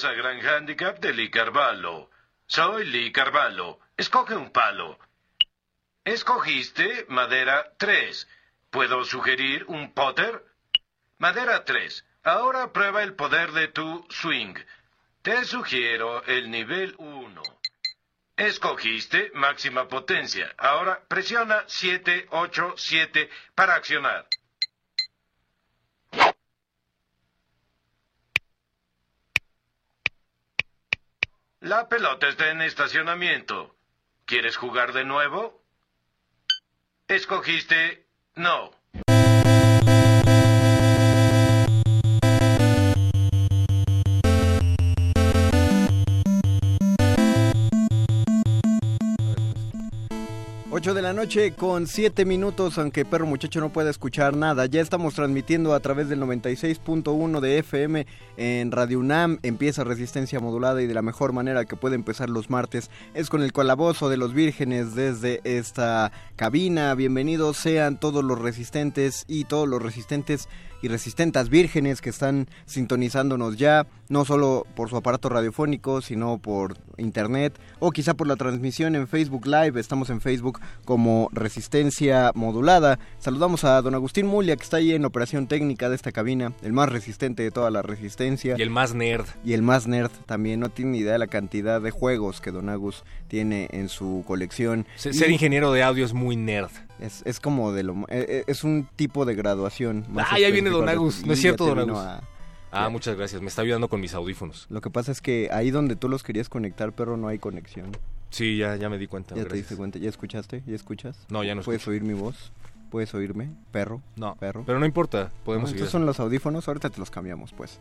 Bienvenidos 0.00 0.04
a 0.04 0.12
Gran 0.12 0.46
Handicap 0.46 0.98
de 1.00 1.12
Lee 1.12 1.30
Carvalho. 1.30 2.10
Soy 2.46 2.84
Lee 2.86 3.12
Carvalho. 3.12 3.80
Escoge 3.96 4.34
un 4.34 4.50
palo. 4.50 4.98
Escogiste 6.04 7.06
madera 7.08 7.72
3. 7.76 8.28
¿Puedo 8.70 9.04
sugerir 9.04 9.64
un 9.68 9.92
potter? 9.92 10.44
Madera 11.18 11.64
3. 11.64 12.04
Ahora 12.24 12.72
prueba 12.72 13.02
el 13.02 13.14
poder 13.14 13.52
de 13.52 13.68
tu 13.68 14.06
swing. 14.10 14.54
Te 15.22 15.44
sugiero 15.44 16.22
el 16.24 16.50
nivel 16.50 16.94
1. 16.98 17.42
Escogiste 18.36 19.30
máxima 19.34 19.88
potencia. 19.88 20.54
Ahora 20.56 21.02
presiona 21.08 21.64
7, 21.66 22.28
8, 22.30 22.74
7 22.76 23.30
para 23.54 23.74
accionar. 23.74 24.26
La 31.60 31.88
pelota 31.88 32.26
está 32.26 32.50
en 32.50 32.62
estacionamiento. 32.62 33.76
¿Quieres 34.24 34.56
jugar 34.56 34.94
de 34.94 35.04
nuevo? 35.04 35.62
Escogiste 37.06 38.06
no. 38.34 38.70
8 50.72 50.94
de 50.94 51.02
la 51.02 51.12
noche 51.12 51.52
con 51.52 51.88
7 51.88 52.24
minutos, 52.24 52.78
aunque 52.78 53.04
perro 53.04 53.26
muchacho 53.26 53.58
no 53.58 53.72
pueda 53.72 53.90
escuchar 53.90 54.36
nada. 54.36 54.66
Ya 54.66 54.80
estamos 54.80 55.14
transmitiendo 55.14 55.74
a 55.74 55.80
través 55.80 56.08
del 56.08 56.20
96.1 56.20 57.40
de 57.40 57.58
FM 57.58 58.06
en 58.36 58.70
Radio 58.70 59.00
UNAM. 59.00 59.40
Empieza 59.42 59.82
resistencia 59.82 60.38
modulada 60.38 60.80
y 60.80 60.86
de 60.86 60.94
la 60.94 61.02
mejor 61.02 61.32
manera 61.32 61.64
que 61.64 61.74
puede 61.74 61.96
empezar 61.96 62.30
los 62.30 62.50
martes 62.50 62.88
es 63.14 63.30
con 63.30 63.42
el 63.42 63.52
calabozo 63.52 64.08
de 64.08 64.16
los 64.16 64.32
vírgenes 64.32 64.94
desde 64.94 65.40
esta 65.42 66.12
cabina. 66.36 66.94
Bienvenidos 66.94 67.56
sean 67.56 67.98
todos 67.98 68.22
los 68.22 68.38
resistentes 68.38 69.24
y 69.26 69.46
todos 69.46 69.68
los 69.68 69.82
resistentes 69.82 70.48
y 70.82 70.88
resistentas 70.88 71.48
vírgenes 71.48 72.00
que 72.00 72.10
están 72.10 72.48
sintonizándonos 72.66 73.56
ya, 73.56 73.86
no 74.08 74.24
solo 74.24 74.66
por 74.76 74.88
su 74.88 74.96
aparato 74.96 75.28
radiofónico, 75.28 76.00
sino 76.00 76.38
por 76.38 76.78
internet 77.00 77.58
o 77.78 77.90
quizá 77.90 78.14
por 78.14 78.26
la 78.26 78.36
transmisión 78.36 78.94
en 78.94 79.08
Facebook 79.08 79.46
Live. 79.46 79.80
Estamos 79.80 80.10
en 80.10 80.20
Facebook 80.20 80.60
como 80.84 81.28
Resistencia 81.32 82.32
Modulada. 82.34 82.98
Saludamos 83.18 83.64
a 83.64 83.80
don 83.82 83.94
Agustín 83.94 84.26
Mulia, 84.26 84.56
que 84.56 84.62
está 84.62 84.78
ahí 84.78 84.92
en 84.92 85.04
operación 85.04 85.46
técnica 85.46 85.88
de 85.88 85.96
esta 85.96 86.12
cabina, 86.12 86.52
el 86.62 86.72
más 86.72 86.88
resistente 86.88 87.42
de 87.42 87.50
toda 87.50 87.70
la 87.70 87.82
resistencia. 87.82 88.54
Y 88.58 88.62
el 88.62 88.70
más 88.70 88.94
nerd. 88.94 89.26
Y 89.44 89.54
el 89.54 89.62
más 89.62 89.86
nerd 89.86 90.10
también. 90.26 90.60
No 90.60 90.68
tiene 90.68 90.92
ni 90.92 90.98
idea 90.98 91.12
de 91.12 91.18
la 91.18 91.26
cantidad 91.26 91.80
de 91.80 91.90
juegos 91.90 92.40
que 92.40 92.50
don 92.50 92.68
Agus 92.68 93.04
tiene 93.28 93.68
en 93.72 93.88
su 93.88 94.24
colección. 94.26 94.86
Ser, 94.96 95.30
ingeniero 95.30 95.72
de 95.72 95.82
audio 95.82 96.04
es 96.04 96.12
muy 96.12 96.36
nerd. 96.36 96.70
Es, 97.00 97.22
es 97.24 97.40
como 97.40 97.72
de 97.72 97.82
lo... 97.82 97.94
Eh, 98.08 98.26
eh, 98.28 98.44
es 98.46 98.64
un 98.64 98.88
tipo 98.96 99.24
de 99.24 99.34
graduación. 99.34 100.06
ah, 100.16 100.38
ya 100.38 100.50
viene 100.50 100.70
Don 100.70 100.88
Agus. 100.88 101.24
No 101.24 101.32
es 101.32 101.40
cierto, 101.40 101.66
Don 101.66 101.78
Agus. 101.78 101.98
Ah, 102.72 102.88
muchas 102.88 103.16
gracias. 103.16 103.42
Me 103.42 103.48
está 103.48 103.62
ayudando 103.62 103.88
con 103.88 104.00
mis 104.00 104.14
audífonos. 104.14 104.66
Lo 104.70 104.80
que 104.80 104.90
pasa 104.90 105.12
es 105.12 105.20
que 105.20 105.48
ahí 105.52 105.70
donde 105.70 105.96
tú 105.96 106.08
los 106.08 106.22
querías 106.22 106.48
conectar, 106.48 106.92
pero 106.92 107.16
no 107.16 107.28
hay 107.28 107.38
conexión. 107.38 107.90
Sí, 108.30 108.56
ya, 108.56 108.76
ya 108.76 108.88
me 108.88 108.98
di 108.98 109.06
cuenta. 109.06 109.34
Ya 109.34 109.44
te 109.44 109.56
diste 109.56 109.76
cuenta. 109.76 109.98
¿Ya 109.98 110.08
escuchaste? 110.08 110.62
¿Ya 110.66 110.76
escuchas? 110.76 111.16
No, 111.28 111.42
ya 111.42 111.54
no 111.54 111.62
¿Puedes 111.62 111.86
oír 111.88 112.02
mi 112.02 112.14
voz? 112.14 112.52
¿Puedes 112.90 113.12
oírme? 113.14 113.50
Perro. 113.72 114.00
No. 114.16 114.34
Perro. 114.36 114.64
Pero 114.66 114.78
no 114.78 114.86
importa. 114.86 115.30
Podemos 115.44 115.72
Estos 115.72 115.90
son 115.90 116.06
los 116.06 116.20
audífonos. 116.20 116.66
Ahorita 116.68 116.90
te 116.90 116.98
los 116.98 117.10
cambiamos, 117.10 117.52
pues. 117.52 117.78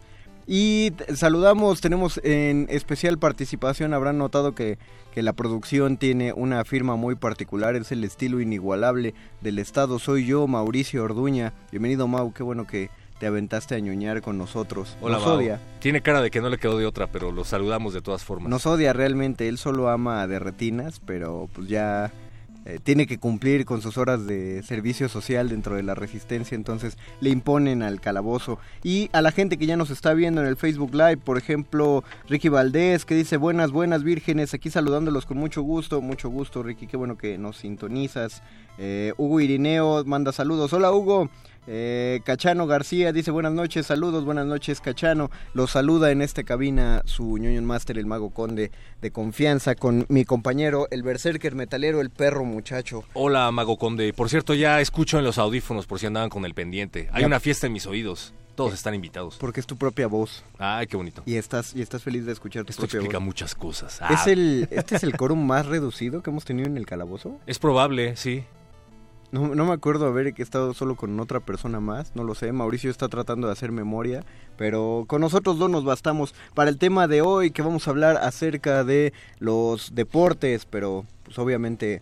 Y 0.52 0.94
saludamos, 1.14 1.80
tenemos 1.80 2.20
en 2.24 2.66
especial 2.72 3.20
participación, 3.20 3.94
habrán 3.94 4.18
notado 4.18 4.56
que, 4.56 4.80
que, 5.14 5.22
la 5.22 5.34
producción 5.34 5.98
tiene 5.98 6.34
una 6.34 6.66
firma 6.66 6.96
muy 6.96 7.14
particular, 7.14 7.76
es 7.76 7.92
el 7.92 8.04
estilo 8.04 8.42
inigualable 8.42 9.14
del 9.42 9.60
Estado. 9.60 10.00
Soy 10.00 10.26
yo, 10.26 10.48
Mauricio 10.48 11.04
Orduña. 11.04 11.54
Bienvenido, 11.70 12.08
Mau, 12.08 12.34
qué 12.34 12.42
bueno 12.42 12.66
que 12.66 12.90
te 13.20 13.28
aventaste 13.28 13.76
a 13.76 13.80
ñoñar 13.80 14.22
con 14.22 14.38
nosotros. 14.38 14.98
Hola, 15.02 15.18
Nos 15.18 15.28
odia. 15.28 15.60
Tiene 15.80 16.02
cara 16.02 16.22
de 16.22 16.32
que 16.32 16.42
no 16.42 16.50
le 16.50 16.58
quedó 16.58 16.78
de 16.78 16.86
otra, 16.86 17.08
pero 17.08 17.32
lo 17.32 17.44
saludamos 17.44 17.94
de 17.94 18.02
todas 18.02 18.24
formas. 18.24 18.50
Nos 18.50 18.66
odia 18.66 18.94
realmente, 18.94 19.48
él 19.48 19.58
solo 19.58 19.90
ama 19.90 20.26
de 20.26 20.40
retinas, 20.40 21.02
pero 21.06 21.50
pues 21.54 21.68
ya 21.68 22.12
eh, 22.66 22.78
tiene 22.84 23.08
que 23.08 23.18
cumplir 23.18 23.66
con 23.66 23.82
sus 23.82 23.98
horas 23.98 24.28
de 24.28 24.62
servicio 24.64 25.10
social 25.10 25.50
dentro 25.50 25.76
de 25.76 25.84
la 25.84 25.96
resistencia, 25.96 26.56
entonces 26.56 26.98
le 27.20 27.30
imponen 27.30 27.84
al 27.84 28.00
calabozo. 28.00 28.60
Y 28.84 29.10
a 29.12 29.22
la 29.22 29.32
gente 29.32 29.58
que 29.58 29.66
ya 29.66 29.76
nos 29.76 29.90
está 29.90 30.14
viendo 30.14 30.42
en 30.42 30.48
el 30.48 30.56
Facebook 30.56 30.94
Live, 30.94 31.18
por 31.18 31.38
ejemplo, 31.38 32.04
Ricky 32.28 32.50
Valdés, 32.50 33.06
que 33.06 33.16
dice 33.16 33.38
buenas, 33.38 33.72
buenas 33.72 34.04
vírgenes, 34.04 34.54
aquí 34.54 34.70
saludándolos 34.70 35.26
con 35.26 35.38
mucho 35.38 35.62
gusto, 35.62 36.02
mucho 36.02 36.30
gusto 36.30 36.62
Ricky, 36.62 36.88
qué 36.88 36.96
bueno 36.96 37.18
que 37.18 37.38
nos 37.38 37.58
sintonizas. 37.58 38.44
Eh, 38.78 39.14
Hugo 39.18 39.40
Irineo 39.40 40.04
manda 40.06 40.32
saludos, 40.32 40.72
hola 40.72 40.92
Hugo. 40.92 41.30
Eh, 41.72 42.22
Cachano 42.24 42.66
García 42.66 43.14
dice 43.14 43.30
buenas 43.30 43.54
noches, 43.54 43.86
saludos, 43.86 44.26
buenas 44.26 44.48
noches 44.48 44.82
Cachano. 44.82 45.30
Los 45.54 45.70
saluda 45.70 46.10
en 46.10 46.24
esta 46.24 46.44
cabina 46.44 47.04
su 47.06 47.38
ñoño 47.38 47.62
master, 47.62 48.00
el 48.00 48.08
mago 48.08 48.32
conde 48.32 48.72
de 49.04 49.12
confianza, 49.12 49.76
con 49.76 50.08
mi 50.10 50.26
compañero, 50.26 50.88
el 50.90 51.04
berserker 51.04 51.54
metalero, 51.54 52.02
el 52.02 52.10
perro 52.10 52.44
muchacho. 52.44 53.04
Hola 53.14 53.52
mago 53.52 53.78
conde, 53.78 54.14
por 54.14 54.32
cierto 54.32 54.56
ya 54.56 54.82
escucho 54.82 55.20
en 55.20 55.24
los 55.24 55.38
audífonos 55.38 55.86
por 55.86 56.00
si 56.00 56.08
andaban 56.08 56.32
con 56.32 56.44
el 56.44 56.56
pendiente. 56.56 57.08
Hay 57.12 57.24
una 57.24 57.40
fiesta 57.40 57.68
en 57.68 57.74
mis 57.74 57.86
oídos. 57.86 58.34
Todos 58.56 58.74
están 58.74 58.96
invitados. 58.96 59.38
Porque 59.40 59.62
es 59.62 59.68
tu 59.68 59.78
propia 59.78 60.08
voz. 60.08 60.44
Ay, 60.58 60.88
qué 60.88 60.98
bonito. 60.98 61.22
Y 61.26 61.36
estás, 61.36 61.74
y 61.76 61.82
estás 61.82 62.04
feliz 62.04 62.26
de 62.26 62.34
escuchar 62.34 62.66
tu 62.66 62.72
Esto 62.72 62.84
explica 62.84 63.20
muchas 63.20 63.56
cosas. 63.56 64.02
¿Es 64.10 64.28
ah. 64.28 64.32
el, 64.32 64.68
¿Este 64.72 64.98
es 64.98 65.04
el 65.04 65.16
quórum 65.18 65.46
más 65.46 65.68
reducido 65.68 66.22
que 66.22 66.30
hemos 66.30 66.44
tenido 66.44 66.68
en 66.68 66.76
el 66.76 66.86
calabozo? 66.86 67.40
Es 67.46 67.58
probable, 67.58 68.18
sí. 68.18 68.44
No, 69.32 69.54
no 69.54 69.66
me 69.66 69.74
acuerdo 69.74 70.08
haber 70.08 70.34
estado 70.40 70.74
solo 70.74 70.96
con 70.96 71.20
otra 71.20 71.40
persona 71.40 71.80
más, 71.80 72.16
no 72.16 72.24
lo 72.24 72.36
sé. 72.36 72.52
Mauricio 72.52 72.90
está 72.90 73.08
tratando 73.08 73.48
de 73.48 73.54
hacer 73.54 73.72
memoria, 73.72 74.24
pero 74.58 75.06
con 75.08 75.22
nosotros 75.22 75.60
dos 75.60 75.70
nos 75.70 75.84
bastamos 75.86 76.34
para 76.54 76.70
el 76.70 76.78
tema 76.78 77.08
de 77.08 77.22
hoy, 77.22 77.52
que 77.52 77.62
vamos 77.62 77.88
a 77.88 77.92
hablar 77.92 78.18
acerca 78.18 78.84
de 78.84 79.14
los 79.40 79.94
deportes, 79.94 80.66
pero 80.66 81.06
pues 81.24 81.38
obviamente 81.38 82.00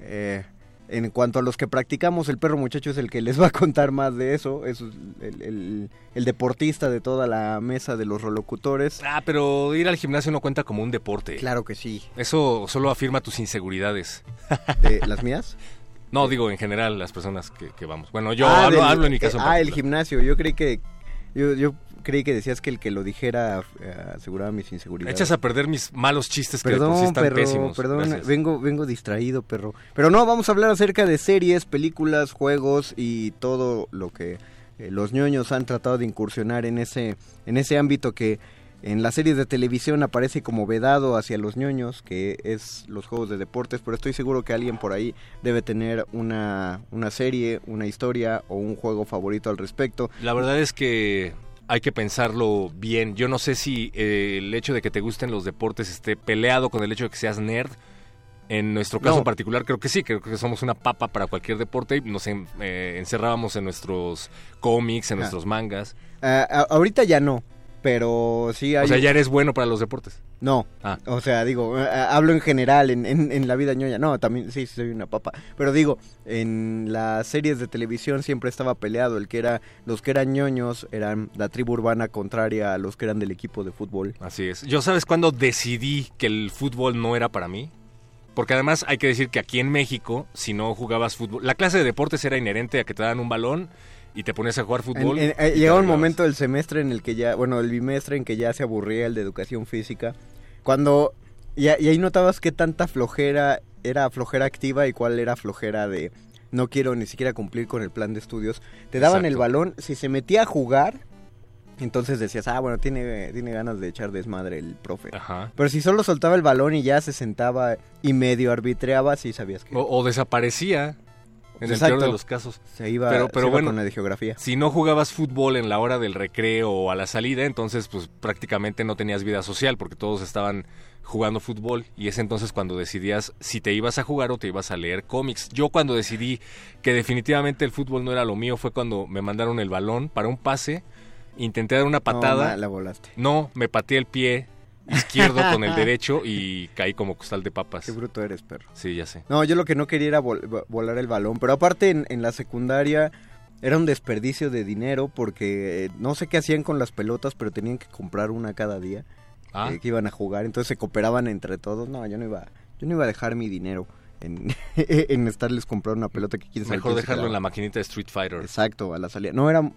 eh, 0.00 0.44
en 0.90 1.10
cuanto 1.10 1.38
a 1.38 1.42
los 1.42 1.56
que 1.56 1.68
practicamos, 1.68 2.28
el 2.28 2.38
perro 2.38 2.56
muchacho 2.56 2.90
es 2.90 2.98
el 2.98 3.10
que 3.10 3.20
les 3.20 3.40
va 3.40 3.46
a 3.46 3.50
contar 3.50 3.92
más 3.92 4.16
de 4.16 4.34
eso. 4.34 4.66
Es 4.66 4.80
el, 5.20 5.88
el, 6.14 6.24
deportista 6.24 6.90
de 6.90 7.00
toda 7.00 7.26
la 7.26 7.60
mesa 7.60 7.96
de 7.96 8.04
los 8.04 8.20
rolocutores. 8.22 9.00
Ah, 9.04 9.22
pero 9.24 9.74
ir 9.74 9.88
al 9.88 9.96
gimnasio 9.96 10.32
no 10.32 10.40
cuenta 10.40 10.64
como 10.64 10.82
un 10.82 10.90
deporte. 10.90 11.36
Claro 11.36 11.64
que 11.64 11.74
sí. 11.74 12.02
Eso 12.16 12.66
solo 12.68 12.90
afirma 12.90 13.20
tus 13.20 13.38
inseguridades. 13.38 14.24
¿De 14.82 15.00
¿Las 15.06 15.22
mías? 15.22 15.56
No, 16.12 16.28
digo 16.28 16.50
en 16.50 16.58
general 16.58 16.98
las 16.98 17.12
personas 17.12 17.50
que, 17.50 17.86
vamos. 17.86 18.10
Bueno, 18.12 18.32
yo 18.32 18.46
ah, 18.46 18.66
hablo, 18.66 19.04
en 19.06 19.12
mi 19.12 19.18
caso. 19.18 19.38
ah, 19.40 19.60
el 19.60 19.70
gimnasio. 19.70 20.20
Yo 20.20 20.36
creí 20.36 20.54
que 20.54 20.80
yo, 21.34 21.54
yo 21.54 21.74
creí 22.02 22.24
que 22.24 22.34
decías 22.34 22.60
que 22.60 22.70
el 22.70 22.78
que 22.78 22.90
lo 22.90 23.04
dijera 23.04 23.62
eh, 23.80 23.94
aseguraba 24.16 24.50
mis 24.50 24.72
inseguridades. 24.72 25.14
Echas 25.14 25.30
a 25.30 25.38
perder 25.38 25.68
mis 25.68 25.92
malos 25.92 26.28
chistes 26.28 26.62
perdón, 26.62 27.00
que 27.00 27.06
están 27.06 27.34
pésimos. 27.34 27.76
Perdón, 27.76 28.20
vengo 28.26 28.60
vengo 28.60 28.86
distraído, 28.86 29.42
perro. 29.42 29.74
Pero 29.94 30.10
no, 30.10 30.26
vamos 30.26 30.48
a 30.48 30.52
hablar 30.52 30.70
acerca 30.70 31.06
de 31.06 31.18
series, 31.18 31.64
películas, 31.64 32.32
juegos 32.32 32.94
y 32.96 33.32
todo 33.32 33.88
lo 33.92 34.10
que 34.10 34.38
eh, 34.78 34.90
los 34.90 35.12
ñoños 35.12 35.52
han 35.52 35.66
tratado 35.66 35.98
de 35.98 36.06
incursionar 36.06 36.66
en 36.66 36.78
ese 36.78 37.16
en 37.46 37.56
ese 37.56 37.78
ámbito 37.78 38.12
que 38.12 38.40
en 38.82 39.02
las 39.02 39.14
series 39.14 39.36
de 39.36 39.46
televisión 39.46 40.02
aparece 40.02 40.42
como 40.42 40.66
vedado 40.66 41.16
hacia 41.16 41.36
los 41.36 41.56
ñoños, 41.56 42.02
que 42.02 42.38
es 42.44 42.84
los 42.88 43.06
juegos 43.06 43.28
de 43.28 43.36
deportes, 43.36 43.80
pero 43.84 43.94
estoy 43.94 44.12
seguro 44.12 44.42
que 44.42 44.52
alguien 44.52 44.78
por 44.78 44.92
ahí 44.92 45.14
debe 45.42 45.60
tener 45.60 46.06
una, 46.12 46.80
una 46.90 47.10
serie, 47.10 47.60
una 47.66 47.86
historia 47.86 48.42
o 48.48 48.56
un 48.56 48.76
juego 48.76 49.04
favorito 49.04 49.50
al 49.50 49.58
respecto. 49.58 50.10
La 50.22 50.32
verdad 50.32 50.58
es 50.58 50.72
que 50.72 51.34
hay 51.68 51.80
que 51.80 51.92
pensarlo 51.92 52.72
bien. 52.74 53.14
Yo 53.14 53.28
no 53.28 53.38
sé 53.38 53.54
si 53.54 53.92
eh, 53.94 54.38
el 54.38 54.52
hecho 54.54 54.72
de 54.72 54.82
que 54.82 54.90
te 54.90 55.00
gusten 55.00 55.30
los 55.30 55.44
deportes 55.44 55.90
esté 55.90 56.16
peleado 56.16 56.70
con 56.70 56.82
el 56.82 56.90
hecho 56.90 57.04
de 57.04 57.10
que 57.10 57.16
seas 57.16 57.38
nerd. 57.38 57.70
En 58.48 58.74
nuestro 58.74 58.98
caso 58.98 59.18
en 59.18 59.24
particular 59.24 59.64
creo 59.64 59.78
que 59.78 59.88
sí, 59.88 60.02
creo 60.02 60.20
que 60.20 60.36
somos 60.36 60.64
una 60.64 60.74
papa 60.74 61.06
para 61.06 61.28
cualquier 61.28 61.56
deporte 61.56 61.98
y 61.98 62.00
nos 62.00 62.26
eh, 62.26 62.96
encerrábamos 62.98 63.54
en 63.54 63.62
nuestros 63.62 64.28
cómics, 64.58 65.12
en 65.12 65.18
ah. 65.18 65.20
nuestros 65.20 65.46
mangas. 65.46 65.94
Ah, 66.20 66.66
ahorita 66.68 67.04
ya 67.04 67.20
no, 67.20 67.44
pero 67.82 68.50
sí 68.54 68.76
hay... 68.76 68.84
O 68.84 68.88
sea, 68.88 68.98
ya 68.98 69.10
eres 69.10 69.28
bueno 69.28 69.54
para 69.54 69.66
los 69.66 69.80
deportes. 69.80 70.20
No, 70.40 70.66
ah. 70.82 70.98
o 71.06 71.20
sea, 71.20 71.44
digo, 71.44 71.78
eh, 71.78 71.82
eh, 71.82 72.06
hablo 72.08 72.32
en 72.32 72.40
general, 72.40 72.90
en, 72.90 73.06
en, 73.06 73.48
la 73.48 73.56
vida 73.56 73.74
ñoña. 73.74 73.98
No, 73.98 74.18
también 74.18 74.52
sí, 74.52 74.66
soy 74.66 74.90
una 74.90 75.06
papa. 75.06 75.32
Pero 75.56 75.72
digo, 75.72 75.98
en 76.24 76.88
las 76.90 77.26
series 77.26 77.58
de 77.58 77.68
televisión 77.68 78.22
siempre 78.22 78.50
estaba 78.50 78.74
peleado. 78.74 79.16
El 79.16 79.28
que 79.28 79.38
era, 79.38 79.60
los 79.86 80.02
que 80.02 80.10
eran 80.10 80.32
ñoños 80.32 80.86
eran 80.92 81.30
la 81.36 81.48
tribu 81.48 81.74
urbana 81.74 82.08
contraria 82.08 82.74
a 82.74 82.78
los 82.78 82.96
que 82.96 83.06
eran 83.06 83.18
del 83.18 83.30
equipo 83.30 83.64
de 83.64 83.72
fútbol. 83.72 84.14
Así 84.20 84.48
es. 84.48 84.62
Yo, 84.62 84.82
¿sabes 84.82 85.06
cuándo 85.06 85.30
decidí 85.32 86.08
que 86.18 86.26
el 86.26 86.50
fútbol 86.50 87.00
no 87.00 87.16
era 87.16 87.28
para 87.28 87.48
mí? 87.48 87.70
Porque 88.34 88.54
además 88.54 88.84
hay 88.88 88.98
que 88.98 89.08
decir 89.08 89.28
que 89.28 89.38
aquí 89.38 89.60
en 89.60 89.70
México, 89.70 90.26
si 90.32 90.54
no 90.54 90.74
jugabas 90.74 91.16
fútbol, 91.16 91.44
la 91.44 91.54
clase 91.54 91.78
de 91.78 91.84
deportes 91.84 92.24
era 92.24 92.38
inherente 92.38 92.80
a 92.80 92.84
que 92.84 92.94
te 92.94 93.02
dan 93.02 93.20
un 93.20 93.28
balón 93.28 93.68
y 94.14 94.22
te 94.24 94.34
pones 94.34 94.58
a 94.58 94.64
jugar 94.64 94.82
fútbol. 94.82 95.18
Eh, 95.18 95.54
llegó 95.56 95.78
un 95.78 95.86
momento 95.86 96.24
del 96.24 96.34
semestre 96.34 96.80
en 96.80 96.92
el 96.92 97.02
que 97.02 97.14
ya, 97.14 97.34
bueno, 97.34 97.60
el 97.60 97.70
bimestre 97.70 98.16
en 98.16 98.24
que 98.24 98.36
ya 98.36 98.52
se 98.52 98.62
aburría 98.62 99.06
el 99.06 99.14
de 99.14 99.20
educación 99.20 99.66
física. 99.66 100.14
Cuando, 100.62 101.14
y, 101.56 101.68
ahí 101.68 101.98
notabas 101.98 102.40
qué 102.40 102.52
tanta 102.52 102.88
flojera 102.88 103.60
era 103.82 104.10
flojera 104.10 104.44
activa 104.44 104.86
y 104.86 104.92
cuál 104.92 105.18
era 105.18 105.36
flojera 105.36 105.88
de 105.88 106.12
no 106.50 106.68
quiero 106.68 106.96
ni 106.96 107.06
siquiera 107.06 107.32
cumplir 107.32 107.68
con 107.68 107.82
el 107.82 107.90
plan 107.90 108.12
de 108.12 108.20
estudios. 108.20 108.60
Te 108.90 108.98
daban 108.98 109.24
el 109.24 109.36
balón, 109.36 109.74
si 109.78 109.94
se 109.94 110.08
metía 110.08 110.42
a 110.42 110.46
jugar, 110.46 111.06
entonces 111.78 112.18
decías, 112.18 112.48
ah, 112.48 112.58
bueno, 112.58 112.78
tiene, 112.78 113.32
tiene 113.32 113.52
ganas 113.52 113.78
de 113.78 113.88
echar 113.88 114.10
desmadre 114.10 114.58
el 114.58 114.74
profe. 114.74 115.10
Pero 115.54 115.68
si 115.68 115.80
solo 115.80 116.02
soltaba 116.02 116.34
el 116.34 116.42
balón 116.42 116.74
y 116.74 116.82
ya 116.82 117.00
se 117.00 117.12
sentaba 117.12 117.76
y 118.02 118.12
medio 118.12 118.50
arbitreaba, 118.50 119.16
sí 119.16 119.32
sabías 119.32 119.64
que... 119.64 119.74
o 119.74 120.04
desaparecía. 120.04 120.96
En 121.60 121.72
el 121.72 121.78
peor 121.78 122.00
de 122.00 122.08
los 122.08 122.24
casos. 122.24 122.60
Se 122.74 122.88
iba, 122.88 123.10
pero, 123.10 123.50
bueno, 123.50 123.68
con 123.68 123.76
la 123.76 123.84
de 123.84 123.90
geografía. 123.90 124.36
Si 124.38 124.56
no 124.56 124.70
jugabas 124.70 125.12
fútbol 125.12 125.56
en 125.56 125.68
la 125.68 125.78
hora 125.78 125.98
del 125.98 126.14
recreo 126.14 126.70
o 126.70 126.90
a 126.90 126.94
la 126.94 127.06
salida, 127.06 127.44
entonces 127.44 127.88
pues 127.88 128.08
prácticamente 128.08 128.84
no 128.84 128.96
tenías 128.96 129.24
vida 129.24 129.42
social 129.42 129.76
porque 129.76 129.96
todos 129.96 130.22
estaban 130.22 130.66
jugando 131.02 131.40
fútbol 131.40 131.86
y 131.96 132.08
es 132.08 132.18
entonces 132.18 132.52
cuando 132.52 132.76
decidías 132.76 133.32
si 133.40 133.60
te 133.60 133.72
ibas 133.72 133.98
a 133.98 134.04
jugar 134.04 134.30
o 134.30 134.38
te 134.38 134.46
ibas 134.48 134.70
a 134.70 134.76
leer 134.76 135.04
cómics. 135.04 135.48
Yo 135.50 135.68
cuando 135.68 135.94
decidí 135.94 136.40
que 136.82 136.92
definitivamente 136.92 137.64
el 137.64 137.72
fútbol 137.72 138.04
no 138.04 138.12
era 138.12 138.24
lo 138.24 138.36
mío 138.36 138.56
fue 138.56 138.70
cuando 138.70 139.06
me 139.06 139.20
mandaron 139.20 139.60
el 139.60 139.68
balón 139.68 140.08
para 140.08 140.28
un 140.28 140.36
pase, 140.36 140.82
intenté 141.36 141.74
dar 141.74 141.84
una 141.84 142.00
patada. 142.00 142.52
No, 142.52 142.56
la 142.56 142.68
volaste. 142.68 143.10
No, 143.16 143.50
me 143.54 143.68
pateé 143.68 143.98
el 143.98 144.06
pie 144.06 144.46
izquierdo 144.88 145.40
con 145.52 145.64
el 145.64 145.74
derecho 145.76 146.22
y 146.24 146.68
caí 146.68 146.94
como 146.94 147.16
costal 147.16 147.42
de 147.42 147.50
papas. 147.50 147.84
Qué 147.86 147.92
bruto 147.92 148.22
eres, 148.22 148.42
perro. 148.42 148.68
Sí, 148.72 148.94
ya 148.96 149.06
sé. 149.06 149.24
No, 149.28 149.44
yo 149.44 149.54
lo 149.54 149.64
que 149.64 149.74
no 149.74 149.86
quería 149.86 150.08
era 150.08 150.20
vol- 150.20 150.42
vo- 150.42 150.64
volar 150.68 150.98
el 150.98 151.06
balón, 151.06 151.38
pero 151.38 151.52
aparte 151.52 151.90
en, 151.90 152.06
en 152.08 152.22
la 152.22 152.32
secundaria 152.32 153.12
era 153.62 153.76
un 153.76 153.86
desperdicio 153.86 154.50
de 154.50 154.64
dinero 154.64 155.08
porque 155.08 155.84
eh, 155.86 155.90
no 155.98 156.14
sé 156.14 156.26
qué 156.26 156.38
hacían 156.38 156.62
con 156.62 156.78
las 156.78 156.92
pelotas, 156.92 157.34
pero 157.34 157.50
tenían 157.50 157.78
que 157.78 157.86
comprar 157.86 158.30
una 158.30 158.54
cada 158.54 158.80
día 158.80 159.04
Ah, 159.52 159.70
eh, 159.72 159.80
que 159.80 159.88
iban 159.88 160.06
a 160.06 160.10
jugar, 160.12 160.44
entonces 160.44 160.68
se 160.68 160.76
cooperaban 160.76 161.26
entre 161.26 161.58
todos. 161.58 161.88
No, 161.88 162.06
yo 162.06 162.16
no 162.18 162.24
iba, 162.24 162.46
yo 162.78 162.86
no 162.86 162.94
iba 162.94 163.02
a 163.04 163.06
dejar 163.08 163.34
mi 163.34 163.48
dinero 163.48 163.86
en, 164.20 164.54
en 164.76 165.26
estarles 165.26 165.66
comprando 165.66 165.98
una 165.98 166.08
pelota 166.08 166.38
que 166.38 166.48
quién 166.48 166.64
sabe 166.64 166.76
mejor 166.76 166.94
dejarlo 166.94 167.26
en 167.26 167.32
la 167.32 167.40
maquinita 167.40 167.78
de 167.80 167.82
Street 167.82 168.06
Fighter. 168.08 168.40
Exacto, 168.42 168.94
a 168.94 168.98
la 169.00 169.08
salida. 169.08 169.32
No 169.32 169.50
era, 169.50 169.68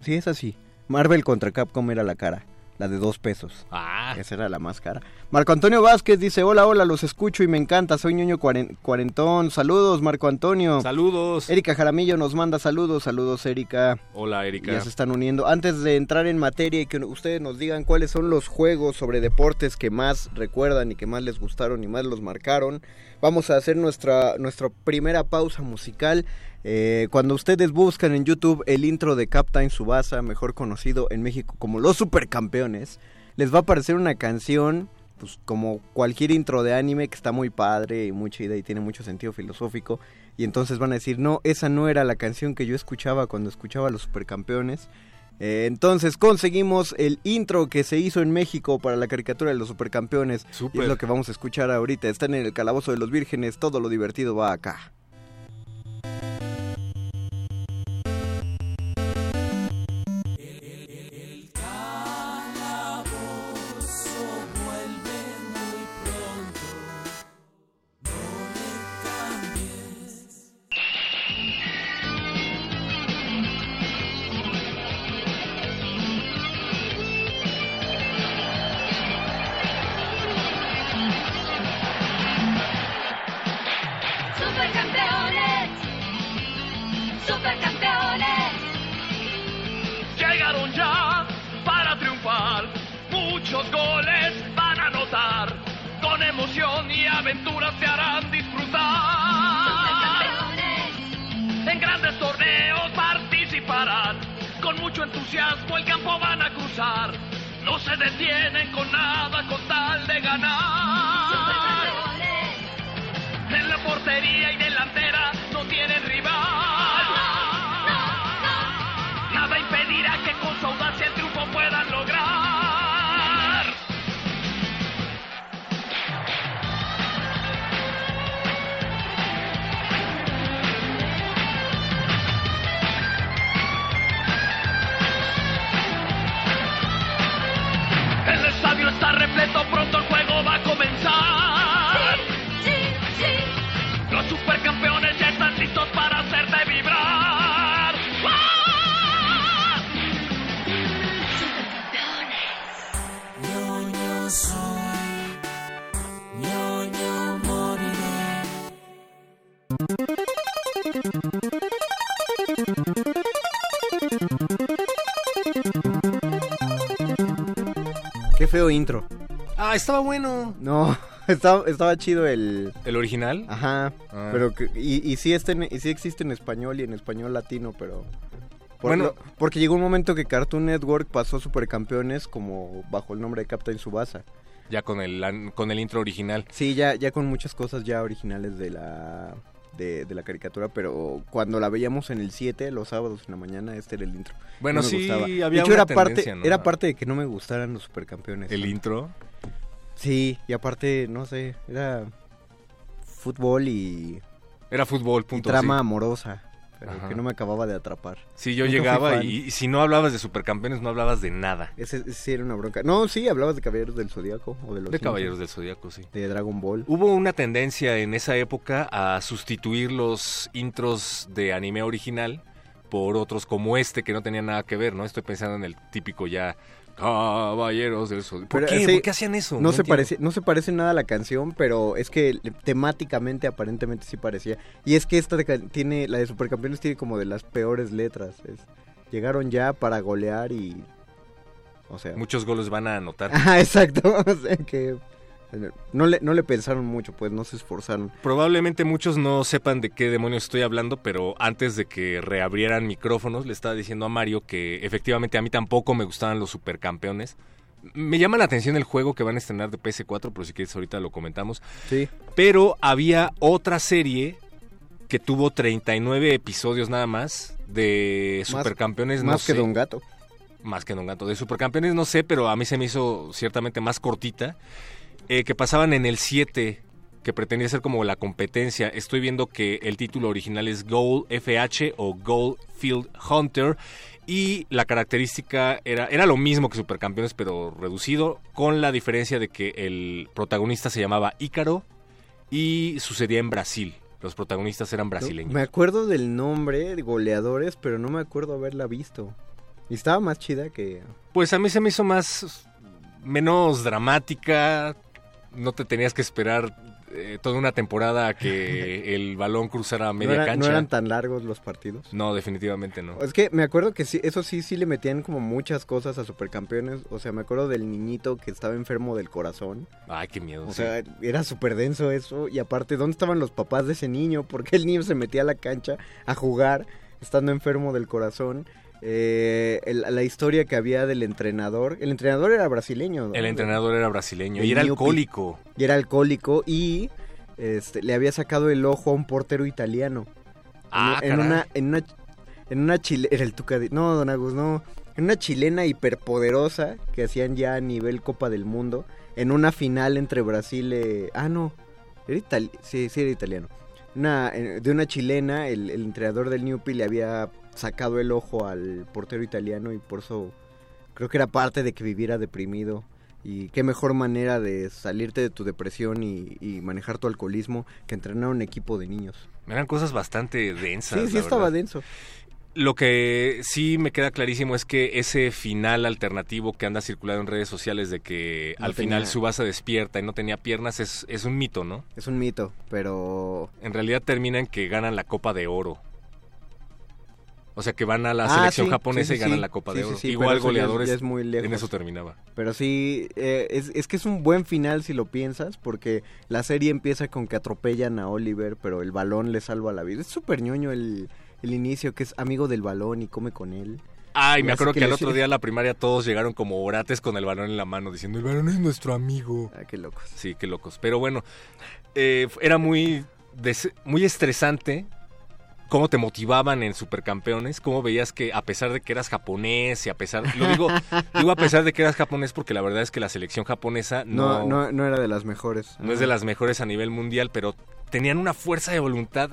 sí 0.00 0.14
es 0.14 0.28
así. 0.28 0.56
Marvel 0.88 1.24
contra 1.24 1.50
Capcom 1.52 1.90
era 1.90 2.02
la 2.04 2.14
cara, 2.16 2.44
la 2.78 2.88
de 2.88 2.98
dos 2.98 3.18
pesos. 3.18 3.66
Ah, 3.70 4.14
Esa 4.18 4.34
era 4.34 4.48
la 4.48 4.58
más 4.58 4.80
cara. 4.80 5.00
Marco 5.30 5.52
Antonio 5.52 5.80
Vázquez 5.82 6.18
dice, 6.18 6.42
hola, 6.42 6.66
hola, 6.66 6.84
los 6.84 7.02
escucho 7.04 7.42
y 7.42 7.48
me 7.48 7.56
encanta, 7.58 7.98
soy 7.98 8.14
ñoño 8.14 8.38
cuaren- 8.38 8.76
cuarentón. 8.82 9.50
Saludos, 9.50 10.02
Marco 10.02 10.28
Antonio. 10.28 10.80
saludos. 10.80 11.48
Erika 11.50 11.74
Jaramillo 11.74 12.16
nos 12.16 12.34
manda 12.34 12.58
saludos, 12.58 13.04
saludos 13.04 13.44
Erika. 13.46 13.98
Hola, 14.12 14.46
Erika. 14.46 14.72
Ya 14.72 14.80
se 14.80 14.88
están 14.88 15.10
uniendo. 15.10 15.46
Antes 15.46 15.82
de 15.82 15.96
entrar 15.96 16.26
en 16.26 16.38
materia 16.38 16.80
y 16.80 16.86
que 16.86 16.98
ustedes 16.98 17.40
nos 17.40 17.58
digan 17.58 17.84
cuáles 17.84 18.10
son 18.10 18.30
los 18.30 18.48
juegos 18.48 18.96
sobre 18.96 19.20
deportes 19.20 19.76
que 19.76 19.90
más 19.90 20.30
recuerdan 20.34 20.92
y 20.92 20.94
que 20.96 21.06
más 21.06 21.22
les 21.22 21.38
gustaron 21.38 21.82
y 21.84 21.86
más 21.88 22.04
los 22.04 22.20
marcaron, 22.20 22.82
vamos 23.20 23.50
a 23.50 23.56
hacer 23.56 23.76
nuestra, 23.76 24.36
nuestra 24.38 24.68
primera 24.84 25.24
pausa 25.24 25.62
musical. 25.62 26.26
Eh, 26.66 27.08
cuando 27.10 27.34
ustedes 27.34 27.72
buscan 27.72 28.14
en 28.14 28.24
YouTube 28.24 28.64
el 28.66 28.86
intro 28.86 29.16
de 29.16 29.26
Captain 29.26 29.68
Subasa, 29.68 30.22
mejor 30.22 30.54
conocido 30.54 31.08
en 31.10 31.22
México 31.22 31.54
como 31.58 31.78
Los 31.78 31.98
Supercampeones, 31.98 32.98
les 33.36 33.52
va 33.52 33.58
a 33.58 33.60
aparecer 33.60 33.96
una 33.96 34.14
canción, 34.14 34.88
pues 35.18 35.38
como 35.44 35.80
cualquier 35.92 36.30
intro 36.30 36.62
de 36.62 36.72
anime 36.72 37.08
que 37.08 37.16
está 37.16 37.32
muy 37.32 37.50
padre 37.50 38.06
y 38.06 38.12
muy 38.12 38.30
chida 38.30 38.56
y 38.56 38.62
tiene 38.62 38.80
mucho 38.80 39.02
sentido 39.02 39.34
filosófico. 39.34 40.00
Y 40.38 40.44
entonces 40.44 40.78
van 40.78 40.92
a 40.92 40.94
decir, 40.94 41.18
no, 41.18 41.42
esa 41.44 41.68
no 41.68 41.88
era 41.90 42.02
la 42.02 42.16
canción 42.16 42.54
que 42.54 42.64
yo 42.64 42.74
escuchaba 42.74 43.26
cuando 43.26 43.50
escuchaba 43.50 43.88
a 43.88 43.90
los 43.90 44.02
Supercampeones. 44.02 44.88
Eh, 45.40 45.66
entonces 45.66 46.16
conseguimos 46.16 46.94
el 46.96 47.18
intro 47.24 47.66
que 47.66 47.84
se 47.84 47.98
hizo 47.98 48.22
en 48.22 48.30
México 48.30 48.78
para 48.78 48.96
la 48.96 49.06
caricatura 49.06 49.50
de 49.50 49.58
los 49.58 49.68
Supercampeones. 49.68 50.46
Y 50.50 50.54
Súper. 50.54 50.82
es 50.82 50.88
lo 50.88 50.96
que 50.96 51.04
vamos 51.04 51.28
a 51.28 51.32
escuchar 51.32 51.70
ahorita. 51.70 52.08
Están 52.08 52.32
en 52.34 52.46
el 52.46 52.54
Calabozo 52.54 52.90
de 52.90 52.98
los 52.98 53.10
Vírgenes, 53.10 53.58
todo 53.58 53.80
lo 53.80 53.90
divertido 53.90 54.34
va 54.34 54.52
acá. 54.52 54.92
Feo 168.54 168.70
intro. 168.70 169.04
Ah, 169.56 169.74
estaba 169.74 169.98
bueno. 169.98 170.54
No, 170.60 170.96
estaba, 171.26 171.68
estaba 171.68 171.96
chido 171.96 172.24
el... 172.24 172.72
¿El 172.84 172.94
original? 172.94 173.44
Ajá, 173.48 173.92
Ah. 174.12 174.28
pero 174.32 174.54
que, 174.54 174.70
y, 174.76 175.02
y 175.10 175.16
sí 175.16 175.32
está 175.32 175.50
en- 175.50 175.64
y 175.68 175.80
sí 175.80 175.88
existe 175.90 176.22
en 176.22 176.30
español 176.30 176.78
y 176.78 176.84
en 176.84 176.92
español 176.92 177.32
latino, 177.32 177.72
pero... 177.76 178.04
por 178.80 178.90
Bueno. 178.90 179.04
lo- 179.06 179.14
porque 179.38 179.58
llegó 179.58 179.74
un 179.74 179.80
momento 179.80 180.14
que 180.14 180.24
Cartoon 180.24 180.66
Network 180.66 181.08
pasó 181.08 181.40
Supercampeones 181.40 182.28
como 182.28 182.84
bajo 182.92 183.12
el 183.14 183.20
nombre 183.20 183.42
de 183.42 183.46
Captain 183.48 183.76
Subasa. 183.80 184.22
Ya 184.70 184.82
con 184.82 185.00
el, 185.00 185.24
an- 185.24 185.50
con 185.50 185.72
el 185.72 185.80
intro 185.80 185.98
original. 185.98 186.44
Sí, 186.52 186.76
ya, 186.76 186.94
ya 186.94 187.10
con 187.10 187.26
muchas 187.26 187.56
cosas 187.56 187.82
ya 187.82 188.02
originales 188.04 188.56
de 188.56 188.70
la 188.70 189.34
de, 189.76 190.04
de 190.04 190.14
la 190.14 190.22
caricatura, 190.22 190.68
pero 190.68 191.22
cuando 191.30 191.60
la 191.60 191.68
veíamos 191.68 192.10
en 192.10 192.20
el 192.20 192.30
7, 192.30 192.70
los 192.70 192.88
sábados 192.88 193.22
en 193.26 193.32
la 193.32 193.36
mañana, 193.36 193.76
este 193.76 193.96
era 193.96 194.04
el 194.04 194.14
intro. 194.14 194.34
Bueno, 194.60 194.82
No 194.82 194.88
sí, 194.88 195.10
había 195.10 195.48
de 195.50 195.56
hecho, 195.58 195.66
una 195.66 195.74
era 195.74 195.86
parte, 195.86 196.34
era 196.44 196.62
parte 196.62 196.86
de 196.88 196.94
que 196.94 197.06
no 197.06 197.14
me 197.14 197.24
gustaran 197.24 197.72
los 197.72 197.82
supercampeones. 197.84 198.50
El 198.50 198.60
¿no? 198.62 198.66
intro. 198.66 199.10
Sí, 199.94 200.38
y 200.48 200.52
aparte, 200.52 201.06
no 201.08 201.24
sé, 201.26 201.54
era 201.68 202.04
fútbol 203.04 203.68
y, 203.68 204.20
Era 204.70 204.86
fútbol, 204.86 205.22
y 205.22 205.24
punto. 205.24 205.50
trama 205.50 205.76
sí. 205.76 205.80
amorosa, 205.80 206.42
pero 206.86 206.98
Ajá. 206.98 207.08
que 207.08 207.14
no 207.14 207.22
me 207.22 207.30
acababa 207.30 207.66
de 207.66 207.74
atrapar. 207.74 208.18
Sí, 208.34 208.54
yo 208.54 208.64
Nunca 208.64 208.76
llegaba 208.76 209.24
y, 209.24 209.44
y 209.46 209.50
si 209.50 209.68
no 209.68 209.80
hablabas 209.80 210.12
de 210.12 210.18
supercampeones, 210.18 210.80
no 210.80 210.88
hablabas 210.88 211.20
de 211.20 211.30
nada. 211.30 211.72
Ese, 211.76 211.98
ese 211.98 212.12
sí 212.12 212.32
era 212.32 212.44
una 212.44 212.54
bronca. 212.54 212.82
No, 212.82 213.08
sí, 213.08 213.28
hablabas 213.28 213.56
de 213.56 213.62
Caballeros 213.62 213.96
del 213.96 214.10
Zodíaco 214.10 214.56
o 214.66 214.74
de 214.74 214.80
los 214.80 214.90
De 214.90 214.98
Simpsons, 214.98 215.02
Caballeros 215.02 215.38
del 215.38 215.48
Zodíaco, 215.48 215.90
sí. 215.90 216.02
de 216.12 216.28
Dragon 216.28 216.60
Ball. 216.60 216.84
Hubo 216.86 217.14
una 217.14 217.32
tendencia 217.32 217.96
en 217.98 218.14
esa 218.14 218.36
época 218.36 218.88
a 218.90 219.20
sustituir 219.20 219.92
los 219.92 220.50
intros 220.52 221.28
de 221.30 221.52
anime 221.52 221.82
original 221.82 222.42
por 222.90 223.16
otros 223.16 223.46
como 223.46 223.76
este 223.76 224.02
que 224.02 224.12
no 224.12 224.22
tenían 224.22 224.46
nada 224.46 224.62
que 224.62 224.76
ver, 224.76 224.94
¿no? 224.94 225.04
Estoy 225.04 225.22
pensando 225.22 225.56
en 225.56 225.64
el 225.64 225.76
típico 225.90 226.26
ya 226.26 226.56
Caballeros 226.96 228.10
del 228.10 228.22
Zodíaco. 228.22 228.48
¿Por 228.48 228.64
Pero, 228.64 228.72
qué? 228.72 228.86
sí, 228.86 228.92
¿Por 228.92 229.02
qué 229.02 229.10
hacían 229.10 229.34
eso? 229.34 229.60
No, 229.60 229.72
se 229.72 229.82
entiendo. 229.82 229.88
parece, 229.88 230.16
no 230.20 230.30
se 230.30 230.42
parece 230.42 230.72
nada 230.72 230.90
a 230.90 230.94
la 230.94 231.04
canción, 231.04 231.52
pero 231.52 231.96
es 231.96 232.10
que 232.10 232.38
temáticamente 232.64 233.46
aparentemente 233.46 234.04
sí 234.06 234.16
parecía. 234.16 234.58
Y 234.84 234.94
es 234.94 235.06
que 235.06 235.18
esta 235.18 235.36
de 235.36 235.44
tiene, 235.58 236.08
la 236.08 236.18
de 236.18 236.26
Supercampeones 236.26 236.80
tiene 236.80 236.96
como 236.96 237.18
de 237.18 237.24
las 237.24 237.42
peores 237.42 237.90
letras. 237.92 238.36
es, 238.46 238.58
llegaron 239.10 239.50
ya 239.50 239.72
para 239.72 240.00
golear 240.00 240.52
y... 240.52 240.82
O 241.88 241.98
sea... 241.98 242.16
Muchos 242.16 242.44
goles 242.44 242.68
van 242.68 242.86
a 242.86 242.96
anotar. 242.96 243.32
Ajá, 243.34 243.60
exacto. 243.60 244.24
O 244.26 244.34
sea 244.34 244.56
que... 244.56 244.96
No 245.92 246.06
le, 246.06 246.18
no 246.20 246.34
le 246.34 246.42
pensaron 246.42 246.84
mucho, 246.84 247.12
pues 247.12 247.30
no 247.32 247.44
se 247.44 247.56
esforzaron. 247.56 248.10
Probablemente 248.22 248.84
muchos 248.84 249.16
no 249.16 249.44
sepan 249.44 249.80
de 249.80 249.90
qué 249.90 250.10
demonios 250.10 250.44
estoy 250.44 250.62
hablando, 250.62 250.96
pero 250.98 251.34
antes 251.38 251.76
de 251.76 251.86
que 251.86 252.20
reabrieran 252.20 252.86
micrófonos, 252.86 253.46
le 253.46 253.52
estaba 253.52 253.74
diciendo 253.74 254.06
a 254.06 254.08
Mario 254.08 254.40
que 254.46 254.84
efectivamente 254.84 255.38
a 255.38 255.42
mí 255.42 255.50
tampoco 255.50 255.94
me 255.94 256.04
gustaban 256.04 256.40
los 256.40 256.50
supercampeones. 256.50 257.36
Me 257.92 258.18
llama 258.18 258.38
la 258.38 258.44
atención 258.44 258.76
el 258.76 258.84
juego 258.84 259.14
que 259.14 259.22
van 259.22 259.34
a 259.34 259.38
estrenar 259.38 259.70
de 259.70 259.78
PS4, 259.78 260.32
pero 260.32 260.44
si 260.44 260.52
quieres 260.54 260.74
ahorita 260.74 261.00
lo 261.00 261.10
comentamos. 261.10 261.62
Sí. 261.88 262.08
Pero 262.34 262.76
había 262.80 263.32
otra 263.40 263.78
serie 263.78 264.36
que 265.08 265.18
tuvo 265.18 265.50
39 265.50 266.32
episodios 266.34 266.88
nada 266.88 267.06
más 267.06 267.54
de 267.68 268.38
Más- 268.40 268.48
supercampeones. 268.48 269.22
no 269.22 269.32
Más 269.32 269.46
que 269.46 269.52
sé. 269.52 269.58
Don 269.58 269.72
Gato. 269.74 270.00
Más 270.62 270.86
que 270.86 270.94
Nonganto. 270.94 271.26
De 271.26 271.36
Supercampeones 271.36 271.94
no 271.94 272.06
sé, 272.06 272.24
pero 272.24 272.48
a 272.48 272.56
mí 272.56 272.64
se 272.64 272.78
me 272.78 272.86
hizo 272.86 273.30
ciertamente 273.34 273.82
más 273.82 274.00
cortita. 274.00 274.56
Eh, 275.28 275.44
que 275.44 275.54
pasaban 275.54 275.92
en 275.92 276.06
el 276.06 276.18
7, 276.18 276.82
que 277.22 277.32
pretendía 277.32 277.68
ser 277.68 277.80
como 277.80 278.04
la 278.04 278.16
competencia. 278.16 278.88
Estoy 278.88 279.20
viendo 279.20 279.46
que 279.46 279.80
el 279.82 279.96
título 279.96 280.28
original 280.28 280.68
es 280.68 280.84
Goal 280.84 281.24
FH 281.30 281.94
o 281.96 282.14
Goal 282.14 282.56
Field 282.76 283.08
Hunter. 283.28 283.76
Y 284.26 284.66
la 284.70 284.84
característica 284.84 285.80
era, 285.84 286.06
era 286.06 286.26
lo 286.26 286.36
mismo 286.36 286.68
que 286.68 286.78
Supercampeones, 286.78 287.34
pero 287.34 287.74
reducido, 287.78 288.40
con 288.54 288.80
la 288.80 288.92
diferencia 288.92 289.38
de 289.38 289.48
que 289.48 289.74
el 289.76 290.28
protagonista 290.34 290.88
se 290.88 291.00
llamaba 291.00 291.34
Ícaro 291.38 291.82
y 292.50 292.96
sucedía 293.00 293.38
en 293.38 293.50
Brasil. 293.50 293.94
Los 294.22 294.34
protagonistas 294.34 294.90
eran 294.94 295.10
brasileños. 295.10 295.52
Me 295.52 295.60
acuerdo 295.60 296.06
del 296.06 296.34
nombre 296.34 296.96
de 296.96 297.02
goleadores, 297.02 297.76
pero 297.76 297.98
no 297.98 298.08
me 298.08 298.20
acuerdo 298.20 298.54
haberla 298.54 298.86
visto. 298.86 299.34
Y 299.90 299.94
estaba 299.94 300.18
más 300.20 300.38
chida 300.38 300.70
que... 300.70 301.02
Pues 301.34 301.52
a 301.52 301.58
mí 301.58 301.68
se 301.68 301.80
me 301.80 301.90
hizo 301.90 302.04
más 302.04 302.66
menos 303.22 303.84
dramática. 303.84 304.96
No 305.56 305.72
te 305.72 305.84
tenías 305.84 306.14
que 306.14 306.22
esperar 306.22 306.74
eh, 307.12 307.38
toda 307.40 307.56
una 307.58 307.70
temporada 307.72 308.26
a 308.28 308.34
que 308.34 309.14
el 309.14 309.36
balón 309.36 309.68
cruzara 309.68 310.06
No, 310.06 310.14
media 310.14 310.34
era- 310.34 310.46
cancha. 310.46 310.66
no 310.66 310.72
eran 310.72 310.88
tan 310.88 311.08
largos 311.08 311.44
los 311.44 311.60
partidos. 311.60 312.12
No, 312.12 312.34
definitivamente 312.34 313.02
no. 313.02 313.20
Es 313.20 313.32
que 313.32 313.50
me 313.52 313.62
acuerdo 313.62 313.92
que 313.94 314.04
sí, 314.04 314.20
eso 314.24 314.42
sí, 314.42 314.62
sí 314.62 314.76
le 314.76 314.86
metían 314.86 315.22
como 315.22 315.38
muchas 315.40 315.86
cosas 315.86 316.18
a 316.18 316.24
Supercampeones. 316.24 317.02
O 317.10 317.18
sea, 317.18 317.30
me 317.32 317.42
acuerdo 317.42 317.68
del 317.68 317.90
niñito 317.90 318.36
que 318.36 318.50
estaba 318.50 318.74
enfermo 318.74 319.16
del 319.16 319.30
corazón. 319.30 319.86
Ay, 320.08 320.28
qué 320.28 320.40
miedo. 320.40 320.64
O 320.66 320.70
sí. 320.72 320.82
sea, 320.82 321.02
era 321.22 321.44
súper 321.44 321.76
denso 321.76 322.10
eso. 322.10 322.48
Y 322.48 322.58
aparte, 322.58 322.96
¿dónde 322.96 323.12
estaban 323.12 323.38
los 323.38 323.50
papás 323.52 323.86
de 323.86 323.92
ese 323.92 324.08
niño? 324.08 324.42
Porque 324.48 324.76
el 324.76 324.86
niño 324.86 325.02
se 325.02 325.14
metía 325.14 325.42
a 325.42 325.44
la 325.44 325.54
cancha 325.54 325.96
a 326.26 326.34
jugar 326.34 326.86
estando 327.20 327.52
enfermo 327.52 327.92
del 327.92 328.08
corazón. 328.08 328.66
Eh, 329.06 329.80
el- 329.84 330.00
la 330.08 330.22
historia 330.22 330.64
que 330.64 330.76
había 330.76 331.04
del 331.06 331.22
entrenador. 331.22 331.98
El 332.00 332.10
entrenador 332.10 332.52
era 332.52 332.66
brasileño. 332.68 333.28
¿no? 333.28 333.34
el 333.34 333.44
entrenador 333.44 333.94
era 333.94 334.08
brasileño 334.08 334.62
El 334.62 334.68
y 334.68 334.72
era 334.72 334.80
alcohólico. 334.80 335.58
Y 335.76 335.84
era 335.84 335.94
alcohólico 335.94 336.62
y 336.66 337.10
este, 337.58 338.02
le 338.02 338.14
había 338.14 338.32
sacado 338.32 338.70
el 338.70 338.84
ojo 338.86 339.10
a 339.10 339.12
un 339.14 339.26
portero 339.26 339.66
italiano. 339.66 340.26
Ah, 340.90 341.18
en, 341.22 341.38
una 341.38 341.66
en 341.74 341.86
una 341.88 342.02
en 342.70 342.78
una 342.80 342.98
chile 342.98 343.28
era 343.30 343.44
el 343.44 343.52
Tuca 343.52 343.78
de- 343.78 343.90
no 343.90 344.14
don 344.14 344.30
Agus 344.30 344.54
no 344.54 344.82
en 345.16 345.24
una 345.24 345.36
chilena 345.36 345.84
hiperpoderosa 345.86 346.96
que 347.12 347.24
hacían 347.24 347.56
ya 347.56 347.74
a 347.74 347.80
nivel 347.80 348.22
Copa 348.22 348.48
del 348.48 348.64
Mundo 348.64 349.04
en 349.36 349.50
una 349.52 349.70
final 349.70 350.16
entre 350.16 350.40
Brasil 350.40 350.92
e- 350.94 351.30
ah 351.34 351.48
no 351.48 351.72
era 352.28 352.38
itali- 352.38 352.70
sí 352.80 353.08
sí 353.10 353.20
era 353.22 353.30
italiano 353.30 353.68
una 354.14 354.50
eh, 354.54 354.80
de 354.80 354.90
una 354.90 355.04
chilena 355.06 355.68
el, 355.68 355.90
el 355.90 356.04
entrenador 356.04 356.48
del 356.48 356.64
Newpi 356.64 356.94
le 356.94 357.04
había 357.04 357.50
sacado 357.76 358.20
el 358.20 358.32
ojo 358.32 358.66
al 358.66 359.06
portero 359.12 359.42
italiano 359.42 359.92
y 359.92 359.98
por 359.98 360.20
eso 360.20 360.52
creo 361.14 361.28
que 361.28 361.36
era 361.36 361.46
parte 361.46 361.82
de 361.82 361.92
que 361.92 362.04
viviera 362.04 362.38
deprimido 362.38 363.04
y 363.44 363.68
qué 363.68 363.82
mejor 363.82 364.14
manera 364.14 364.58
de 364.60 364.88
salirte 364.90 365.40
de 365.42 365.50
tu 365.50 365.64
depresión 365.64 366.22
y, 366.22 366.56
y 366.60 366.80
manejar 366.80 367.18
tu 367.18 367.26
alcoholismo 367.26 367.86
que 368.06 368.14
entrenar 368.14 368.44
a 368.44 368.48
un 368.48 368.62
equipo 368.62 368.96
de 368.98 369.06
niños. 369.06 369.36
Eran 369.68 369.86
cosas 369.86 370.12
bastante 370.12 370.72
densas. 370.74 371.20
Sí, 371.20 371.28
sí 371.28 371.38
estaba 371.38 371.64
verdad. 371.64 371.72
denso. 371.74 372.02
Lo 372.76 372.94
que 372.96 373.60
sí 373.62 373.98
me 373.98 374.10
queda 374.10 374.32
clarísimo 374.32 374.74
es 374.74 374.84
que 374.84 375.20
ese 375.20 375.52
final 375.52 376.06
alternativo 376.06 376.72
que 376.72 376.86
anda 376.86 377.00
circulando 377.02 377.42
en 377.42 377.46
redes 377.46 377.68
sociales 377.68 378.10
de 378.10 378.18
que 378.18 378.74
No 378.80 378.86
al 378.86 378.94
tenía- 378.96 379.10
final 379.18 379.26
Subasa 379.28 379.62
despierta 379.62 380.18
y 380.18 380.22
no 380.22 380.32
tenía 380.32 380.56
piernas 380.56 380.98
es, 380.98 381.24
es 381.28 381.44
un 381.44 381.56
mito, 381.56 381.84
¿no? 381.84 382.02
Es 382.16 382.26
un 382.26 382.36
mito, 382.38 382.72
pero... 382.90 383.70
En 383.80 383.92
realidad 383.92 384.22
termina 384.24 384.58
en 384.58 384.66
que 384.66 384.88
ganan 384.88 385.14
la 385.14 385.22
Copa 385.22 385.52
de 385.52 385.68
Oro. 385.68 385.98
O 387.76 387.82
sea 387.82 387.92
que 387.92 388.04
van 388.04 388.24
a 388.24 388.34
la 388.34 388.44
Ah, 388.44 388.48
selección 388.56 388.86
sí, 388.86 388.90
japonesa 388.90 389.28
sí, 389.32 389.34
y 389.34 389.38
ganan 389.38 389.60
la 389.60 389.68
Copa 389.68 389.94
de 389.94 390.04
Oro. 390.04 390.16
Igual 390.22 390.48
eso 390.48 390.52
ya 390.52 390.56
es- 390.56 390.62
goleadores. 390.62 391.08
ya 391.08 391.14
es 391.16 391.22
muy 391.22 391.42
lejos. 391.42 391.66
En 391.66 391.72
eso 391.74 391.88
terminaba. 391.88 392.36
Pero 392.54 392.72
sí, 392.72 393.28
eh, 393.34 393.66
es, 393.70 393.90
es 393.94 394.06
que 394.06 394.16
es 394.16 394.26
un 394.26 394.42
buen 394.44 394.64
final 394.64 395.02
si 395.02 395.12
lo 395.12 395.24
piensas, 395.26 395.76
porque 395.76 396.22
la 396.48 396.62
serie 396.62 396.90
empieza 396.90 397.26
con 397.28 397.48
que 397.48 397.56
atropellan 397.56 398.18
a 398.20 398.28
Oliver, 398.28 398.76
pero 398.76 399.02
el 399.02 399.10
balón 399.10 399.50
le 399.50 399.60
salva 399.60 399.92
la 399.92 400.04
vida. 400.04 400.20
Es 400.20 400.28
súper 400.28 400.62
ñoño 400.62 400.92
el, 400.92 401.28
el 401.62 401.74
inicio, 401.74 402.14
que 402.14 402.22
es 402.22 402.34
amigo 402.36 402.68
del 402.68 402.80
balón 402.82 403.22
y 403.22 403.26
come 403.26 403.50
con 403.50 403.72
él. 403.72 404.00
Ay, 404.36 404.62
me 404.64 404.72
acuerdo 404.72 404.92
que, 404.92 404.98
que 405.00 405.04
al 405.06 405.12
otro 405.12 405.32
día 405.32 405.44
en 405.44 405.50
la 405.50 405.60
primaria 405.60 405.94
todos 405.94 406.26
llegaron 406.26 406.52
como 406.54 406.82
orates 406.84 407.20
con 407.20 407.36
el 407.36 407.44
balón 407.44 407.70
en 407.70 407.76
la 407.76 407.84
mano 407.84 408.10
diciendo, 408.12 408.38
el 408.38 408.44
balón 408.44 408.68
es 408.68 408.78
nuestro 408.80 409.14
amigo. 409.14 409.70
Ah, 409.76 409.84
qué 409.84 409.96
locos. 409.96 410.22
Sí, 410.34 410.54
qué 410.56 410.66
locos. 410.66 410.98
Pero 411.00 411.18
bueno, 411.20 411.44
eh, 412.16 412.48
era 412.60 412.78
muy, 412.78 413.24
muy 414.04 414.24
estresante 414.24 415.06
cómo 415.94 416.08
te 416.08 416.18
motivaban 416.18 416.82
en 416.82 416.92
Supercampeones, 416.92 417.80
cómo 417.80 418.02
veías 418.02 418.32
que 418.32 418.52
a 418.52 418.62
pesar 418.62 418.92
de 418.92 419.00
que 419.00 419.12
eras 419.12 419.28
japonés 419.28 420.04
y 420.08 420.10
a 420.10 420.14
pesar, 420.14 420.42
lo 420.56 420.66
digo, 420.66 420.88
digo 421.38 421.52
a 421.52 421.54
pesar 421.54 421.84
de 421.84 421.92
que 421.92 422.02
eras 422.02 422.16
japonés 422.16 422.52
porque 422.52 422.74
la 422.74 422.82
verdad 422.82 423.00
es 423.00 423.12
que 423.12 423.20
la 423.20 423.28
selección 423.28 423.64
japonesa 423.64 424.24
No, 424.26 424.66
no, 424.66 424.66
no, 424.66 424.90
no 424.90 425.06
era 425.06 425.20
de 425.20 425.28
las 425.28 425.44
mejores. 425.44 425.96
no 426.00 426.12
es 426.12 426.18
de 426.18 426.26
las 426.26 426.42
mejores 426.42 426.80
a 426.80 426.84
nivel 426.84 427.10
mundial, 427.10 427.50
pero 427.52 427.76
tenían 428.10 428.38
una 428.38 428.54
fuerza 428.54 428.90
de 428.90 428.98
voluntad 428.98 429.50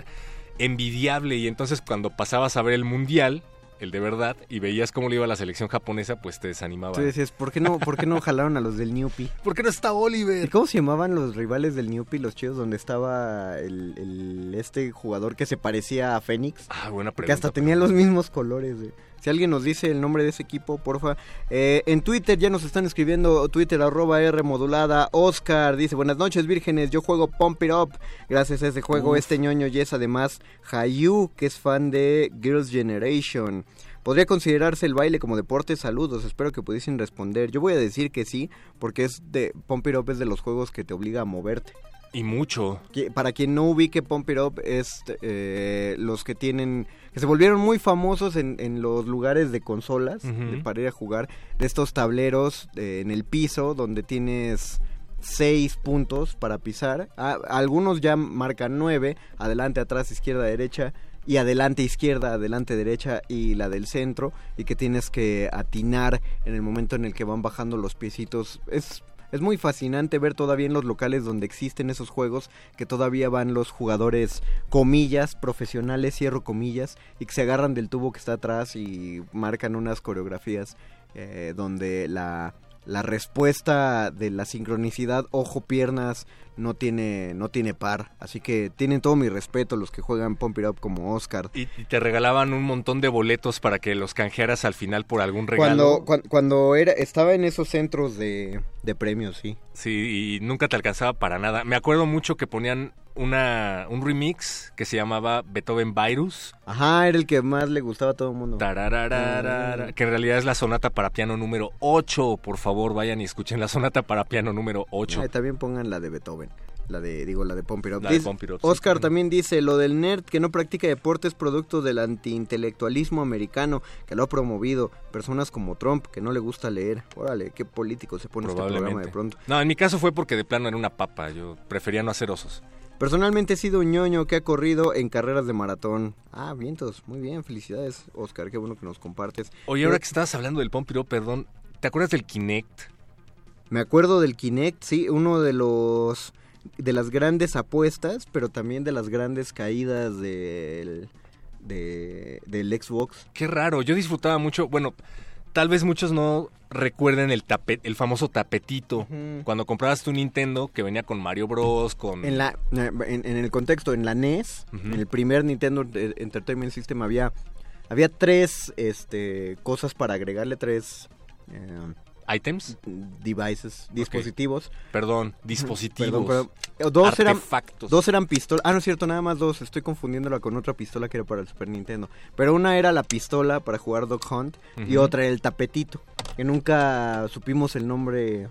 envidiable 0.57 1.35
y 1.35 1.47
entonces 1.47 1.79
cuando 1.79 2.09
pasabas 2.09 2.57
a 2.57 2.63
ver 2.63 2.73
el 2.73 2.85
mundial, 2.85 3.43
el 3.81 3.91
de 3.91 3.99
verdad, 3.99 4.37
y 4.47 4.59
veías 4.59 4.91
cómo 4.93 5.09
le 5.09 5.15
iba 5.15 5.25
a 5.25 5.27
la 5.27 5.35
selección 5.35 5.67
japonesa, 5.67 6.15
pues 6.21 6.39
te 6.39 6.47
desanimaba. 6.47 6.93
Tú 6.93 7.01
decías, 7.01 7.31
¿por 7.31 7.51
qué 7.51 7.59
no, 7.59 7.77
por 7.79 7.97
qué 7.97 8.05
no 8.05 8.21
jalaron 8.21 8.55
a 8.55 8.61
los 8.61 8.77
del 8.77 8.93
Newpi? 8.93 9.29
¿Por 9.43 9.53
qué 9.55 9.63
no 9.63 9.69
está 9.69 9.89
¿Y 9.89 9.91
Oliver? 9.95 10.49
cómo 10.49 10.67
se 10.67 10.77
llamaban 10.77 11.13
los 11.15 11.35
rivales 11.35 11.75
del 11.75 11.89
Newpi, 11.89 12.17
los 12.19 12.35
chidos, 12.35 12.55
donde 12.55 12.77
estaba 12.77 13.59
el, 13.59 13.93
el- 13.97 14.55
este 14.55 14.91
jugador 14.91 15.35
que 15.35 15.45
se 15.45 15.57
parecía 15.57 16.15
a 16.15 16.21
Fénix? 16.21 16.65
Ah, 16.69 16.89
buena 16.89 17.11
pregunta. 17.11 17.25
Que 17.25 17.33
hasta 17.33 17.51
tenía 17.51 17.75
los 17.75 17.91
mismos 17.91 18.29
colores. 18.29 18.77
güey. 18.77 18.91
Si 19.21 19.29
alguien 19.29 19.51
nos 19.51 19.63
dice 19.63 19.91
el 19.91 20.01
nombre 20.01 20.23
de 20.23 20.29
ese 20.29 20.41
equipo, 20.41 20.79
porfa. 20.79 21.15
Eh, 21.51 21.83
en 21.85 22.01
Twitter 22.01 22.39
ya 22.39 22.49
nos 22.49 22.63
están 22.63 22.85
escribiendo, 22.85 23.47
Twitter 23.49 23.79
arroba 23.81 24.21
R 24.21 24.41
modulada. 24.41 25.09
Oscar 25.11 25.75
dice, 25.77 25.95
buenas 25.95 26.17
noches 26.17 26.47
vírgenes, 26.47 26.89
yo 26.89 27.01
juego 27.01 27.27
Pump 27.27 27.61
It 27.61 27.71
Up. 27.71 27.91
Gracias 28.27 28.63
a 28.63 28.67
ese 28.67 28.81
juego, 28.81 29.11
Uf. 29.11 29.17
este 29.17 29.37
ñoño 29.37 29.67
y 29.67 29.79
es 29.79 29.93
además 29.93 30.39
Hayu, 30.71 31.29
que 31.35 31.45
es 31.45 31.59
fan 31.59 31.91
de 31.91 32.31
Girls' 32.41 32.71
Generation. 32.71 33.63
¿Podría 34.01 34.25
considerarse 34.25 34.87
el 34.87 34.95
baile 34.95 35.19
como 35.19 35.35
deporte? 35.35 35.75
Saludos, 35.75 36.25
espero 36.25 36.51
que 36.51 36.63
pudiesen 36.63 36.97
responder. 36.97 37.51
Yo 37.51 37.61
voy 37.61 37.73
a 37.73 37.77
decir 37.77 38.09
que 38.09 38.25
sí, 38.25 38.49
porque 38.79 39.03
es 39.03 39.21
de 39.31 39.53
Pump 39.67 39.85
It 39.85 39.95
Up 39.97 40.09
es 40.09 40.17
de 40.17 40.25
los 40.25 40.41
juegos 40.41 40.71
que 40.71 40.83
te 40.83 40.95
obliga 40.95 41.21
a 41.21 41.25
moverte. 41.25 41.73
Y 42.13 42.23
mucho. 42.23 42.81
Para 43.13 43.31
quien 43.31 43.55
no 43.55 43.63
ubique 43.69 44.01
Pump 44.03 44.29
It 44.29 44.37
Up 44.39 44.59
es 44.65 45.01
eh, 45.21 45.95
los 45.97 46.23
que 46.25 46.35
tienen 46.35 46.85
que 47.13 47.19
se 47.21 47.25
volvieron 47.25 47.59
muy 47.59 47.79
famosos 47.79 48.35
en, 48.35 48.57
en 48.59 48.81
los 48.81 49.05
lugares 49.05 49.51
de 49.51 49.61
consolas 49.61 50.21
de- 50.23 50.57
para 50.63 50.81
ir 50.81 50.87
a 50.87 50.91
jugar 50.91 51.29
de 51.57 51.65
estos 51.65 51.93
tableros 51.93 52.69
eh, 52.75 52.99
en 53.01 53.11
el 53.11 53.23
piso 53.23 53.73
donde 53.75 54.03
tienes 54.03 54.81
seis 55.21 55.77
puntos 55.77 56.35
para 56.35 56.57
pisar. 56.57 57.09
Algunos 57.15 58.01
ya 58.01 58.15
marcan 58.15 58.77
nueve 58.77 59.15
adelante 59.37 59.79
atrás 59.79 60.11
izquierda 60.11 60.43
derecha 60.43 60.93
y 61.27 61.37
adelante 61.37 61.83
izquierda 61.83 62.33
adelante 62.33 62.75
derecha 62.75 63.21
y 63.27 63.53
la 63.53 63.69
del 63.69 63.85
centro 63.85 64.33
y 64.57 64.63
que 64.63 64.75
tienes 64.75 65.11
que 65.11 65.49
atinar 65.53 66.19
en 66.45 66.55
el 66.55 66.61
momento 66.63 66.95
en 66.95 67.05
el 67.05 67.13
que 67.13 67.23
van 67.23 67.41
bajando 67.43 67.77
los 67.77 67.93
piecitos. 67.93 68.59
Es 68.71 69.03
es 69.31 69.41
muy 69.41 69.57
fascinante 69.57 70.19
ver 70.19 70.33
todavía 70.33 70.65
en 70.65 70.73
los 70.73 70.85
locales 70.85 71.23
donde 71.23 71.45
existen 71.45 71.89
esos 71.89 72.09
juegos 72.09 72.49
que 72.77 72.85
todavía 72.85 73.29
van 73.29 73.53
los 73.53 73.71
jugadores 73.71 74.43
comillas, 74.69 75.35
profesionales, 75.35 76.15
cierro 76.15 76.43
comillas, 76.43 76.97
y 77.19 77.25
que 77.25 77.33
se 77.33 77.41
agarran 77.41 77.73
del 77.73 77.89
tubo 77.89 78.11
que 78.11 78.19
está 78.19 78.33
atrás 78.33 78.75
y 78.75 79.23
marcan 79.31 79.75
unas 79.75 80.01
coreografías 80.01 80.77
eh, 81.13 81.53
donde 81.55 82.07
la, 82.07 82.55
la 82.85 83.01
respuesta 83.01 84.11
de 84.11 84.31
la 84.31 84.45
sincronicidad 84.45 85.25
ojo-piernas 85.31 86.27
no 86.57 86.73
tiene, 86.73 87.33
no 87.35 87.49
tiene 87.49 87.73
par. 87.73 88.11
Así 88.19 88.39
que 88.39 88.69
tienen 88.75 89.01
todo 89.01 89.15
mi 89.15 89.29
respeto 89.29 89.75
los 89.75 89.91
que 89.91 90.01
juegan 90.01 90.35
Pump 90.35 90.57
It 90.59 90.65
Up 90.67 90.79
como 90.79 91.13
Oscar. 91.13 91.49
Y, 91.53 91.61
y 91.77 91.85
te 91.87 91.99
regalaban 91.99 92.53
un 92.53 92.63
montón 92.63 93.01
de 93.01 93.07
boletos 93.07 93.59
para 93.59 93.79
que 93.79 93.95
los 93.95 94.13
canjearas 94.13 94.65
al 94.65 94.73
final 94.73 95.05
por 95.05 95.21
algún 95.21 95.47
regalo. 95.47 95.65
Cuando, 95.75 96.05
cuan- 96.05 96.23
cuando 96.29 96.75
era, 96.75 96.91
estaba 96.91 97.33
en 97.33 97.43
esos 97.43 97.69
centros 97.69 98.17
de, 98.17 98.61
de 98.83 98.95
premios, 98.95 99.37
sí. 99.37 99.57
Sí, 99.73 100.37
y 100.41 100.45
nunca 100.45 100.67
te 100.67 100.75
alcanzaba 100.75 101.13
para 101.13 101.39
nada. 101.39 101.63
Me 101.63 101.75
acuerdo 101.75 102.05
mucho 102.05 102.35
que 102.35 102.45
ponían 102.47 102.93
una, 103.15 103.87
un 103.89 104.05
remix 104.05 104.71
que 104.77 104.85
se 104.85 104.95
llamaba 104.95 105.43
Beethoven 105.45 105.93
Virus. 105.93 106.53
Ajá, 106.65 107.07
era 107.09 107.17
el 107.17 107.25
que 107.25 107.41
más 107.41 107.69
le 107.69 107.81
gustaba 107.81 108.11
a 108.11 108.13
todo 108.13 108.31
el 108.31 108.37
mundo. 108.37 108.57
Mm. 108.57 109.93
que 109.93 110.03
en 110.03 110.09
realidad 110.09 110.37
es 110.37 110.45
la 110.45 110.55
sonata 110.55 110.89
para 110.89 111.09
piano 111.09 111.35
número 111.37 111.71
8. 111.79 112.37
Por 112.37 112.57
favor, 112.57 112.93
vayan 112.93 113.19
y 113.21 113.25
escuchen 113.25 113.59
la 113.59 113.67
sonata 113.67 114.01
para 114.01 114.23
piano 114.23 114.53
número 114.53 114.85
8. 114.91 115.21
Ay, 115.23 115.29
también 115.29 115.57
pongan 115.57 115.89
la 115.89 115.99
de 115.99 116.09
Beethoven. 116.09 116.49
La 116.91 116.99
de, 116.99 117.25
digo, 117.25 117.43
la 117.45 117.55
de 117.55 117.63
Pump 117.63 117.85
It 117.85 117.93
Up. 117.95 118.03
La 118.03 118.09
de 118.09 118.15
Dice- 118.17 118.27
Pump 118.29 118.43
It 118.43 118.51
Up, 118.51 118.59
sí, 118.61 118.67
Oscar 118.67 118.99
también. 118.99 119.27
también 119.27 119.29
dice, 119.29 119.61
lo 119.61 119.77
del 119.77 119.99
nerd 119.99 120.23
que 120.25 120.39
no 120.39 120.51
practica 120.51 120.87
deportes 120.87 121.33
producto 121.33 121.81
del 121.81 121.99
antiintelectualismo 121.99 123.21
americano 123.21 123.81
que 124.05 124.15
lo 124.15 124.23
ha 124.23 124.27
promovido. 124.29 124.91
Personas 125.11 125.51
como 125.51 125.75
Trump, 125.75 126.05
que 126.07 126.21
no 126.21 126.31
le 126.31 126.39
gusta 126.39 126.69
leer. 126.69 127.03
Órale, 127.15 127.51
qué 127.51 127.65
político 127.65 128.19
se 128.19 128.27
pone 128.29 128.47
este 128.47 128.61
programa 128.61 129.01
de 129.01 129.07
pronto. 129.07 129.37
No, 129.47 129.59
en 129.61 129.67
mi 129.67 129.75
caso 129.75 129.99
fue 129.99 130.11
porque 130.11 130.35
de 130.35 130.43
plano 130.43 130.67
era 130.67 130.77
una 130.77 130.89
papa. 130.89 131.29
Yo 131.31 131.55
prefería 131.67 132.03
no 132.03 132.11
hacer 132.11 132.29
osos. 132.31 132.61
Personalmente 132.97 133.53
he 133.53 133.57
sido 133.57 133.79
un 133.79 133.91
ñoño 133.91 134.27
que 134.27 134.35
ha 134.35 134.41
corrido 134.41 134.93
en 134.93 135.09
carreras 135.09 135.47
de 135.47 135.53
maratón. 135.53 136.13
Ah, 136.31 136.53
vientos, 136.55 137.01
muy 137.07 137.19
bien, 137.19 137.43
felicidades, 137.43 138.03
Oscar, 138.13 138.51
qué 138.51 138.57
bueno 138.59 138.75
que 138.75 138.85
nos 138.85 138.99
compartes. 138.99 139.51
Oye, 139.65 139.85
ahora 139.85 139.97
que 139.97 140.05
estabas 140.05 140.35
hablando 140.35 140.59
del 140.59 140.69
Pompiro, 140.69 141.03
perdón, 141.03 141.47
¿te 141.79 141.87
acuerdas 141.87 142.11
del 142.11 142.25
Kinect? 142.25 142.91
Me 143.69 143.79
acuerdo 143.79 144.21
del 144.21 144.35
Kinect, 144.35 144.83
sí, 144.83 145.09
uno 145.09 145.39
de 145.41 145.53
los 145.53 146.33
de 146.77 146.93
las 146.93 147.09
grandes 147.09 147.55
apuestas, 147.55 148.27
pero 148.31 148.49
también 148.49 148.83
de 148.83 148.91
las 148.91 149.09
grandes 149.09 149.53
caídas 149.53 150.19
del 150.19 151.09
de, 151.59 152.41
del 152.45 152.81
Xbox. 152.81 153.27
Qué 153.33 153.47
raro, 153.47 153.81
yo 153.81 153.95
disfrutaba 153.95 154.37
mucho, 154.37 154.67
bueno, 154.67 154.93
tal 155.53 155.69
vez 155.69 155.83
muchos 155.83 156.11
no 156.11 156.49
recuerden 156.69 157.31
el 157.31 157.43
tapet, 157.43 157.81
el 157.83 157.95
famoso 157.95 158.29
tapetito. 158.29 159.07
Cuando 159.43 159.65
comprabas 159.65 160.03
tu 160.03 160.11
Nintendo 160.11 160.69
que 160.69 160.83
venía 160.83 161.03
con 161.03 161.19
Mario 161.19 161.47
Bros, 161.47 161.95
con 161.95 162.23
En 162.25 162.37
la 162.37 162.57
en, 162.71 163.25
en 163.25 163.37
el 163.37 163.51
contexto 163.51 163.93
en 163.93 164.05
la 164.05 164.15
NES, 164.15 164.65
en 164.71 164.93
el 164.93 165.07
primer 165.07 165.43
Nintendo 165.43 165.85
Entertainment 165.93 166.71
System 166.71 167.01
había 167.01 167.33
había 167.89 168.07
tres 168.07 168.73
este 168.77 169.57
cosas 169.63 169.93
para 169.93 170.13
agregarle 170.13 170.55
tres 170.55 171.09
eh, 171.51 171.93
items, 172.27 172.77
devices, 173.23 173.89
dispositivos. 173.91 174.71
perdón, 174.91 175.35
dispositivos, 175.43 176.25
Perdón, 176.25 176.25
perdón. 176.77 176.93
Dos 176.93 177.19
eran, 177.19 177.39
dos 177.89 178.07
eran 178.07 178.25
pistolas. 178.25 178.61
Ah, 178.65 178.71
no 178.71 178.79
es 178.79 178.83
cierto, 178.83 179.05
nada 179.07 179.21
más 179.21 179.37
dos. 179.37 179.61
Estoy 179.61 179.81
confundiéndola 179.81 180.39
con 180.39 180.55
otra 180.57 180.73
pistola 180.73 181.09
que 181.09 181.17
era 181.17 181.25
para 181.25 181.41
el 181.41 181.47
Super 181.47 181.67
Nintendo. 181.67 182.09
Pero 182.35 182.53
una 182.55 182.77
era 182.77 182.91
la 182.91 183.03
pistola 183.03 183.59
para 183.59 183.77
jugar 183.77 184.07
Dog 184.07 184.21
Hunt 184.31 184.57
y 184.87 184.97
otra 184.97 185.23
era 185.23 185.31
el 185.33 185.41
tapetito. 185.41 186.01
Que 186.35 186.43
nunca 186.43 187.27
supimos 187.29 187.75
el 187.75 187.87
nombre. 187.87 188.49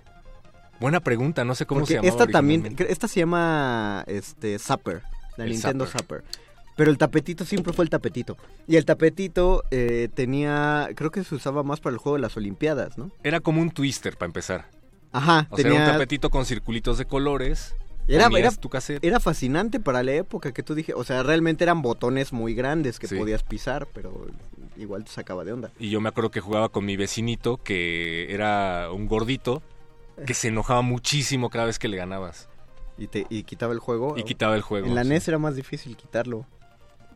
Buena 0.81 1.01
pregunta, 1.01 1.45
no 1.45 1.55
sé 1.55 1.67
cómo 1.67 1.81
Porque 1.81 1.95
se 1.95 1.97
llama. 1.97 2.09
esta 2.09 2.27
también, 2.27 2.77
esta 2.89 3.07
se 3.09 3.21
llama 3.21 4.05
este 4.07 4.59
Zapper, 4.59 5.03
la 5.37 5.45
El 5.45 5.51
Nintendo 5.51 5.87
Zapper. 5.87 6.23
Zapper. 6.23 6.50
Pero 6.81 6.91
el 6.91 6.97
tapetito 6.97 7.45
siempre 7.45 7.75
fue 7.75 7.85
el 7.85 7.91
tapetito. 7.91 8.39
Y 8.67 8.77
el 8.77 8.87
tapetito 8.87 9.65
eh, 9.71 10.09
tenía, 10.15 10.89
creo 10.97 11.11
que 11.11 11.23
se 11.25 11.35
usaba 11.35 11.63
más 11.63 11.79
para 11.79 11.93
el 11.93 11.99
juego 11.99 12.17
de 12.17 12.23
las 12.23 12.39
Olimpiadas, 12.39 12.97
¿no? 12.97 13.11
Era 13.23 13.41
como 13.41 13.61
un 13.61 13.71
twister 13.71 14.17
para 14.17 14.29
empezar. 14.29 14.71
Ajá, 15.13 15.47
O 15.51 15.57
sea, 15.57 15.63
tenía, 15.65 15.81
era 15.83 15.89
un 15.91 15.93
tapetito 15.99 16.31
con 16.31 16.47
circulitos 16.47 16.97
de 16.97 17.05
colores. 17.05 17.77
Era- 18.09 18.29
era- 18.35 18.51
tu 18.53 18.71
era 19.03 19.21
fascinante 19.21 19.79
para 19.79 20.03
la 20.03 20.13
época 20.13 20.53
que 20.53 20.63
tú 20.63 20.75
dije, 20.75 20.95
o 20.95 21.05
sea, 21.05 21.23
realmente 21.23 21.65
eran 21.65 21.83
botones 21.83 22.33
muy 22.33 22.55
grandes 22.55 22.99
que 22.99 23.09
Sí. 23.09 23.17
podías 23.19 23.43
pisar, 23.43 23.87
pero 23.93 24.29
igual 24.79 25.05
te 25.05 25.11
sacaba 25.11 25.45
de 25.45 25.53
onda. 25.53 25.71
Y 25.79 25.91
yo 25.91 26.01
me 26.01 26.09
acuerdo 26.09 26.31
que 26.31 26.41
jugaba 26.41 26.71
con 26.71 26.87
mi 26.87 26.97
vecinito, 26.97 27.59
que 27.59 28.33
era 28.33 28.91
un 28.91 29.07
gordito, 29.07 29.61
que 30.27 30.33
se 30.33 30.49
enojaba 30.49 30.81
muchísimo 30.81 31.51
cada 31.51 31.67
vez 31.67 31.79
que 31.79 31.89
le 31.89 31.99
ganabas. 31.99 32.49
Y 32.97 33.07
te 33.07 33.27
y 33.29 33.43
quitaba 33.43 33.75
el 33.75 33.81
juego. 33.81 34.17
Y 34.17 34.23
quitaba 34.23 34.55
el 34.57 34.63
juego. 34.63 34.87
En 34.87 34.95
la 34.95 35.03
sí. 35.03 35.11
NES 35.11 35.29
era 35.29 35.37
más 35.37 35.55
difícil 35.57 35.95
quitarlo. 35.99 36.47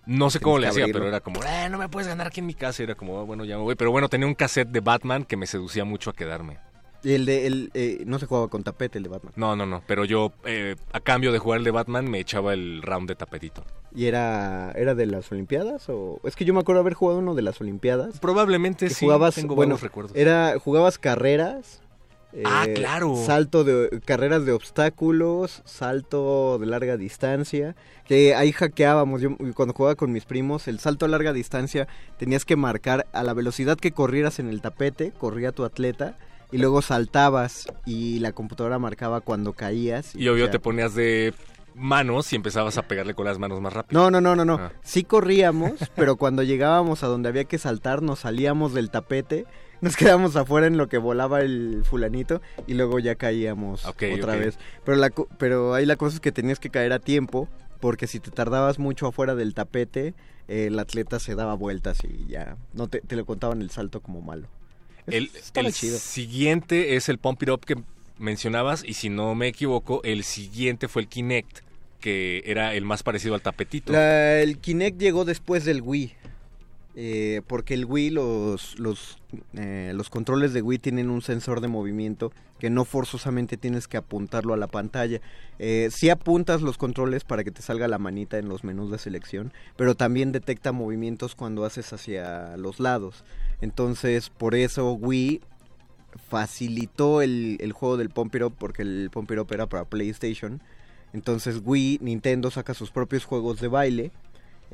No 0.07 0.31
sé 0.31 0.41
cómo 0.41 0.59
le 0.59 0.69
hacía, 0.69 0.85
abrirlo. 0.85 1.01
pero 1.01 1.09
era 1.09 1.21
como, 1.21 1.43
eh, 1.45 1.69
no 1.71 1.79
me 1.79 1.89
puedes 1.89 2.09
ganar 2.09 2.27
aquí 2.27 2.41
en 2.41 2.47
mi 2.47 2.55
casa. 2.55 2.83
Y 2.83 2.85
era 2.85 2.95
como, 2.95 3.19
"Ah, 3.21 3.25
bueno, 3.25 3.45
ya 3.45 3.57
me 3.57 3.63
voy. 3.63 3.75
Pero 3.75 3.91
bueno, 3.91 4.09
tenía 4.09 4.27
un 4.27 4.35
cassette 4.35 4.69
de 4.69 4.81
Batman 4.81 5.25
que 5.25 5.37
me 5.37 5.47
seducía 5.47 5.85
mucho 5.85 6.11
a 6.11 6.13
quedarme. 6.15 6.59
Y 7.03 7.13
el 7.13 7.27
de 7.27 7.47
el, 7.47 7.71
eh, 7.75 8.03
no 8.07 8.19
se 8.19 8.25
jugaba 8.25 8.49
con 8.49 8.63
tapete 8.65 8.97
el 8.97 9.05
de 9.05 9.11
Batman. 9.11 9.35
No, 9.37 9.55
no, 9.57 9.67
no. 9.67 9.83
Pero 9.87 10.07
yo, 10.07 10.33
eh, 10.47 10.77
a 10.93 11.01
cambio 11.01 11.33
de 11.33 11.39
jugar 11.39 11.59
el 11.59 11.65
de 11.65 11.71
Batman, 11.71 12.11
me 12.11 12.19
echaba 12.19 12.55
el 12.55 12.81
round 12.83 13.09
de 13.09 13.15
tapetito. 13.15 13.63
¿Y 13.95 14.07
era 14.07 14.73
era 14.75 14.95
de 14.95 15.05
las 15.07 15.31
Olimpiadas 15.31 15.89
o 15.91 16.19
es 16.25 16.35
que 16.35 16.45
yo 16.47 16.55
me 16.55 16.61
acuerdo 16.61 16.81
haber 16.81 16.95
jugado 16.95 17.19
uno 17.19 17.35
de 17.35 17.43
las 17.43 17.61
Olimpiadas? 17.61 18.19
Probablemente 18.21 18.89
que 18.89 18.95
sí. 18.95 19.05
jugabas, 19.05 19.35
tengo 19.35 19.55
bueno, 19.55 19.69
buenos 19.75 19.83
recuerdos. 19.83 20.17
era 20.17 20.59
jugabas 20.59 20.99
carreras. 20.99 21.83
Ah, 22.45 22.65
eh, 22.67 22.75
claro. 22.75 23.17
Salto 23.25 23.63
de 23.65 24.01
carreras 24.05 24.45
de 24.45 24.53
obstáculos, 24.53 25.63
salto 25.65 26.59
de 26.59 26.67
larga 26.67 26.97
distancia, 26.97 27.77
que 28.07 28.35
ahí 28.35 28.53
hackeábamos. 28.53 29.21
Yo 29.21 29.37
cuando 29.55 29.75
jugaba 29.75 29.95
con 29.95 30.13
mis 30.13 30.25
primos, 30.25 30.67
el 30.67 30.81
salto 30.81 31.07
a 31.07 31.09
larga 31.09 31.33
distancia 31.33 31.87
tenías 32.19 32.45
que 32.45 32.57
marcar 32.57 33.07
a 33.13 33.23
la 33.23 33.35
velocidad 33.35 33.77
que 33.77 33.93
corrieras 33.93 34.39
en 34.39 34.49
el 34.49 34.61
tapete, 34.61 35.13
corría 35.13 35.53
tu 35.53 35.65
atleta 35.65 36.17
y 36.51 36.59
luego 36.59 36.83
saltabas 36.83 37.67
y 37.85 38.19
la 38.21 38.33
computadora 38.33 38.79
marcaba 38.79 39.21
cuando 39.21 39.53
caías. 39.53 40.15
Y 40.15 40.29
obvio 40.29 40.45
sea, 40.45 40.53
te 40.53 40.61
ponías 40.61 40.95
de 40.95 41.35
manos 41.75 42.33
y 42.33 42.37
empezabas 42.37 42.79
a 42.79 42.83
pegarle 42.83 43.15
con 43.15 43.27
las 43.27 43.39
manos 43.39 43.61
más 43.61 43.73
rápido. 43.73 44.01
No, 44.01 44.11
no, 44.11 44.21
no, 44.21 44.37
no, 44.37 44.45
no. 44.45 44.55
Ah. 44.55 44.73
Sí 44.83 45.05
corríamos, 45.05 45.73
pero 45.97 46.17
cuando 46.17 46.43
llegábamos 46.43 47.03
a 47.03 47.09
donde 47.09 47.29
había 47.29 47.45
que 47.45 47.59
saltar, 47.59 48.03
nos 48.03 48.21
salíamos 48.21 48.75
del 48.75 48.91
tapete, 48.91 49.47
nos 49.81 49.97
quedábamos 49.97 50.37
afuera 50.37 50.67
en 50.67 50.77
lo 50.77 50.89
que 50.89 50.99
volaba 50.99 51.41
el 51.43 51.83
fulanito 51.85 52.41
y 52.67 52.75
luego 52.75 52.99
ya 52.99 53.15
caíamos 53.15 53.85
otra 53.85 54.37
vez. 54.37 54.59
Pero, 54.85 54.97
la, 54.99 55.11
pero 55.39 55.75
ahí 55.75 55.87
la 55.87 55.97
cosa 55.97 56.17
es 56.17 56.21
que 56.21 56.33
tenías 56.33 56.59
que 56.61 56.71
caer 56.71 56.93
a 56.93 56.99
tiempo, 56.99 57.49
porque 57.81 58.07
si 58.07 58.21
te 58.21 58.31
tardabas 58.31 58.79
mucho 58.79 59.07
afuera 59.07 59.35
del 59.35 59.55
tapete, 59.55 60.15
eh, 60.49 60.67
el 60.67 60.79
atleta 60.79 61.19
se 61.21 61.35
daba 61.35 61.55
vueltas 61.55 61.99
y 62.05 62.27
ya 62.31 62.57
no 62.73 62.89
te, 62.89 63.01
te 63.01 63.17
lo 63.17 63.25
contaban 63.27 63.61
el 63.63 63.71
salto 63.71 64.01
como 64.01 64.21
malo. 64.21 64.49
El, 65.07 65.31
el 65.55 65.73
chido. 65.75 65.99
siguiente 65.99 66.97
es 66.97 67.09
el 67.11 67.19
Pump 67.19 67.43
It 67.43 67.51
Up 67.51 67.61
que 67.67 67.77
mencionabas 68.19 68.83
y 68.85 68.95
si 68.95 69.11
no 69.11 69.35
me 69.35 69.49
equivoco, 69.49 70.01
el 70.05 70.25
siguiente 70.25 70.89
fue 70.89 71.03
el 71.03 71.09
Kinect, 71.09 71.59
que 72.01 72.43
era 72.47 72.75
el 72.75 72.85
más 72.85 73.03
parecido 73.03 73.35
al 73.35 73.43
tapetito. 73.43 73.93
La- 73.93 74.41
el 74.41 74.59
Kinect 74.59 74.99
llegó 74.99 75.25
después 75.25 75.65
del 75.65 75.83
Wii. 75.83 76.15
Eh, 76.97 77.43
porque 77.47 77.75
el 77.75 77.87
Wii, 77.87 78.11
los, 78.11 78.79
los, 78.79 79.19
eh, 79.55 79.93
los 79.95 80.11
controles 80.11 80.53
de 80.53 80.63
Wii 80.63 80.79
tienen 80.79 81.11
un 81.11 81.23
sensor 81.23 81.61
de 81.61 81.69
movimiento 81.69 82.33
que 82.61 82.71
no 82.71 82.85
forzosamente 82.85 83.57
tienes 83.57 83.89
que 83.89 83.97
apuntarlo 83.97 84.55
a 84.55 84.57
la 84.57 84.69
pantalla. 84.69 85.21
Eh, 85.59 85.89
sí 85.91 86.09
apuntas 86.11 86.63
los 86.63 86.79
controles 86.79 87.25
para 87.25 87.43
que 87.43 87.51
te 87.51 87.63
salga 87.63 87.89
la 87.89 87.99
manita 87.99 88.39
en 88.39 88.49
los 88.49 88.63
menús 88.63 88.91
de 88.91 88.99
selección, 88.99 89.53
pero 89.77 89.97
también 89.97 90.31
detecta 90.31 90.73
movimientos 90.73 91.35
cuando 91.35 91.65
haces 91.65 91.93
hacia 91.93 92.57
los 92.57 92.79
lados. 92.79 93.25
Entonces, 93.61 94.31
por 94.31 94.55
eso 94.55 94.93
Wii 94.93 95.41
facilitó 96.29 97.23
el, 97.23 97.57
el 97.61 97.73
juego 97.73 97.97
del 97.97 98.11
Pump 98.11 98.37
It 98.37 98.43
Up 98.43 98.55
porque 98.57 98.83
el 98.83 99.11
Pump 99.11 99.31
It 99.33 99.39
Up 99.39 99.53
era 99.53 99.67
para 99.67 99.85
PlayStation. 99.85 100.63
Entonces 101.13 101.61
Wii, 101.65 101.99
Nintendo 102.03 102.51
saca 102.51 102.75
sus 102.75 102.91
propios 102.91 103.25
juegos 103.25 103.61
de 103.61 103.69
baile, 103.69 104.11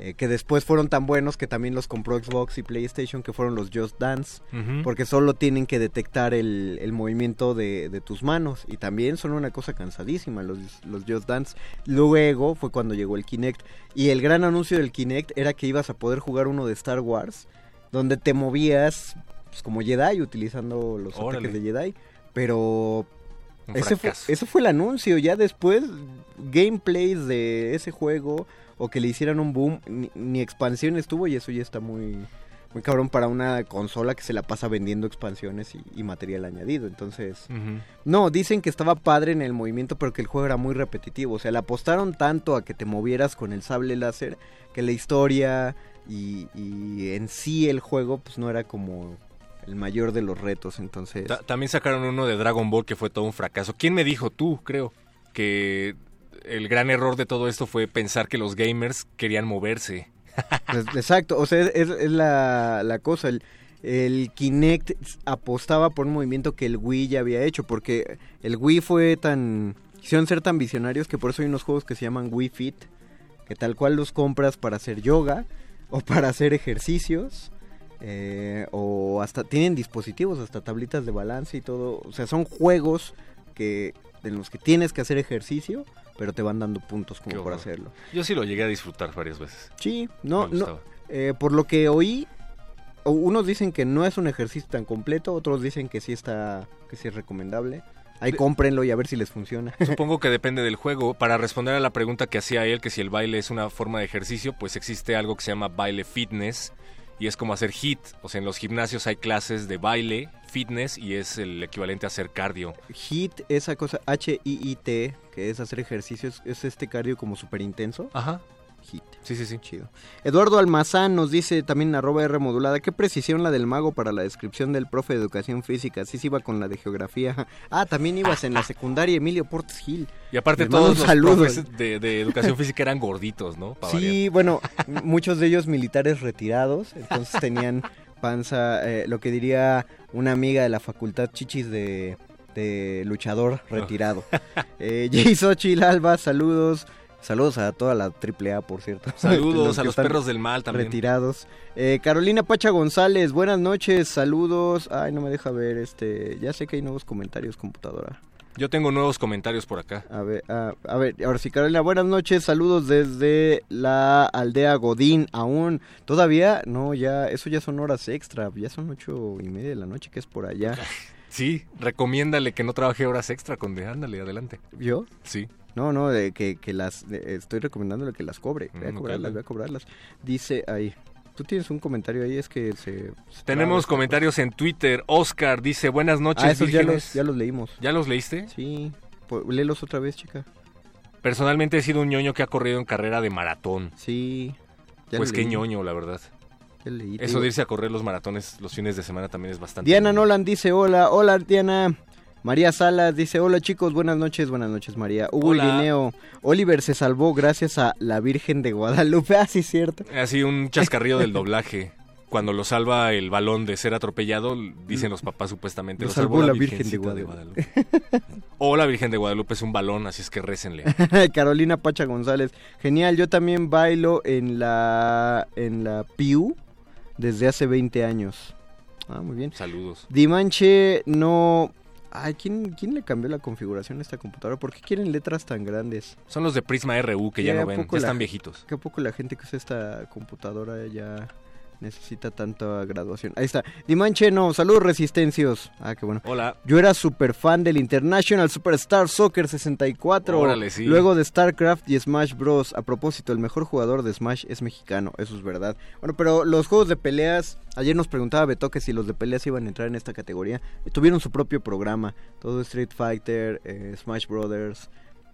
eh, 0.01 0.15
que 0.15 0.29
después 0.29 0.65
fueron 0.65 0.89
tan 0.89 1.07
buenos 1.07 1.37
que 1.37 1.47
también 1.47 1.75
los 1.75 1.87
compró 1.87 2.19
Xbox 2.19 2.57
y 2.57 2.63
PlayStation, 2.63 3.23
que 3.23 3.33
fueron 3.33 3.55
los 3.55 3.71
Just 3.73 3.99
Dance, 3.99 4.43
porque 4.83 5.05
solo 5.05 5.35
tienen 5.35 5.67
que 5.67 5.79
detectar 5.79 6.33
el, 6.33 6.79
el 6.81 6.93
movimiento 6.93 7.55
de, 7.55 7.91
de 7.91 8.01
tus 8.01 8.23
manos. 8.23 8.65
Y 8.67 8.79
también 8.79 9.17
son 9.17 9.33
una 9.33 9.51
cosa 9.51 9.75
cansadísima 9.75 10.43
los, 10.43 10.59
los 10.87 11.05
Just 11.07 11.29
Dance. 11.29 11.57
Luego 11.85 12.55
fue 12.55 12.71
cuando 12.71 12.95
llegó 12.95 13.17
el 13.17 13.25
Kinect. 13.25 13.61
Y 13.95 14.09
el 14.09 14.23
gran 14.23 14.45
anuncio 14.45 14.79
del 14.79 14.91
Kinect 14.91 15.37
era 15.37 15.53
que 15.53 15.67
ibas 15.67 15.91
a 15.91 15.95
poder 15.95 16.19
jugar 16.19 16.47
uno 16.49 16.67
de 16.67 16.73
Star 16.73 17.01
Wars, 17.01 17.47
donde 17.93 18.17
te 18.17 18.33
movías 18.33 19.17
pues, 19.51 19.63
como 19.63 19.83
Jedi, 19.83 20.23
utilizando 20.23 20.97
los 20.99 21.19
Órale. 21.19 21.49
ataques 21.49 21.63
de 21.63 21.73
Jedi. 21.73 21.95
Pero 22.33 23.05
ese 23.75 23.97
fue, 23.97 24.13
ese 24.29 24.47
fue 24.47 24.61
el 24.63 24.69
anuncio. 24.69 25.19
Ya 25.19 25.37
después, 25.37 25.83
gameplays 26.39 27.27
de 27.27 27.75
ese 27.75 27.91
juego 27.91 28.47
o 28.83 28.88
que 28.88 28.99
le 29.01 29.09
hicieran 29.09 29.38
un 29.40 29.53
boom, 29.53 29.81
ni, 29.87 30.11
ni 30.14 30.40
expansiones 30.40 31.07
tuvo 31.07 31.27
y 31.27 31.37
eso 31.37 31.53
ya 31.53 31.61
está 31.61 31.81
muy, 31.81 32.16
muy 32.73 32.83
cabrón 32.83 33.11
para 33.11 33.29
una 33.29 33.62
consola 33.64 34.14
que 34.14 34.23
se 34.23 34.33
la 34.33 34.40
pasa 34.43 34.69
vendiendo 34.69 35.07
expansiones 35.07 35.75
y, 35.75 35.83
y 35.95 36.03
material 36.03 36.47
añadido. 36.47 36.87
Entonces, 36.87 37.47
no, 38.07 38.31
dicen 38.31 38.62
que 38.62 38.71
estaba 38.71 38.95
padre 38.95 39.33
en 39.33 39.43
el 39.43 39.53
movimiento, 39.53 39.97
pero 39.97 40.12
que 40.14 40.23
el 40.23 40.29
juego 40.29 40.47
era 40.47 40.57
muy 40.57 40.73
repetitivo. 40.75 41.35
O 41.35 41.38
sea, 41.38 41.51
le 41.51 41.59
apostaron 41.59 42.14
tanto 42.14 42.57
a 42.57 42.64
que 42.64 42.73
te 42.73 42.87
movieras 42.87 43.37
con 43.37 43.53
el 43.53 43.61
sable 43.62 43.97
láser 43.97 44.38
que 44.73 44.81
la 44.81 44.93
historia 44.93 45.77
y, 46.09 46.49
y 46.55 47.12
en 47.14 47.29
sí 47.29 47.69
el 47.69 47.81
juego, 47.81 48.16
pues 48.19 48.38
no 48.38 48.49
era 48.49 48.64
como 48.64 49.14
el 49.66 49.75
mayor 49.77 50.12
de 50.12 50.23
los 50.23 50.40
retos. 50.40 50.79
Entonces, 50.79 51.27
Ta- 51.27 51.40
también 51.43 51.69
sacaron 51.69 52.03
uno 52.05 52.25
de 52.25 52.37
Dragon 52.38 52.71
Ball 52.71 52.87
que 52.87 52.97
fue 52.97 53.11
todo 53.11 53.25
un 53.27 53.35
fracaso. 53.35 53.75
¿Quién 53.77 53.93
me 53.93 54.05
dijo? 54.05 54.31
Tú, 54.31 54.59
creo. 54.64 54.93
Que 55.35 55.97
el 56.44 56.68
gran 56.68 56.90
error 56.90 57.16
de 57.16 57.26
todo 57.26 57.48
esto 57.48 57.66
fue 57.66 57.87
pensar 57.88 58.29
que 58.29 58.38
los 58.38 58.55
gamers 58.57 59.07
querían 59.16 59.46
moverse. 59.46 60.09
Pues, 60.66 60.87
Exacto, 60.94 61.38
o 61.38 61.46
sea, 61.46 61.61
es, 61.66 61.88
la, 62.11 62.83
la 62.85 62.98
cosa. 62.98 63.29
El, 63.29 63.42
el 63.83 64.31
Kinect 64.35 64.92
apostaba 65.24 65.90
por 65.90 66.07
un 66.07 66.12
movimiento 66.12 66.55
que 66.55 66.66
el 66.66 66.76
Wii 66.76 67.09
ya 67.09 67.20
había 67.20 67.42
hecho, 67.42 67.64
porque 67.64 68.18
el 68.42 68.57
Wii 68.57 68.81
fue 68.81 69.16
tan. 69.16 69.74
Quisieron 70.00 70.26
ser 70.26 70.40
tan 70.40 70.57
visionarios 70.59 71.09
que 71.09 71.18
por 71.18 71.31
eso 71.31 71.42
hay 71.42 71.48
unos 71.48 71.62
juegos 71.62 71.85
que 71.85 71.94
se 71.94 72.05
llaman 72.07 72.29
Wii 72.33 72.48
Fit, 72.50 72.74
que 73.46 73.55
tal 73.55 73.76
cual 73.76 73.96
los 73.96 74.12
compras 74.12 74.57
para 74.57 74.76
hacer 74.76 75.03
yoga 75.03 75.44
o 75.90 76.00
para 76.00 76.29
hacer 76.29 76.55
ejercicios. 76.55 77.50
eh, 78.00 78.66
o 78.70 79.20
hasta 79.22 79.44
tienen 79.44 79.74
dispositivos, 79.74 80.38
hasta 80.38 80.62
tablitas 80.62 81.05
de 81.05 81.12
balance 81.12 81.57
y 81.57 81.61
todo. 81.61 82.00
O 82.05 82.12
sea, 82.12 82.26
son 82.26 82.44
juegos 82.44 83.14
que 83.55 83.94
en 84.24 84.37
los 84.37 84.50
que 84.50 84.59
tienes 84.59 84.92
que 84.92 85.00
hacer 85.03 85.18
ejercicio, 85.18 85.85
pero 86.20 86.35
te 86.35 86.42
van 86.42 86.59
dando 86.59 86.80
puntos 86.80 87.18
como 87.18 87.42
por 87.42 87.54
hacerlo. 87.54 87.90
Yo 88.12 88.24
sí 88.24 88.35
lo 88.35 88.44
llegué 88.44 88.62
a 88.62 88.66
disfrutar 88.66 89.14
varias 89.14 89.38
veces. 89.38 89.72
Sí, 89.76 90.06
no, 90.22 90.48
no, 90.48 90.78
eh, 91.09 91.33
por 91.40 91.52
lo 91.52 91.64
que 91.64 91.88
oí, 91.88 92.28
unos 93.06 93.46
dicen 93.46 93.72
que 93.72 93.87
no 93.87 94.04
es 94.04 94.18
un 94.18 94.26
ejercicio 94.26 94.68
tan 94.70 94.85
completo, 94.85 95.33
otros 95.33 95.62
dicen 95.62 95.88
que 95.88 96.02
sí 96.02 96.12
está, 96.12 96.68
que 96.90 96.96
sí 96.96 97.09
es 97.09 97.14
recomendable. 97.14 97.83
Ahí 98.20 98.33
cómprenlo 98.35 98.85
y 98.85 98.90
a 98.90 98.96
ver 98.96 99.06
si 99.06 99.16
les 99.16 99.30
funciona. 99.30 99.74
Supongo 99.87 100.20
que 100.20 100.28
depende 100.28 100.61
del 100.61 100.76
juego. 100.76 101.14
Para 101.14 101.38
responder 101.38 101.74
a 101.74 101.80
la 101.80 101.88
pregunta 101.88 102.26
que 102.26 102.37
hacía 102.37 102.66
él, 102.66 102.83
que 102.83 102.90
si 102.90 103.00
el 103.00 103.09
baile 103.09 103.38
es 103.38 103.48
una 103.48 103.70
forma 103.70 104.00
de 104.00 104.04
ejercicio, 104.04 104.52
pues 104.52 104.76
existe 104.76 105.16
algo 105.16 105.37
que 105.37 105.44
se 105.44 105.52
llama 105.52 105.68
baile 105.68 106.04
fitness 106.04 106.74
y 107.20 107.28
es 107.28 107.37
como 107.37 107.52
hacer 107.52 107.70
hit. 107.70 108.00
O 108.22 108.28
sea, 108.28 108.40
en 108.40 108.44
los 108.44 108.56
gimnasios 108.56 109.06
hay 109.06 109.14
clases 109.14 109.68
de 109.68 109.76
baile, 109.76 110.28
fitness 110.48 110.98
y 110.98 111.14
es 111.14 111.38
el 111.38 111.62
equivalente 111.62 112.06
a 112.06 112.09
hacer 112.09 112.30
cardio. 112.30 112.74
HIT, 112.88 113.42
esa 113.48 113.76
cosa, 113.76 114.00
H-I-I-T, 114.06 115.14
que 115.33 115.50
es 115.50 115.61
hacer 115.61 115.78
ejercicios, 115.78 116.42
es 116.44 116.64
este 116.64 116.88
cardio 116.88 117.16
como 117.16 117.37
súper 117.37 117.61
intenso. 117.61 118.11
Ajá. 118.12 118.40
HIT. 118.81 119.03
Sí, 119.23 119.37
sí, 119.37 119.47
sí. 119.47 119.59
Chido. 119.59 119.90
Eduardo 120.25 120.59
Almazán 120.59 121.14
nos 121.14 121.31
dice 121.31 121.62
también 121.62 121.95
arroba 121.95 122.25
R 122.25 122.38
modulada, 122.38 122.81
qué 122.81 122.93
precisión 122.93 123.43
la 123.43 123.51
del 123.51 123.66
mago 123.66 123.93
para 123.93 124.12
la 124.12 124.23
descripción 124.23 124.73
del 124.73 124.87
profe 124.87 125.14
de 125.14 125.21
educación 125.21 125.62
física. 125.62 126.05
Sí, 126.05 126.19
sí 126.19 126.29
iba 126.29 126.40
con 126.40 126.61
la 126.61 126.69
de 126.69 126.77
geografía. 126.77 127.47
Ah, 127.73 127.87
también 127.87 128.19
ibas 128.19 128.43
en 128.45 128.55
la 128.55 128.62
secundaria 128.62 129.16
Emilio 129.16 129.45
Portes 129.45 129.79
Gil. 129.79 130.09
Y 130.33 130.37
aparte 130.37 130.66
todos 130.66 130.99
los 130.99 131.37
profes 131.37 131.77
de, 131.77 132.01
de 132.01 132.21
educación 132.21 132.57
física 132.57 132.83
eran 132.83 132.99
gorditos, 132.99 133.59
¿no? 133.59 133.75
Pa' 133.75 133.90
Sí, 133.90 134.29
bueno, 134.29 134.61
muchos 135.05 135.38
de 135.38 135.47
ellos 135.47 135.66
militares 135.66 136.21
retirados, 136.21 136.95
entonces 136.97 137.40
tenían 137.40 137.83
panza, 138.21 138.88
eh, 138.88 139.07
lo 139.09 139.21
que 139.21 139.31
diría 139.31 139.87
una 140.12 140.33
amiga 140.33 140.62
de 140.62 140.69
la 140.69 140.81
facultad 140.81 141.31
chichis 141.33 141.71
de, 141.71 142.16
de 142.55 143.03
luchador 143.07 143.61
retirado. 143.71 144.25
Eh, 144.83 145.11
Jay 145.12 145.37
Xochitl 145.37 145.83
Alba, 145.83 146.16
saludos. 146.16 146.87
Saludos 147.20 147.59
a 147.59 147.72
toda 147.72 147.94
la 147.94 148.06
AAA, 148.06 148.62
por 148.62 148.80
cierto. 148.83 149.11
Saludos 149.16 149.78
a 149.78 149.85
los 149.85 149.94
perros 149.94 150.26
del 150.26 150.38
mal 150.38 150.64
también. 150.64 150.87
Retirados. 150.87 151.46
Eh, 151.76 152.00
Carolina 152.02 152.42
Pacha 152.42 152.70
González, 152.70 153.33
buenas 153.33 153.59
noches, 153.59 154.09
saludos. 154.09 154.88
Ay, 154.90 155.12
no 155.12 155.20
me 155.20 155.30
deja 155.30 155.50
ver, 155.50 155.76
este, 155.78 156.38
ya 156.40 156.52
sé 156.52 156.66
que 156.66 156.76
hay 156.76 156.83
nuevos 156.83 157.04
comentarios, 157.04 157.56
computadora. 157.56 158.20
Yo 158.56 158.68
tengo 158.68 158.90
nuevos 158.90 159.18
comentarios 159.18 159.64
por 159.64 159.78
acá. 159.78 160.04
A 160.11 160.22
ver, 160.22 160.42
a, 160.48 160.74
a 160.88 160.96
ver, 160.96 161.14
ahora 161.24 161.38
sí, 161.38 161.50
Carolina, 161.50 161.80
buenas 161.80 162.04
noches, 162.04 162.44
saludos 162.44 162.88
desde 162.88 163.62
la 163.68 164.26
aldea 164.26 164.74
Godín, 164.74 165.28
aún, 165.33 165.80
todavía, 166.04 166.62
no, 166.66 166.92
ya, 166.92 167.28
eso 167.28 167.48
ya 167.48 167.61
son 167.61 167.78
horas 167.78 168.09
extra, 168.09 168.50
ya 168.54 168.68
son 168.68 168.90
ocho 168.90 169.37
y 169.40 169.48
media 169.48 169.70
de 169.70 169.76
la 169.76 169.87
noche, 169.87 170.11
que 170.11 170.18
es 170.18 170.26
por 170.26 170.46
allá. 170.46 170.76
Sí, 171.30 171.62
recomiéndale 171.78 172.52
que 172.52 172.64
no 172.64 172.72
trabaje 172.72 173.06
horas 173.06 173.30
extra 173.30 173.56
con 173.56 173.76
de 173.76 173.87
ándale, 173.87 174.20
adelante. 174.20 174.59
¿Yo? 174.76 175.06
Sí. 175.22 175.46
No, 175.74 175.92
no, 175.92 176.09
de 176.09 176.33
que, 176.33 176.56
que 176.56 176.72
las, 176.72 177.09
de- 177.09 177.35
estoy 177.37 177.61
recomendándole 177.61 178.12
que 178.12 178.22
las 178.24 178.40
cobre, 178.40 178.70
voy 178.74 178.87
a 178.88 178.92
Mm, 178.92 178.94
cobrarlas, 178.96 179.33
voy 179.33 179.40
a 179.40 179.44
cobrarlas. 179.44 179.87
Dice 180.22 180.64
ahí, 180.66 180.92
tú 181.37 181.44
tienes 181.44 181.70
un 181.70 181.78
comentario 181.78 182.24
ahí, 182.24 182.37
es 182.37 182.48
que 182.48 182.72
se... 182.74 183.12
se 183.30 183.44
Tenemos 183.44 183.87
comentarios 183.87 184.38
en 184.38 184.50
Twitter. 184.50 185.04
Oscar 185.06 185.62
dice, 185.62 185.88
buenas 185.88 186.14
esta 186.14 186.24
noches. 186.24 186.44
Ah, 186.44 186.50
esos 186.50 186.70
ya 186.70 186.80
vírgenes". 186.80 187.04
los, 187.06 187.14
ya 187.14 187.22
los 187.24 187.37
leímos. 187.37 187.70
¿Ya 187.80 187.92
los 187.92 188.09
leíste? 188.09 188.48
Sí, 188.48 188.92
pues, 189.28 189.44
léelos 189.46 189.83
otra 189.83 189.98
vez, 190.00 190.16
chica. 190.16 190.44
Personalmente 191.22 191.76
he 191.78 191.83
sido 191.83 192.00
un 192.00 192.09
ñoño 192.09 192.33
que 192.35 192.42
ha 192.42 192.46
corrido 192.46 192.78
en 192.78 192.85
carrera 192.85 193.20
de 193.20 193.30
maratón. 193.30 193.90
Sí. 193.96 194.54
ya 195.11 195.18
pues 195.18 195.33
qué 195.33 195.42
leí, 195.42 195.48
ñoño, 195.50 195.83
la 195.83 195.92
verdad. 195.92 196.20
leí, 196.85 197.16
Eso 197.20 197.40
de 197.40 197.48
irse 197.48 197.61
a 197.61 197.66
correr 197.66 197.90
los 197.90 198.02
maratones 198.02 198.59
los 198.61 198.72
fines 198.74 198.96
de 198.96 199.02
semana 199.02 199.28
también 199.28 199.52
es 199.52 199.61
bastante... 199.61 199.88
Diana 199.90 200.12
Nolan 200.14 200.44
dice 200.44 200.72
hola, 200.72 201.11
hola 201.11 201.38
Diana. 201.38 201.94
María 202.42 202.72
Salas 202.72 203.14
dice 203.14 203.38
hola 203.38 203.61
chicos, 203.61 203.92
buenas 203.92 204.16
noches, 204.16 204.48
buenas 204.48 204.70
noches 204.70 204.96
María. 204.96 205.29
Hugo. 205.31 205.55
Irineo, 205.55 206.14
Oliver 206.40 206.81
se 206.81 206.94
salvó 206.94 207.35
gracias 207.35 207.76
a 207.76 207.94
la 207.98 208.20
Virgen 208.20 208.62
de 208.62 208.72
Guadalupe, 208.72 209.37
ah 209.38 209.46
sí 209.46 209.62
cierto. 209.62 210.05
Así 210.14 210.42
un 210.42 210.70
chascarrillo 210.70 211.18
del 211.18 211.33
doblaje. 211.33 211.92
Cuando 212.31 212.53
lo 212.53 212.62
salva 212.62 213.12
el 213.12 213.29
balón 213.29 213.66
de 213.66 213.76
ser 213.76 213.92
atropellado, 213.92 214.57
dicen 214.87 215.11
los 215.11 215.20
papás 215.20 215.50
supuestamente. 215.50 216.05
Lo 216.05 216.12
salvó 216.12 216.42
la 216.42 216.53
Virgen 216.53 216.88
de 216.88 216.96
Guadalupe. 216.96 217.66
o 218.59 218.76
la 218.76 218.87
Virgen 218.87 219.11
de 219.11 219.16
Guadalupe 219.16 219.55
es 219.55 219.62
un 219.62 219.72
balón, 219.72 220.07
así 220.07 220.22
es 220.22 220.31
que 220.31 220.40
récenle. 220.40 220.85
Carolina 221.35 221.76
Pacha 221.76 222.05
González, 222.05 222.53
genial, 222.79 223.16
yo 223.16 223.29
también 223.29 223.68
bailo 223.68 224.22
en 224.24 224.61
la 224.61 225.48
en 225.57 225.83
la 225.83 226.07
Piu 226.16 226.57
desde 227.18 227.48
hace 227.48 227.66
20 227.66 228.05
años. 228.05 228.55
Ah, 229.09 229.20
muy 229.20 229.37
bien. 229.37 229.53
Saludos. 229.53 230.07
Dimanche 230.09 231.03
no 231.07 231.72
Ay, 232.12 232.35
¿quién, 232.35 232.70
¿quién 232.73 232.94
le 232.94 233.03
cambió 233.03 233.31
la 233.31 233.38
configuración 233.38 233.99
a 233.99 234.03
esta 234.03 234.18
computadora? 234.18 234.59
¿Por 234.59 234.73
qué 234.73 234.81
quieren 234.81 235.12
letras 235.12 235.44
tan 235.44 235.64
grandes? 235.64 236.16
Son 236.27 236.42
los 236.42 236.55
de 236.55 236.62
Prisma 236.62 237.01
RU 237.01 237.31
que 237.31 237.44
ya 237.44 237.55
¿Y 237.55 237.57
a 237.57 237.61
no 237.61 237.66
ven, 237.66 237.77
ya 237.83 237.92
la- 237.92 237.99
están 237.99 238.18
viejitos. 238.18 238.64
¿Qué 238.68 238.77
poco 238.77 239.01
la 239.01 239.12
gente 239.12 239.37
que 239.37 239.44
usa 239.44 239.57
esta 239.57 240.09
computadora 240.11 240.87
ya 240.88 241.29
necesita 241.81 242.31
tanta 242.31 242.85
graduación? 242.85 243.33
Ahí 243.37 243.45
está. 243.45 243.64
Dimanche, 243.87 244.31
no, 244.31 244.55
saludos 244.55 244.83
resistencios. 244.83 245.73
Ah, 245.81 245.95
qué 245.95 246.07
bueno. 246.07 246.23
Hola. 246.25 246.57
Yo 246.64 246.79
era 246.79 246.95
súper 246.95 247.35
fan 247.35 247.64
del 247.64 247.77
International 247.77 248.51
Superstar 248.51 249.09
Soccer 249.09 249.49
64. 249.49 250.38
Órale, 250.38 250.71
sí. 250.71 250.85
Luego 250.85 251.14
de 251.14 251.25
StarCraft 251.25 251.88
y 251.88 251.99
Smash 251.99 252.35
Bros. 252.35 252.75
A 252.75 252.83
propósito, 252.83 253.33
el 253.33 253.38
mejor 253.38 253.64
jugador 253.64 254.03
de 254.03 254.12
Smash 254.12 254.45
es 254.49 254.62
mexicano, 254.62 255.12
eso 255.19 255.37
es 255.37 255.43
verdad. 255.43 255.77
Bueno, 256.01 256.16
pero 256.16 256.45
los 256.45 256.66
juegos 256.66 256.88
de 256.88 256.97
peleas, 256.97 257.59
ayer 257.77 257.97
nos 257.97 258.09
preguntaba 258.09 258.47
Beto 258.47 258.71
que 258.71 258.81
si 258.81 258.93
los 258.93 259.07
de 259.07 259.14
peleas 259.14 259.47
iban 259.47 259.64
a 259.64 259.69
entrar 259.69 259.88
en 259.88 259.95
esta 259.95 260.12
categoría. 260.12 260.61
Tuvieron 260.93 261.21
su 261.21 261.31
propio 261.31 261.61
programa. 261.61 262.14
Todo 262.40 262.61
Street 262.62 262.90
Fighter, 262.95 263.61
eh, 263.64 263.95
Smash 263.97 264.27
Brothers, 264.27 264.90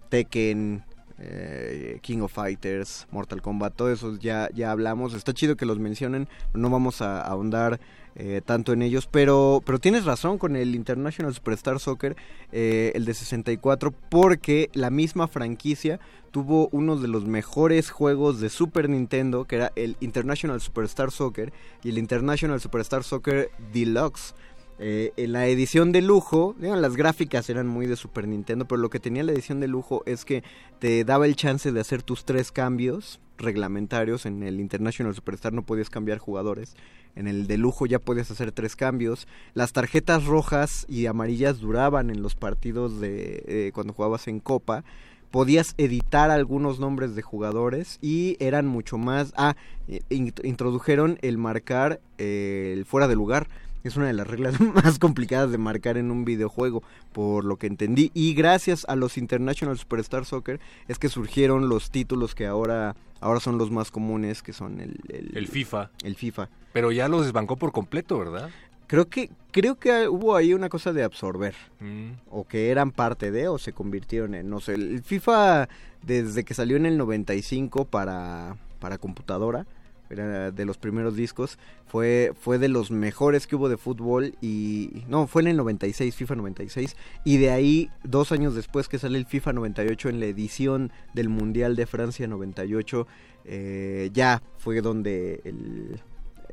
Tekken, 0.09 0.83
eh, 1.19 1.99
King 2.01 2.19
of 2.19 2.31
Fighters, 2.31 3.07
Mortal 3.11 3.41
Kombat, 3.41 3.75
todo 3.75 3.91
eso 3.91 4.17
ya, 4.17 4.49
ya 4.53 4.71
hablamos. 4.71 5.13
Está 5.13 5.33
chido 5.33 5.55
que 5.55 5.65
los 5.65 5.79
mencionen, 5.79 6.27
no 6.53 6.69
vamos 6.69 7.01
a 7.01 7.21
ahondar 7.21 7.79
eh, 8.19 8.41
tanto 8.43 8.73
en 8.73 8.81
ellos, 8.81 9.07
pero, 9.07 9.61
pero 9.63 9.77
tienes 9.77 10.05
razón 10.05 10.39
con 10.39 10.55
el 10.55 10.73
International 10.73 11.35
Superstar 11.35 11.79
Soccer, 11.79 12.15
eh, 12.51 12.91
el 12.95 13.05
de 13.05 13.13
64, 13.13 13.91
porque 13.91 14.71
la 14.73 14.89
misma 14.89 15.27
franquicia 15.27 15.99
tuvo 16.31 16.67
uno 16.71 16.97
de 16.97 17.07
los 17.07 17.25
mejores 17.25 17.91
juegos 17.91 18.39
de 18.39 18.49
Super 18.49 18.89
Nintendo, 18.89 19.45
que 19.45 19.57
era 19.57 19.71
el 19.75 19.97
International 19.99 20.59
Superstar 20.61 21.11
Soccer 21.11 21.53
y 21.83 21.89
el 21.89 21.99
International 21.99 22.59
Superstar 22.59 23.03
Soccer 23.03 23.51
Deluxe. 23.71 24.33
Eh, 24.79 25.11
en 25.17 25.31
la 25.31 25.47
edición 25.47 25.91
de 25.91 26.01
lujo, 26.03 26.55
digan, 26.59 26.81
las 26.81 26.95
gráficas 26.95 27.49
eran 27.49 27.67
muy 27.67 27.87
de 27.87 27.95
Super 27.95 28.27
Nintendo, 28.27 28.67
pero 28.67 28.79
lo 28.79 28.91
que 28.91 28.99
tenía 28.99 29.23
la 29.23 29.31
edición 29.31 29.59
de 29.59 29.67
lujo 29.67 30.03
es 30.05 30.23
que 30.23 30.43
te 30.79 31.03
daba 31.03 31.25
el 31.25 31.35
chance 31.35 31.71
de 31.71 31.79
hacer 31.79 32.03
tus 32.03 32.25
tres 32.25 32.51
cambios 32.51 33.19
reglamentarios. 33.39 34.25
En 34.25 34.43
el 34.43 34.59
International 34.59 35.15
Superstar 35.15 35.53
no 35.53 35.63
podías 35.63 35.89
cambiar 35.89 36.19
jugadores. 36.19 36.75
En 37.15 37.27
el 37.27 37.47
de 37.47 37.57
lujo 37.57 37.87
ya 37.87 37.97
podías 37.97 38.29
hacer 38.29 38.51
tres 38.51 38.75
cambios. 38.75 39.27
Las 39.55 39.73
tarjetas 39.73 40.25
rojas 40.25 40.85
y 40.87 41.07
amarillas 41.07 41.59
duraban 41.59 42.11
en 42.11 42.21
los 42.21 42.35
partidos 42.35 42.99
de 43.01 43.43
eh, 43.47 43.71
cuando 43.73 43.93
jugabas 43.93 44.27
en 44.27 44.39
Copa. 44.39 44.83
Podías 45.31 45.73
editar 45.77 46.29
algunos 46.29 46.79
nombres 46.79 47.15
de 47.15 47.23
jugadores 47.23 47.97
y 48.01 48.37
eran 48.39 48.67
mucho 48.67 48.99
más... 48.99 49.33
Ah, 49.35 49.55
eh, 49.87 50.01
int- 50.09 50.45
introdujeron 50.45 51.17
el 51.21 51.39
marcar 51.39 51.99
eh, 52.19 52.73
el 52.77 52.85
fuera 52.85 53.07
de 53.07 53.15
lugar. 53.15 53.47
Es 53.87 53.95
una 53.95 54.07
de 54.07 54.13
las 54.13 54.27
reglas 54.27 54.59
más 54.61 54.99
complicadas 54.99 55.51
de 55.51 55.57
marcar 55.57 55.97
en 55.97 56.11
un 56.11 56.25
videojuego, 56.25 56.83
por 57.13 57.45
lo 57.45 57.57
que 57.57 57.67
entendí. 57.67 58.11
Y 58.13 58.33
gracias 58.33 58.85
a 58.89 58.95
los 58.95 59.17
International 59.17 59.77
Superstar 59.77 60.25
Soccer 60.25 60.59
es 60.87 60.99
que 60.99 61.09
surgieron 61.09 61.69
los 61.69 61.89
títulos 61.89 62.35
que 62.35 62.47
ahora, 62.47 62.95
ahora 63.21 63.39
son 63.39 63.57
los 63.57 63.71
más 63.71 63.91
comunes, 63.91 64.43
que 64.43 64.53
son 64.53 64.79
el, 64.81 64.99
el, 65.09 65.37
El 65.37 65.47
FIFA. 65.47 65.91
el 66.03 66.15
FIFA. 66.15 66.49
Pero 66.73 66.91
ya 66.91 67.07
los 67.07 67.23
desbancó 67.23 67.55
por 67.55 67.71
completo, 67.71 68.19
¿verdad? 68.19 68.49
Creo 68.87 69.09
que, 69.09 69.29
creo 69.51 69.75
que 69.75 70.07
hubo 70.07 70.35
ahí 70.35 70.53
una 70.53 70.69
cosa 70.69 70.93
de 70.93 71.03
absorber. 71.03 71.55
Mm. 71.79 72.11
O 72.29 72.45
que 72.45 72.69
eran 72.71 72.91
parte 72.91 73.31
de, 73.31 73.47
o 73.47 73.57
se 73.57 73.73
convirtieron 73.73 74.35
en, 74.35 74.49
no 74.49 74.59
sé, 74.59 74.73
el 74.73 75.01
FIFA 75.01 75.69
desde 76.03 76.43
que 76.43 76.53
salió 76.53 76.77
en 76.77 76.85
el 76.85 76.97
95 76.97 77.85
para, 77.85 78.55
para 78.79 78.97
computadora, 78.97 79.65
era 80.09 80.51
de 80.51 80.65
los 80.65 80.77
primeros 80.77 81.15
discos, 81.15 81.57
fue, 81.85 82.33
fue 82.39 82.57
de 82.57 82.67
los 82.67 82.91
mejores 82.91 83.47
que 83.47 83.55
hubo 83.55 83.69
de 83.69 83.77
fútbol 83.77 84.35
y, 84.41 85.03
no, 85.07 85.27
fue 85.27 85.41
en 85.41 85.49
el 85.49 85.57
96, 85.57 86.15
FIFA 86.15 86.35
96, 86.35 86.95
y 87.23 87.37
de 87.37 87.51
ahí, 87.51 87.89
dos 88.03 88.31
años 88.31 88.55
después 88.55 88.87
que 88.87 88.99
sale 88.99 89.17
el 89.17 89.25
FIFA 89.25 89.53
98 89.53 90.09
en 90.09 90.19
la 90.19 90.25
edición 90.27 90.91
del 91.13 91.29
Mundial 91.29 91.75
de 91.75 91.85
Francia 91.85 92.27
98, 92.27 93.07
eh, 93.45 94.09
ya 94.13 94.41
fue 94.57 94.81
donde 94.81 95.41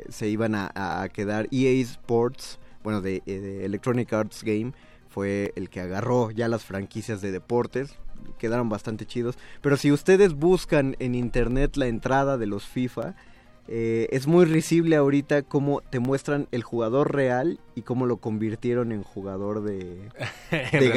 se 0.09 0.29
iban 0.29 0.55
a, 0.55 0.71
a 0.75 1.09
quedar 1.09 1.49
EA 1.51 1.83
Sports, 1.83 2.59
bueno, 2.83 3.01
de, 3.01 3.23
eh, 3.27 3.41
de 3.41 3.65
Electronic 3.65 4.13
Arts 4.13 4.45
Game, 4.45 4.73
fue 5.09 5.53
el 5.57 5.71
que 5.71 5.81
agarró 5.81 6.31
ya 6.31 6.49
las 6.49 6.65
franquicias 6.65 7.21
de 7.21 7.31
deportes, 7.31 7.97
quedaron 8.39 8.69
bastante 8.69 9.07
chidos. 9.07 9.39
Pero 9.61 9.77
si 9.77 9.93
ustedes 9.93 10.35
buscan 10.35 10.97
en 10.99 11.15
internet 11.15 11.77
la 11.77 11.87
entrada 11.87 12.37
de 12.37 12.47
los 12.47 12.67
FIFA, 12.67 13.15
eh, 13.67 14.09
es 14.11 14.27
muy 14.27 14.45
risible 14.45 14.97
ahorita 14.97 15.43
cómo 15.43 15.81
te 15.81 15.99
muestran 15.99 16.49
el 16.53 16.63
jugador 16.63 17.15
real 17.15 17.59
y 17.75 17.83
cómo 17.83 18.05
lo 18.07 18.19
convirtieron 18.19 18.93
en 18.93 19.03
jugador 19.03 19.63
de, 19.63 20.11
de? 20.51 20.91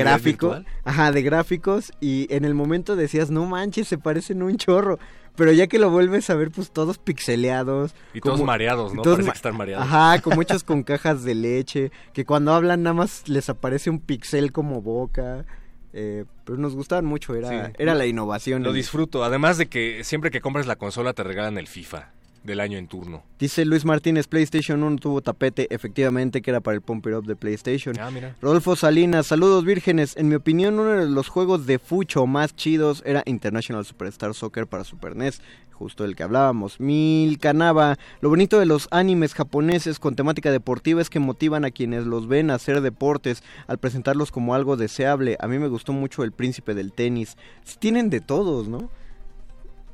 Ajá, 0.83 1.11
de 1.11 1.21
gráficos. 1.21 1.91
Y 2.01 2.27
en 2.33 2.43
el 2.45 2.53
momento 2.53 2.95
decías, 2.95 3.29
no 3.31 3.45
manches, 3.45 3.87
se 3.87 3.97
parecen 3.97 4.43
un 4.43 4.57
chorro. 4.57 4.99
pero 5.35 5.51
ya 5.51 5.67
que 5.67 5.79
lo 5.79 5.91
vuelves 5.91 6.29
a 6.29 6.35
ver, 6.35 6.51
pues 6.51 6.71
todos 6.71 6.97
pixeleados. 6.97 7.93
Y 8.13 8.21
todos 8.21 8.41
mareados, 8.43 8.93
¿no? 8.93 9.01
todos 9.01 9.17
Parece 9.17 9.31
que 9.31 9.35
están 9.37 9.55
mareados. 9.57 9.85
Ajá, 9.85 10.21
con 10.21 10.35
muchos 10.35 10.63
con 10.63 10.83
cajas 10.83 11.23
de 11.23 11.35
leche, 11.35 11.91
que 12.13 12.25
cuando 12.25 12.53
hablan 12.53 12.83
nada 12.83 12.95
más 12.95 13.29
les 13.29 13.47
aparece 13.49 13.89
un 13.89 13.99
pixel 13.99 14.51
como 14.51 14.81
boca. 14.81 15.45
eh, 15.93 16.25
pero 16.43 16.57
nos 16.59 16.75
gustaban 16.75 17.05
mucho, 17.05 17.33
era, 17.33 17.49
Sí. 17.67 17.73
era 17.79 17.95
la 17.95 18.05
innovación. 18.05 18.61
Lo 18.63 18.73
disfruto. 18.73 19.23
Además 19.23 19.57
de 19.57 19.67
que 19.67 20.03
siempre 20.03 20.31
que 20.31 20.41
compras 20.41 20.67
la 20.67 20.75
consola 20.75 21.13
te 21.13 21.23
regalan 21.23 21.57
el 21.57 21.67
FIFA 21.67 22.11
del 22.47 22.59
año 22.59 22.79
en 22.79 22.87
turno. 22.87 23.23
Dice 23.37 23.65
Luis 23.65 23.85
Martínez, 23.85 24.25
PlayStation 24.27 24.81
1 24.81 24.97
tuvo 24.97 25.21
tapete, 25.21 25.67
efectivamente, 25.69 26.41
que 26.41 26.49
era 26.49 26.61
para 26.61 26.73
el 26.73 26.81
Pump 26.81 27.05
It 27.05 27.13
Up 27.13 27.25
de 27.27 27.35
PlayStation. 27.35 27.99
Ah, 27.99 28.09
mira. 28.09 28.35
Rodolfo 28.41 28.75
Salinas, 28.75 29.27
saludos 29.27 29.63
vírgenes. 29.63 30.17
En 30.17 30.29
mi 30.29 30.35
opinión, 30.35 30.79
uno 30.79 30.91
de 30.91 31.05
los 31.05 31.27
juegos 31.27 31.67
de 31.67 31.77
fucho 31.77 32.25
más 32.25 32.55
chidos 32.55 33.03
era 33.05 33.21
International 33.25 33.85
Superstar 33.85 34.33
Soccer 34.33 34.65
para 34.65 34.85
Super 34.85 35.15
NES, 35.15 35.41
justo 35.71 36.05
el 36.05 36.15
que 36.15 36.23
hablábamos. 36.23 36.79
Mil 36.79 37.37
Canava, 37.37 37.97
lo 38.21 38.29
bonito 38.29 38.59
de 38.59 38.65
los 38.65 38.87
animes 38.91 39.33
japoneses 39.33 39.99
con 39.99 40.15
temática 40.15 40.51
deportiva 40.51 41.01
es 41.01 41.09
que 41.09 41.19
motivan 41.19 41.65
a 41.65 41.71
quienes 41.71 42.05
los 42.05 42.27
ven 42.27 42.49
a 42.49 42.55
hacer 42.55 42.81
deportes 42.81 43.43
al 43.67 43.77
presentarlos 43.77 44.31
como 44.31 44.55
algo 44.55 44.77
deseable. 44.77 45.37
A 45.39 45.47
mí 45.47 45.59
me 45.59 45.67
gustó 45.67 45.93
mucho 45.93 46.23
el 46.23 46.31
príncipe 46.31 46.73
del 46.73 46.93
tenis. 46.93 47.37
Tienen 47.79 48.09
de 48.09 48.21
todos, 48.21 48.67
¿no? 48.67 48.89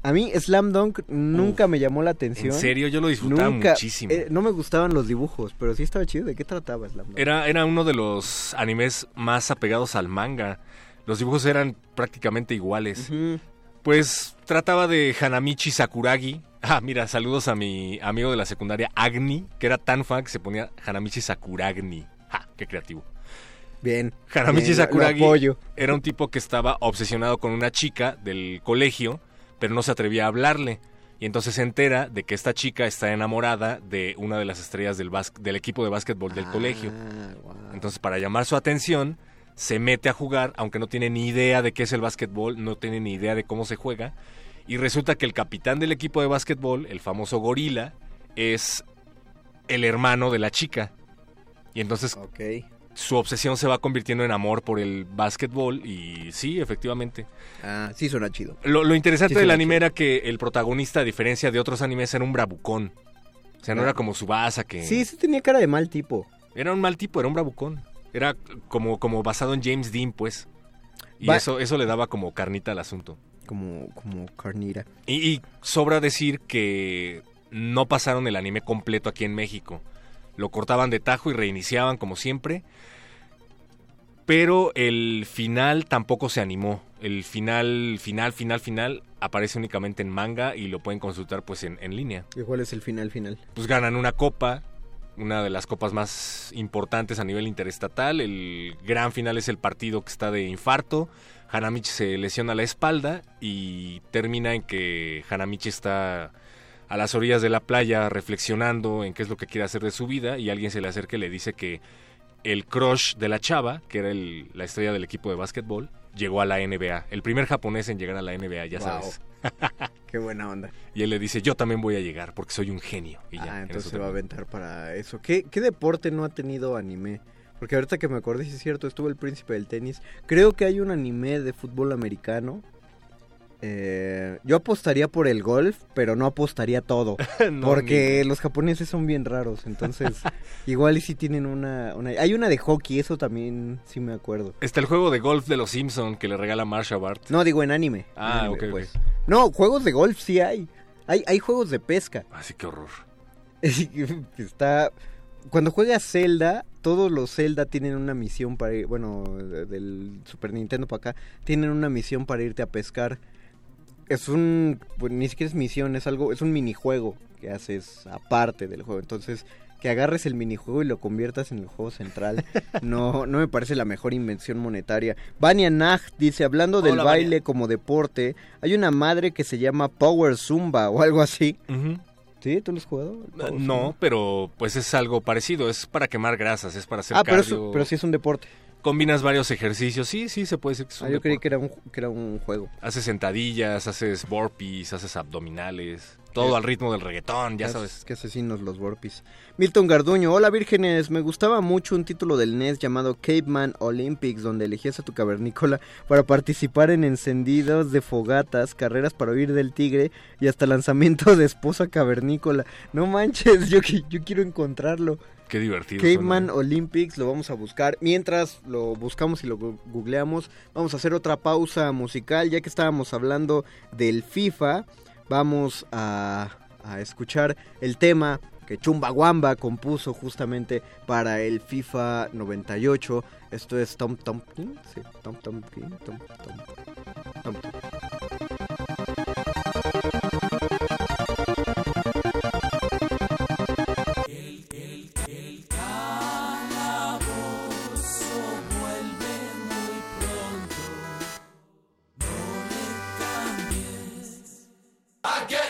A 0.03 0.11
mí 0.11 0.31
Slam 0.35 0.71
Dunk 0.73 0.99
nunca 1.07 1.67
me 1.67 1.79
llamó 1.79 2.03
la 2.03 2.11
atención. 2.11 2.53
En 2.53 2.59
serio, 2.59 2.87
yo 2.89 2.99
lo 3.01 3.07
disfrutaba 3.07 3.49
Nunca, 3.49 3.69
muchísimo. 3.71 4.11
eh, 4.13 4.27
no 4.29 4.41
me 4.41 4.51
gustaban 4.51 4.93
los 4.93 5.07
dibujos, 5.07 5.55
pero 5.57 5.73
sí 5.75 5.83
estaba 5.83 6.05
chido. 6.05 6.25
¿De 6.25 6.35
qué 6.35 6.43
trataba 6.43 6.87
Slam 6.89 7.07
Dunk? 7.07 7.17
Era, 7.19 7.47
era 7.47 7.63
uno 7.65 7.83
de 7.85 7.93
los 7.93 8.53
animes 8.55 9.07
más 9.15 9.49
apegados 9.49 9.95
al 9.95 10.09
manga. 10.09 10.59
Los 11.05 11.19
dibujos 11.19 11.45
eran 11.45 11.75
prácticamente 11.95 12.53
iguales. 12.53 13.09
Pues 13.81 14.35
trataba 14.45 14.87
de 14.87 15.15
Hanamichi 15.19 15.71
Sakuragi. 15.71 16.41
Ah, 16.65 16.79
mira, 16.79 17.09
saludos 17.09 17.49
a 17.49 17.55
mi 17.55 17.99
amigo 18.01 18.31
de 18.31 18.37
la 18.37 18.45
secundaria 18.45 18.89
Agni, 18.95 19.45
que 19.59 19.65
era 19.65 19.77
tan 19.77 20.05
fan 20.05 20.23
que 20.23 20.29
se 20.29 20.39
ponía 20.39 20.69
Hanamichi 20.85 21.19
Sakuragni. 21.19 22.05
Ja, 22.29 22.47
qué 22.55 22.67
creativo. 22.67 23.03
Bien. 23.81 24.13
Hanamichi 24.33 24.67
bien, 24.67 24.77
lo- 24.77 24.83
lo 24.85 24.85
Sakuragi 24.85 25.23
apoyo. 25.25 25.57
era 25.75 25.93
un 25.93 26.01
tipo 26.01 26.29
que 26.29 26.39
estaba 26.39 26.77
obsesionado 26.79 27.37
con 27.37 27.51
una 27.51 27.69
chica 27.69 28.15
del 28.23 28.61
colegio, 28.63 29.19
pero 29.63 29.75
no 29.75 29.81
se 29.81 29.91
atrevía 29.91 30.25
a 30.25 30.27
hablarle. 30.27 30.81
Y 31.21 31.25
entonces 31.25 31.55
se 31.55 31.61
entera 31.61 32.09
de 32.09 32.23
que 32.23 32.35
esta 32.35 32.53
chica 32.53 32.85
está 32.85 33.13
enamorada 33.13 33.79
de 33.79 34.13
una 34.17 34.37
de 34.37 34.43
las 34.43 34.59
estrellas 34.59 34.97
del, 34.97 35.55
equipo 35.55 35.85
de 35.85 35.89
básquetbol 35.89 36.35
del 36.35 36.43
colegio. 36.47 36.91
Ah, 36.93 37.33
guau. 37.41 37.55
Entonces, 37.73 37.97
para 37.97 38.19
llamar 38.19 38.43
su 38.43 38.57
atención, 38.57 39.17
se 39.55 39.79
mete 39.79 40.09
a 40.09 40.13
jugar, 40.13 40.51
aunque 40.57 40.79
no 40.79 40.87
tiene 40.87 41.09
ni 41.09 41.29
idea 41.29 41.61
de 41.61 41.71
qué 41.71 41.83
es 41.83 41.93
el 41.93 42.01
básquetbol, 42.01 42.61
no 42.61 42.75
tiene 42.75 42.99
ni 42.99 43.13
idea 43.13 43.35
de 43.35 43.45
cómo 43.45 43.63
se 43.63 43.77
juega. 43.77 44.15
Y 44.67 44.75
resulta 44.75 45.15
que 45.15 45.25
el 45.25 45.31
capitán 45.31 45.79
del 45.79 45.93
equipo 45.93 46.19
de 46.19 46.27
básquetbol, 46.27 46.85
el 46.87 46.99
famoso 46.99 47.37
Gorila, 47.37 47.93
es 48.35 48.83
el 49.69 49.85
hermano 49.85 50.29
de 50.29 50.39
la 50.39 50.51
chica. 50.51 50.91
Y 51.73 51.79
entonces. 51.79 52.17
Su 52.95 53.15
obsesión 53.15 53.57
se 53.57 53.67
va 53.67 53.77
convirtiendo 53.79 54.23
en 54.23 54.31
amor 54.31 54.61
por 54.61 54.79
el 54.79 55.05
básquetbol 55.05 55.85
y 55.85 56.31
sí, 56.31 56.59
efectivamente. 56.61 57.25
Ah, 57.63 57.91
sí 57.95 58.09
suena 58.09 58.29
chido. 58.29 58.57
Lo, 58.63 58.83
lo 58.83 58.95
interesante 58.95 59.33
Sí, 59.33 59.39
del 59.39 59.51
anime 59.51 59.75
era 59.77 59.89
que 59.89 60.17
el 60.25 60.37
protagonista, 60.37 60.99
a 60.99 61.03
diferencia 61.03 61.49
de 61.51 61.59
otros 61.59 61.81
animes, 61.81 62.13
era 62.13 62.23
un 62.23 62.33
bravucón. 62.33 62.91
O 63.61 63.65
sea, 63.65 63.75
no 63.75 63.81
Ah. 63.81 63.85
era 63.85 63.93
como 63.93 64.13
Subasa 64.13 64.63
que... 64.63 64.83
Sí, 64.85 65.05
sí 65.05 65.17
tenía 65.17 65.41
cara 65.41 65.59
de 65.59 65.67
mal 65.67 65.89
tipo. 65.89 66.27
Era 66.55 66.71
un 66.73 66.81
mal 66.81 66.97
tipo, 66.97 67.19
era 67.19 67.27
un 67.27 67.33
bravucón. 67.33 67.81
Era 68.13 68.35
como, 68.67 68.99
como 68.99 69.23
basado 69.23 69.53
en 69.53 69.63
James 69.63 69.91
Dean, 69.91 70.11
pues. 70.11 70.47
Y 71.19 71.27
Va- 71.27 71.37
eso, 71.37 71.59
eso 71.59 71.77
le 71.77 71.85
daba 71.85 72.07
como 72.07 72.33
carnita 72.33 72.73
al 72.73 72.79
asunto. 72.79 73.17
Como, 73.47 73.87
como 73.95 74.25
carnira. 74.35 74.85
Y, 75.07 75.15
y 75.31 75.41
sobra 75.61 75.99
decir 75.99 76.39
que 76.41 77.23
no 77.49 77.87
pasaron 77.87 78.27
el 78.27 78.35
anime 78.35 78.61
completo 78.61 79.09
aquí 79.09 79.25
en 79.25 79.33
México. 79.33 79.81
Lo 80.35 80.49
cortaban 80.49 80.89
de 80.89 80.99
tajo 80.99 81.29
y 81.29 81.33
reiniciaban 81.33 81.97
como 81.97 82.15
siempre. 82.15 82.63
Pero 84.25 84.71
el 84.75 85.25
final 85.29 85.85
tampoco 85.85 86.29
se 86.29 86.41
animó. 86.41 86.81
El 87.01 87.23
final, 87.23 87.97
final, 87.99 88.31
final, 88.31 88.59
final 88.59 89.03
aparece 89.19 89.57
únicamente 89.57 90.01
en 90.01 90.09
manga 90.09 90.55
y 90.55 90.67
lo 90.67 90.79
pueden 90.79 90.99
consultar 90.99 91.43
pues 91.43 91.63
en, 91.63 91.77
en 91.81 91.95
línea. 91.95 92.25
¿Y 92.35 92.41
cuál 92.41 92.61
es 92.61 92.71
el 92.71 92.81
final 92.81 93.11
final? 93.11 93.37
Pues 93.53 93.67
ganan 93.67 93.97
una 93.97 94.13
copa, 94.13 94.63
una 95.17 95.43
de 95.43 95.49
las 95.49 95.67
copas 95.67 95.91
más 95.91 96.51
importantes 96.53 97.19
a 97.19 97.25
nivel 97.25 97.47
interestatal. 97.47 98.21
El 98.21 98.77
gran 98.85 99.11
final 99.11 99.37
es 99.37 99.49
el 99.49 99.57
partido 99.57 100.03
que 100.03 100.11
está 100.11 100.31
de 100.31 100.43
infarto. 100.43 101.09
Hanamichi 101.49 101.91
se 101.91 102.17
lesiona 102.17 102.55
la 102.55 102.63
espalda 102.63 103.21
y 103.39 103.99
termina 104.11 104.55
en 104.55 104.63
que 104.63 105.23
Hanamichi 105.29 105.69
está 105.69 106.31
a 106.93 106.97
las 106.97 107.15
orillas 107.15 107.41
de 107.41 107.49
la 107.49 107.59
playa 107.59 108.07
reflexionando 108.09 109.03
en 109.03 109.13
qué 109.13 109.23
es 109.23 109.29
lo 109.29 109.35
que 109.37 109.47
quiere 109.47 109.65
hacer 109.65 109.81
de 109.81 109.89
su 109.91 110.05
vida 110.05 110.37
y 110.37 110.49
alguien 110.51 110.69
se 110.69 110.79
le 110.79 110.87
acerca 110.87 111.15
y 111.15 111.19
le 111.19 111.29
dice 111.29 111.53
que 111.53 111.81
el 112.43 112.65
crush 112.65 113.15
de 113.15 113.29
la 113.29 113.39
chava, 113.39 113.81
que 113.87 113.99
era 113.99 114.11
el- 114.11 114.49
la 114.53 114.65
estrella 114.65 114.91
del 114.93 115.03
equipo 115.03 115.29
de 115.29 115.35
básquetbol, 115.35 115.89
llegó 116.15 116.41
a 116.41 116.45
la 116.45 116.59
NBA. 116.59 117.07
El 117.09 117.23
primer 117.23 117.45
japonés 117.47 117.89
en 117.89 117.97
llegar 117.97 118.15
a 118.17 118.21
la 118.21 118.33
NBA, 118.33 118.65
ya 118.67 118.77
Wow. 118.79 118.87
sabes. 118.87 119.21
Qué 120.07 120.17
buena 120.19 120.49
onda. 120.49 120.69
Y 120.93 121.01
él 121.03 121.09
le 121.09 121.17
dice, 121.19 121.41
yo 121.41 121.55
también 121.55 121.81
voy 121.81 121.95
a 121.95 121.99
llegar 121.99 122.33
porque 122.35 122.53
soy 122.53 122.69
un 122.69 122.79
genio. 122.79 123.19
Y 123.31 123.37
ya, 123.37 123.45
ah, 123.45 123.57
en 123.57 123.63
entonces 123.63 123.89
se 123.89 123.97
va 123.97 124.05
a 124.05 124.09
aventar 124.09 124.45
para 124.45 124.93
eso. 124.95 125.19
¿Qué, 125.19 125.43
¿Qué 125.49 125.61
deporte 125.61 126.11
no 126.11 126.23
ha 126.23 126.29
tenido 126.29 126.75
anime? 126.77 127.21
Porque 127.59 127.75
ahorita 127.75 127.97
que 127.97 128.07
me 128.07 128.17
acordé, 128.17 128.43
si 128.43 128.51
es 128.51 128.59
cierto, 128.59 128.87
estuvo 128.87 129.07
el 129.07 129.15
príncipe 129.15 129.53
del 129.53 129.65
tenis. 129.67 130.01
Creo 130.27 130.51
que 130.51 130.65
hay 130.65 130.79
un 130.79 130.91
anime 130.91 131.39
de 131.39 131.53
fútbol 131.53 131.91
americano. 131.91 132.61
Eh, 133.65 134.39
yo 134.43 134.57
apostaría 134.57 135.07
por 135.07 135.27
el 135.27 135.41
golf, 135.41 135.77
pero 135.93 136.15
no 136.17 136.25
apostaría 136.25 136.81
todo. 136.81 137.15
No, 137.51 137.65
porque 137.67 138.23
los 138.25 138.39
japoneses 138.41 138.89
son 138.89 139.05
bien 139.07 139.23
raros. 139.25 139.65
Entonces, 139.65 140.21
igual 140.65 140.97
y 140.97 141.01
si 141.01 141.15
tienen 141.15 141.45
una, 141.45 141.95
una... 141.95 142.09
Hay 142.11 142.33
una 142.33 142.49
de 142.49 142.57
hockey, 142.57 142.99
eso 142.99 143.17
también 143.17 143.79
sí 143.85 143.99
me 144.01 144.11
acuerdo. 144.13 144.53
Está 144.59 144.79
el 144.81 144.85
juego 144.85 145.11
de 145.11 145.19
golf 145.19 145.47
de 145.47 145.55
los 145.57 145.69
Simpson 145.69 146.17
que 146.17 146.27
le 146.27 146.35
regala 146.35 146.65
Marsha 146.65 146.97
Bart. 146.97 147.29
No, 147.29 147.43
digo 147.45 147.63
en 147.63 147.71
anime. 147.71 148.05
Ah, 148.17 148.31
En 148.33 148.39
anime, 148.39 148.55
ok, 148.55 148.63
ok. 148.63 148.69
pues. 148.71 148.91
No, 149.27 149.49
juegos 149.51 149.83
de 149.85 149.91
golf 149.93 150.19
sí 150.19 150.39
hay. 150.41 150.67
Hay, 151.07 151.23
hay 151.27 151.39
juegos 151.39 151.69
de 151.69 151.79
pesca. 151.79 152.25
Así 152.31 152.53
que 152.53 152.65
horror. 152.67 152.89
Está. 154.37 154.91
Cuando 155.49 155.71
juegas 155.71 156.03
Zelda, 156.03 156.65
todos 156.81 157.11
los 157.11 157.33
Zelda 157.35 157.65
tienen 157.65 157.95
una 157.95 158.13
misión 158.13 158.57
para 158.57 158.73
ir. 158.73 158.87
Bueno, 158.87 159.23
de- 159.37 159.65
del 159.65 160.21
Super 160.25 160.53
Nintendo 160.53 160.87
para 160.87 161.11
acá, 161.11 161.21
tienen 161.43 161.69
una 161.69 161.89
misión 161.89 162.25
para 162.25 162.43
irte 162.43 162.61
a 162.61 162.67
pescar. 162.67 163.19
Es 164.13 164.27
un. 164.27 164.79
Pues, 164.97 165.11
ni 165.11 165.27
siquiera 165.27 165.49
es 165.49 165.55
misión, 165.55 165.95
es 165.95 166.07
algo. 166.07 166.31
Es 166.31 166.41
un 166.41 166.53
minijuego 166.53 167.15
que 167.41 167.49
haces 167.49 168.05
aparte 168.07 168.67
del 168.67 168.83
juego. 168.83 168.99
Entonces, 168.99 169.45
que 169.81 169.89
agarres 169.89 170.25
el 170.25 170.35
minijuego 170.35 170.81
y 170.81 170.85
lo 170.85 170.97
conviertas 170.97 171.51
en 171.51 171.59
el 171.59 171.67
juego 171.67 171.91
central. 171.91 172.45
no, 172.81 173.25
no 173.25 173.39
me 173.39 173.47
parece 173.47 173.75
la 173.75 173.85
mejor 173.85 174.13
invención 174.13 174.59
monetaria. 174.59 175.15
Vania 175.39 175.69
Nag 175.69 176.01
dice: 176.17 176.43
hablando 176.43 176.81
del 176.81 176.93
Hola, 176.93 177.03
baile 177.03 177.41
como 177.41 177.67
deporte, 177.67 178.35
hay 178.61 178.75
una 178.75 178.91
madre 178.91 179.31
que 179.31 179.43
se 179.43 179.57
llama 179.57 179.87
Power 179.87 180.37
Zumba 180.37 180.89
o 180.89 181.01
algo 181.01 181.21
así. 181.21 181.57
¿Sí? 182.39 182.61
¿Tú 182.61 182.73
lo 182.73 182.77
has 182.77 182.85
jugado? 182.85 183.25
Zumba? 183.35 183.49
No, 183.51 183.95
pero 183.99 184.51
pues 184.57 184.75
es 184.75 184.93
algo 184.93 185.21
parecido. 185.21 185.69
Es 185.69 185.85
para 185.87 186.07
quemar 186.07 186.37
grasas, 186.37 186.75
es 186.75 186.85
para 186.85 186.99
hacer 186.99 187.17
Ah, 187.17 187.23
pero 187.23 187.43
sí 187.85 187.95
es 187.95 188.03
un 188.03 188.11
deporte. 188.11 188.47
Combinas 188.83 189.23
varios 189.23 189.49
ejercicios. 189.49 190.07
Sí, 190.07 190.29
sí, 190.29 190.45
se 190.45 190.57
puede 190.59 190.73
decir 190.73 190.85
que 190.87 190.93
es 190.93 191.01
un 191.01 191.07
Ah, 191.07 191.09
yo 191.09 191.21
creí 191.21 191.33
deporte. 191.37 191.41
que 191.41 191.47
era, 191.47 191.57
un, 191.57 191.69
que 191.91 191.99
era 192.01 192.09
un 192.09 192.39
juego. 192.39 192.69
Haces 192.81 193.05
sentadillas, 193.05 193.87
haces 193.87 194.27
burpees, 194.29 194.93
haces 194.93 195.15
abdominales. 195.15 196.19
Todo 196.33 196.49
¿Qué? 196.49 196.55
al 196.57 196.63
ritmo 196.63 196.91
del 196.91 197.01
reggaetón, 197.01 197.59
ya 197.59 197.69
sabes. 197.69 198.03
Qué 198.05 198.13
asesinos 198.13 198.59
los 198.59 198.79
Burpees. 198.79 199.23
Milton 199.57 199.85
Garduño, 199.85 200.33
hola 200.33 200.49
vírgenes, 200.49 201.11
me 201.11 201.21
gustaba 201.21 201.61
mucho 201.61 201.93
un 201.93 202.05
título 202.05 202.37
del 202.37 202.57
NES 202.57 202.79
llamado 202.79 203.19
Caveman 203.21 203.75
Olympics, 203.77 204.41
donde 204.41 204.65
elegías 204.65 204.99
a 204.99 205.03
tu 205.03 205.13
cavernícola 205.13 205.79
para 206.07 206.23
participar 206.23 206.89
en 206.89 207.03
encendidos 207.03 207.91
de 207.91 208.01
fogatas, 208.01 208.73
carreras 208.73 209.13
para 209.13 209.31
huir 209.31 209.53
del 209.53 209.73
tigre 209.73 210.11
y 210.41 210.47
hasta 210.47 210.65
lanzamiento 210.65 211.35
de 211.35 211.45
esposa 211.45 211.87
cavernícola. 211.87 212.65
No 212.93 213.05
manches, 213.05 213.69
yo, 213.69 213.79
qui- 213.81 214.03
yo 214.09 214.23
quiero 214.23 214.41
encontrarlo. 214.41 215.19
Qué 215.47 215.59
divertido. 215.59 216.01
Caveman 216.01 216.45
suena. 216.47 216.53
Olympics, 216.53 217.17
lo 217.17 217.27
vamos 217.27 217.49
a 217.49 217.53
buscar. 217.53 217.97
Mientras 218.01 218.61
lo 218.65 218.95
buscamos 218.95 219.43
y 219.43 219.47
lo 219.47 219.57
googleamos, 219.57 220.49
vamos 220.73 220.93
a 220.93 220.97
hacer 220.97 221.13
otra 221.13 221.37
pausa 221.37 221.91
musical, 221.91 222.49
ya 222.49 222.61
que 222.61 222.69
estábamos 222.69 223.13
hablando 223.13 223.65
del 223.91 224.23
FIFA. 224.23 224.85
Vamos 225.29 225.85
a, 225.91 226.49
a 226.83 226.99
escuchar 227.01 227.55
el 227.81 227.97
tema 227.97 228.39
que 228.65 228.77
Chumbawamba 228.77 229.55
compuso 229.55 230.13
justamente 230.13 230.81
para 231.05 231.41
el 231.41 231.59
FIFA 231.59 232.29
98. 232.33 233.23
Esto 233.51 233.79
es 233.79 233.97
Tom 233.97 234.15
Tom 234.15 234.41
King. 234.55 234.75
Sí, 234.93 235.01
Tom 235.21 235.35
Tom 235.35 235.61
King. 235.73 235.89
Tom 236.05 236.17
Tom. 236.17 236.57
Tom, 237.43 237.53
Tom. 237.53 237.92
I 255.25 255.45
He 255.47 255.62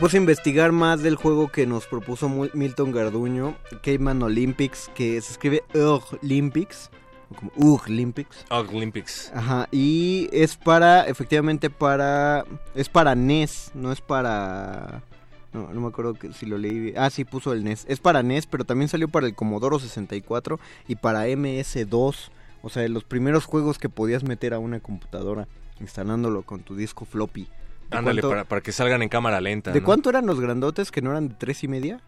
puse 0.00 0.16
a 0.16 0.20
investigar 0.20 0.72
más 0.72 1.02
del 1.02 1.14
juego 1.14 1.52
que 1.52 1.66
nos 1.66 1.86
propuso 1.86 2.30
Milton 2.54 2.90
Garduño, 2.90 3.54
Caveman 3.82 4.22
Olympics, 4.22 4.90
que 4.94 5.20
se 5.20 5.32
escribe 5.32 5.62
Olympics, 5.74 6.90
como 7.36 7.52
UG 7.54 7.82
Olympics. 7.88 8.46
Olympics. 8.48 9.30
Ajá, 9.34 9.68
y 9.70 10.30
es 10.32 10.56
para, 10.56 11.02
efectivamente 11.02 11.68
para, 11.68 12.46
es 12.74 12.88
para 12.88 13.14
NES, 13.14 13.72
no 13.74 13.92
es 13.92 14.00
para, 14.00 15.02
no, 15.52 15.70
no 15.70 15.80
me 15.82 15.88
acuerdo 15.88 16.14
que 16.14 16.32
si 16.32 16.46
lo 16.46 16.56
leí. 16.56 16.94
Ah, 16.96 17.10
sí, 17.10 17.26
puso 17.26 17.52
el 17.52 17.62
NES. 17.62 17.84
Es 17.86 18.00
para 18.00 18.22
NES, 18.22 18.46
pero 18.46 18.64
también 18.64 18.88
salió 18.88 19.06
para 19.08 19.26
el 19.26 19.34
Commodore 19.34 19.78
64 19.80 20.58
y 20.88 20.96
para 20.96 21.26
MS2. 21.26 22.30
O 22.62 22.70
sea, 22.70 22.88
los 22.88 23.04
primeros 23.04 23.44
juegos 23.44 23.78
que 23.78 23.90
podías 23.90 24.24
meter 24.24 24.54
a 24.54 24.58
una 24.60 24.80
computadora 24.80 25.46
instalándolo 25.78 26.42
con 26.42 26.60
tu 26.60 26.74
disco 26.74 27.04
floppy. 27.04 27.48
¿De 27.90 27.96
Ándale, 27.98 28.20
cuánto- 28.20 28.28
para, 28.30 28.44
para 28.44 28.60
que 28.60 28.72
salgan 28.72 29.02
en 29.02 29.08
cámara 29.08 29.40
lenta. 29.40 29.72
¿De 29.72 29.80
¿no? 29.80 29.86
cuánto 29.86 30.10
eran 30.10 30.26
los 30.26 30.40
grandotes 30.40 30.90
que 30.90 31.02
no 31.02 31.10
eran 31.10 31.28
de 31.28 31.34
tres 31.34 31.64
y 31.64 31.68
media? 31.68 32.00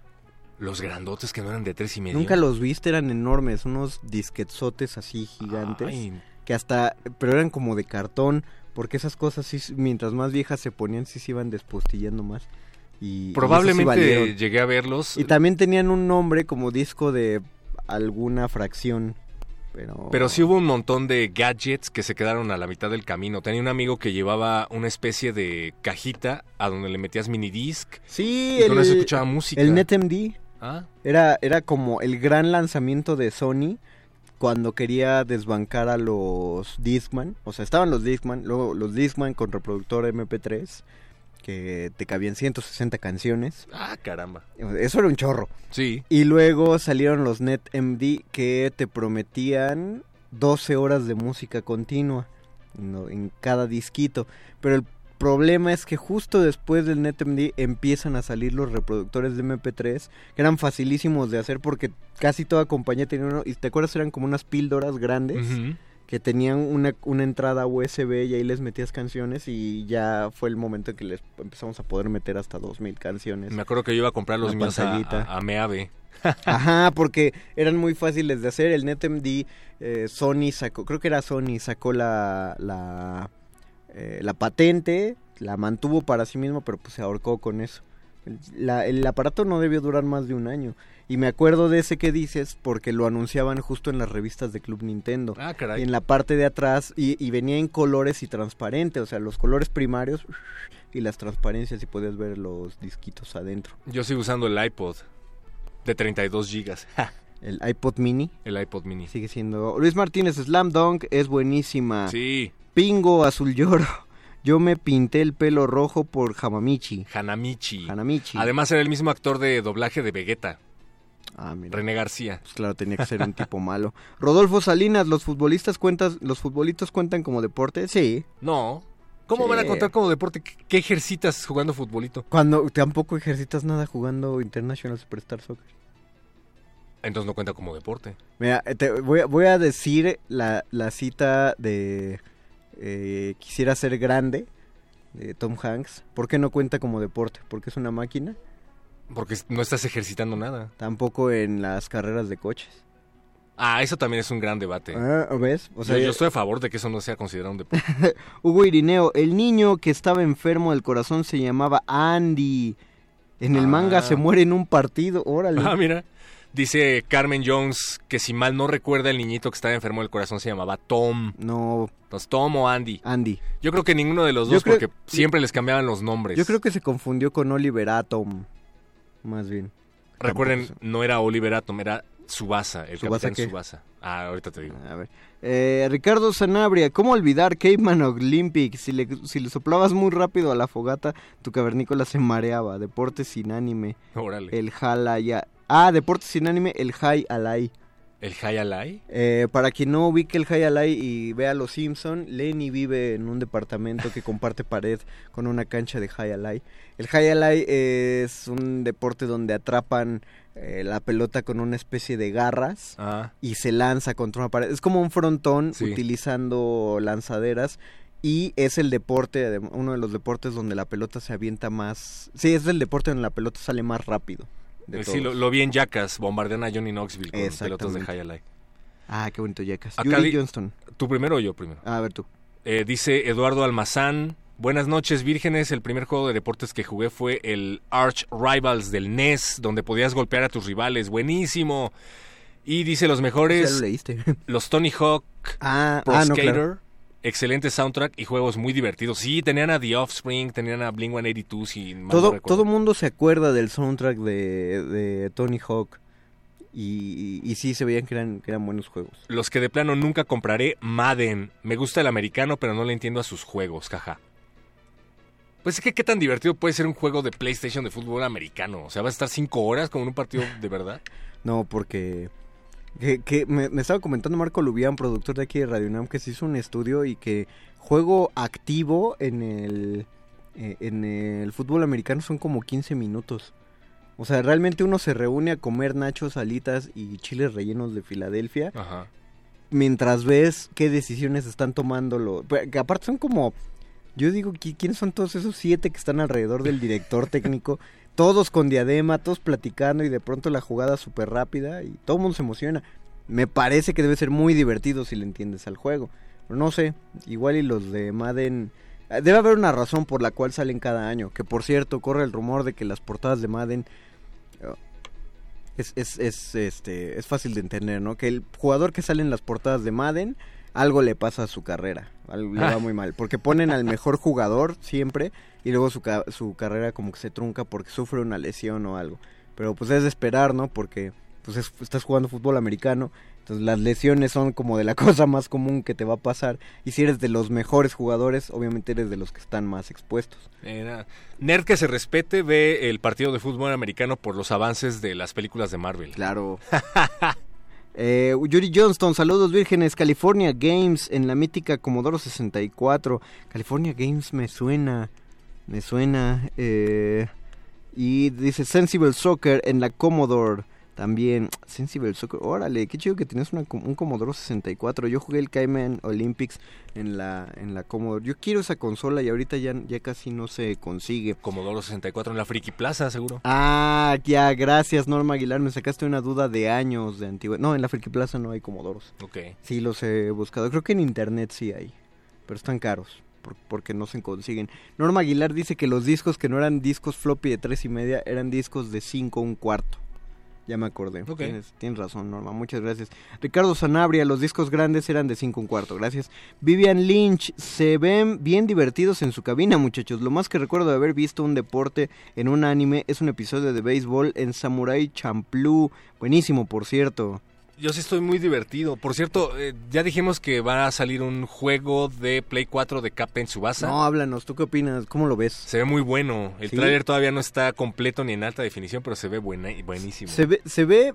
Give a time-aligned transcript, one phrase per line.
[0.59, 2.19] Los grandotes que no eran de tres y medio.
[2.19, 5.89] Nunca los viste, eran enormes, unos disquetzotes así gigantes.
[5.89, 6.23] Ay.
[6.45, 10.71] Que hasta, pero eran como de cartón, porque esas cosas sí, mientras más viejas se
[10.71, 12.45] ponían, sí se iban despostillando más.
[13.01, 15.17] Y, y esos sí Probablemente llegué a verlos.
[15.17, 17.41] Y también tenían un nombre como disco de
[17.89, 19.17] alguna fracción.
[19.73, 23.05] Pero, Pero sí hubo un montón de gadgets que se quedaron a la mitad del
[23.07, 23.41] camino.
[23.41, 27.89] Tenía un amigo que llevaba una especie de cajita a donde le metías minidisc.
[28.05, 29.61] Sí, y el- escuchaba música.
[29.63, 30.85] El NetMD Ah.
[31.05, 33.79] era, era como el gran lanzamiento de Sony
[34.39, 39.53] cuando quería desbancar a los Discman, o sea, estaban los Discman, luego los Discman con
[39.53, 40.83] reproductor MP3,
[41.43, 43.67] que te cabían 160 canciones.
[43.73, 44.45] Ah, caramba.
[44.79, 45.49] Eso era un chorro.
[45.71, 46.03] Sí.
[46.09, 52.27] Y luego salieron los NetMD que te prometían 12 horas de música continua
[52.79, 53.09] ¿no?
[53.09, 54.27] en cada disquito.
[54.61, 54.85] Pero el
[55.19, 60.43] problema es que justo después del NetMD empiezan a salir los reproductores de MP3 que
[60.43, 63.43] eran facilísimos de hacer porque casi toda compañía tenía uno.
[63.45, 65.47] Y te acuerdas, eran como unas píldoras grandes.
[66.13, 70.57] Que tenían una, una entrada USB y ahí les metías canciones y ya fue el
[70.57, 73.51] momento en que les empezamos a poder meter hasta 2000 canciones.
[73.51, 74.99] Me acuerdo que yo iba a comprar los míos a,
[75.35, 75.91] a Meave.
[76.45, 78.73] Ajá, porque eran muy fáciles de hacer.
[78.73, 79.47] El NetMD,
[79.81, 83.31] eh, Sony sacó, creo que era Sony, sacó la, la,
[83.95, 87.83] eh, la patente, la mantuvo para sí mismo, pero pues se ahorcó con eso.
[88.27, 90.75] El, la- el aparato no debió durar más de un año.
[91.09, 94.61] Y me acuerdo de ese que dices porque lo anunciaban justo en las revistas de
[94.61, 95.35] Club Nintendo.
[95.39, 95.81] Ah, caray.
[95.81, 99.19] Y en la parte de atrás, y, y venía en colores y transparente, o sea,
[99.19, 100.25] los colores primarios
[100.93, 103.75] y las transparencias y podías ver los disquitos adentro.
[103.87, 104.97] Yo sigo usando el iPod
[105.85, 106.87] de 32 gigas.
[107.43, 108.31] El iPod mini.
[108.45, 109.09] el iPod mini.
[109.09, 109.77] Sigue siendo.
[109.77, 112.07] Luis Martínez, Slam Dunk es buenísima.
[112.09, 112.53] Sí.
[112.73, 113.85] Pingo Azul Lloro.
[114.45, 117.07] Yo me pinté el pelo rojo por Hamamichi.
[117.15, 117.89] Hanamichi.
[117.89, 118.39] Hanamichi.
[118.39, 120.59] Además era el mismo actor de doblaje de Vegeta,
[121.37, 121.77] Ah, mira.
[121.77, 122.41] René García.
[122.43, 123.95] Pues claro, tenía que ser un tipo malo.
[124.21, 127.89] Rodolfo Salinas, ¿los futbolistas cuentas, los futbolitos cuentan como deporte?
[127.89, 128.25] Sí.
[128.41, 128.83] No.
[129.29, 129.51] ¿Cómo Sí.
[129.51, 130.41] van a contar como deporte?
[130.43, 132.25] ¿Qué- ¿Qué ejercitas jugando futbolito?
[132.29, 135.65] Cuando tampoco ejercitas nada jugando International Superstar Soccer.
[137.03, 138.15] Entonces no cuenta como deporte.
[138.39, 142.21] Mira, te voy, a- voy a decir la, la cita de
[142.79, 144.47] eh, Quisiera ser grande
[145.15, 146.05] de Tom Hanks.
[146.15, 147.41] ¿Por qué no cuenta como deporte?
[147.49, 148.35] ¿Porque es una máquina?
[149.15, 150.71] Porque no estás ejercitando nada.
[150.79, 152.69] Tampoco en las carreras de coches.
[153.59, 154.95] Ah, eso también es un gran debate.
[154.97, 155.71] Ah, ¿Ves?
[155.77, 157.85] O sea, yo, estoy a favor de que eso no sea considerado un deporte.
[158.43, 162.75] Hugo Irineo, el niño que estaba enfermo del corazón se llamaba Andy.
[163.41, 163.69] En el Ah.
[163.69, 165.23] manga se muere en un partido.
[165.27, 165.61] Órale.
[165.65, 166.05] ah, mira.
[166.53, 170.39] Dice Carmen Jones que si mal no recuerda el niñito que estaba enfermo del corazón
[170.39, 171.33] se llamaba Tom.
[171.39, 173.01] No, Entonces, Tom o Andy.
[173.05, 173.39] Andy.
[173.63, 176.37] Yo creo que ninguno de los dos creo- porque siempre les cambiaban los nombres.
[176.37, 178.45] Yo creo que se confundió con Oliver Atom.
[179.23, 179.71] Más bien.
[180.21, 183.51] Recuerden, no era Oliver Atom, era Subasa, el ¿Tsubasa capitán qué?
[183.51, 183.83] Subasa.
[184.01, 184.77] Ah, ahorita te digo.
[184.89, 185.09] A ver.
[185.43, 188.77] Eh, Ricardo Sanabria, ¿cómo olvidar Caveman Olympic?
[188.77, 192.79] Si le, si le soplabas muy rápido a la fogata, tu cavernícola se mareaba.
[192.79, 193.97] Deporte sin anime.
[194.15, 194.57] Órale.
[194.59, 195.47] El Halaya.
[195.75, 197.71] Ah, deporte sin anime, el High Alai.
[198.21, 199.01] ¿El Hayalai?
[199.09, 203.27] Eh, para quien no ubique el High Alai y vea Los Simpson, Lenny vive en
[203.27, 205.01] un departamento que comparte pared
[205.33, 206.63] con una cancha de High Alai.
[206.99, 210.21] El High Alai es un deporte donde atrapan
[210.55, 214.71] eh, la pelota con una especie de garras Ah, y se lanza contra una pared.
[214.71, 215.87] Es como un frontón Sí.
[215.87, 217.79] utilizando lanzaderas
[218.21, 222.31] y es el deporte, uno de los deportes donde la pelota se avienta más...
[222.35, 224.47] Sí, es el deporte donde la pelota sale más rápido.
[224.99, 228.05] De sí, lo, vi en Jackass, bombardean a Johnny Knoxville con pelotas de.
[228.07, 228.41] Hayalai.
[229.09, 229.97] Ah, qué bonito, Jackass.
[230.05, 230.73] Di- Johnston.
[230.97, 231.81] ¿Tú primero o yo primero?
[231.85, 232.25] Ah, a ver tú.
[232.65, 234.37] Eh, dice Eduardo Almazán.
[234.59, 235.73] Buenas noches, vírgenes.
[235.73, 240.15] El primer juego de deportes que jugué fue el Arch Rivals del NES, donde podías
[240.15, 241.09] golpear a tus rivales.
[241.11, 241.93] Buenísimo.
[242.65, 244.23] Y dice los Ya mejores, lo leíste.
[244.47, 245.25] los Tony Hawk
[245.61, 246.53] Ah, Pro ah, no, Skater.
[246.55, 246.79] claro.
[247.25, 249.19] Excelente soundtrack y juegos muy divertidos.
[249.19, 252.57] Sí, tenían a The Offspring, tenían a Blink 182, si no Todo, recuerdo.
[252.57, 256.01] todo mundo se acuerda del soundtrack de, de Tony Hawk.
[256.75, 259.13] Y, y sí se veían que eran, que eran buenos juegos.
[259.29, 261.51] Los que de plano nunca compraré, Madden.
[261.63, 264.19] Me gusta el americano, pero no le entiendo a sus juegos, jaja.
[265.63, 268.85] Pues es que qué tan divertido puede ser un juego de PlayStation de fútbol americano.
[268.87, 271.01] O sea, vas a estar cinco horas como en un partido de verdad.
[271.45, 272.31] No, porque...
[273.01, 276.19] Que, que me, me estaba comentando Marco Lubián, productor de aquí de Radio UNAM, que
[276.19, 280.07] se hizo un estudio y que juego activo en el,
[280.57, 283.55] eh, en el fútbol americano son como 15 minutos.
[284.19, 288.71] O sea, realmente uno se reúne a comer nachos, alitas y chiles rellenos de Filadelfia
[288.75, 289.07] Ajá.
[289.71, 292.19] mientras ves qué decisiones están tomando.
[292.19, 293.53] Lo, que aparte son como,
[294.15, 297.81] yo digo, ¿qui- ¿quiénes son todos esos siete que están alrededor del director técnico?
[298.15, 302.23] todos con diadema, todos platicando y de pronto la jugada súper rápida y todo el
[302.23, 302.83] mundo se emociona.
[303.29, 306.11] Me parece que debe ser muy divertido si le entiendes al juego.
[306.49, 306.95] Pero no sé,
[307.27, 308.71] igual y los de Madden...
[309.09, 311.31] eh, Debe haber una razón por la cual salen cada año.
[311.31, 313.87] Que por cierto, corre el rumor de que las portadas de Madden
[314.61, 314.75] eh,
[315.79, 318.17] es, es, es, este, es fácil de entender, ¿no?
[318.17, 320.37] Que el jugador que sale en las portadas de Madden,
[320.75, 322.79] algo le pasa a su carrera, algo le va Ah.
[322.79, 325.33] muy mal, porque ponen al mejor jugador siempre
[325.65, 328.97] y luego su, ca- su carrera como que se trunca porque sufre una lesión o
[328.97, 329.19] algo.
[329.55, 330.69] Pero pues es de esperar, ¿no?
[330.69, 331.13] Porque
[331.43, 333.11] pues es- estás jugando fútbol americano,
[333.41, 334.95] entonces las lesiones son como de la
[335.25, 336.59] cosa más común que te va a pasar.
[336.85, 340.39] Y si eres de los mejores jugadores, obviamente eres de los que están más expuestos.
[340.63, 341.07] Era-
[341.39, 345.35] Nerd que se respete ve el partido de fútbol americano por los avances de las
[345.35, 346.13] películas de Marvel.
[346.13, 346.59] Claro.
[347.95, 349.95] Eh, Yuri Johnston, saludos vírgenes.
[349.95, 353.21] California Games en la mítica Commodore 64.
[353.49, 355.11] California Games me suena.
[355.67, 356.51] Me suena.
[356.57, 357.27] eh,
[357.95, 360.65] y dice Sensible Soccer en la Commodore.
[361.03, 361.49] También.
[361.67, 362.39] Sensible Soccer.
[362.45, 365.09] Órale, qué chido que una, com- un Commodore 64.
[365.09, 366.61] Yo jugué el Cayman Olympics
[366.95, 368.25] en la, en la Commodore.
[368.25, 371.35] Yo quiero esa consola y ahorita ya, ya casi no se consigue.
[371.35, 373.41] Commodore 64 en la Friki Plaza, seguro.
[373.43, 377.61] Ah, ya, gracias Norma Aguilar, me sacaste una duda de años de antigüedad.
[377.61, 379.13] No, en la Friki Plaza no hay comodoros.
[379.25, 379.39] Ok.
[379.63, 380.71] Sí, los he buscado.
[380.71, 381.93] Creo que en internet sí hay,
[382.47, 383.09] pero están caros
[383.43, 384.71] por- porque no se consiguen.
[384.99, 388.23] Norma Aguilar dice que los discos que no eran discos floppy de tres y media
[388.25, 389.99] eran discos de cinco un cuarto.
[390.67, 391.25] Ya me acordé.
[391.25, 392.53] Tienes, tienes razón, Norma.
[392.53, 393.09] Muchas gracias.
[393.41, 395.97] Ricardo Sanabria, los discos grandes eran de 5 un cuarto.
[395.97, 396.31] Gracias.
[396.61, 400.21] Vivian Lynch, se ven bien divertidos en su cabina, muchachos.
[400.21, 403.73] Lo más que recuerdo de haber visto un deporte en un anime es un episodio
[403.73, 405.91] de béisbol en Samurai Champloo.
[406.21, 407.41] Buenísimo, por cierto.
[407.79, 408.97] Yo sí estoy muy divertido.
[408.97, 413.11] Por cierto, eh, ya dijimos que va a salir un juego de Play 4 de
[413.11, 413.89] Captain Subasa.
[413.89, 414.45] No, háblanos.
[414.45, 415.07] ¿Tú qué opinas?
[415.07, 415.53] ¿Cómo lo ves?
[415.55, 416.53] Se ve muy bueno.
[416.61, 416.77] El ¿Sí?
[416.77, 420.31] tráiler todavía no está completo ni en alta definición, pero se ve buena, buenísimo.
[420.31, 421.15] Se ve, se ve,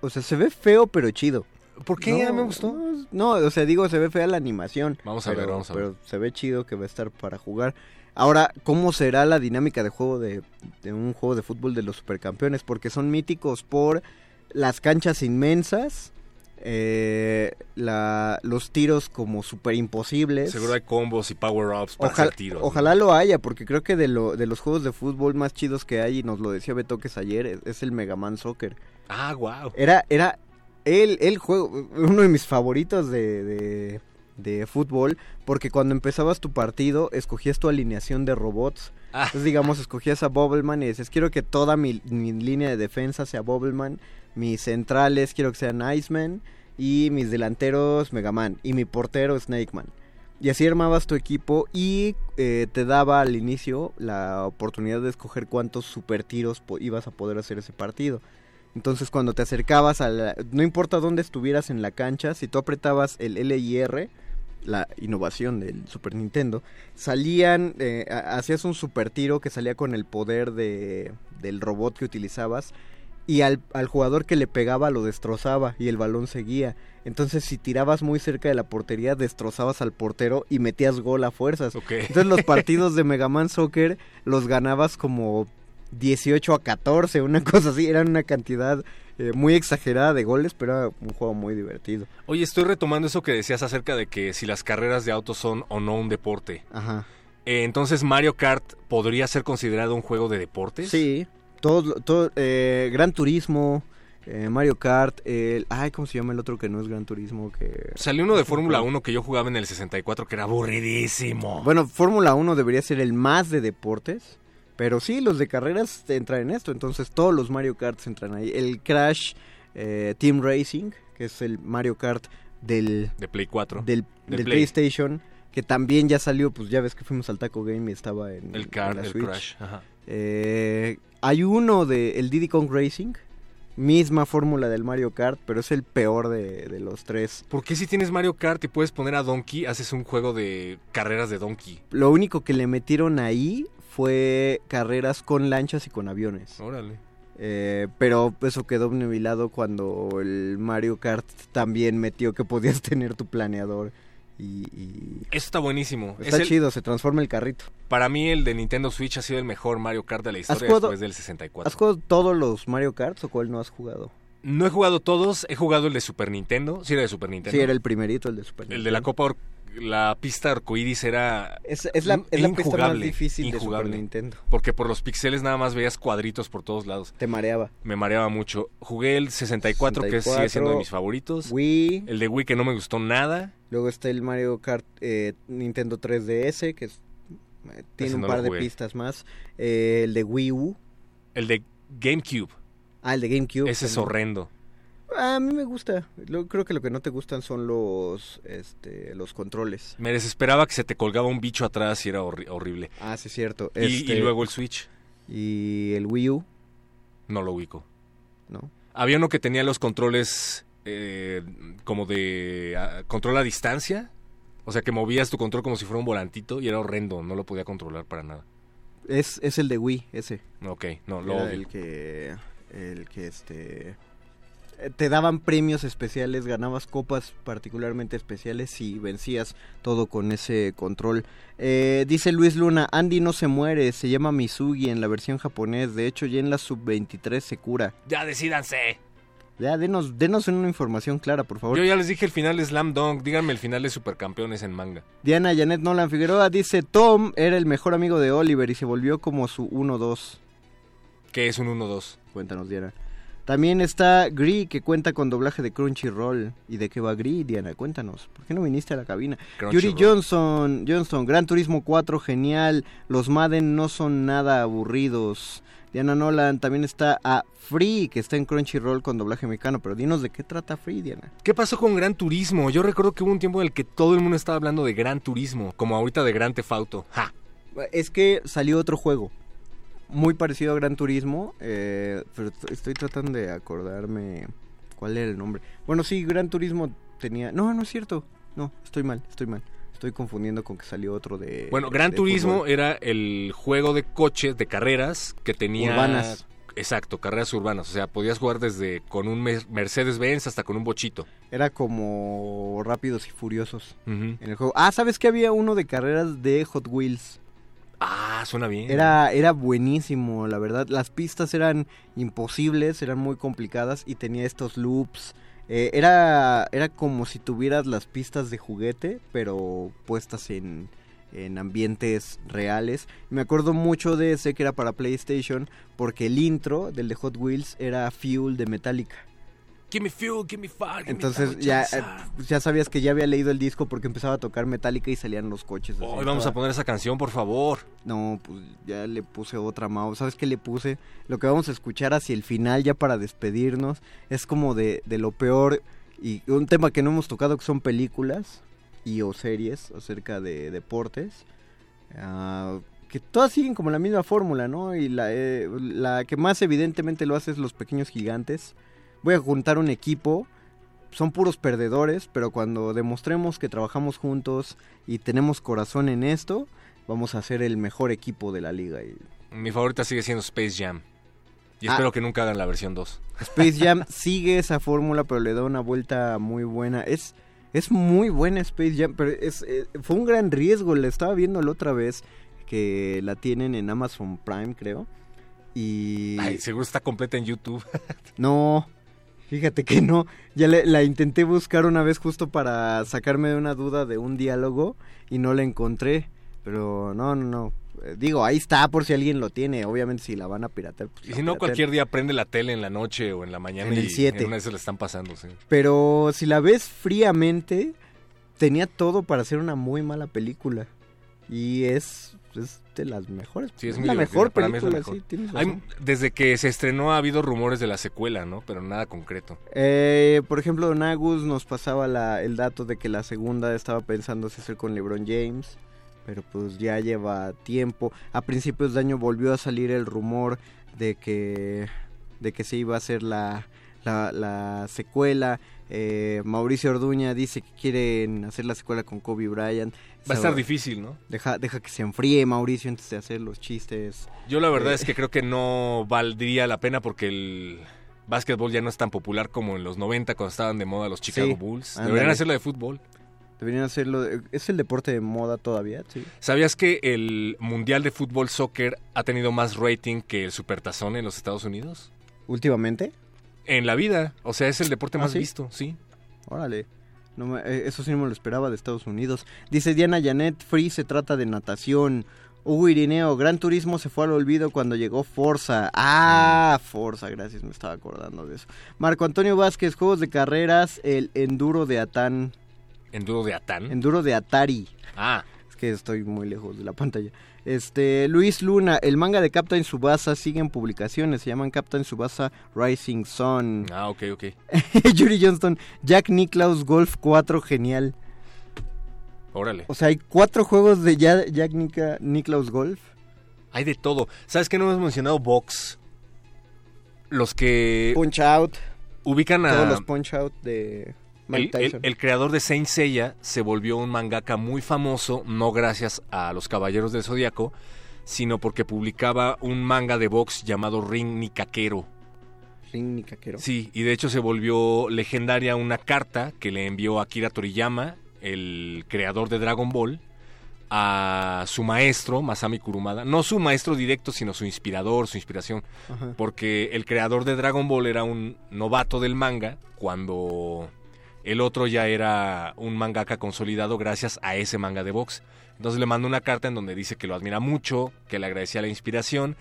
[0.00, 1.44] o sea, se ve feo pero chido.
[1.84, 2.24] ¿Por qué?
[2.24, 2.72] Ah, me gustó.
[2.72, 4.98] No, no, o sea, digo, se ve fea la animación.
[5.04, 5.84] Vamos a pero- ver, vamos a ver.
[5.84, 7.74] Pero se ve chido que va a estar para jugar.
[8.16, 10.42] Ahora, ¿cómo será la dinámica de juego de,
[10.82, 12.64] de un juego de fútbol de los supercampeones?
[12.64, 14.02] Porque son míticos por
[14.50, 16.12] las canchas inmensas,
[16.58, 20.50] eh, la, los tiros como super imposibles.
[20.50, 22.62] Seguro hay combos y power-ups para Ojalá, hacer tiros.
[22.64, 25.84] ojalá lo haya, porque creo que de, lo, de los juegos de fútbol más chidos
[25.84, 28.76] que hay, y nos lo decía Betoques ayer, es, es el Mega Man Soccer.
[29.08, 29.72] Ah, wow.
[29.76, 30.38] Era, era
[30.84, 34.00] el, el juego, uno de mis favoritos de, de,
[34.36, 38.92] de fútbol, porque cuando empezabas tu partido, escogías tu alineación de robots.
[39.12, 39.22] Ah.
[39.26, 43.24] Entonces, digamos, escogías a Bobbleman y dices, quiero que toda mi, mi línea de defensa
[43.26, 44.00] sea Bobbleman,
[44.34, 46.42] mis centrales quiero que sean Iceman,
[46.76, 49.86] y mis delanteros Megaman, y mi portero Snakeman.
[50.40, 55.48] Y así armabas tu equipo y eh, te daba al inicio la oportunidad de escoger
[55.48, 58.22] cuántos super tiros ibas a poder hacer ese partido.
[58.76, 60.36] Entonces cuando te acercabas a la...
[60.52, 64.08] No importa dónde estuvieras en la cancha, si tú apretabas el L y R,
[64.64, 66.62] la innovación del Super Nintendo,
[66.94, 71.98] salían, eh, ha- hacías un super tiro que salía con el poder de, del robot
[71.98, 72.72] que utilizabas
[73.28, 76.74] y al, al jugador que le pegaba lo destrozaba y el balón seguía.
[77.04, 81.30] Entonces si tirabas muy cerca de la portería destrozabas al portero y metías gol a
[81.30, 81.74] fuerzas.
[81.74, 85.46] Entonces los partidos de Mega Man Soccer los ganabas como
[85.92, 88.82] 18 a 14, una cosa así, eran una cantidad
[89.18, 92.06] eh, muy exagerada de goles, pero era un juego muy divertido.
[92.26, 95.64] Oye, estoy retomando eso que decías acerca de que si las carreras de autos son
[95.68, 96.64] o no un deporte.
[96.72, 97.06] Ajá.
[97.44, 100.90] Eh, entonces, Mario Kart podría ser considerado un juego de deportes.
[100.90, 101.26] Sí,
[101.60, 103.82] todo, todo eh, Gran Turismo,
[104.26, 107.50] eh, Mario Kart, el, ay, ¿cómo se llama el otro que no es Gran Turismo?
[107.52, 111.62] Que Salió uno de Fórmula 1 que yo jugaba en el 64 que era aburridísimo.
[111.64, 114.38] Bueno, Fórmula 1 debería ser el más de deportes,
[114.76, 118.52] pero sí, los de carreras entran en esto, entonces todos los Mario Kart entran ahí.
[118.54, 119.32] El Crash
[119.74, 122.24] eh, Team Racing, que es el Mario Kart
[122.62, 123.82] del, De Play 4.
[123.82, 124.56] del, Del del Play.
[124.66, 125.20] PlayStation,
[125.52, 128.54] que también ya salió, pues ya ves que fuimos al Taco Game y estaba en,
[128.54, 129.24] El en Kart, la el Switch.
[129.24, 129.54] Crash.
[129.58, 129.82] Ajá.
[130.06, 133.14] Eh, hay uno de el Diddy Kong Racing,
[133.76, 137.44] misma fórmula del Mario Kart, pero es el peor de, de los tres.
[137.48, 140.78] ¿Por qué si tienes Mario Kart y puedes poner a Donkey, haces un juego de
[140.92, 141.80] carreras de Donkey?
[141.90, 146.60] Lo único que le metieron ahí fue carreras con lanchas y con aviones.
[146.60, 146.98] Órale.
[147.38, 153.26] Eh, pero eso quedó obnubilado cuando el Mario Kart también metió que podías tener tu
[153.26, 153.92] planeador.
[154.38, 156.16] Y, y Eso está buenísimo.
[156.20, 157.64] está Es el- chido, se transforma el carrito.
[157.88, 160.68] Para mí el de Nintendo Switch ha sido el mejor Mario Kart de la historia
[160.68, 161.68] jugado- después del 64.
[161.68, 164.10] ¿Has jugado todos los Mario Karts o cuál no has jugado?
[164.44, 166.82] No he jugado todos, he jugado el de Super Nintendo.
[166.84, 167.56] Sí, era de Super Nintendo.
[167.56, 169.02] Sí, era el primerito, el de Super El de la Nintendo.
[169.04, 169.36] Copa, or-
[169.76, 171.60] la pista arcoíris era.
[171.64, 173.60] Es, es la, es la pista más injugable, difícil de.
[173.60, 174.36] Super Nintendo.
[174.50, 177.14] Porque por los pixeles nada más veías cuadritos por todos lados.
[177.18, 177.70] Te mareaba.
[177.82, 178.70] Me mareaba mucho.
[178.80, 181.50] Jugué el 64, que 64, sigue siendo de mis favoritos.
[181.50, 182.04] Wii.
[182.06, 183.54] El de Wii que no me gustó nada.
[183.70, 187.00] Luego está el Mario Kart eh, Nintendo 3DS, que es-
[187.70, 189.26] eh, tiene Ese un no par de pistas más.
[189.58, 190.76] Eh, el de Wii U.
[191.34, 191.62] El de
[192.00, 192.48] GameCube.
[193.02, 193.70] Ah, el de GameCube.
[193.70, 194.48] Ese es horrendo.
[195.16, 196.06] A mí me gusta.
[196.48, 199.94] Creo que lo que no te gustan son los este, los controles.
[199.98, 202.90] Me desesperaba que se te colgaba un bicho atrás y era horri- horrible.
[203.00, 203.72] Ah, sí, es cierto.
[203.74, 204.88] Y, Este, y luego el Switch.
[205.28, 206.44] Y el Wii U,
[207.28, 207.84] No lo ubico.
[208.48, 208.70] ¿no?
[208.94, 211.42] Había uno que tenía los controles eh,
[211.84, 214.10] como de ah, control a distancia.
[214.64, 217.34] O sea, que movías tu control como si fuera un volantito y era horrendo, no
[217.34, 218.44] lo podía controlar para nada.
[219.08, 220.40] Es, es el de Wii, ese.
[220.66, 222.36] Ok, no, lo Era el que
[222.70, 223.96] el que este
[224.96, 231.24] te daban premios especiales, ganabas copas particularmente especiales y vencías todo con ese control.
[231.58, 235.94] Eh, dice Luis Luna, Andy no se muere, se llama Misugi en la versión japonés,
[235.94, 237.94] de hecho ya en la sub-23 se cura.
[238.06, 238.98] Ya decídanse.
[239.58, 241.76] Ya, denos, denos una información clara, por favor.
[241.76, 244.72] Yo ya les dije el final de Slam Dunk, díganme el final de Supercampeones en
[244.72, 245.02] manga.
[245.24, 249.18] Diana Janet Nolan Figueroa dice, Tom era el mejor amigo de Oliver y se volvió
[249.18, 250.38] como su 1-2.
[251.32, 252.18] Que es un 1-2.
[252.32, 252.94] Cuéntanos, Diana.
[253.48, 256.52] También está Gris, que cuenta con doblaje de Crunchyroll.
[256.68, 257.72] ¿Y de qué va Gris, Diana?
[257.72, 258.28] Cuéntanos.
[258.34, 259.38] ¿Por qué no viniste a la cabina?
[259.72, 259.94] Yuri.
[259.98, 262.84] Johnson, Johnson, Gran Turismo 4, genial.
[263.08, 265.62] Los Madden no son nada aburridos.
[265.94, 269.80] Diana Nolan, también está a Free, que está en Crunchyroll con doblaje mexicano.
[269.80, 271.32] Pero dinos de qué trata Free, Diana.
[271.42, 272.68] ¿Qué pasó con Gran Turismo?
[272.68, 274.92] Yo recuerdo que hubo un tiempo en el que todo el mundo estaba hablando de
[274.92, 277.06] Gran Turismo, como ahorita de Gran Tefauto.
[277.12, 277.32] ¡Ja!
[277.92, 279.30] Es que salió otro juego.
[280.08, 281.54] Muy parecido a Gran Turismo.
[281.60, 284.46] eh, pero estoy tratando de acordarme
[284.96, 285.62] cuál era el nombre.
[285.86, 286.90] Bueno, sí, Gran Turismo
[287.20, 287.52] tenía...
[287.52, 288.24] No, no es cierto.
[288.56, 289.62] No, estoy mal, estoy mal.
[289.92, 291.68] Estoy confundiendo con que salió otro de...
[291.70, 292.70] Bueno, Gran de Turismo fútbol.
[292.70, 295.90] era el juego de coches, de carreras, que tenía...
[295.90, 296.46] Urbanas.
[296.76, 297.90] Exacto, carreras urbanas.
[297.90, 301.26] O sea, podías jugar desde con un Mer- Mercedes-Benz hasta con un bochito.
[301.50, 304.72] Era como Rápidos y Furiosos en el juego.
[304.76, 307.40] Ah, ¿sabes que había uno de carreras de Hot Wheels?
[308.00, 308.90] Ah, suena bien.
[308.90, 310.86] Era, era buenísimo, la verdad.
[310.88, 311.86] Las pistas eran
[312.16, 315.34] imposibles, eran muy complicadas y tenía estos loops.
[315.68, 320.88] Eh, era, era como si tuvieras las pistas de juguete, pero puestas en,
[321.32, 323.08] en ambientes reales.
[323.30, 327.36] Me acuerdo mucho de ese que era para PlayStation, porque el intro del de Hot
[327.36, 329.16] Wheels era Fuel de Metallica.
[329.90, 332.02] Give me fuel, give me fire, give Entonces ya, eh,
[332.46, 335.48] ya sabías que ya había leído el disco porque empezaba a tocar Metallica y salían
[335.48, 335.96] los coches.
[335.98, 337.78] Hoy vamos toda- a poner esa canción, por favor.
[338.04, 340.18] no, pues ya le puse otra mouse.
[340.18, 340.98] ¿Sabes qué le puse?
[341.26, 343.98] Lo que vamos a escuchar hacia el final, ya para despedirnos,
[344.30, 345.82] es como de, de lo peor
[346.22, 348.62] y un tema que no hemos tocado que son películas
[349.04, 351.44] y o series acerca de deportes.
[352.14, 352.78] Ah,
[353.08, 354.94] que todas siguen como la misma fórmula, ¿no?
[354.94, 358.74] Y la, eh, la que más evidentemente lo hace es Los Pequeños Gigantes.
[359.22, 360.46] Voy a juntar un equipo
[361.10, 366.68] son puros perdedores, pero cuando demostremos que trabajamos juntos y tenemos corazón en esto,
[367.06, 369.00] vamos a ser el mejor equipo de la liga.
[369.50, 371.00] Mi favorita sigue siendo Space Jam.
[371.80, 371.92] Y Ah.
[371.92, 373.20] espero que nunca hagan la versión 2.
[373.40, 377.00] Space Jam sigue esa fórmula, pero le da una vuelta muy buena.
[377.02, 377.34] Es,
[377.72, 380.94] es muy buena Space Jam, pero es, eh, fue un gran riesgo.
[380.94, 382.22] La estaba viendo la otra vez
[382.66, 385.06] que la tienen en Amazon Prime, creo.
[385.74, 387.82] Y Ay, seguro está completa en YouTube.
[388.36, 388.86] no,
[389.48, 390.26] fíjate que no.
[390.54, 394.36] Ya le- la intenté buscar una vez justo para sacarme de una duda de un
[394.36, 394.96] diálogo
[395.30, 396.28] y no la encontré.
[396.64, 397.72] Pero no, no, no.
[398.04, 399.84] Eh, Digo, ahí está por si alguien lo tiene.
[399.84, 401.08] Obviamente si la van a piratear.
[401.08, 403.50] pues Y la si no, cualquier día prende la tele en la noche o en
[403.52, 404.38] la mañana En el y 7.
[404.38, 405.48] en una de esas le están pasando, sí.
[405.68, 407.92] Pero si la ves fríamente,
[408.58, 410.86] tenía todo para ser una muy mala película.
[411.48, 413.70] Y es, es de las mejores.
[413.76, 415.50] Sí, es es muy la mejor Para mí es la película, mejor.
[415.50, 418.62] sí, Hay- desde que se estrenó ha habido rumores de la secuela, ¿no?
[418.66, 419.58] Pero nada concreto.
[419.74, 424.00] Eh, por ejemplo, Don Agus nos pasaba la- el dato de que la segunda estaba
[424.00, 425.78] pensándose hacer con LeBron James,
[426.26, 428.12] pero pues ya lleva tiempo.
[428.32, 430.58] A principios de año volvió a salir el rumor
[430.98, 431.86] de que,
[432.40, 433.66] de que se iba a hacer la,
[434.04, 435.60] la, la secuela.
[435.90, 439.94] Eh, Mauricio Orduña dice que quieren hacer la secuela con Kobe Bryant.
[440.28, 441.16] Va a estar difícil, ¿no?
[441.28, 444.28] Deja, deja que se enfríe Mauricio antes de hacer los chistes.
[444.48, 444.96] Yo la verdad Eh.
[444.96, 447.80] es que creo que no valdría la pena porque el
[448.26, 451.20] básquetbol ya no es tan popular como en los 90 cuando estaban de moda los
[451.20, 451.96] Chicago Sí, Bulls.
[451.96, 452.08] ándale.
[452.14, 453.00] Deberían hacerlo de fútbol.
[453.58, 454.24] Deberían hacerlo.
[454.52, 456.24] Es el deporte de moda todavía, sí.
[456.38, 461.24] ¿Sabías que el Mundial de Fútbol Soccer ha tenido más rating que el Supertazón en
[461.24, 462.12] los Estados Unidos?
[462.46, 463.12] Últimamente.
[463.64, 465.40] En la vida, o sea, es el deporte ¿Ah, más sí?
[465.40, 465.96] visto, sí.
[466.46, 466.86] Órale.
[467.38, 469.46] No eh, eso sí no me lo esperaba de Estados Unidos.
[469.70, 472.26] Dice Diana Janet, Free se trata de natación.
[472.64, 475.90] Hugo Irineo, Gran Turismo se fue al olvido cuando llegó Forza.
[475.94, 478.66] Ah, Forza, gracias, me estaba acordando de eso.
[478.98, 482.52] Marco Antonio Vázquez, juegos de carreras, el Enduro de Atán.
[483.12, 483.90] Enduro de Atán.
[483.90, 484.88] Enduro de Atari.
[485.16, 485.44] Ah,
[485.78, 487.30] que estoy muy lejos de la pantalla.
[487.64, 492.52] Este, Luis Luna, el manga de Captain Subasa sigue en publicaciones, se llaman Captain Subasa
[492.74, 493.86] Rising Sun.
[493.92, 494.44] ah, ok, ok.
[495.14, 498.14] Yuri Johnston, Jack Nicklaus Golf 4, genial.
[499.54, 499.84] Órale.
[499.88, 503.00] O sea, hay cuatro juegos de Jack Nica- Nicklaus Golf.
[503.72, 504.28] Hay de todo.
[504.46, 505.38] ¿Sabes qué no hemos mencionado?
[505.38, 505.98] Box.
[507.28, 508.12] Los que...
[508.14, 508.76] Punch Out.
[509.24, 509.74] Ubican a...
[509.74, 511.14] Todos los punch out de
[511.56, 512.00] El, el- Tyson.
[512.02, 516.68] el creador de Saint Seiya se volvió un mangaka muy famoso, no gracias a los
[516.68, 517.72] Caballeros del Zodiaco,
[518.24, 522.04] sino porque publicaba un manga de box llamado Ring Nikakero.
[522.92, 523.58] Ring Nikakero.
[523.58, 529.04] Sí, y de hecho se volvió legendaria una carta que le envió Akira Toriyama, el
[529.08, 530.20] creador de Dragon Ball,
[530.90, 533.24] a su maestro, Masami Kurumada.
[533.24, 535.82] No su maestro directo, sino su inspirador, su inspiración.
[536.08, 536.32] Ajá.
[536.36, 540.88] Porque el creador de Dragon Ball era un novato del manga cuando
[541.48, 545.42] el otro ya era un mangaka consolidado gracias a ese manga de box.
[545.78, 548.82] Entonces le manda una carta en donde dice que lo admira mucho, que le agradecía
[548.82, 549.56] la inspiración,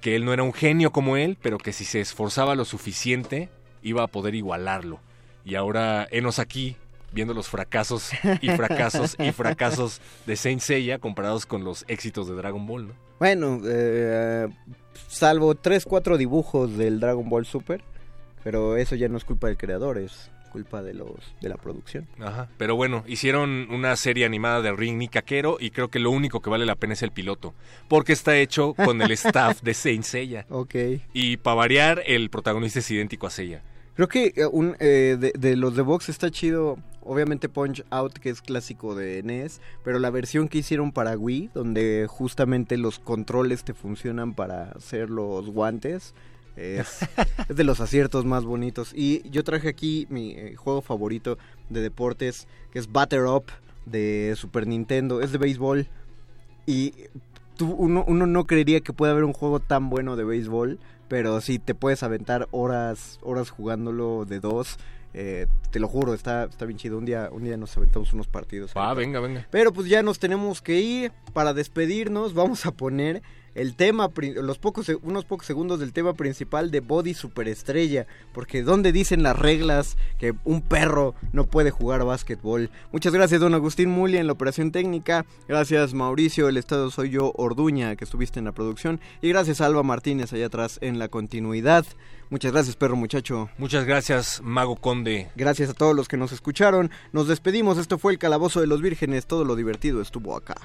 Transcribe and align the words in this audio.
que 0.00 0.14
él 0.14 0.24
no 0.24 0.32
era 0.32 0.44
un 0.44 0.52
genio 0.52 0.92
como 0.92 1.16
él, 1.16 1.36
pero 1.42 1.58
que 1.58 1.72
si 1.72 1.84
se 1.84 2.00
esforzaba 2.00 2.54
lo 2.54 2.64
suficiente 2.64 3.48
iba 3.82 4.04
a 4.04 4.06
poder 4.06 4.36
igualarlo. 4.36 5.00
Y 5.44 5.56
ahora 5.56 6.06
enos 6.12 6.38
aquí 6.38 6.76
viendo 7.12 7.34
los 7.34 7.48
fracasos 7.48 8.10
y 8.40 8.48
fracasos 8.50 9.16
y 9.18 9.32
fracasos 9.32 10.00
de 10.26 10.36
Saint 10.36 10.60
Seiya 10.60 11.00
comparados 11.00 11.46
con 11.46 11.64
los 11.64 11.84
éxitos 11.88 12.28
de 12.28 12.34
Dragon 12.34 12.64
Ball, 12.64 12.88
¿no? 12.88 12.94
Bueno, 13.18 13.60
eh, 13.64 14.46
salvo 15.08 15.56
3, 15.56 15.84
4 15.84 16.16
dibujos 16.16 16.76
del 16.76 17.00
Dragon 17.00 17.28
Ball 17.28 17.44
Super, 17.44 17.82
pero 18.44 18.76
eso 18.76 18.94
ya 18.94 19.08
no 19.08 19.16
es 19.16 19.24
culpa 19.24 19.48
del 19.48 19.56
creador, 19.56 19.98
es 19.98 20.30
culpa 20.54 20.84
de 20.84 20.94
los 20.94 21.16
de 21.40 21.48
la 21.48 21.56
producción. 21.56 22.06
Ajá. 22.20 22.48
Pero 22.58 22.76
bueno, 22.76 23.02
hicieron 23.08 23.66
una 23.72 23.96
serie 23.96 24.24
animada 24.24 24.62
de 24.62 24.70
Ring 24.70 24.98
Nikakero 24.98 25.56
y 25.58 25.70
creo 25.70 25.88
que 25.88 25.98
lo 25.98 26.12
único 26.12 26.40
que 26.40 26.48
vale 26.48 26.64
la 26.64 26.76
pena 26.76 26.92
es 26.92 27.02
el 27.02 27.10
piloto. 27.10 27.54
Porque 27.88 28.12
está 28.12 28.36
hecho 28.36 28.72
con 28.74 29.02
el 29.02 29.10
staff 29.24 29.62
de 29.62 29.74
Saint 29.74 30.04
Seiya. 30.04 30.46
Ok. 30.50 30.76
Y 31.12 31.38
para 31.38 31.56
variar, 31.56 32.04
el 32.06 32.30
protagonista 32.30 32.78
es 32.78 32.88
idéntico 32.88 33.26
a 33.26 33.30
Seiya. 33.30 33.62
Creo 33.96 34.06
que 34.06 34.32
eh, 34.36 34.46
un, 34.46 34.76
eh, 34.78 35.16
de, 35.18 35.32
de 35.36 35.56
los 35.56 35.74
de 35.74 35.82
Box 35.82 36.08
está 36.08 36.30
chido, 36.30 36.78
obviamente 37.00 37.48
Punch 37.48 37.84
Out, 37.90 38.18
que 38.18 38.30
es 38.30 38.40
clásico 38.40 38.94
de 38.94 39.24
NES, 39.24 39.60
pero 39.82 39.98
la 39.98 40.10
versión 40.10 40.46
que 40.46 40.58
hicieron 40.58 40.92
para 40.92 41.18
Wii, 41.18 41.50
donde 41.52 42.06
justamente 42.08 42.76
los 42.76 43.00
controles 43.00 43.64
te 43.64 43.74
funcionan 43.74 44.34
para 44.34 44.70
hacer 44.70 45.10
los 45.10 45.50
guantes, 45.50 46.14
es, 46.56 47.00
es 47.48 47.56
de 47.56 47.64
los 47.64 47.80
aciertos 47.80 48.24
más 48.24 48.44
bonitos. 48.44 48.92
Y 48.94 49.28
yo 49.30 49.44
traje 49.44 49.68
aquí 49.68 50.06
mi 50.10 50.32
eh, 50.32 50.54
juego 50.56 50.82
favorito 50.82 51.38
de 51.70 51.80
deportes, 51.80 52.46
que 52.72 52.78
es 52.78 52.90
Batter 52.92 53.24
Up 53.24 53.44
de 53.86 54.34
Super 54.36 54.66
Nintendo, 54.66 55.20
es 55.20 55.32
de 55.32 55.38
béisbol. 55.38 55.86
Y 56.66 56.92
tú- 57.56 57.72
uno, 57.72 58.04
uno 58.06 58.26
no 58.26 58.44
creería 58.46 58.80
que 58.80 58.92
puede 58.92 59.12
haber 59.12 59.24
un 59.24 59.32
juego 59.32 59.60
tan 59.60 59.90
bueno 59.90 60.16
de 60.16 60.24
béisbol, 60.24 60.78
pero 61.08 61.40
sí 61.40 61.58
te 61.58 61.74
puedes 61.74 62.02
aventar 62.02 62.48
horas, 62.50 63.18
horas 63.22 63.50
jugándolo 63.50 64.24
de 64.24 64.40
dos. 64.40 64.78
eh, 65.16 65.46
te 65.70 65.78
lo 65.78 65.86
juro, 65.86 66.12
está, 66.14 66.44
está 66.44 66.64
bien 66.64 66.76
chido. 66.78 66.98
Un 66.98 67.04
día, 67.04 67.28
un 67.30 67.44
día 67.44 67.56
nos 67.56 67.76
aventamos 67.76 68.12
unos 68.12 68.26
partidos. 68.26 68.72
Va, 68.76 68.88
ahorita. 68.88 68.98
venga, 69.00 69.20
venga. 69.20 69.46
Pero 69.50 69.72
pues 69.72 69.86
ya 69.88 70.02
nos 70.02 70.18
tenemos 70.18 70.60
que 70.62 70.80
ir. 70.80 71.12
Para 71.32 71.52
despedirnos, 71.54 72.34
vamos 72.34 72.64
a 72.66 72.72
poner 72.72 73.22
el 73.54 73.76
tema, 73.76 74.10
los 74.36 74.58
pocos, 74.58 74.90
unos 75.02 75.24
pocos 75.24 75.46
segundos 75.46 75.80
del 75.80 75.92
tema 75.92 76.14
principal 76.14 76.70
de 76.70 76.80
Body 76.80 77.14
Superestrella. 77.14 78.06
Porque 78.32 78.62
donde 78.62 78.92
dicen 78.92 79.22
las 79.22 79.38
reglas 79.38 79.96
que 80.18 80.34
un 80.44 80.62
perro 80.62 81.14
no 81.32 81.46
puede 81.46 81.70
jugar 81.70 82.04
básquetbol. 82.04 82.70
Muchas 82.92 83.12
gracias, 83.12 83.40
don 83.40 83.54
Agustín 83.54 83.90
Muli 83.90 84.18
en 84.18 84.26
la 84.26 84.32
operación 84.32 84.72
técnica. 84.72 85.24
Gracias, 85.48 85.94
Mauricio, 85.94 86.48
el 86.48 86.56
estado 86.56 86.90
soy 86.90 87.10
yo, 87.10 87.32
Orduña, 87.36 87.96
que 87.96 88.04
estuviste 88.04 88.38
en 88.38 88.44
la 88.44 88.52
producción. 88.52 89.00
Y 89.22 89.28
gracias, 89.28 89.60
Alba 89.60 89.82
Martínez, 89.82 90.32
allá 90.32 90.46
atrás 90.46 90.78
en 90.80 90.98
la 90.98 91.08
continuidad. 91.08 91.84
Muchas 92.30 92.52
gracias, 92.52 92.76
perro 92.76 92.96
muchacho. 92.96 93.48
Muchas 93.58 93.84
gracias, 93.84 94.40
Mago 94.42 94.76
Conde. 94.76 95.30
Gracias 95.36 95.70
a 95.70 95.74
todos 95.74 95.94
los 95.94 96.08
que 96.08 96.16
nos 96.16 96.32
escucharon. 96.32 96.90
Nos 97.12 97.28
despedimos. 97.28 97.78
Esto 97.78 97.98
fue 97.98 98.12
el 98.12 98.18
Calabozo 98.18 98.60
de 98.60 98.66
los 98.66 98.82
Vírgenes. 98.82 99.26
Todo 99.26 99.44
lo 99.44 99.56
divertido 99.56 100.00
estuvo 100.00 100.36
acá. 100.36 100.56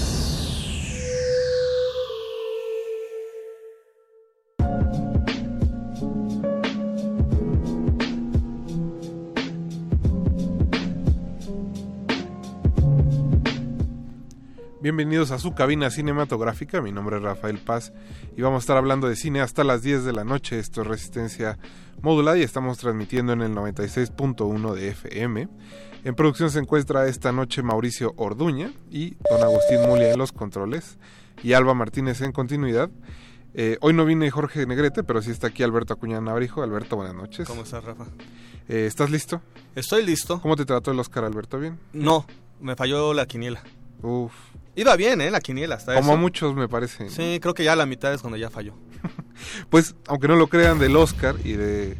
Bienvenidos 14.81 15.29
a 15.29 15.37
su 15.37 15.53
cabina 15.53 15.91
cinematográfica, 15.91 16.81
mi 16.81 16.91
nombre 16.91 17.17
es 17.17 17.21
Rafael 17.21 17.59
Paz 17.59 17.93
y 18.35 18.41
vamos 18.41 18.57
a 18.57 18.63
estar 18.63 18.77
hablando 18.77 19.07
de 19.07 19.15
cine 19.15 19.39
hasta 19.39 19.63
las 19.63 19.83
10 19.83 20.05
de 20.05 20.11
la 20.11 20.23
noche, 20.23 20.57
esto 20.57 20.81
es 20.81 20.87
Resistencia 20.87 21.59
Modulada 22.01 22.39
y 22.39 22.41
estamos 22.41 22.79
transmitiendo 22.79 23.31
en 23.31 23.43
el 23.43 23.53
96.1 23.53 24.73
de 24.73 24.87
FM. 24.87 25.49
En 26.03 26.15
producción 26.15 26.49
se 26.49 26.57
encuentra 26.57 27.07
esta 27.07 27.31
noche 27.31 27.61
Mauricio 27.61 28.15
Orduña 28.17 28.73
y 28.89 29.17
don 29.29 29.43
Agustín 29.43 29.81
Mulia 29.87 30.13
en 30.13 30.17
los 30.17 30.31
controles 30.31 30.97
y 31.43 31.53
Alba 31.53 31.75
Martínez 31.75 32.21
en 32.21 32.31
continuidad. 32.31 32.89
Eh, 33.53 33.77
hoy 33.81 33.93
no 33.93 34.03
viene 34.03 34.31
Jorge 34.31 34.65
Negrete, 34.65 35.03
pero 35.03 35.21
sí 35.21 35.29
está 35.29 35.47
aquí 35.47 35.61
Alberto 35.61 35.93
Acuña 35.93 36.19
Navarijo. 36.21 36.63
Alberto, 36.63 36.95
buenas 36.95 37.13
noches. 37.13 37.47
¿Cómo 37.47 37.61
estás, 37.61 37.83
Rafa? 37.83 38.05
Eh, 38.67 38.87
¿Estás 38.87 39.11
listo? 39.11 39.41
Estoy 39.75 40.03
listo. 40.03 40.41
¿Cómo 40.41 40.55
te 40.55 40.65
trató 40.65 40.89
el 40.89 40.99
Oscar, 40.99 41.23
Alberto? 41.23 41.59
¿Bien? 41.59 41.77
No, 41.93 42.25
me 42.59 42.75
falló 42.75 43.13
la 43.13 43.27
quiniela. 43.27 43.61
Uf. 44.01 44.33
Iba 44.75 44.95
bien, 44.95 45.21
¿eh? 45.21 45.31
La 45.31 45.41
quiniela 45.41 45.75
hasta 45.75 45.93
Como 45.95 46.11
eso. 46.11 46.13
a 46.13 46.21
muchos, 46.21 46.55
me 46.55 46.67
parece. 46.67 47.09
Sí, 47.09 47.39
creo 47.41 47.53
que 47.53 47.63
ya 47.63 47.75
la 47.75 47.85
mitad 47.85 48.13
es 48.13 48.21
cuando 48.21 48.37
ya 48.37 48.49
falló. 48.49 48.73
Pues, 49.69 49.95
aunque 50.07 50.27
no 50.27 50.35
lo 50.35 50.47
crean, 50.47 50.77
del 50.77 50.95
Oscar 50.95 51.35
y 51.43 51.53
de 51.53 51.97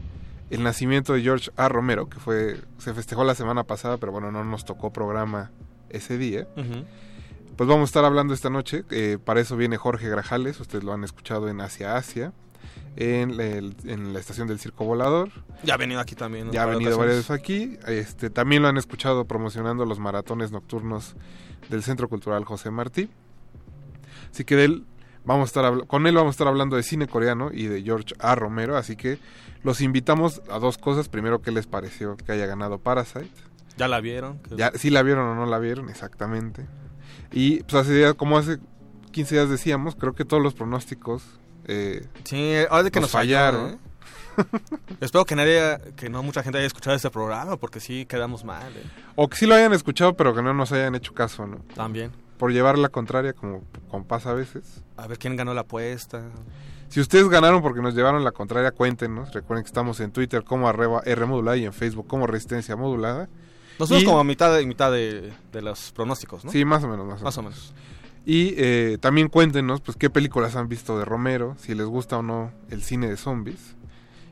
el 0.52 0.62
nacimiento 0.64 1.14
de 1.14 1.22
George 1.22 1.50
A. 1.56 1.70
Romero, 1.70 2.08
que 2.08 2.20
fue 2.20 2.58
se 2.78 2.94
festejó 2.94 3.24
la 3.24 3.34
semana 3.34 3.64
pasada, 3.64 3.98
pero 3.98 4.12
bueno, 4.12 4.32
no 4.32 4.44
nos 4.44 4.64
tocó 4.66 4.94
programa 4.94 5.50
ese 5.90 6.18
día. 6.20 6.48
Pues 6.56 7.68
vamos 7.68 7.82
a 7.82 7.86
estar 7.90 8.06
hablando 8.06 8.34
esta 8.34 8.50
noche. 8.52 8.84
eh, 8.92 9.18
para 9.24 9.40
eso 9.40 9.56
viene 9.58 9.78
Jorge 9.78 10.08
Grajales, 10.10 10.60
ustedes 10.60 10.84
lo 10.84 10.94
han 10.94 11.04
escuchado 11.04 11.50
en 11.50 11.62
Asia 11.62 11.96
Asia, 11.96 12.32
en, 12.96 14.14
la 14.14 14.20
estación 14.20 14.48
del 14.48 14.60
Circo 14.60 14.86
Volador. 14.86 15.30
Ya 15.64 15.76
ha 15.76 15.78
venido 15.78 16.00
aquí 16.00 16.16
también. 16.16 16.52
Ya 16.52 16.64
ha 16.64 16.66
venido 16.66 16.98
varias 16.98 17.18
veces 17.18 17.32
aquí. 17.32 17.78
Este, 17.88 18.30
también 18.30 18.62
lo 18.62 18.68
han 18.68 18.78
escuchado 18.78 19.26
promocionando 19.26 19.86
los 19.86 20.00
maratones 20.00 20.52
nocturnos 20.52 21.16
del 21.70 21.84
Centro 21.84 22.10
Cultural 22.10 22.44
José 22.46 22.72
Martí. 22.72 23.10
Así 24.32 24.44
que 24.44 24.56
de 24.56 24.66
él 24.66 24.86
vamos 25.24 25.44
a 25.44 25.62
estar 25.62 25.88
con 25.88 26.08
él 26.08 26.16
vamos 26.16 26.32
a 26.32 26.36
estar 26.36 26.48
hablando 26.48 26.76
de 26.76 26.84
cine 26.84 27.08
coreano 27.08 27.52
y 27.54 27.68
de 27.68 27.82
George 27.84 28.14
A. 28.20 28.36
Romero. 28.36 28.78
Así 28.78 28.96
que 28.96 29.20
los 29.64 29.82
invitamos 29.82 30.42
a 30.50 30.60
dos 30.60 30.78
cosas. 30.78 31.10
Primero, 31.10 31.42
¿qué 31.42 31.52
les 31.52 31.68
pareció 31.68 32.18
que 32.18 32.32
haya 32.32 32.46
ganado 32.46 32.80
Parasite? 32.80 33.30
¿Ya 33.78 33.88
la 33.88 34.02
vieron? 34.02 34.40
Ya, 34.56 34.72
si 34.72 34.90
la 34.90 35.02
vieron 35.02 35.26
o 35.28 35.36
no 35.36 35.46
la 35.46 35.60
vieron, 35.60 35.90
exactamente. 35.90 36.66
Y 37.32 37.64
pues 37.64 37.76
hace 37.76 37.94
días, 37.94 38.14
como 38.16 38.38
hace 38.38 38.60
15 39.12 39.36
días 39.36 39.50
decíamos, 39.50 39.96
creo 39.96 40.14
que 40.14 40.26
todos 40.26 40.44
los 40.44 40.54
pronósticos 40.54 41.24
eh, 41.72 42.08
Sí, 42.24 42.54
ahora 42.70 42.84
de 42.84 42.92
que 42.92 43.00
nos, 43.00 43.12
fallaron. 43.12 43.72
¿eh? 43.72 43.78
Espero 45.02 45.26
que 45.26 45.36
nadie, 45.36 45.78
que 45.96 46.10
no 46.10 46.24
mucha 46.24 46.42
gente 46.44 46.58
haya 46.58 46.68
escuchado 46.68 46.96
este 46.96 47.10
programa, 47.10 47.58
porque 47.58 47.80
sí 47.80 48.06
quedamos 48.06 48.44
mal. 48.44 48.72
¿eh? 48.76 48.84
O 49.16 49.28
que 49.28 49.38
sí 49.38 49.46
lo 49.46 49.56
hayan 49.56 49.74
escuchado, 49.74 50.16
pero 50.16 50.34
que 50.34 50.42
no 50.42 50.54
nos 50.54 50.72
hayan 50.72 50.96
hecho 50.96 51.14
caso, 51.14 51.46
¿no? 51.48 51.58
También. 51.76 52.12
por 52.38 52.52
llevar 52.52 52.78
la 52.78 52.90
contraria, 52.90 53.34
como, 53.34 53.64
como 53.90 54.06
pasa 54.06 54.32
a 54.32 54.34
veces. 54.34 54.84
A 54.98 55.08
ver 55.08 55.18
quién 55.18 55.36
ganó 55.36 55.54
la 55.54 55.62
apuesta. 55.62 56.24
Si 56.90 57.00
ustedes 57.00 57.30
ganaron 57.30 57.62
porque 57.62 57.82
nos 57.82 57.94
llevaron 57.96 58.24
la 58.24 58.32
contraria, 58.32 58.72
cuéntenos. 58.72 59.32
Recuerden 59.34 59.64
que 59.64 59.68
estamos 59.70 60.00
en 60.00 60.12
Twitter 60.12 60.44
como 60.44 60.68
arroba 60.68 61.02
R 61.06 61.26
modulada 61.26 61.58
y 61.58 61.66
en 61.66 61.72
Facebook 61.74 62.08
como 62.08 62.28
Resistencia 62.28 62.76
Modulada. 62.76 63.30
Nosotros 63.80 64.04
Y- 64.04 64.06
como 64.06 64.20
a 64.20 64.24
mitad 64.24 64.54
de 64.56 64.66
mitad 64.66 64.92
de, 64.92 65.32
de 65.52 65.62
los 65.62 65.92
pronósticos, 65.94 66.44
¿no? 66.46 66.52
Sí, 66.52 66.66
más 66.66 66.84
o 66.84 66.88
menos, 66.88 67.06
más 67.08 67.22
o 67.22 67.24
Más 67.24 67.38
o 67.38 67.44
menos. 67.44 67.74
Y 68.26 68.54
eh, 68.58 68.98
también 69.00 69.30
cuéntenos 69.30 69.82
pues 69.82 69.98
qué 69.98 70.10
películas 70.10 70.56
han 70.56 70.70
visto 70.70 70.98
de 70.98 71.06
Romero, 71.06 71.56
si 71.60 71.74
les 71.74 71.88
gusta 71.88 72.18
o 72.20 72.22
no 72.22 72.52
el 72.70 72.84
cine 72.84 73.10
de 73.10 73.18
zombies 73.18 73.76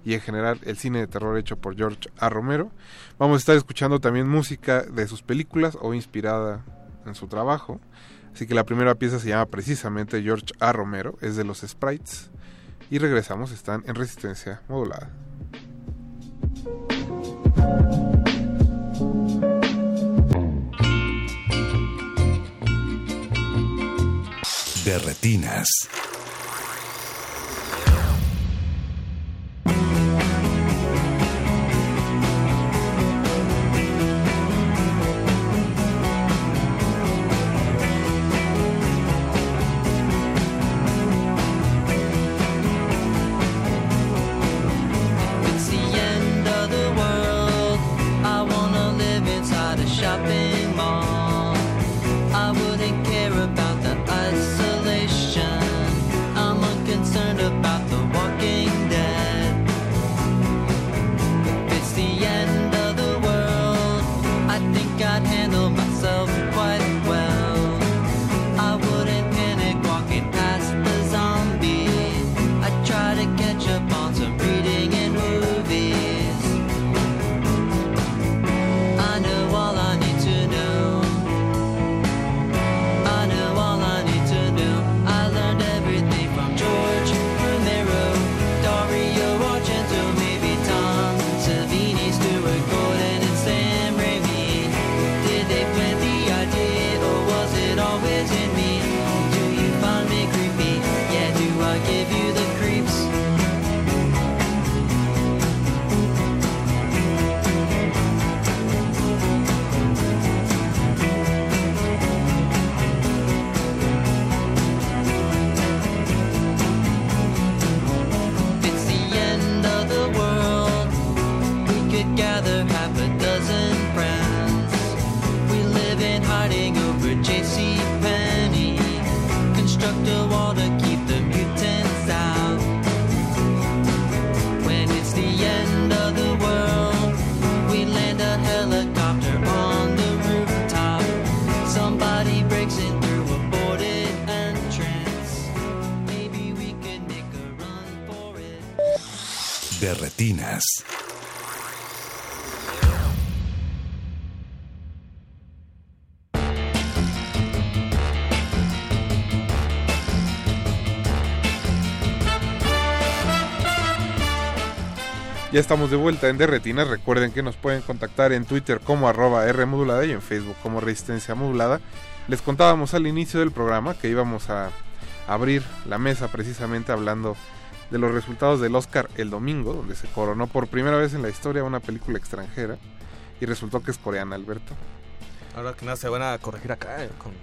y 0.06 0.14
en 0.14 0.22
general 0.22 0.60
el 0.64 0.78
cine 0.78 1.00
de 1.00 1.08
terror 1.08 1.38
hecho 1.38 1.58
por 1.58 1.76
George 1.76 2.10
A. 2.18 2.30
Romero. 2.30 2.72
Vamos 3.18 3.36
a 3.36 3.40
estar 3.40 3.56
escuchando 3.56 4.00
también 4.00 4.28
música 4.28 4.84
de 4.84 5.08
sus 5.08 5.22
películas 5.22 5.78
o 5.82 5.94
inspirada 5.94 6.64
en 7.06 7.16
su 7.16 7.28
trabajo. 7.28 7.80
Así 8.34 8.48
que 8.48 8.54
la 8.54 8.64
primera 8.64 8.96
pieza 8.96 9.20
se 9.20 9.30
llama 9.30 9.48
precisamente 9.48 10.22
George 10.22 10.54
A. 10.60 10.72
Romero, 10.72 11.18
es 11.22 11.36
de 11.36 11.44
los 11.44 11.60
Sprites. 11.60 12.30
Y 12.90 12.98
regresamos, 12.98 13.52
están 13.52 13.84
en 13.86 13.96
resistencia 13.96 14.62
modulada. 14.68 15.10
De 24.90 24.98
retinas. 24.98 25.68
Ya 165.60 165.62
estamos 165.62 165.92
de 165.92 165.98
vuelta 165.98 166.30
en 166.30 166.38
Derretinas. 166.38 166.88
Recuerden 166.88 167.34
que 167.34 167.44
nos 167.44 167.58
pueden 167.58 167.82
contactar 167.82 168.32
en 168.32 168.46
Twitter 168.46 168.80
como 168.80 169.10
arroba 169.10 169.46
R 169.46 169.66
modulada 169.66 170.06
y 170.06 170.12
en 170.14 170.22
Facebook 170.22 170.56
como 170.64 170.80
Resistencia 170.80 171.36
Modulada. 171.36 171.82
Les 172.30 172.42
contábamos 172.42 172.94
al 172.94 173.06
inicio 173.08 173.42
del 173.42 173.52
programa 173.52 173.94
que 173.94 174.08
íbamos 174.08 174.50
a 174.50 174.70
abrir 175.28 175.62
la 175.86 175.98
mesa 175.98 176.30
precisamente 176.30 176.94
hablando 176.94 177.36
de 177.92 177.98
los 178.00 178.14
resultados 178.14 178.62
del 178.62 178.74
Oscar 178.74 179.10
el 179.18 179.30
domingo, 179.30 179.74
donde 179.74 179.98
se 179.98 180.08
coronó 180.08 180.48
por 180.48 180.68
primera 180.70 180.96
vez 180.96 181.14
en 181.14 181.24
la 181.24 181.28
historia 181.30 181.66
una 181.66 181.82
película 181.82 182.18
extranjera 182.18 182.78
y 183.42 183.46
resultó 183.46 183.84
que 183.84 183.92
es 183.92 183.98
coreana, 183.98 184.38
Alberto. 184.38 184.74
Ahora 185.58 185.74
que 185.74 185.84
nada 185.84 185.98
se 185.98 186.08
van 186.08 186.22
a 186.22 186.38
corregir 186.38 186.72
acá, 186.72 187.04
eh, 187.04 187.10
con- 187.18 187.34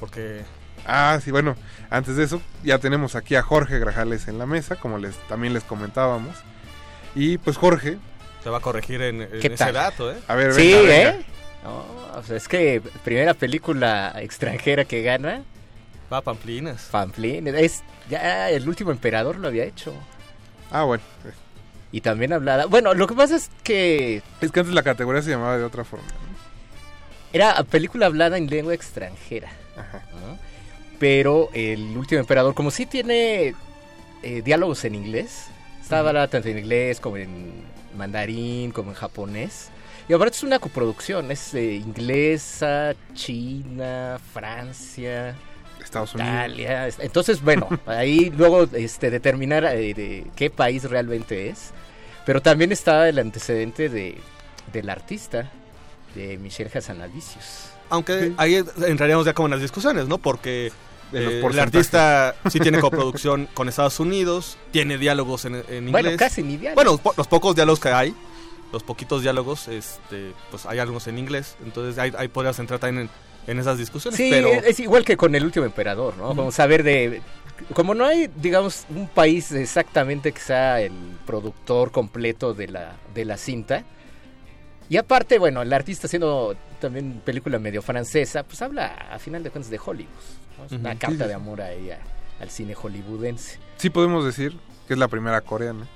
porque 0.00 0.42
Ah, 0.84 1.20
sí, 1.22 1.30
bueno, 1.30 1.54
antes 1.90 2.16
de 2.16 2.24
eso 2.24 2.42
ya 2.64 2.78
tenemos 2.80 3.14
aquí 3.14 3.36
a 3.36 3.42
Jorge 3.42 3.78
Grajales 3.78 4.26
en 4.26 4.36
la 4.36 4.46
mesa, 4.46 4.74
como 4.74 4.98
les 4.98 5.14
también 5.28 5.52
les 5.52 5.62
comentábamos. 5.62 6.34
Y 7.14 7.38
pues 7.38 7.56
Jorge, 7.56 7.98
se 8.42 8.50
va 8.50 8.58
a 8.58 8.60
corregir 8.60 9.02
en, 9.02 9.22
en 9.22 9.28
¿Qué 9.40 9.48
ese 9.48 9.56
tal? 9.56 9.74
dato, 9.74 10.12
¿eh? 10.12 10.16
a 10.28 10.34
ver, 10.34 10.52
Sí, 10.54 10.72
venga, 10.72 10.88
venga. 10.88 11.10
¿eh? 11.10 11.24
No, 11.64 12.18
o 12.18 12.22
sea, 12.22 12.36
es 12.36 12.48
que 12.48 12.80
primera 13.04 13.34
película 13.34 14.14
extranjera 14.20 14.84
que 14.84 15.02
gana. 15.02 15.42
Va 16.12 16.22
Pamplinas. 16.22 16.88
Pamplín. 16.90 17.46
Es, 17.48 17.82
ya 18.08 18.50
el 18.50 18.68
último 18.68 18.90
emperador 18.90 19.36
lo 19.38 19.48
había 19.48 19.64
hecho. 19.64 19.92
Ah, 20.70 20.84
bueno. 20.84 21.02
Y 21.92 22.00
también 22.00 22.32
hablada. 22.32 22.66
Bueno, 22.66 22.94
lo 22.94 23.06
que 23.06 23.14
pasa 23.14 23.36
es 23.36 23.50
que 23.62 24.22
Es 24.40 24.50
que 24.52 24.60
antes 24.60 24.74
la 24.74 24.82
categoría 24.82 25.22
se 25.22 25.30
llamaba 25.30 25.58
de 25.58 25.64
otra 25.64 25.84
forma. 25.84 26.06
¿no? 26.06 26.30
era 27.32 27.62
película 27.62 28.06
hablada 28.06 28.38
en 28.38 28.48
lengua 28.48 28.74
extranjera. 28.74 29.50
¿no? 29.76 30.38
Pero 30.98 31.48
el 31.52 31.96
último 31.96 32.20
emperador, 32.20 32.54
como 32.54 32.70
sí 32.72 32.86
tiene 32.86 33.54
eh, 34.22 34.42
diálogos 34.42 34.84
en 34.84 34.94
inglés, 34.96 35.46
está 35.90 36.06
hablada 36.06 36.28
tanto 36.28 36.48
en 36.48 36.58
inglés 36.58 37.00
como 37.00 37.16
en 37.16 37.64
mandarín, 37.96 38.70
como 38.70 38.90
en 38.90 38.94
japonés. 38.96 39.70
Y 40.08 40.12
aparte 40.12 40.36
es 40.36 40.42
una 40.44 40.60
coproducción, 40.60 41.32
es 41.32 41.52
eh, 41.54 41.74
inglesa, 41.74 42.94
China, 43.14 44.20
Francia, 44.32 45.34
Estados 45.82 46.14
Unidos. 46.14 46.32
Italia. 46.32 46.86
es- 46.86 46.98
Entonces, 47.00 47.42
bueno, 47.42 47.68
ahí 47.86 48.30
luego 48.30 48.68
este, 48.72 49.10
determinar 49.10 49.64
eh, 49.64 49.92
de 49.94 50.26
qué 50.36 50.48
país 50.48 50.84
realmente 50.84 51.48
es. 51.48 51.72
Pero 52.24 52.40
también 52.40 52.70
está 52.70 53.08
el 53.08 53.18
antecedente 53.18 53.88
de, 53.88 54.16
del 54.72 54.90
artista, 54.90 55.50
de 56.14 56.38
Michel 56.38 56.70
Hazanavicius. 56.72 57.70
Aunque 57.88 58.32
ahí 58.36 58.62
entraríamos 58.86 59.26
ya 59.26 59.32
como 59.34 59.48
en 59.48 59.52
las 59.52 59.60
discusiones, 59.62 60.06
¿no? 60.06 60.18
Porque 60.18 60.70
eh, 61.12 61.42
el 61.44 61.58
artista 61.58 62.34
sí 62.50 62.60
tiene 62.60 62.80
coproducción 62.80 63.48
con 63.54 63.68
Estados 63.68 64.00
Unidos, 64.00 64.58
tiene 64.70 64.98
diálogos 64.98 65.44
en, 65.44 65.56
en 65.56 65.88
inglés. 65.88 65.92
Bueno, 65.92 66.10
casi 66.16 66.42
ni 66.42 66.56
diálogos. 66.56 66.74
Bueno, 66.84 66.98
po- 66.98 67.14
los 67.16 67.26
pocos 67.26 67.54
diálogos 67.54 67.80
que 67.80 67.88
hay, 67.88 68.14
los 68.72 68.82
poquitos 68.82 69.22
diálogos, 69.22 69.68
este, 69.68 70.32
pues 70.50 70.66
hay 70.66 70.78
algunos 70.78 71.06
en 71.06 71.18
inglés. 71.18 71.56
Entonces 71.64 71.98
ahí, 71.98 72.12
ahí 72.16 72.28
podrías 72.28 72.58
entrar 72.58 72.78
también 72.78 73.08
en, 73.46 73.50
en 73.52 73.58
esas 73.58 73.78
discusiones. 73.78 74.16
Sí, 74.16 74.28
pero 74.30 74.48
es 74.48 74.78
igual 74.80 75.04
que 75.04 75.16
con 75.16 75.34
el 75.34 75.44
último 75.44 75.66
emperador, 75.66 76.16
¿no? 76.16 76.34
Vamos 76.34 76.58
a 76.60 76.66
ver 76.66 76.82
de... 76.82 77.22
Como 77.74 77.94
no 77.94 78.06
hay, 78.06 78.30
digamos, 78.36 78.86
un 78.88 79.06
país 79.06 79.52
exactamente 79.52 80.32
que 80.32 80.40
sea 80.40 80.80
el 80.80 80.92
productor 81.26 81.90
completo 81.90 82.54
de 82.54 82.68
la, 82.68 82.96
de 83.12 83.24
la 83.26 83.36
cinta, 83.36 83.84
Y 84.90 84.96
aparte, 84.96 85.38
bueno, 85.38 85.62
el 85.62 85.72
artista 85.72 86.08
haciendo 86.08 86.56
también 86.80 87.22
película 87.24 87.60
medio 87.60 87.80
francesa, 87.80 88.42
pues 88.42 88.60
habla 88.60 88.86
a 89.12 89.20
final 89.20 89.40
de 89.44 89.50
cuentas 89.50 89.70
de 89.70 89.78
Hollywood. 89.78 90.10
¿No? 90.60 90.66
Es 90.66 90.72
una 90.72 90.90
carta 90.98 91.08
Sí, 91.16 91.22
sí, 91.22 91.28
de 91.28 91.34
amor 91.34 91.60
ahí 91.62 91.90
a- 91.90 91.98
al 92.40 92.50
cine 92.50 92.74
hollywoodense. 92.74 93.58
Sí 93.76 93.90
podemos 93.90 94.24
decir 94.24 94.56
que 94.86 94.94
es 94.94 94.98
la 94.98 95.08
primera 95.08 95.40
coreana. 95.40 95.86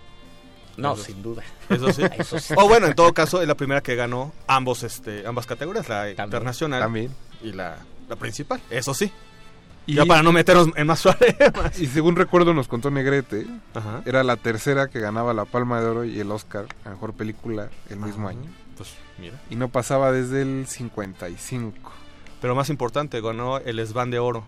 No, 0.76 0.94
Eso- 0.94 1.04
sin 1.04 1.22
duda. 1.22 1.42
Eso 1.68 1.92
sí. 1.92 2.02
Eso 2.18 2.38
sí. 2.38 2.54
O 2.56 2.66
bueno, 2.68 2.86
en 2.86 2.94
todo 2.94 3.12
caso, 3.14 3.40
es 3.40 3.46
la 3.48 3.54
primera 3.54 3.80
que 3.80 3.94
ganó 3.94 4.32
ambos, 4.48 4.82
este, 4.82 5.26
ambas 5.26 5.46
categorías, 5.46 5.88
la 5.88 6.10
internacional 6.10 6.80
También. 6.80 7.14
y 7.42 7.52
la, 7.52 7.76
la 8.08 8.16
principal. 8.16 8.60
Eso 8.70 8.92
sí. 8.94 9.12
Y- 9.86 9.94
ya 9.94 10.04
para 10.06 10.22
no 10.22 10.32
meternos 10.32 10.68
en 10.76 10.86
más 10.86 11.02
problemas. 11.02 11.78
Y 11.78 11.86
según 11.86 12.16
recuerdo 12.16 12.54
nos 12.54 12.66
contó 12.68 12.90
Negrete, 12.90 13.46
Ajá. 13.74 14.02
era 14.06 14.24
la 14.24 14.36
tercera 14.36 14.88
que 14.88 14.98
ganaba 14.98 15.32
la 15.34 15.44
Palma 15.44 15.80
de 15.80 15.86
Oro 15.86 16.04
y 16.04 16.18
el 16.18 16.30
Oscar 16.32 16.66
a 16.84 16.90
Mejor 16.90 17.12
Película 17.12 17.68
el 17.90 17.98
mismo 17.98 18.28
Ajá. 18.28 18.38
año. 18.38 18.50
Pues 18.76 18.90
mira. 19.18 19.40
Y 19.50 19.54
no 19.56 19.68
pasaba 19.68 20.10
desde 20.10 20.42
el 20.42 20.66
55. 20.66 21.92
Pero 22.44 22.54
más 22.54 22.68
importante, 22.68 23.22
ganó 23.22 23.56
el 23.56 23.78
Esban 23.78 24.10
de 24.10 24.18
Oro. 24.18 24.44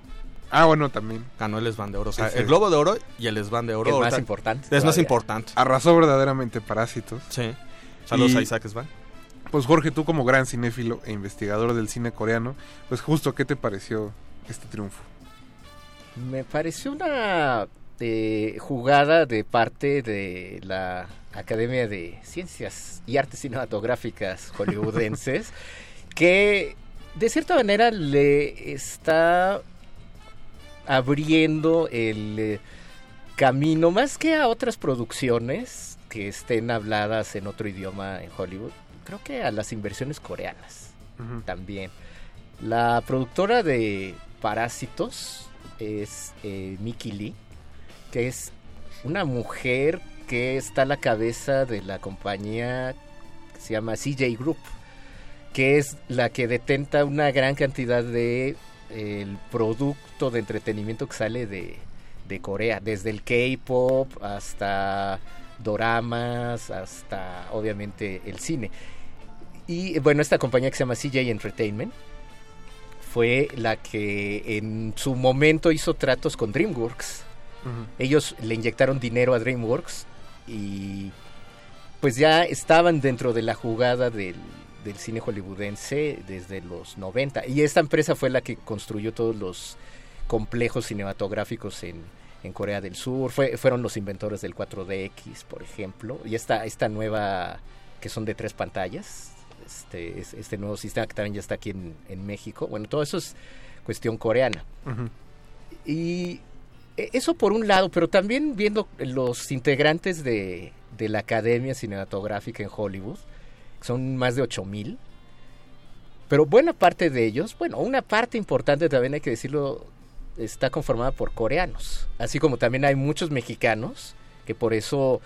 Ah, 0.50 0.66
bueno, 0.66 0.90
también. 0.90 1.24
Ganó 1.40 1.56
el 1.56 1.66
Esban 1.66 1.92
de 1.92 1.96
Oro. 1.96 2.10
O 2.10 2.12
sea, 2.12 2.26
Sí, 2.28 2.34
sí. 2.34 2.40
el 2.40 2.46
Globo 2.46 2.68
de 2.68 2.76
Oro 2.76 2.98
y 3.18 3.26
el 3.26 3.38
Esban 3.38 3.66
de 3.66 3.74
Oro. 3.74 3.90
Es 4.04 4.12
más 4.12 4.18
importante 4.18 4.76
Es 4.76 4.84
más 4.84 4.98
importante. 4.98 5.50
Arrasó 5.56 5.96
verdaderamente 5.96 6.60
Parásitos. 6.60 7.22
Sí. 7.30 7.54
Saludos 8.04 8.32
Y- 8.32 8.36
a 8.36 8.42
Isaac 8.42 8.66
Esban. 8.66 8.86
Pues 9.50 9.64
Jorge, 9.64 9.92
tú 9.92 10.04
como 10.04 10.26
gran 10.26 10.44
cinéfilo 10.44 11.00
e 11.06 11.12
investigador 11.12 11.72
del 11.72 11.88
cine 11.88 12.12
coreano, 12.12 12.54
pues 12.90 13.00
justo, 13.00 13.34
¿qué 13.34 13.46
te 13.46 13.56
pareció 13.56 14.12
este 14.46 14.66
triunfo? 14.66 15.00
Me 16.30 16.44
pareció 16.44 16.92
una 16.92 17.66
eh, 18.00 18.58
jugada 18.60 19.24
de 19.24 19.42
parte 19.42 20.02
de 20.02 20.60
la 20.64 21.06
Academia 21.32 21.88
de 21.88 22.18
Ciencias 22.24 23.00
y 23.06 23.16
Artes 23.16 23.40
Cinematográficas 23.40 24.50
hollywoodenses 24.58 25.50
que 26.14 26.76
de 27.18 27.28
cierta 27.30 27.54
manera 27.54 27.90
le 27.90 28.72
está 28.72 29.60
abriendo 30.86 31.88
el 31.90 32.38
eh, 32.38 32.60
camino 33.36 33.90
más 33.90 34.18
que 34.18 34.36
a 34.36 34.48
otras 34.48 34.76
producciones 34.76 35.98
que 36.08 36.28
estén 36.28 36.70
habladas 36.70 37.34
en 37.36 37.46
otro 37.46 37.68
idioma 37.68 38.22
en 38.22 38.30
Hollywood, 38.36 38.70
creo 39.04 39.20
que 39.24 39.42
a 39.42 39.50
las 39.50 39.72
inversiones 39.72 40.20
coreanas 40.20 40.90
también. 41.44 41.90
La 42.60 43.02
productora 43.06 43.62
de 43.62 44.14
Parásitos 44.40 45.48
es 45.78 46.32
eh, 46.42 46.76
Mickey 46.80 47.12
Lee, 47.12 47.34
que 48.12 48.28
es 48.28 48.52
una 49.04 49.24
mujer 49.24 50.00
que 50.28 50.56
está 50.56 50.82
a 50.82 50.86
la 50.86 50.98
cabeza 50.98 51.64
de 51.64 51.82
la 51.82 51.98
compañía 51.98 52.94
que 53.54 53.60
se 53.60 53.72
llama 53.72 53.94
CJ 53.94 54.38
Group, 54.38 54.58
que 55.56 55.78
es 55.78 55.96
la 56.08 56.28
que 56.28 56.46
detenta 56.48 57.06
una 57.06 57.30
gran 57.30 57.54
cantidad 57.54 58.04
de 58.04 58.56
el 58.90 59.38
producto 59.50 60.30
de 60.30 60.40
entretenimiento 60.40 61.06
que 61.08 61.16
sale 61.16 61.46
de, 61.46 61.78
de 62.28 62.40
Corea, 62.42 62.78
desde 62.78 63.08
el 63.08 63.22
K-pop 63.22 64.22
hasta 64.22 65.18
doramas, 65.58 66.70
hasta 66.70 67.48
obviamente 67.52 68.20
el 68.26 68.38
cine. 68.38 68.70
Y 69.66 69.98
bueno, 70.00 70.20
esta 70.20 70.36
compañía 70.36 70.70
que 70.70 70.76
se 70.76 70.80
llama 70.80 70.94
CJ 70.94 71.30
Entertainment 71.30 71.94
fue 73.10 73.48
la 73.56 73.76
que 73.76 74.58
en 74.58 74.92
su 74.94 75.14
momento 75.14 75.72
hizo 75.72 75.94
tratos 75.94 76.36
con 76.36 76.52
DreamWorks. 76.52 77.22
Ellos 77.98 78.36
le 78.42 78.54
inyectaron 78.56 79.00
dinero 79.00 79.32
a 79.32 79.38
DreamWorks 79.38 80.04
y 80.46 81.12
pues 82.02 82.16
ya 82.16 82.44
estaban 82.44 83.00
dentro 83.00 83.32
de 83.32 83.40
la 83.40 83.54
jugada 83.54 84.10
del, 84.10 84.36
del 84.86 84.96
cine 84.96 85.20
hollywoodense 85.20 86.20
desde 86.26 86.62
los 86.62 86.96
90. 86.96 87.46
Y 87.46 87.60
esta 87.60 87.80
empresa 87.80 88.14
fue 88.16 88.30
la 88.30 88.40
que 88.40 88.56
construyó 88.56 89.12
todos 89.12 89.36
los 89.36 89.76
complejos 90.26 90.86
cinematográficos 90.86 91.82
en, 91.84 91.96
en 92.42 92.52
Corea 92.52 92.80
del 92.80 92.94
Sur. 92.96 93.30
Fue, 93.30 93.56
fueron 93.58 93.82
los 93.82 93.96
inventores 93.98 94.40
del 94.40 94.54
4DX, 94.54 95.44
por 95.48 95.62
ejemplo. 95.62 96.18
Y 96.24 96.34
esta, 96.34 96.64
esta 96.64 96.88
nueva, 96.88 97.58
que 98.00 98.08
son 98.08 98.24
de 98.24 98.34
tres 98.34 98.52
pantallas, 98.54 99.32
este, 99.66 100.20
es- 100.20 100.32
este 100.34 100.56
nuevo 100.56 100.76
sistema 100.76 101.06
que 101.06 101.14
también 101.14 101.34
ya 101.34 101.40
está 101.40 101.56
aquí 101.56 101.70
en, 101.70 101.94
en 102.08 102.24
México. 102.26 102.66
Bueno, 102.66 102.88
todo 102.88 103.02
eso 103.02 103.18
es 103.18 103.34
cuestión 103.84 104.16
coreana. 104.16 104.64
Y 105.84 106.40
e- 106.96 107.10
eso 107.12 107.34
por 107.34 107.52
un 107.52 107.66
lado, 107.68 107.88
pero 107.90 108.08
también 108.08 108.56
viendo 108.56 108.88
los 108.98 109.50
integrantes 109.52 110.24
de, 110.24 110.72
de 110.96 111.08
la 111.08 111.20
Academia 111.20 111.74
Cinematográfica 111.74 112.62
en 112.62 112.70
Hollywood, 112.74 113.18
son 113.86 114.16
más 114.16 114.36
de 114.36 114.42
8000, 114.42 114.98
pero 116.28 116.44
buena 116.44 116.72
parte 116.72 117.08
de 117.08 117.24
ellos, 117.24 117.56
bueno, 117.58 117.78
una 117.78 118.02
parte 118.02 118.36
importante 118.36 118.88
también 118.88 119.14
hay 119.14 119.20
que 119.20 119.30
decirlo, 119.30 119.86
está 120.36 120.70
conformada 120.70 121.12
por 121.12 121.32
coreanos, 121.32 122.08
así 122.18 122.38
como 122.38 122.56
también 122.56 122.84
hay 122.84 122.96
muchos 122.96 123.30
mexicanos, 123.30 124.14
que 124.44 124.54
por 124.54 124.74
eso 124.74 125.20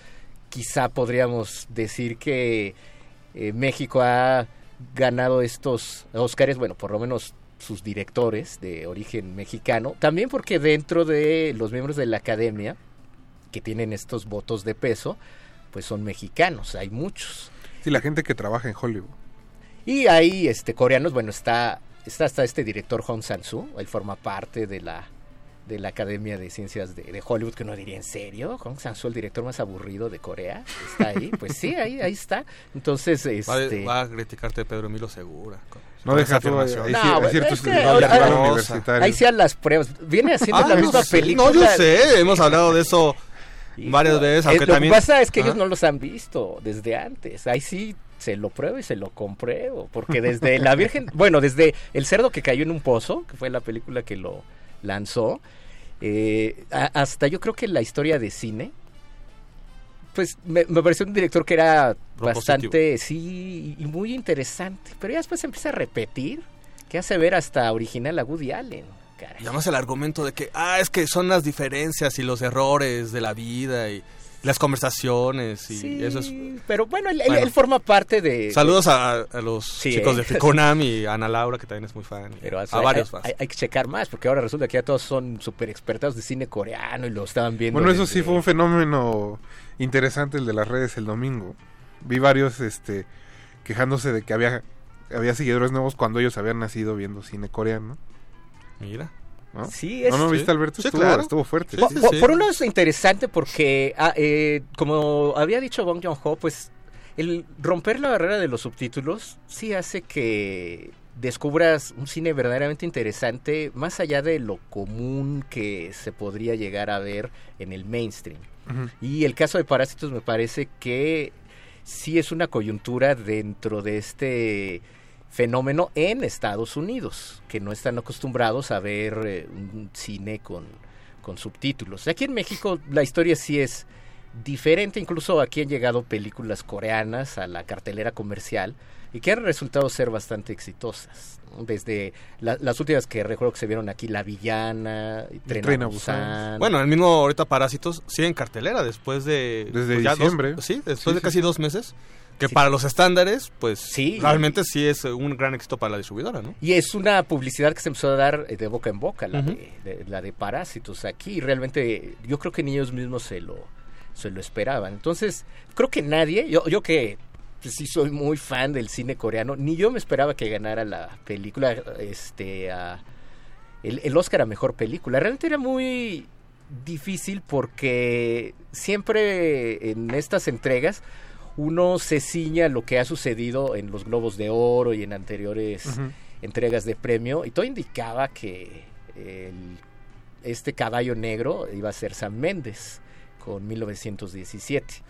quizá 0.51 0.89
podríamos 0.89 1.67
decir 1.71 2.19
que 2.19 2.75
eh, 3.35 3.53
México 3.53 4.03
ha 4.03 4.47
ganado 4.95 5.43
estos 5.43 6.07
Óscares, 6.13 6.59
bueno, 6.59 6.75
por 6.75 6.91
lo 6.91 6.99
menos 6.99 7.35
sus 7.59 7.83
directores 7.83 8.61
de 8.61 8.87
origen 8.87 9.37
mexicano, 9.37 9.95
también 9.99 10.29
porque 10.29 10.59
dentro 10.59 11.05
de 11.05 11.55
los 11.57 11.73
miembros 11.73 11.97
de 11.97 12.07
la 12.07 12.19
academia 12.19 12.77
que 13.53 13.61
tienen 13.61 13.93
estos 13.93 14.27
votos 14.27 14.65
de 14.65 14.75
peso, 14.75 15.17
pues 15.71 15.85
son 15.85 16.03
mexicanos, 16.03 16.75
hay 16.75 16.91
muchos. 16.91 17.50
Sí, 17.83 17.91
la 17.91 18.01
gente 18.01 18.23
que 18.23 18.35
trabaja 18.35 18.69
en 18.69 18.75
Hollywood. 18.81 19.09
Y 19.87 20.07
hay 20.07 20.49
este 20.49 20.75
coreanos, 20.75 21.13
bueno, 21.13 21.31
está 21.31 21.81
está 22.07 22.25
hasta 22.25 22.45
este 22.45 22.65
director 22.65 23.03
Hong 23.03 23.21
Sang-soo, 23.23 23.69
él 23.79 23.87
forma 23.87 24.17
parte 24.17 24.67
de 24.67 24.81
la 24.81 25.07
de 25.67 25.79
la 25.79 25.91
Academia 25.91 26.37
de 26.37 26.51
Ciencias 26.51 26.97
de, 26.97 27.05
de 27.05 27.23
Hollywood, 27.25 27.55
que 27.55 27.63
uno 27.63 27.77
diría, 27.77 27.95
¿en 27.97 28.03
serio? 28.03 28.59
Hong 28.59 28.75
Sang-soo, 28.77 29.07
el 29.09 29.15
director 29.15 29.45
más 29.45 29.61
aburrido 29.61 30.11
de 30.11 30.19
Corea, 30.19 30.65
está 30.91 31.11
ahí. 31.11 31.31
Pues 31.39 31.57
sí, 31.57 31.75
ahí 31.77 32.01
ahí 32.01 32.13
está. 32.13 32.45
Entonces, 32.75 33.25
Va, 33.49 33.55
a- 33.55 33.63
este 33.63 33.85
va 33.85 34.01
a 34.01 34.09
criticarte 34.09 34.65
Pedro 34.65 34.89
Emilio 34.89 35.09
Segura. 35.09 35.59
No 36.05 36.17
deja 36.17 36.37
afirmación. 36.37 36.91
No, 36.91 36.99
hay 36.99 37.31
ciertos 37.31 37.61
que 37.61 37.69
universitarios. 37.71 39.03
ahí 39.05 39.13
sean 39.13 39.37
las 39.37 39.55
pruebas. 39.55 39.89
Viene 40.09 40.35
haciendo 40.35 40.57
Ah, 40.65 40.69
la 40.69 40.75
no 40.77 40.81
misma 40.81 41.05
sé, 41.05 41.21
película. 41.21 41.49
No, 41.51 41.55
yo 41.55 41.67
sé, 41.77 42.19
hemos 42.21 42.41
hablado 42.41 42.73
de 42.75 42.81
eso 42.81 43.15
varias 43.89 44.21
veces, 44.21 44.47
aunque 44.47 44.67
lo 44.67 44.75
también... 44.75 44.93
que 44.93 44.97
pasa 44.97 45.23
es 45.23 45.31
que 45.31 45.41
ellos 45.41 45.57
no 45.57 45.67
los 45.67 45.85
han 45.85 45.99
visto 45.99 46.59
desde 46.63 46.97
antes. 46.97 47.47
Ahí 47.47 47.61
sí 47.61 47.97
se 48.19 48.37
lo 48.37 48.51
pruebo 48.51 48.79
y 48.79 48.83
se 48.83 48.97
lo 48.97 49.11
compruebo. 49.11 49.89
Porque 49.93 50.21
desde 50.21 50.59
La 50.59 50.75
Virgen, 50.75 51.07
bueno, 51.15 51.41
desde 51.41 51.75
El 51.93 52.07
cerdo 52.07 52.31
que 52.31 52.43
cayó 52.43 52.63
en 52.63 52.71
un 52.71 52.81
pozo, 52.81 53.25
que 53.27 53.37
fue 53.37 53.51
la 53.51 53.61
película 53.61 54.03
que 54.03 54.17
lo 54.17 54.43
lanzó, 54.83 55.41
eh, 56.01 56.65
hasta 56.71 57.27
yo 57.27 57.41
creo 57.41 57.55
que 57.55 57.69
la 57.69 57.83
historia 57.83 58.19
de 58.19 58.31
cine, 58.31 58.73
pues 60.15 60.39
me, 60.45 60.65
me 60.67 60.83
pareció 60.83 61.07
un 61.07 61.13
director 61.13 61.45
que 61.45 61.55
era 61.55 61.97
bastante, 62.19 62.99
sí, 62.99 63.77
y 63.79 63.87
muy 63.87 64.15
interesante. 64.15 64.93
Pero 64.99 65.13
ya 65.13 65.19
después 65.19 65.41
se 65.41 65.47
empieza 65.47 65.71
a 65.71 65.73
repetir, 65.73 66.43
que 66.89 66.99
hace 66.99 67.17
ver 67.19 67.35
hasta 67.35 67.73
original 67.73 68.19
a 68.19 68.25
Woody 68.25 68.53
Allen. 68.53 69.00
Caray. 69.21 69.43
Y 69.43 69.47
además 69.47 69.67
el 69.67 69.75
argumento 69.75 70.25
de 70.25 70.33
que, 70.33 70.51
ah, 70.55 70.81
es 70.81 70.91
que 70.91 71.07
son 71.07 71.29
las 71.29 71.45
diferencias 71.45 72.19
y 72.19 72.23
los 72.23 72.43
errores 72.43 73.13
de 73.13 73.21
la 73.21 73.35
vida 73.35 73.91
y 73.91 74.03
las 74.43 74.59
conversaciones 74.59 75.71
y 75.71 75.77
Sí, 75.79 76.03
eso 76.05 76.21
es... 76.21 76.33
Pero 76.67 76.87
bueno, 76.87 77.11
él, 77.11 77.21
él- 77.21 77.27
Bueno. 77.29 77.43
él 77.43 77.51
forma 77.51 77.79
parte 77.79 78.23
de... 78.23 78.51
Saludos 78.53 78.87
a, 78.87 79.21
a 79.21 79.41
los 79.43 79.67
Sí, 79.67 79.93
chicos 79.93 80.15
eh. 80.15 80.17
de 80.19 80.25
Ficonam 80.25 80.81
y 80.81 81.05
a 81.05 81.13
Ana 81.15 81.29
Laura, 81.29 81.59
que 81.59 81.67
también 81.67 81.85
es 81.85 81.95
muy 81.95 82.05
fan. 82.05 82.31
Pero 82.41 82.59
a 82.59 82.65
varios 82.81 83.09
hay- 83.13 83.19
más. 83.19 83.25
hay- 83.27 83.35
hay 83.39 83.47
que 83.49 83.55
checar 83.55 83.87
más, 83.87 84.09
porque 84.09 84.29
ahora 84.29 84.41
resulta 84.41 84.67
que 84.67 84.79
ya 84.79 84.83
todos 84.83 85.03
son 85.03 85.41
súper 85.43 85.69
expertos 85.69 86.17
de 86.17 86.23
cine 86.23 86.47
coreano 86.47 87.07
y 87.07 87.11
lo 87.11 87.25
estaban 87.25 87.59
viendo. 87.59 87.79
Bueno, 87.79 87.93
eso 87.93 88.03
desde- 88.03 88.15
sí 88.15 88.23
fue 88.23 88.33
un 88.33 88.43
fenómeno 88.43 89.39
interesante 89.79 90.39
el 90.39 90.47
de 90.47 90.55
las 90.55 90.67
redes 90.69 90.97
el 90.97 91.05
domingo. 91.05 91.55
Vi 92.03 92.19
varios 92.19 92.61
este 92.61 93.05
quejándose 93.65 94.11
de 94.13 94.23
que 94.23 94.33
había 94.33 94.63
había 95.15 95.35
seguidores 95.35 95.71
nuevos 95.73 95.97
cuando 95.97 96.19
ellos 96.21 96.39
habían 96.39 96.61
nacido 96.61 96.95
viendo 96.97 97.23
cine 97.23 97.49
coreano. 97.51 97.99
Mira. 98.81 99.13
¿no? 99.53 99.65
Sí, 99.65 100.05
es- 100.05 100.11
¿No, 100.11 100.19
no 100.19 100.31
viste 100.31 100.51
Alberto? 100.51 100.81
Sí, 100.83 100.89
estuvo, 100.89 101.01
claro. 101.03 101.23
estuvo 101.23 101.45
fuerte. 101.45 101.77
Por, 101.77 101.93
por- 102.01 102.21
por 102.21 102.31
uno 102.33 102.49
es 102.51 102.61
interesante 102.61 103.29
porque, 103.29 103.95
ah, 103.99 104.13
eh, 104.17 104.63
como 104.77 105.35
había 105.37 105.61
dicho 105.61 105.85
Bong 105.85 106.01
Joon-ho, 106.03 106.37
pues 106.37 106.71
el 107.17 107.45
romper 107.61 107.99
la 108.01 108.11
barrera 108.11 108.39
de 108.39 108.49
los 108.49 108.61
subtítulos 108.63 109.39
sí 109.47 109.75
hace 109.75 110.03
que 110.03 110.93
descubras 111.21 111.93
un 111.99 112.07
cine 112.07 112.33
verdaderamente 112.33 112.87
interesante 112.87 113.73
más 113.75 114.01
allá 114.01 114.23
de 114.23 114.39
lo 114.39 114.59
común 114.71 115.45
que 115.51 115.93
se 115.93 116.13
podría 116.13 116.55
llegar 116.55 116.89
a 116.89 116.99
ver 117.01 117.31
en 117.59 117.73
el 117.73 117.85
mainstream. 117.85 118.39
Y 119.01 119.25
el 119.25 119.35
caso 119.35 119.59
de 119.59 119.65
Parásitos 119.65 120.13
me 120.13 120.21
parece 120.21 120.69
que 120.79 121.33
sí 121.83 122.21
es 122.21 122.31
una 122.31 122.47
coyuntura 122.47 123.17
dentro 123.17 123.83
de 123.83 123.99
este 123.99 124.81
fenómeno 125.31 125.91
en 125.95 126.25
Estados 126.25 126.77
Unidos, 126.77 127.43
que 127.49 127.61
no 127.61 127.73
están 127.73 127.99
acostumbrados 127.99 128.71
a 128.71 128.81
ver 128.81 129.23
eh, 129.27 129.47
un 129.51 129.91
cine 129.93 130.41
con, 130.41 130.65
con 131.23 131.39
subtítulos. 131.39 132.07
Aquí 132.09 132.25
en 132.25 132.35
México 132.35 132.79
la 132.91 133.03
historia 133.03 133.37
sí 133.37 133.61
es 133.61 133.87
diferente, 134.45 135.01
incluso 135.01 135.41
aquí 135.41 135.63
han 135.63 135.69
llegado 135.69 136.03
películas 136.03 136.63
coreanas 136.63 137.39
a 137.39 137.47
la 137.47 137.65
cartelera 137.65 138.13
comercial 138.13 138.75
y 139.13 139.21
que 139.21 139.33
han 139.33 139.43
resultado 139.43 139.89
ser 139.89 140.11
bastante 140.11 140.53
exitosas. 140.53 141.41
¿no? 141.57 141.65
Desde 141.65 142.13
la- 142.41 142.57
las 142.61 142.79
últimas 142.79 143.09
que 143.09 143.25
recuerdo 143.25 143.53
que 143.53 143.59
se 143.59 143.67
vieron 143.67 143.89
aquí, 143.89 144.07
La 144.07 144.23
Villana, 144.23 145.27
Tren, 145.47 145.63
Tren 145.63 145.83
a 145.83 145.87
a 145.87 145.89
Busan. 145.89 146.59
Bueno, 146.61 146.81
el 146.81 146.87
mismo 146.87 147.07
ahorita 147.07 147.45
Parásitos 147.45 148.03
sigue 148.07 148.29
en 148.29 148.35
cartelera 148.35 148.85
después 148.85 149.25
de... 149.25 149.69
Desde 149.73 149.95
pues, 149.95 150.05
dos- 150.05 150.19
diciembre. 150.19 150.55
sí, 150.61 150.75
después 150.85 150.99
Sí, 151.01 151.11
de 151.13 151.19
sí, 151.19 151.23
casi 151.23 151.39
sí. 151.39 151.41
dos 151.43 151.59
meses. 151.59 151.95
Que 152.41 152.49
Sí. 152.49 152.55
para 152.55 152.71
los 152.71 152.83
estándares, 152.85 153.53
pues 153.61 153.79
Sí. 153.79 154.19
realmente 154.21 154.65
sí 154.65 154.85
es 154.87 155.05
un 155.05 155.37
gran 155.37 155.55
éxito 155.55 155.77
para 155.77 155.93
la 155.93 155.99
distribuidora, 155.99 156.43
¿no? 156.43 156.55
Y 156.61 156.73
es 156.73 156.95
una 156.95 157.23
publicidad 157.23 157.73
que 157.75 157.81
se 157.81 157.91
empezó 157.91 158.09
a 158.09 158.17
dar 158.17 158.47
eh, 158.49 158.57
de 158.57 158.67
boca 158.67 158.91
en 158.91 158.99
boca, 158.99 159.29
la, 159.29 159.43
de, 159.43 159.73
de- 159.85 160.05
la 160.09 160.21
de 160.23 160.33
Parásitos 160.33 161.05
aquí. 161.05 161.33
Y 161.35 161.41
realmente 161.41 162.17
yo 162.27 162.39
creo 162.39 162.51
que 162.51 162.63
ni 162.65 162.73
ellos 162.73 162.93
mismos 162.93 163.23
se 163.23 163.41
lo, 163.41 163.59
se 164.15 164.31
lo 164.31 164.41
esperaban. 164.41 164.95
Entonces, 164.95 165.45
creo 165.75 165.89
que 165.91 166.03
nadie, 166.03 166.49
yo, 166.51 166.67
yo 166.67 166.83
que 166.83 167.19
pues, 167.63 167.75
sí 167.75 167.87
soy 167.87 168.11
muy 168.11 168.39
fan 168.39 168.73
del 168.73 168.89
cine 168.89 169.17
coreano, 169.17 169.55
ni 169.55 169.77
yo 169.77 169.91
me 169.91 169.99
esperaba 169.99 170.35
que 170.35 170.49
ganara 170.49 170.85
la 170.87 171.19
película, 171.27 171.73
este, 171.99 172.71
el, 173.83 174.01
el 174.03 174.17
Oscar 174.17 174.41
a 174.41 174.47
Mejor 174.47 174.73
Película. 174.75 175.21
Realmente 175.21 175.47
era 175.47 175.59
muy 175.59 176.27
difícil 176.87 177.43
porque 177.47 178.55
siempre 178.73 179.91
en 179.91 180.11
estas 180.15 180.49
entregas 180.49 181.03
uno 181.57 181.99
se 181.99 182.21
ciña 182.21 182.67
a 182.67 182.69
lo 182.69 182.85
que 182.85 182.99
ha 182.99 183.05
sucedido 183.05 183.77
en 183.77 183.91
los 183.91 184.05
Globos 184.05 184.37
de 184.37 184.49
Oro 184.51 184.95
y 184.95 185.03
en 185.03 185.13
anteriores 185.13 185.85
entregas 186.43 186.85
de 186.85 186.95
premio 186.97 187.45
y 187.45 187.51
todo 187.51 187.65
indicaba 187.67 188.29
que 188.29 188.85
el- 189.17 189.77
este 190.43 190.73
caballo 190.73 191.15
negro 191.15 191.67
iba 191.73 191.91
a 191.91 191.93
ser 191.93 192.15
Sam 192.15 192.35
Méndez 192.35 193.01
con 193.45 193.67
1917 193.69 195.03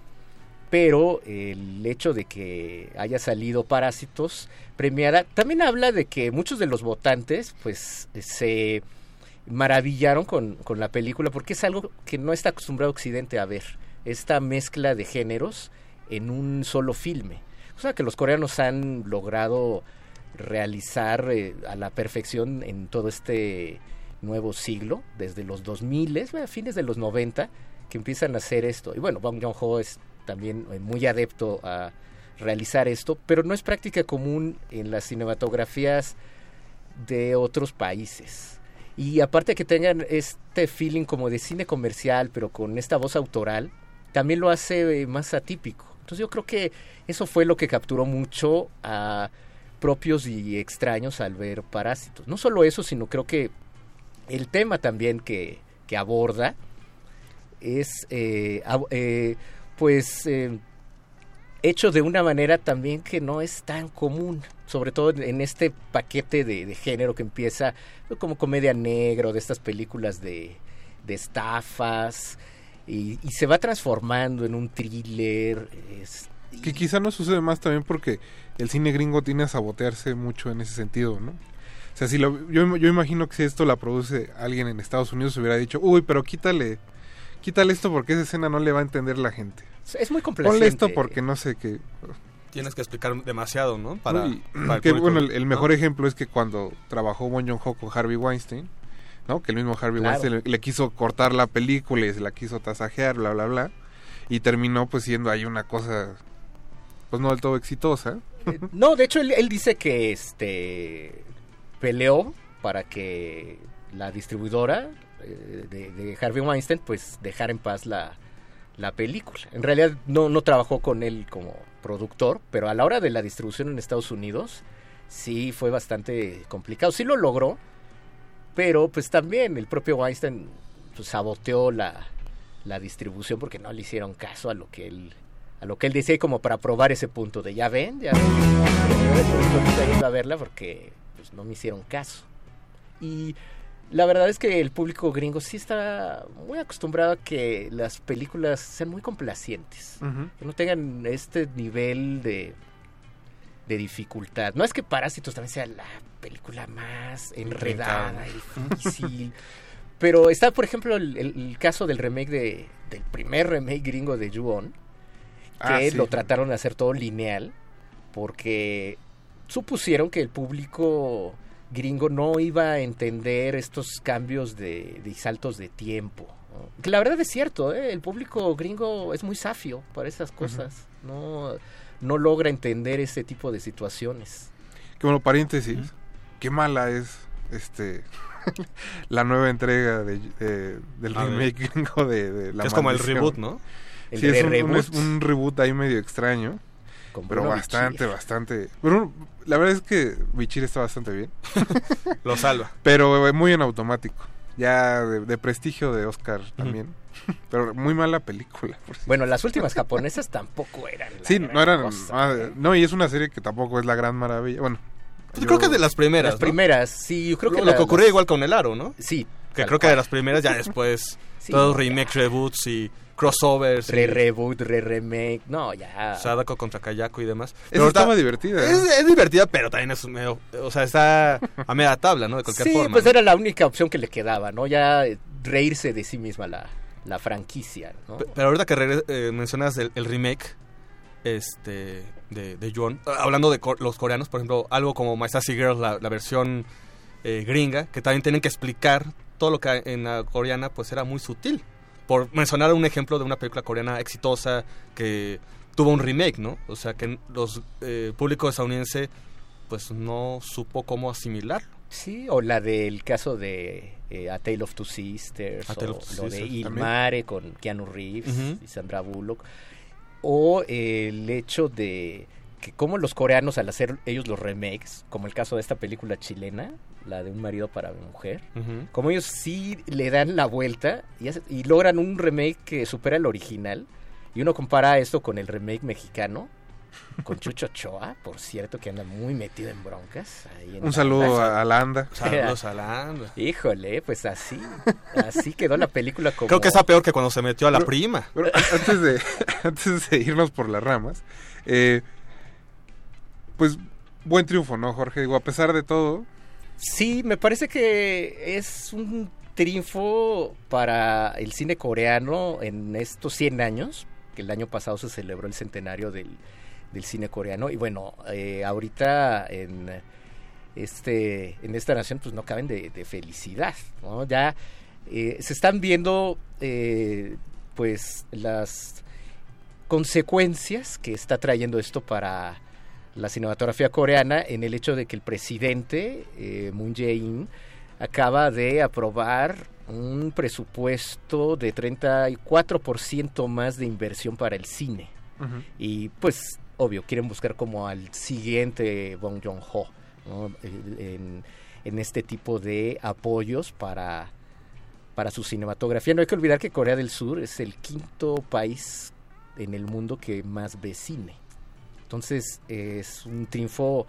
pero 0.70 1.20
el 1.26 1.84
hecho 1.84 2.12
de 2.12 2.24
que 2.24 2.90
haya 2.96 3.18
salido 3.18 3.64
Parásitos 3.64 4.48
premiada 4.76 5.24
también 5.24 5.62
habla 5.62 5.92
de 5.92 6.04
que 6.06 6.30
muchos 6.32 6.58
de 6.58 6.66
los 6.66 6.82
votantes 6.82 7.54
pues 7.62 8.08
se 8.20 8.82
maravillaron 9.46 10.24
con, 10.24 10.54
con 10.56 10.78
la 10.80 10.88
película 10.88 11.30
porque 11.30 11.52
es 11.54 11.64
algo 11.64 11.90
que 12.04 12.18
no 12.18 12.32
está 12.32 12.50
acostumbrado 12.50 12.90
Occidente 12.90 13.38
a 13.38 13.46
ver 13.46 13.64
esta 14.04 14.40
mezcla 14.40 14.94
de 14.94 15.04
géneros 15.04 15.70
en 16.10 16.30
un 16.30 16.64
solo 16.64 16.92
filme 16.92 17.40
o 17.76 17.80
sea 17.80 17.94
que 17.94 18.02
los 18.02 18.16
coreanos 18.16 18.58
han 18.58 19.04
logrado 19.06 19.82
realizar 20.36 21.30
eh, 21.30 21.54
a 21.68 21.76
la 21.76 21.90
perfección 21.90 22.62
en 22.62 22.88
todo 22.88 23.08
este 23.08 23.80
nuevo 24.22 24.52
siglo 24.52 25.02
desde 25.16 25.44
los 25.44 25.62
2000 25.62 26.28
a 26.42 26.46
fines 26.46 26.74
de 26.74 26.82
los 26.82 26.98
90 26.98 27.48
que 27.88 27.98
empiezan 27.98 28.34
a 28.34 28.38
hacer 28.38 28.64
esto 28.64 28.92
y 28.94 28.98
bueno 28.98 29.20
Bong 29.20 29.40
Joon-ho 29.42 29.80
es 29.80 29.98
también 30.26 30.66
eh, 30.72 30.78
muy 30.78 31.06
adepto 31.06 31.60
a 31.62 31.92
realizar 32.40 32.88
esto, 32.88 33.18
pero 33.26 33.42
no 33.42 33.54
es 33.54 33.62
práctica 33.62 34.02
común 34.04 34.56
en 34.70 34.90
las 34.90 35.04
cinematografías 35.04 36.16
de 37.06 37.36
otros 37.36 37.72
países. 37.72 38.58
Y 38.96 39.20
aparte 39.20 39.54
que 39.54 39.64
tengan 39.64 40.04
este 40.08 40.66
feeling 40.66 41.04
como 41.04 41.30
de 41.30 41.38
cine 41.38 41.66
comercial, 41.66 42.30
pero 42.32 42.50
con 42.50 42.76
esta 42.78 42.96
voz 42.96 43.16
autoral, 43.16 43.70
también 44.12 44.40
lo 44.40 44.50
hace 44.50 45.02
eh, 45.02 45.06
más 45.06 45.32
atípico. 45.32 45.86
Entonces 46.10 46.24
yo 46.24 46.30
creo 46.30 46.44
que 46.44 46.72
eso 47.06 47.24
fue 47.24 47.44
lo 47.44 47.56
que 47.56 47.68
capturó 47.68 48.04
mucho 48.04 48.68
a 48.82 49.30
propios 49.78 50.26
y 50.26 50.58
extraños 50.58 51.20
al 51.20 51.34
ver 51.34 51.62
Parásitos. 51.62 52.26
No 52.26 52.36
solo 52.36 52.64
eso, 52.64 52.82
sino 52.82 53.06
creo 53.06 53.24
que 53.24 53.52
el 54.28 54.48
tema 54.48 54.78
también 54.78 55.20
que, 55.20 55.58
que 55.86 55.96
aborda 55.96 56.56
es 57.60 58.08
eh, 58.10 58.60
eh, 58.90 59.36
pues 59.78 60.26
eh, 60.26 60.58
hecho 61.62 61.92
de 61.92 62.02
una 62.02 62.24
manera 62.24 62.58
también 62.58 63.02
que 63.02 63.20
no 63.20 63.40
es 63.40 63.62
tan 63.62 63.86
común, 63.88 64.42
sobre 64.66 64.90
todo 64.90 65.10
en 65.10 65.40
este 65.40 65.70
paquete 65.92 66.42
de, 66.42 66.66
de 66.66 66.74
género 66.74 67.14
que 67.14 67.22
empieza 67.22 67.74
como 68.18 68.36
comedia 68.36 68.74
negro, 68.74 69.32
de 69.32 69.38
estas 69.38 69.60
películas 69.60 70.20
de, 70.20 70.56
de 71.06 71.14
estafas, 71.14 72.36
y, 72.86 73.18
y 73.22 73.30
se 73.32 73.46
va 73.46 73.58
transformando 73.58 74.44
en 74.44 74.54
un 74.54 74.68
thriller. 74.68 75.68
es- 76.00 76.28
Que 76.62 76.72
quizá 76.72 77.00
no 77.00 77.10
sucede 77.10 77.40
más 77.40 77.60
también 77.60 77.82
porque 77.84 78.18
el 78.58 78.68
cine 78.70 78.92
gringo 78.92 79.22
tiene 79.22 79.44
a 79.44 79.48
sabotearse 79.48 80.14
mucho 80.14 80.50
en 80.50 80.60
ese 80.60 80.74
sentido, 80.74 81.18
¿no? 81.20 81.30
O 81.32 81.96
sea, 82.00 82.08
si 82.08 82.18
lo, 82.18 82.48
yo, 82.50 82.76
yo 82.76 82.88
imagino 82.88 83.28
que 83.28 83.36
si 83.36 83.42
esto 83.42 83.64
la 83.64 83.76
produce 83.76 84.30
alguien 84.38 84.68
en 84.68 84.80
Estados 84.80 85.12
Unidos 85.12 85.36
hubiera 85.36 85.56
dicho, 85.56 85.78
uy, 85.82 86.02
pero 86.02 86.22
quítale, 86.22 86.78
quítale 87.40 87.72
esto 87.72 87.90
porque 87.92 88.14
esa 88.14 88.22
escena 88.22 88.48
no 88.48 88.58
le 88.58 88.72
va 88.72 88.78
a 88.78 88.82
entender 88.82 89.18
la 89.18 89.30
gente. 89.30 89.64
es 89.98 90.10
muy 90.10 90.22
complaciente. 90.22 90.58
Ponle 90.58 90.66
esto 90.68 90.88
porque 90.94 91.20
no 91.22 91.36
sé 91.36 91.56
qué. 91.56 91.78
Tienes 92.52 92.74
que 92.74 92.80
explicar 92.80 93.22
demasiado, 93.24 93.76
¿no? 93.78 93.96
Para, 93.96 94.24
Uy, 94.24 94.42
para 94.52 94.76
el 94.76 94.80
que, 94.80 94.90
público, 94.90 95.02
bueno, 95.12 95.20
el, 95.20 95.30
el 95.32 95.42
¿no? 95.42 95.48
mejor 95.50 95.72
ejemplo 95.72 96.08
es 96.08 96.14
que 96.14 96.26
cuando 96.26 96.72
trabajó 96.88 97.28
Bon 97.28 97.46
Joon-ho 97.46 97.74
con 97.74 97.90
Harvey 97.92 98.16
Weinstein, 98.16 98.68
¿no? 99.28 99.42
Que 99.42 99.52
el 99.52 99.56
mismo 99.56 99.76
Harvey 99.80 100.00
Claro. 100.00 100.18
Weinstein 100.20 100.42
le, 100.44 100.50
le 100.50 100.60
quiso 100.60 100.90
cortar 100.90 101.32
la 101.34 101.46
película 101.46 102.06
y 102.06 102.12
se 102.14 102.20
la 102.20 102.30
quiso 102.30 102.60
tasajear, 102.60 103.16
bla, 103.16 103.32
bla, 103.32 103.46
bla. 103.46 103.70
Y 104.28 104.40
terminó 104.40 104.86
pues 104.88 105.04
siendo 105.04 105.30
ahí 105.30 105.44
una 105.44 105.64
cosa, 105.64 106.14
pues 107.10 107.20
no 107.20 107.30
del 107.30 107.40
todo 107.40 107.56
exitosa. 107.56 108.18
Eh, 108.46 108.58
No, 108.72 108.96
de 108.96 109.04
hecho 109.04 109.20
él, 109.20 109.32
él 109.32 109.48
dice 109.48 109.74
que 109.76 110.12
este 110.12 111.24
peleó 111.80 112.34
para 112.62 112.84
que 112.84 113.58
la 113.92 114.10
distribuidora 114.12 114.88
eh, 115.22 115.66
de, 115.70 115.90
de 115.90 116.18
Harvey 116.20 116.42
Weinstein 116.42 116.78
pues 116.84 117.18
dejara 117.22 117.50
en 117.52 117.58
paz 117.58 117.86
la, 117.86 118.12
la 118.76 118.92
película. 118.92 119.40
En 119.52 119.62
realidad 119.62 119.92
no, 120.06 120.28
no 120.28 120.42
trabajó 120.42 120.78
con 120.80 121.02
él 121.02 121.26
como 121.28 121.56
productor, 121.82 122.40
pero 122.50 122.68
a 122.68 122.74
la 122.74 122.84
hora 122.84 123.00
de 123.00 123.10
la 123.10 123.22
distribución 123.22 123.68
en 123.70 123.78
Estados 123.78 124.10
Unidos 124.10 124.62
sí 125.08 125.50
fue 125.52 125.70
bastante 125.70 126.44
complicado. 126.48 126.92
Sí 126.92 127.02
lo 127.04 127.16
logró, 127.16 127.58
pero 128.60 128.88
pues 128.88 129.08
también 129.08 129.56
el 129.56 129.66
propio 129.66 129.96
Weinstein 129.96 130.46
pues, 130.94 131.08
saboteó 131.08 131.70
la, 131.70 132.08
la 132.66 132.78
distribución 132.78 133.38
porque 133.38 133.58
no 133.58 133.72
le 133.72 133.80
hicieron 133.80 134.12
caso 134.12 134.50
a 134.50 134.54
lo 134.54 134.68
que 134.70 134.86
él 134.86 135.14
a 135.62 135.64
lo 135.64 135.78
que 135.78 135.86
él 135.86 135.94
decía 135.94 136.16
y 136.16 136.18
como 136.18 136.40
para 136.40 136.58
probar 136.58 136.92
ese 136.92 137.08
punto 137.08 137.40
de 137.40 137.54
ya 137.54 137.70
ven, 137.70 138.00
ya 138.00 138.12
ven, 138.12 140.04
a 140.04 140.08
verla 140.10 140.36
porque 140.36 140.92
pues, 141.16 141.32
no 141.32 141.42
me 141.42 141.54
hicieron 141.54 141.80
caso. 141.84 142.22
Y 143.00 143.34
la 143.90 144.04
verdad 144.04 144.28
es 144.28 144.38
que 144.38 144.60
el 144.60 144.70
público 144.70 145.10
gringo 145.10 145.40
sí 145.40 145.56
está 145.56 146.26
muy 146.46 146.58
acostumbrado 146.58 147.12
a 147.12 147.16
que 147.16 147.70
las 147.72 147.98
películas 147.98 148.60
sean 148.60 148.90
muy 148.90 149.00
complacientes, 149.00 149.96
que 150.38 150.44
no 150.44 150.52
tengan 150.52 151.06
este 151.06 151.48
nivel 151.56 152.22
de, 152.22 152.52
de 153.70 153.78
dificultad. 153.78 154.52
No 154.54 154.64
es 154.64 154.72
que 154.72 154.82
Parásitos 154.82 155.34
también 155.34 155.50
sea 155.52 155.66
la 155.66 155.84
película 156.20 156.66
más 156.66 157.32
enredada 157.36 158.26
y 158.28 158.32
difícil. 158.32 159.32
Pero 159.98 160.28
está, 160.30 160.50
por 160.50 160.64
ejemplo, 160.64 160.96
el, 160.96 161.16
el- 161.16 161.58
caso 161.58 161.86
del 161.86 161.98
remake 161.98 162.30
de, 162.30 162.66
del 162.90 163.02
primer 163.02 163.48
remake 163.50 163.80
gringo 163.82 164.16
de 164.16 164.30
Ju-On, 164.30 164.72
que 164.72 164.74
Ah, 165.60 165.78
sí. 165.80 165.90
lo 165.92 166.06
trataron 166.06 166.48
de 166.48 166.54
hacer 166.54 166.74
todo 166.74 166.92
lineal, 166.94 167.52
porque 168.12 168.98
supusieron 169.46 170.10
que 170.10 170.20
el 170.20 170.28
público 170.30 171.34
gringo 171.70 172.08
no 172.08 172.40
iba 172.40 172.72
a 172.72 172.78
entender 172.80 173.54
estos 173.56 174.00
cambios 174.02 174.56
de, 174.56 175.00
de 175.04 175.14
saltos 175.14 175.58
de 175.58 175.68
tiempo. 175.68 176.26
¿no? 176.52 176.82
Que 176.82 176.90
la 176.90 176.98
verdad 176.98 177.20
es 177.20 177.28
cierto, 177.28 177.74
¿eh? 177.74 177.92
el 177.92 178.00
público 178.00 178.56
gringo 178.56 179.12
es 179.14 179.22
muy 179.22 179.36
safio 179.36 179.82
para 179.94 180.08
esas 180.08 180.32
cosas. 180.32 180.86
no, 181.02 181.54
no 182.00 182.18
logra 182.18 182.48
entender 182.50 183.00
ese 183.00 183.24
tipo 183.24 183.52
de 183.52 183.60
situaciones. 183.60 184.50
Que 184.98 185.06
bueno, 185.06 185.20
paréntesis, 185.20 185.78
qué 186.40 186.50
mala 186.50 186.90
es 186.90 187.18
este 187.50 188.02
la 189.08 189.24
nueva 189.24 189.50
entrega 189.50 190.02
de, 190.04 190.18
de- 190.38 190.78
del 191.00 191.16
A 191.16 191.24
remake 191.24 191.68
gringo 191.74 192.04
de, 192.06 192.30
de 192.32 192.52
La 192.52 192.64
es 192.64 192.72
como 192.74 192.90
el 192.90 192.98
reboot, 192.98 193.36
¿no? 193.36 193.60
El 194.10 194.20
Sí, 194.20 194.26
es 194.28 194.40
un, 194.40 194.46
un- 194.46 194.52
reboot. 194.52 194.76
es 194.78 194.88
un 194.90 195.20
reboot 195.20 195.60
ahí 195.60 195.72
medio 195.72 195.98
extraño. 195.98 196.58
Con 197.12 197.26
Pero 197.26 197.42
bastante, 197.44 198.04
Bichir. 198.04 198.08
bastante. 198.08 198.68
Pero 198.82 199.12
la 199.46 199.58
verdad 199.58 199.74
es 199.76 199.82
que 199.82 200.16
Bichir 200.32 200.62
está 200.62 200.80
bastante 200.80 201.10
bien. 201.12 201.30
Lo 202.24 202.36
salva. 202.36 202.70
Pero 202.84 203.26
eh, 203.26 203.32
muy 203.32 203.52
en 203.52 203.62
automático. 203.62 204.14
Ya 204.56 205.00
de, 205.04 205.20
de 205.20 205.38
prestigio 205.38 205.92
de 205.92 206.06
Oscar 206.06 206.40
también. 206.56 206.86
Pero 207.50 207.74
muy 207.74 207.94
mala 207.94 208.20
película. 208.20 208.78
Bueno, 209.06 209.26
las 209.26 209.44
últimas 209.44 209.74
japonesas 209.74 210.28
tampoco 210.28 210.88
eran. 210.88 211.12
la 211.12 211.24
sí, 211.24 211.38
gran 211.38 211.52
no 211.52 211.62
eran. 211.62 211.82
cosa, 211.82 212.34
¿eh? 212.34 212.52
no, 212.56 212.74
y 212.74 212.82
es 212.84 212.92
una 212.92 213.08
serie 213.08 213.28
que 213.30 213.40
tampoco 213.40 213.78
es 213.80 213.86
la 213.86 213.94
gran 213.94 214.14
maravilla. 214.16 214.60
Bueno, 214.60 214.78
Yo 215.38 215.46
creo 215.46 215.58
que 215.58 215.68
de 215.68 215.78
las 215.78 215.94
primeras. 215.94 216.32
Las 216.34 216.40
¿no? 216.40 216.44
primeras, 216.46 216.90
sí, 216.90 217.30
yo 217.30 217.38
creo 217.38 217.50
Lo- 217.50 217.56
que 217.58 217.64
lo 217.64 217.70
la- 217.70 217.76
que 217.76 217.82
ocurrió 217.82 218.04
las- 218.06 218.10
igual 218.10 218.26
con 218.26 218.42
el 218.42 218.52
aro, 218.52 218.74
¿no? 218.76 218.94
Sí. 218.98 219.26
Que 219.54 219.66
creo 219.66 219.78
que 219.78 219.88
de 219.88 219.96
las 219.96 220.08
primeras 220.08 220.42
ya 220.42 220.54
después 220.54 221.18
Sí, 221.40 221.52
todos 221.52 221.76
remakes, 221.76 222.14
reboots 222.14 222.66
y 222.66 222.90
crossovers. 223.16 223.88
Re 223.90 224.06
reboot, 224.06 224.60
re 224.62 224.80
remake, 224.80 225.42
no, 225.46 225.74
ya. 225.74 226.14
Sadako 226.16 226.56
contra 226.56 226.80
Kayako 226.80 227.20
y 227.22 227.26
demás. 227.26 227.54
Esa 227.70 227.82
ahorita- 227.82 228.00
estaba 228.00 228.16
divertida. 228.16 228.62
¿eh? 228.64 228.70
Es, 228.72 228.98
es 229.00 229.06
divertida, 229.06 229.46
pero 229.46 229.68
también 229.70 229.90
es 229.90 230.06
medio, 230.06 230.38
o 230.62 230.70
sea, 230.70 230.84
está 230.84 231.38
a 231.66 231.74
media 231.74 231.96
tabla, 231.96 232.28
¿no? 232.28 232.38
De 232.38 232.44
cualquier 232.44 232.68
sí, 232.68 232.72
forma. 232.74 232.92
pues 232.92 233.04
¿no? 233.04 233.10
era 233.10 233.22
la 233.22 233.36
única 233.36 233.66
opción 233.66 233.88
que 233.90 233.98
le 233.98 234.08
quedaba, 234.08 234.52
¿no? 234.52 234.66
Ya 234.66 235.04
reírse 235.42 235.92
de 235.92 236.04
sí 236.04 236.16
misma 236.18 236.46
la, 236.46 236.66
la 237.04 237.18
franquicia, 237.18 237.94
¿no? 238.08 238.18
Pe- 238.18 238.26
Pero 238.34 238.48
ahorita 238.48 238.66
que 238.66 239.02
eh, 239.08 239.30
mencionas 239.32 239.76
el, 239.78 239.90
remake, 240.04 240.56
este 241.24 242.04
de. 242.30 242.98
Ah, 243.06 243.16
Hablando 243.20 243.50
de 243.50 243.60
los 243.78 243.96
coreanos, 243.96 244.28
por 244.28 244.40
ejemplo, 244.40 244.66
algo 244.70 244.94
como 244.94 245.16
My 245.16 245.28
Sassy 245.28 245.54
Girls, 245.54 245.78
la, 245.78 245.98
versión 246.08 246.64
eh, 247.24 247.44
gringa, 247.46 247.86
que 247.86 248.02
también 248.02 248.22
tienen 248.22 248.40
que 248.40 248.48
explicar 248.48 249.06
todo 249.38 249.50
lo 249.50 249.60
que 249.60 249.82
en 249.86 250.04
la 250.04 250.24
coreana 250.24 250.68
pues 250.70 250.92
era 250.92 251.04
muy 251.04 251.18
sutil. 251.18 251.62
Por 252.06 252.32
mencionar 252.34 252.72
un 252.72 252.84
ejemplo 252.84 253.18
de 253.18 253.24
una 253.24 253.36
película 253.36 253.62
coreana 253.62 254.00
exitosa 254.00 254.64
que 254.94 255.38
tuvo 255.76 255.90
un 255.90 256.00
remake, 256.00 256.38
¿no? 256.38 256.58
O 256.68 256.76
sea, 256.76 256.94
que 256.94 257.18
los 257.32 257.62
eh, 257.80 258.12
público 258.16 258.48
estadounidense 258.48 259.08
pues 259.68 259.90
no 259.92 260.40
supo 260.42 260.82
cómo 260.82 261.10
asimilar. 261.10 261.62
Sí, 261.90 262.26
o 262.30 262.40
la 262.40 262.60
del 262.60 263.02
caso 263.04 263.36
de 263.36 263.92
eh, 264.10 264.30
A 264.30 264.38
Tale 264.38 264.62
of 264.62 264.74
Two 264.74 264.84
Sisters, 264.86 265.68
o 265.68 265.72
of 265.90 266.08
Two 266.08 266.16
lo 266.24 266.30
de 266.30 266.36
Sisters, 266.36 266.52
Il 266.52 266.62
también. 266.62 266.84
Mare 266.86 267.24
con 267.24 267.50
Keanu 267.60 267.84
Reeves 267.84 268.34
y 268.62 268.66
Sandra 268.68 269.00
Bullock, 269.02 269.44
o 270.22 270.62
el 270.68 271.28
hecho 271.28 271.68
de 271.68 272.26
que 272.60 272.72
como 272.72 272.96
los 272.98 273.14
coreanos 273.14 273.56
al 273.58 273.68
hacer 273.70 273.96
ellos 274.06 274.28
los 274.28 274.38
remakes, 274.38 275.04
como 275.10 275.26
el 275.26 275.34
caso 275.34 275.56
de 275.56 275.62
esta 275.62 275.74
película 275.76 276.16
chilena, 276.18 276.72
la 277.06 277.22
de 277.24 277.30
Un 277.30 277.40
marido 277.40 277.68
para 277.68 277.92
mi 277.92 278.00
mujer, 278.06 278.40
como 278.92 279.10
ellos 279.10 279.24
sí 279.24 279.78
le 279.86 280.10
dan 280.10 280.36
la 280.36 280.46
vuelta 280.46 281.02
y, 281.20 281.28
hace- 281.28 281.42
y 281.48 281.64
logran 281.64 281.98
un 281.98 282.18
remake 282.18 282.58
que 282.64 282.86
supera 282.86 283.16
el 283.16 283.26
original, 283.26 283.86
y 284.34 284.42
uno 284.42 284.52
compara 284.54 284.98
esto 284.98 285.20
con 285.22 285.38
el 285.38 285.46
remake 285.48 285.82
mexicano, 285.82 286.48
con 287.22 287.38
Chucho 287.38 287.66
Ochoa, 287.66 288.16
por 288.22 288.38
cierto, 288.38 288.78
que 288.78 288.90
anda 288.90 289.04
muy 289.04 289.34
metido 289.34 289.70
en 289.70 289.82
broncas. 289.84 290.46
ahí 290.58 290.76
en 290.76 290.84
Un 290.84 290.92
saludo 290.92 291.40
a, 291.40 291.60
a 291.60 291.64
la 291.64 291.80
ANDA. 291.80 292.08
Saludos 292.12 292.64
a 292.64 292.74
la 292.74 293.02
ANDA. 293.08 293.32
Híjole, 293.36 294.02
pues 294.02 294.24
así, 294.26 294.60
así 295.26 295.52
quedó 295.52 295.76
la 295.76 295.86
película 295.86 296.32
como... 296.32 296.48
Creo 296.48 296.60
que 296.60 296.68
está 296.68 296.84
peor 296.84 297.02
que 297.02 297.12
cuando 297.12 297.30
se 297.30 297.42
metió 297.42 297.68
a 297.68 297.70
la 297.70 297.78
Pero- 297.78 297.86
prima. 297.88 298.28
pero 298.34 298.50
antes 298.72 299.00
de, 299.00 299.20
antes 299.64 300.10
de 300.10 300.18
irnos 300.18 300.50
por 300.50 300.68
las 300.68 300.82
ramas, 300.82 301.22
eh, 301.66 302.02
pues 303.56 303.78
buen 304.24 304.46
triunfo, 304.46 304.76
¿no, 304.76 304.92
Jorge? 304.92 305.20
Digo, 305.20 305.36
a 305.36 305.40
pesar 305.40 305.72
de 305.72 305.82
todo, 305.82 306.24
Sí, 306.82 307.22
me 307.24 307.36
parece 307.36 307.68
que 307.68 308.56
es 308.56 308.94
un 308.94 309.30
triunfo 309.54 310.56
para 310.70 311.32
el 311.32 311.52
cine 311.52 311.76
coreano 311.76 312.58
en 312.62 312.96
estos 312.96 313.34
100 313.34 313.60
años, 313.60 314.06
que 314.34 314.40
el 314.40 314.50
año 314.50 314.66
pasado 314.66 314.96
se 314.96 315.10
celebró 315.10 315.46
el 315.46 315.52
centenario 315.52 316.10
del, 316.10 316.38
del 316.92 317.04
cine 317.04 317.28
coreano. 317.28 317.70
Y 317.70 317.76
bueno, 317.76 318.14
eh, 318.32 318.64
ahorita 318.64 319.46
en, 319.48 319.90
este, 320.74 321.56
en 321.62 321.74
esta 321.74 321.94
nación 321.94 322.18
pues 322.22 322.34
no 322.34 322.42
caben 322.42 322.66
de, 322.66 322.90
de 322.90 323.04
felicidad, 323.04 323.74
¿no? 324.02 324.26
Ya 324.26 324.54
eh, 325.10 325.38
se 325.40 325.52
están 325.52 325.80
viendo 325.80 326.38
eh, 326.60 327.36
pues 327.74 328.26
las 328.30 329.02
consecuencias 329.88 330.98
que 330.98 331.12
está 331.12 331.38
trayendo 331.38 331.78
esto 331.78 332.00
para 332.00 332.60
la 333.16 333.28
cinematografía 333.28 333.88
coreana 333.88 334.40
en 334.40 334.62
el 334.62 334.74
hecho 334.74 334.94
de 334.94 335.06
que 335.06 335.16
el 335.16 335.22
presidente 335.22 336.24
Moon 336.72 336.94
Jae-in 336.94 337.48
acaba 337.98 338.52
de 338.52 338.82
aprobar 338.82 339.56
un 339.90 340.32
presupuesto 340.34 341.56
de 341.56 341.74
34% 341.74 343.48
más 343.48 343.76
de 343.76 343.86
inversión 343.86 344.36
para 344.36 344.56
el 344.56 344.64
cine. 344.64 345.08
Y 345.78 346.10
pues, 346.10 346.59
obvio, 346.80 347.02
quieren 347.02 347.28
buscar 347.28 347.56
como 347.56 347.86
al 347.86 348.12
siguiente 348.12 349.16
Bong 349.16 349.40
Joon-ho 349.42 349.86
en 351.84 351.98
este 351.98 352.22
tipo 352.22 352.58
de 352.58 352.98
apoyos 353.02 353.72
para, 353.72 354.30
para 355.14 355.30
su 355.30 355.44
cinematografía. 355.44 356.14
No 356.14 356.20
hay 356.20 356.26
que 356.26 356.34
olvidar 356.34 356.58
que 356.58 356.70
Corea 356.70 356.96
del 356.96 357.10
Sur 357.10 357.38
es 357.40 357.60
el 357.60 357.74
quinto 357.76 358.36
país 358.48 359.12
en 359.56 359.74
el 359.74 359.84
mundo 359.84 360.16
que 360.16 360.42
más 360.42 360.80
ve 360.80 360.94
cine. 360.94 361.34
Entonces 362.02 362.60
es 362.68 363.26
un 363.26 363.46
triunfo 363.46 364.06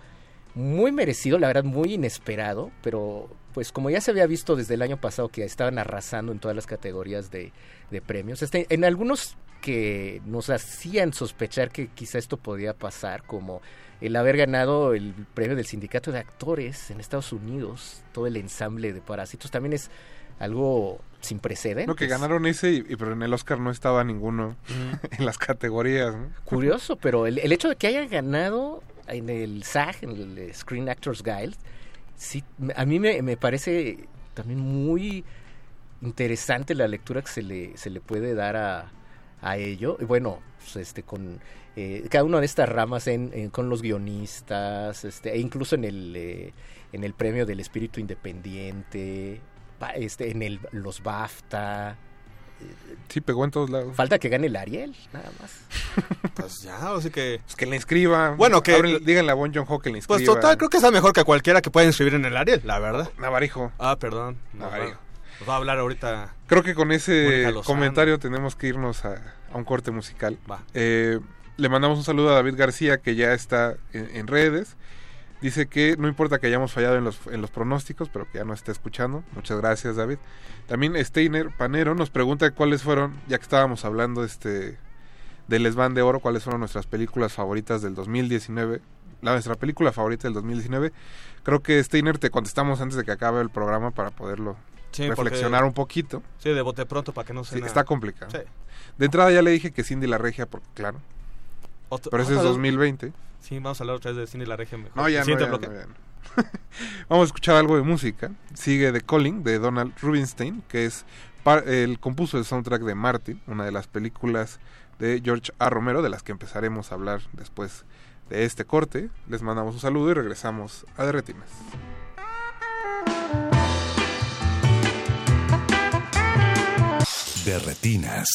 muy 0.55 0.91
merecido, 0.91 1.37
la 1.39 1.47
verdad 1.47 1.63
muy 1.63 1.93
inesperado, 1.93 2.71
pero 2.81 3.29
pues 3.53 3.71
como 3.71 3.89
ya 3.89 3.99
se 3.99 4.11
había 4.11 4.27
visto 4.27 4.55
desde 4.55 4.75
el 4.75 4.81
año 4.81 4.99
pasado 4.99 5.27
que 5.27 5.43
estaban 5.43 5.77
arrasando 5.77 6.31
en 6.31 6.39
todas 6.39 6.55
las 6.55 6.67
categorías 6.67 7.31
de, 7.31 7.51
de 7.89 8.01
premios, 8.01 8.41
este, 8.41 8.65
en 8.69 8.85
algunos 8.85 9.35
que 9.61 10.21
nos 10.25 10.49
hacían 10.49 11.13
sospechar 11.13 11.71
que 11.71 11.87
quizá 11.87 12.17
esto 12.17 12.37
podía 12.37 12.73
pasar, 12.73 13.23
como 13.23 13.61
el 14.01 14.15
haber 14.15 14.35
ganado 14.35 14.93
el 14.93 15.13
premio 15.33 15.55
del 15.55 15.65
sindicato 15.65 16.11
de 16.11 16.19
actores 16.19 16.89
en 16.91 16.99
Estados 16.99 17.31
Unidos, 17.31 18.03
todo 18.11 18.27
el 18.27 18.35
ensamble 18.35 18.91
de 18.91 19.01
parásitos, 19.01 19.51
también 19.51 19.73
es 19.73 19.91
algo 20.39 20.99
sin 21.21 21.39
precedentes. 21.39 21.87
no 21.87 21.95
que 21.95 22.07
ganaron 22.07 22.47
ese, 22.47 22.71
y, 22.71 22.81
pero 22.95 23.13
en 23.13 23.21
el 23.21 23.31
Oscar 23.33 23.59
no 23.59 23.69
estaba 23.69 24.03
ninguno 24.03 24.57
en 25.17 25.25
las 25.25 25.37
categorías, 25.37 26.15
¿no? 26.15 26.29
Curioso, 26.43 26.95
pero 26.95 27.27
el, 27.27 27.37
el 27.37 27.51
hecho 27.51 27.69
de 27.69 27.75
que 27.75 27.87
haya 27.87 28.05
ganado 28.07 28.83
en 29.07 29.29
el 29.29 29.63
SAG, 29.63 29.97
en 30.01 30.09
el 30.09 30.53
Screen 30.55 30.89
Actors 30.89 31.21
Guild, 31.21 31.55
sí, 32.15 32.43
a 32.75 32.85
mí 32.85 32.99
me, 32.99 33.21
me 33.21 33.37
parece 33.37 34.07
también 34.33 34.59
muy 34.59 35.23
interesante 36.01 36.73
la 36.73 36.87
lectura 36.87 37.21
que 37.21 37.29
se 37.29 37.43
le, 37.43 37.77
se 37.77 37.91
le 37.91 38.01
puede 38.01 38.33
dar 38.33 38.55
a, 38.55 38.91
a 39.41 39.57
ello. 39.57 39.97
Y 39.99 40.05
bueno, 40.05 40.39
pues, 40.59 40.75
este, 40.77 41.03
con 41.03 41.39
eh, 41.75 42.05
cada 42.09 42.23
una 42.23 42.39
de 42.39 42.45
estas 42.45 42.67
ramas 42.69 43.07
en, 43.07 43.31
en- 43.33 43.49
con 43.49 43.69
los 43.69 43.81
guionistas, 43.81 45.05
este, 45.05 45.33
e 45.33 45.39
incluso 45.39 45.75
en 45.75 45.83
el, 45.85 46.13
eh, 46.15 46.53
en 46.93 47.03
el 47.03 47.13
premio 47.13 47.45
del 47.45 47.59
espíritu 47.59 47.99
independiente, 47.99 49.41
este, 49.95 50.31
en 50.31 50.41
el, 50.43 50.59
los 50.71 51.01
BAFTA. 51.03 51.97
Sí, 53.09 53.21
pegó 53.21 53.43
en 53.43 53.49
todos 53.49 53.71
lados. 53.71 53.95
Falta 53.95 54.19
que 54.19 54.29
gane 54.29 54.45
el 54.47 54.55
Ariel, 54.55 54.95
nada 55.13 55.31
más. 55.41 55.61
Pues 56.35 56.61
ya, 56.61 56.93
así 56.95 57.09
que... 57.09 57.39
Pues 57.43 57.55
que 57.55 57.65
le 57.65 57.75
inscriba. 57.75 58.31
Bueno, 58.35 58.61
que- 58.63 58.77
Abren- 58.77 58.99
díganle 59.03 59.31
a 59.31 59.35
Bon 59.35 59.51
Joon-ho 59.53 59.79
que 59.79 59.89
le 59.89 59.97
inscriba. 59.97 60.17
Pues 60.17 60.25
total, 60.25 60.57
creo 60.57 60.69
que 60.69 60.77
está 60.77 60.91
mejor 60.91 61.11
que 61.13 61.23
cualquiera 61.23 61.61
que 61.61 61.69
pueda 61.71 61.87
inscribir 61.87 62.13
en 62.13 62.25
el 62.25 62.37
Ariel, 62.37 62.61
la 62.63 62.79
verdad. 62.79 63.09
Navarijo. 63.17 63.71
Ah, 63.79 63.97
perdón. 63.99 64.37
Navarijo. 64.53 64.97
Nos 65.41 65.49
va 65.49 65.55
a 65.55 65.57
hablar 65.57 65.79
ahorita. 65.79 66.35
Creo 66.45 66.61
que 66.61 66.75
con 66.75 66.91
ese 66.91 67.51
comentario 67.65 68.19
tenemos 68.19 68.55
que 68.55 68.67
irnos 68.67 69.03
a, 69.05 69.15
a 69.51 69.57
un 69.57 69.63
corte 69.63 69.89
musical. 69.89 70.37
Va. 70.49 70.61
Eh, 70.75 71.19
le 71.57 71.67
mandamos 71.67 71.97
un 71.97 72.03
saludo 72.03 72.29
a 72.29 72.35
David 72.35 72.53
García, 72.55 72.99
que 72.99 73.15
ya 73.15 73.33
está 73.33 73.75
en, 73.91 74.15
en 74.15 74.27
redes. 74.27 74.77
Dice 75.41 75.65
que 75.65 75.97
no 75.97 76.07
importa 76.07 76.37
que 76.37 76.45
hayamos 76.45 76.73
fallado 76.73 76.95
en 76.95 77.05
los, 77.05 77.25
en 77.25 77.41
los 77.41 77.49
pronósticos, 77.49 78.09
pero 78.09 78.29
que 78.31 78.37
ya 78.37 78.43
nos 78.43 78.59
está 78.59 78.71
escuchando. 78.71 79.23
Muchas 79.33 79.57
gracias, 79.57 79.95
David. 79.95 80.19
También 80.67 80.95
Steiner 81.03 81.49
Panero 81.49 81.95
nos 81.95 82.11
pregunta 82.11 82.51
cuáles 82.51 82.83
fueron, 82.83 83.19
ya 83.27 83.39
que 83.39 83.43
estábamos 83.43 83.83
hablando 83.83 84.23
este 84.23 84.77
del 85.47 85.65
Esban 85.65 85.95
de 85.95 86.03
Oro, 86.03 86.19
cuáles 86.19 86.43
fueron 86.43 86.59
nuestras 86.59 86.85
películas 86.85 87.33
favoritas 87.33 87.81
del 87.81 87.95
2019. 87.95 88.79
La 89.23 89.31
nuestra 89.31 89.55
película 89.55 89.91
favorita 89.91 90.27
del 90.27 90.35
2019. 90.35 90.93
Creo 91.41 91.63
que 91.63 91.83
Steiner 91.83 92.19
te 92.19 92.29
contestamos 92.29 92.79
antes 92.79 92.95
de 92.95 93.03
que 93.03 93.11
acabe 93.11 93.41
el 93.41 93.49
programa 93.49 93.89
para 93.89 94.11
poderlo 94.11 94.55
Sí, 94.91 95.07
porque- 95.07 95.23
reflexionar 95.23 95.63
un 95.63 95.73
poquito. 95.73 96.21
Sí, 96.39 96.49
de 96.49 96.61
bote 96.61 96.85
pronto 96.85 97.13
para 97.13 97.25
que 97.25 97.33
no 97.33 97.43
se. 97.43 97.57
Sí, 97.57 97.63
está 97.65 97.83
complicado. 97.83 98.31
Sí. 98.31 98.39
De 98.97 99.05
entrada 99.05 99.31
ya 99.31 99.41
le 99.41 99.51
dije 99.51 99.71
que 99.71 99.83
Cindy 99.83 100.07
la 100.07 100.17
Regia, 100.17 100.45
porque 100.45 100.67
claro. 100.73 100.99
Otro- 101.89 102.09
Pero 102.11 102.23
ese 102.23 102.33
es 102.33 102.37
otra 102.39 102.49
vez- 102.49 102.55
2020. 102.57 103.13
Sí, 103.41 103.55
vamos 103.55 103.79
a 103.79 103.83
hablar 103.83 103.95
otra 103.97 104.11
vez 104.11 104.17
de 104.19 104.27
cine 104.27 104.43
y 104.43 104.47
la 104.47 104.55
regia 104.55 104.77
mejor. 104.77 104.95
No, 104.95 105.09
ya 105.09 105.23
no, 105.25 105.39
ya 105.39 105.49
ya. 105.59 105.87
Vamos 107.09 107.23
a 107.23 107.25
escuchar 107.25 107.55
algo 107.55 107.75
de 107.75 107.81
música. 107.81 108.31
Sigue 108.53 108.91
The 108.91 109.01
Calling 109.01 109.43
de 109.43 109.57
Donald 109.57 109.93
Rubinstein, 109.99 110.61
que 110.69 110.85
es 110.85 111.03
par- 111.43 111.67
el 111.67 111.99
compuso 111.99 112.37
el 112.37 112.45
soundtrack 112.45 112.83
de 112.83 112.93
Martin, 112.95 113.41
una 113.47 113.65
de 113.65 113.71
las 113.71 113.87
películas 113.87 114.59
de 114.99 115.19
George 115.25 115.51
A. 115.57 115.69
Romero, 115.71 116.01
de 116.03 116.09
las 116.09 116.21
que 116.21 116.31
empezaremos 116.31 116.91
a 116.91 116.95
hablar 116.95 117.21
después 117.33 117.83
de 118.29 118.45
este 118.45 118.63
corte. 118.65 119.09
Les 119.27 119.41
mandamos 119.41 119.73
un 119.73 119.81
saludo 119.81 120.11
y 120.11 120.13
regresamos 120.13 120.85
a 120.95 121.03
De 121.05 121.11
De 127.45 127.57
retinas. 127.57 128.27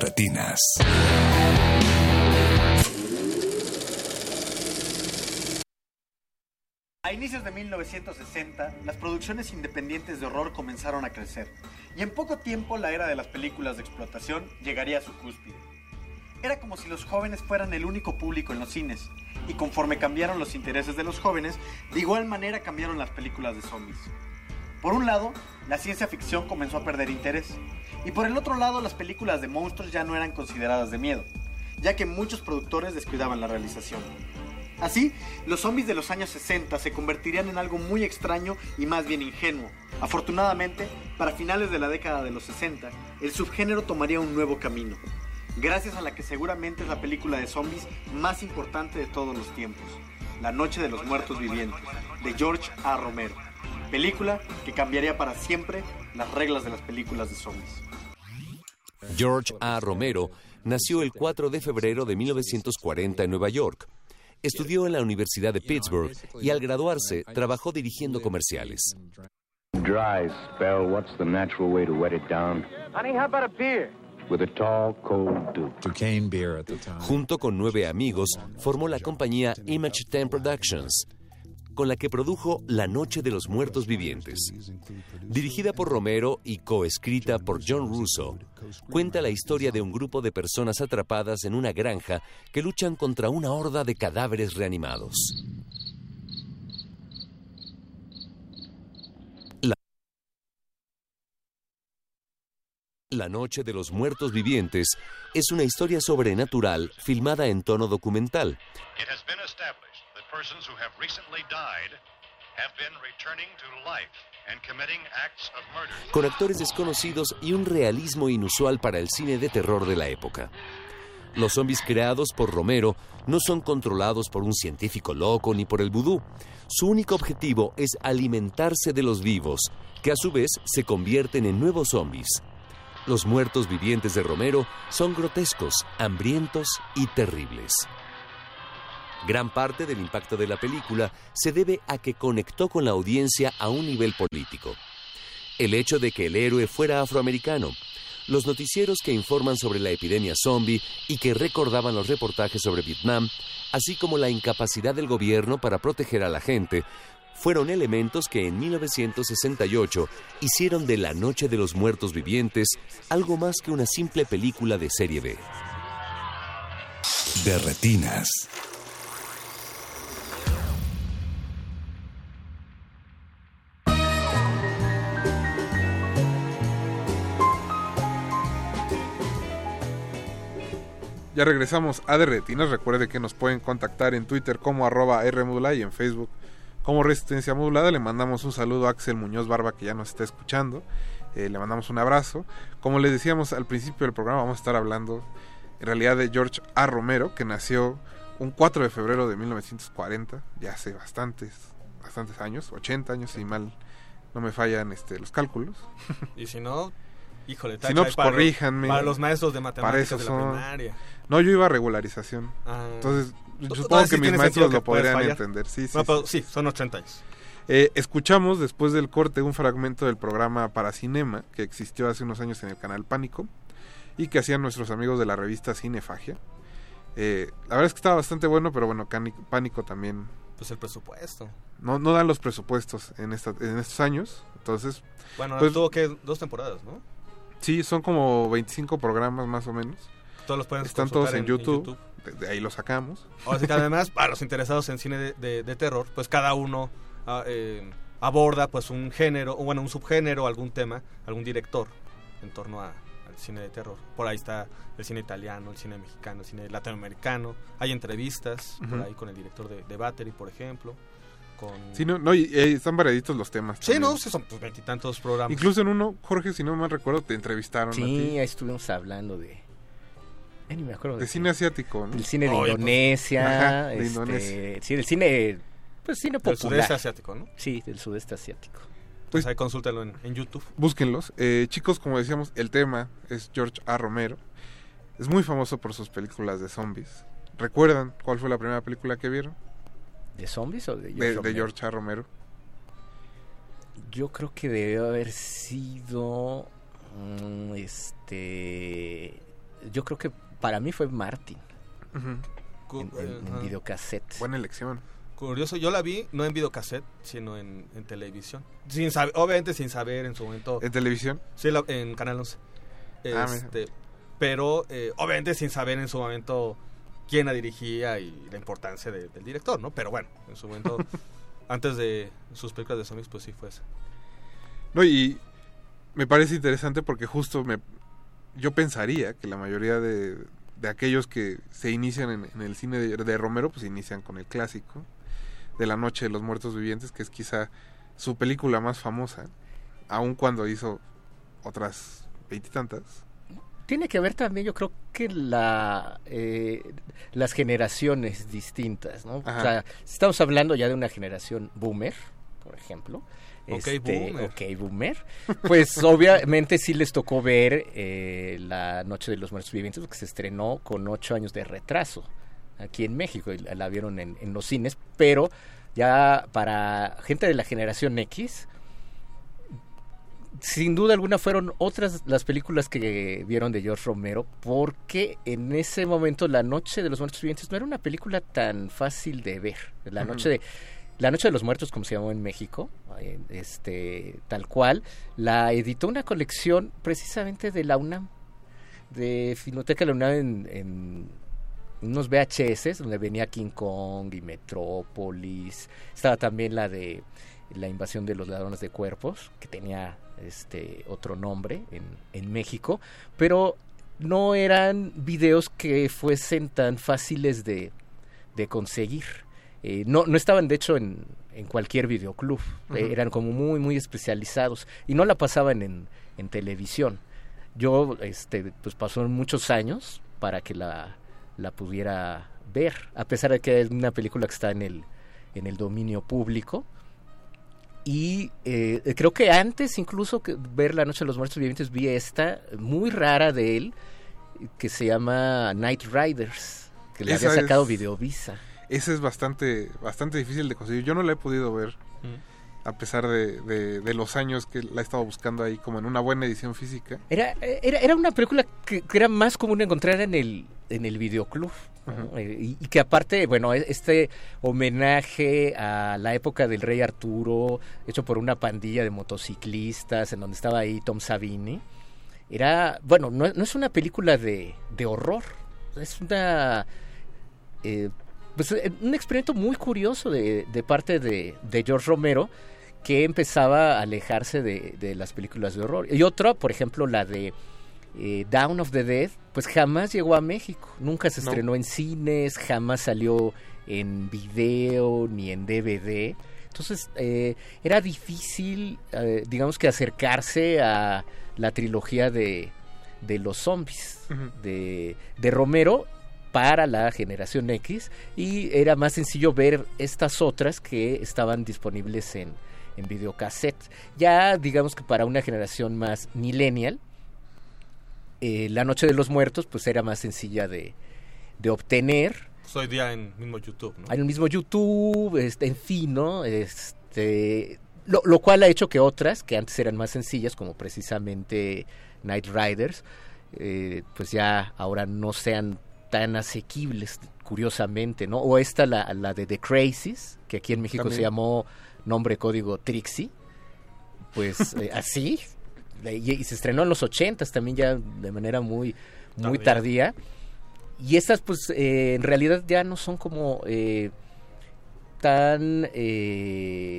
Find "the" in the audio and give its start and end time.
71.18-71.24, 76.66-76.76, 478.90-479.04, 529.46-529.58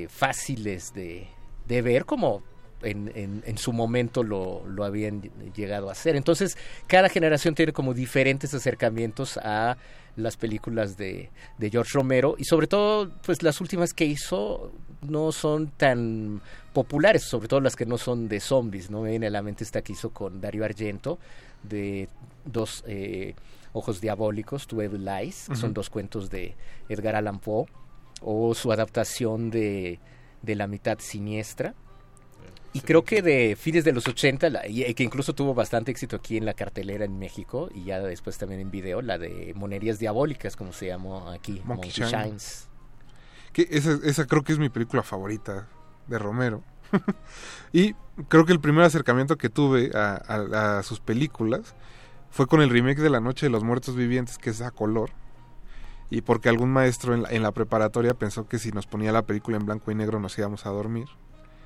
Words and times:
fáciles 0.08 0.92
de, 0.94 1.28
de 1.66 1.82
ver 1.82 2.04
como 2.04 2.42
en, 2.82 3.10
en- 3.14 3.42
en 3.46 3.58
su 3.58 3.72
momento 3.72 4.22
lo, 4.22 4.66
lo 4.66 4.84
habían 4.84 5.22
llegado 5.54 5.88
a 5.88 5.92
hacer. 5.92 6.16
Entonces, 6.16 6.56
cada 6.86 7.08
generación 7.08 7.54
tiene 7.54 7.72
como 7.72 7.94
diferentes 7.94 8.52
acercamientos 8.54 9.38
a 9.38 9.76
las 10.16 10.36
películas 10.36 10.96
de, 10.96 11.30
de 11.58 11.70
George 11.70 11.92
Romero 11.94 12.34
y 12.38 12.44
sobre 12.44 12.66
todo, 12.66 13.10
pues 13.24 13.42
las 13.42 13.60
últimas 13.60 13.94
que 13.94 14.04
hizo 14.04 14.70
no 15.00 15.32
son 15.32 15.68
tan 15.68 16.40
populares, 16.74 17.24
sobre 17.24 17.48
todo 17.48 17.60
las 17.60 17.76
que 17.76 17.86
no 17.86 17.96
son 17.98 18.28
de 18.28 18.38
zombies, 18.40 18.90
¿no? 18.90 19.00
Me 19.02 19.10
viene 19.10 19.26
a 19.26 19.30
la 19.30 19.42
mente 19.42 19.64
esta 19.64 19.80
que 19.82 19.92
hizo 19.94 20.10
con 20.10 20.40
Dario 20.40 20.64
Argento 20.64 21.18
de 21.62 22.08
dos 22.44 22.84
eh, 22.86 23.34
ojos 23.72 24.00
diabólicos, 24.02 24.66
Two 24.66 24.82
Evil 24.82 25.08
Eyes, 25.08 25.46
que 25.48 25.56
son 25.56 25.72
dos 25.72 25.88
cuentos 25.88 26.28
de 26.28 26.54
Edgar 26.90 27.16
Allan 27.16 27.38
Poe, 27.38 27.66
o 28.20 28.54
su 28.54 28.70
adaptación 28.70 29.50
de, 29.50 29.98
de 30.42 30.54
La 30.54 30.66
mitad 30.66 30.98
siniestra. 31.00 31.74
Y 32.74 32.80
creo 32.80 33.04
que 33.04 33.20
de 33.20 33.54
fines 33.56 33.84
de 33.84 33.92
los 33.92 34.08
80, 34.08 34.48
la- 34.48 34.66
y 34.66 34.84
y 34.84 34.94
que 34.94 35.02
incluso 35.04 35.34
tuvo 35.34 35.52
bastante 35.54 35.90
éxito 35.90 36.16
aquí 36.16 36.36
en 36.38 36.46
la 36.46 36.54
cartelera 36.54 37.04
en 37.04 37.18
México 37.18 37.68
y 37.74 37.84
ya 37.84 38.00
después 38.00 38.38
también 38.38 38.60
en 38.60 38.70
video, 38.70 39.02
la 39.02 39.18
de 39.18 39.52
Monerías 39.54 39.98
Diabólicas, 39.98 40.56
como 40.56 40.72
se 40.72 40.86
llamó 40.86 41.28
aquí, 41.30 41.60
Monkey 41.64 41.90
Monkey, 41.90 41.90
Shine. 41.90 42.08
Shines. 42.24 42.68
Que 43.52 43.68
esa, 43.70 43.98
esa 44.04 44.26
creo 44.26 44.42
que 44.42 44.52
es 44.52 44.58
mi 44.58 44.70
película 44.70 45.02
favorita 45.02 45.68
de 46.08 46.18
Romero. 46.18 46.62
y 47.72 47.94
creo 48.28 48.44
que 48.46 48.52
el 48.52 48.60
primer 48.60 48.84
acercamiento 48.84 49.36
que 49.36 49.48
tuve 49.50 49.90
a, 49.94 50.14
a- 50.26 50.78
a 50.78 50.82
sus 50.82 51.00
películas 51.00 51.74
fue 52.30 52.46
con 52.46 52.62
el 52.62 52.70
remake 52.70 53.00
de 53.02 53.10
La 53.10 53.20
Noche 53.20 53.46
de 53.46 53.50
los 53.50 53.64
Muertos 53.64 53.94
Vivientes, 53.96 54.38
que 54.38 54.48
es 54.50 54.62
a 54.62 54.70
color. 54.70 55.10
Y 56.08 56.22
porque 56.22 56.48
algún 56.48 56.70
maestro 56.70 57.14
en 57.14 57.22
la, 57.24 57.30
en 57.30 57.42
la 57.42 57.52
preparatoria 57.52 58.14
pensó 58.14 58.46
que 58.46 58.58
si 58.58 58.70
nos 58.72 58.86
ponía 58.86 59.12
la 59.12 59.22
película 59.22 59.56
en 59.58 59.66
blanco 59.66 59.90
y 59.90 59.94
negro 59.94 60.18
nos 60.20 60.38
íbamos 60.38 60.64
a 60.66 60.70
dormir. 60.70 61.06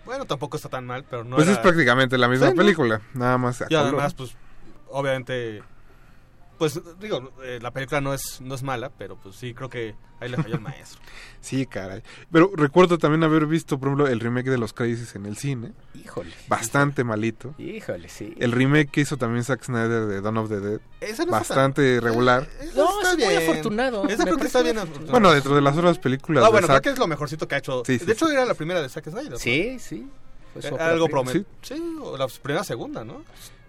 Bueno, 0.07 0.25
tampoco 0.25 0.57
está 0.57 0.69
tan 0.71 0.87
mal, 0.87 1.05
pero 1.05 1.25
no 1.25 1.37
pues 1.37 1.47
era- 1.49 1.57
es 1.57 1.63
prácticamente 1.63 2.17
la 2.17 2.29
misma 2.29 2.47
Sí, 2.47 2.53
¿no? 2.55 2.57
película, 2.63 3.03
nada 3.13 3.37
más 3.37 3.61
Y 3.61 3.65
color. 3.65 3.83
además, 3.83 4.15
pues, 4.15 4.35
obviamente, 4.89 5.63
pues, 6.59 6.81
digo, 7.01 7.33
eh, 7.43 7.59
la 7.61 7.71
película 7.71 8.01
no 8.01 8.13
es, 8.15 8.41
no 8.41 8.55
es 8.55 8.63
mala, 8.63 8.91
pero 8.91 9.17
pues 9.17 9.37
sí, 9.37 9.55
creo 9.55 9.69
que 9.69 9.95
ahí 10.21 10.29
le 10.29 10.37
falló 10.37 10.55
el 10.55 10.61
maestro. 10.61 11.01
Sí, 11.41 11.65
caray. 11.65 12.03
Pero 12.33 12.51
recuerdo 12.57 12.99
también 12.99 13.23
haber 13.23 13.47
visto, 13.47 13.79
por 13.79 13.89
ejemplo, 13.89 14.09
el 14.09 14.19
remake 14.19 14.51
de 14.51 14.59
Los 14.59 14.73
Crisis 14.73 15.15
en 15.15 15.27
el 15.27 15.37
cine. 15.37 15.75
Híjole. 15.95 16.33
Bastante 16.49 17.05
malito. 17.05 17.55
Híjole, 17.57 18.09
sí. 18.09 18.35
El 18.41 18.51
remake 18.51 18.91
que 18.91 19.03
hizo 19.03 19.17
también 19.17 19.45
Zack 19.45 19.63
Snyder 19.63 20.07
de 20.07 20.21
Dawn 20.21 20.39
of 20.39 20.49
the 20.49 20.59
Dead. 20.59 20.81
Ese 21.01 21.19
no 21.25 21.37
está 21.37 21.39
bastante 21.55 22.01
regular. 22.01 22.49
No, 22.75 23.01
Está 23.01 23.13
es 23.13 23.19
muy 23.19 23.35
afortunado. 23.37 24.03
Creo 24.03 24.37
que 24.39 24.47
está 24.47 24.63
bien 24.63 24.77
afortunado. 24.79 25.13
Bueno, 25.13 25.31
dentro 25.33 25.55
de 25.55 25.61
las 25.61 25.77
otras 25.77 26.01
películas 26.01 26.43
Ah, 26.43 26.47
de 26.47 26.51
bueno, 26.53 26.67
creo 26.67 26.81
que 26.83 26.89
es 26.91 26.99
lo 26.99 27.07
mejorcito 27.07 27.47
que 27.47 27.55
ha 27.55 27.59
hecho. 27.59 27.85
Sí, 27.87 28.01
sí, 28.01 28.07
de 28.07 28.13
hecho, 28.15 28.27
sí. 28.27 28.33
era 28.33 28.45
la 28.45 28.55
primera 28.55 28.83
de 28.83 28.89
Zack 28.89 29.09
Snyder. 29.09 29.31
¿no? 29.31 29.39
Sí, 29.39 29.79
sí. 29.79 30.05
Eh, 30.57 30.69
ópera 30.69 30.91
algo 30.91 31.07
prima. 31.07 31.23
promet. 31.23 31.47
Sí. 31.63 31.97
o 32.03 32.17
la 32.17 32.27
primera 32.27 32.65
segunda, 32.65 33.05
¿no? 33.05 33.23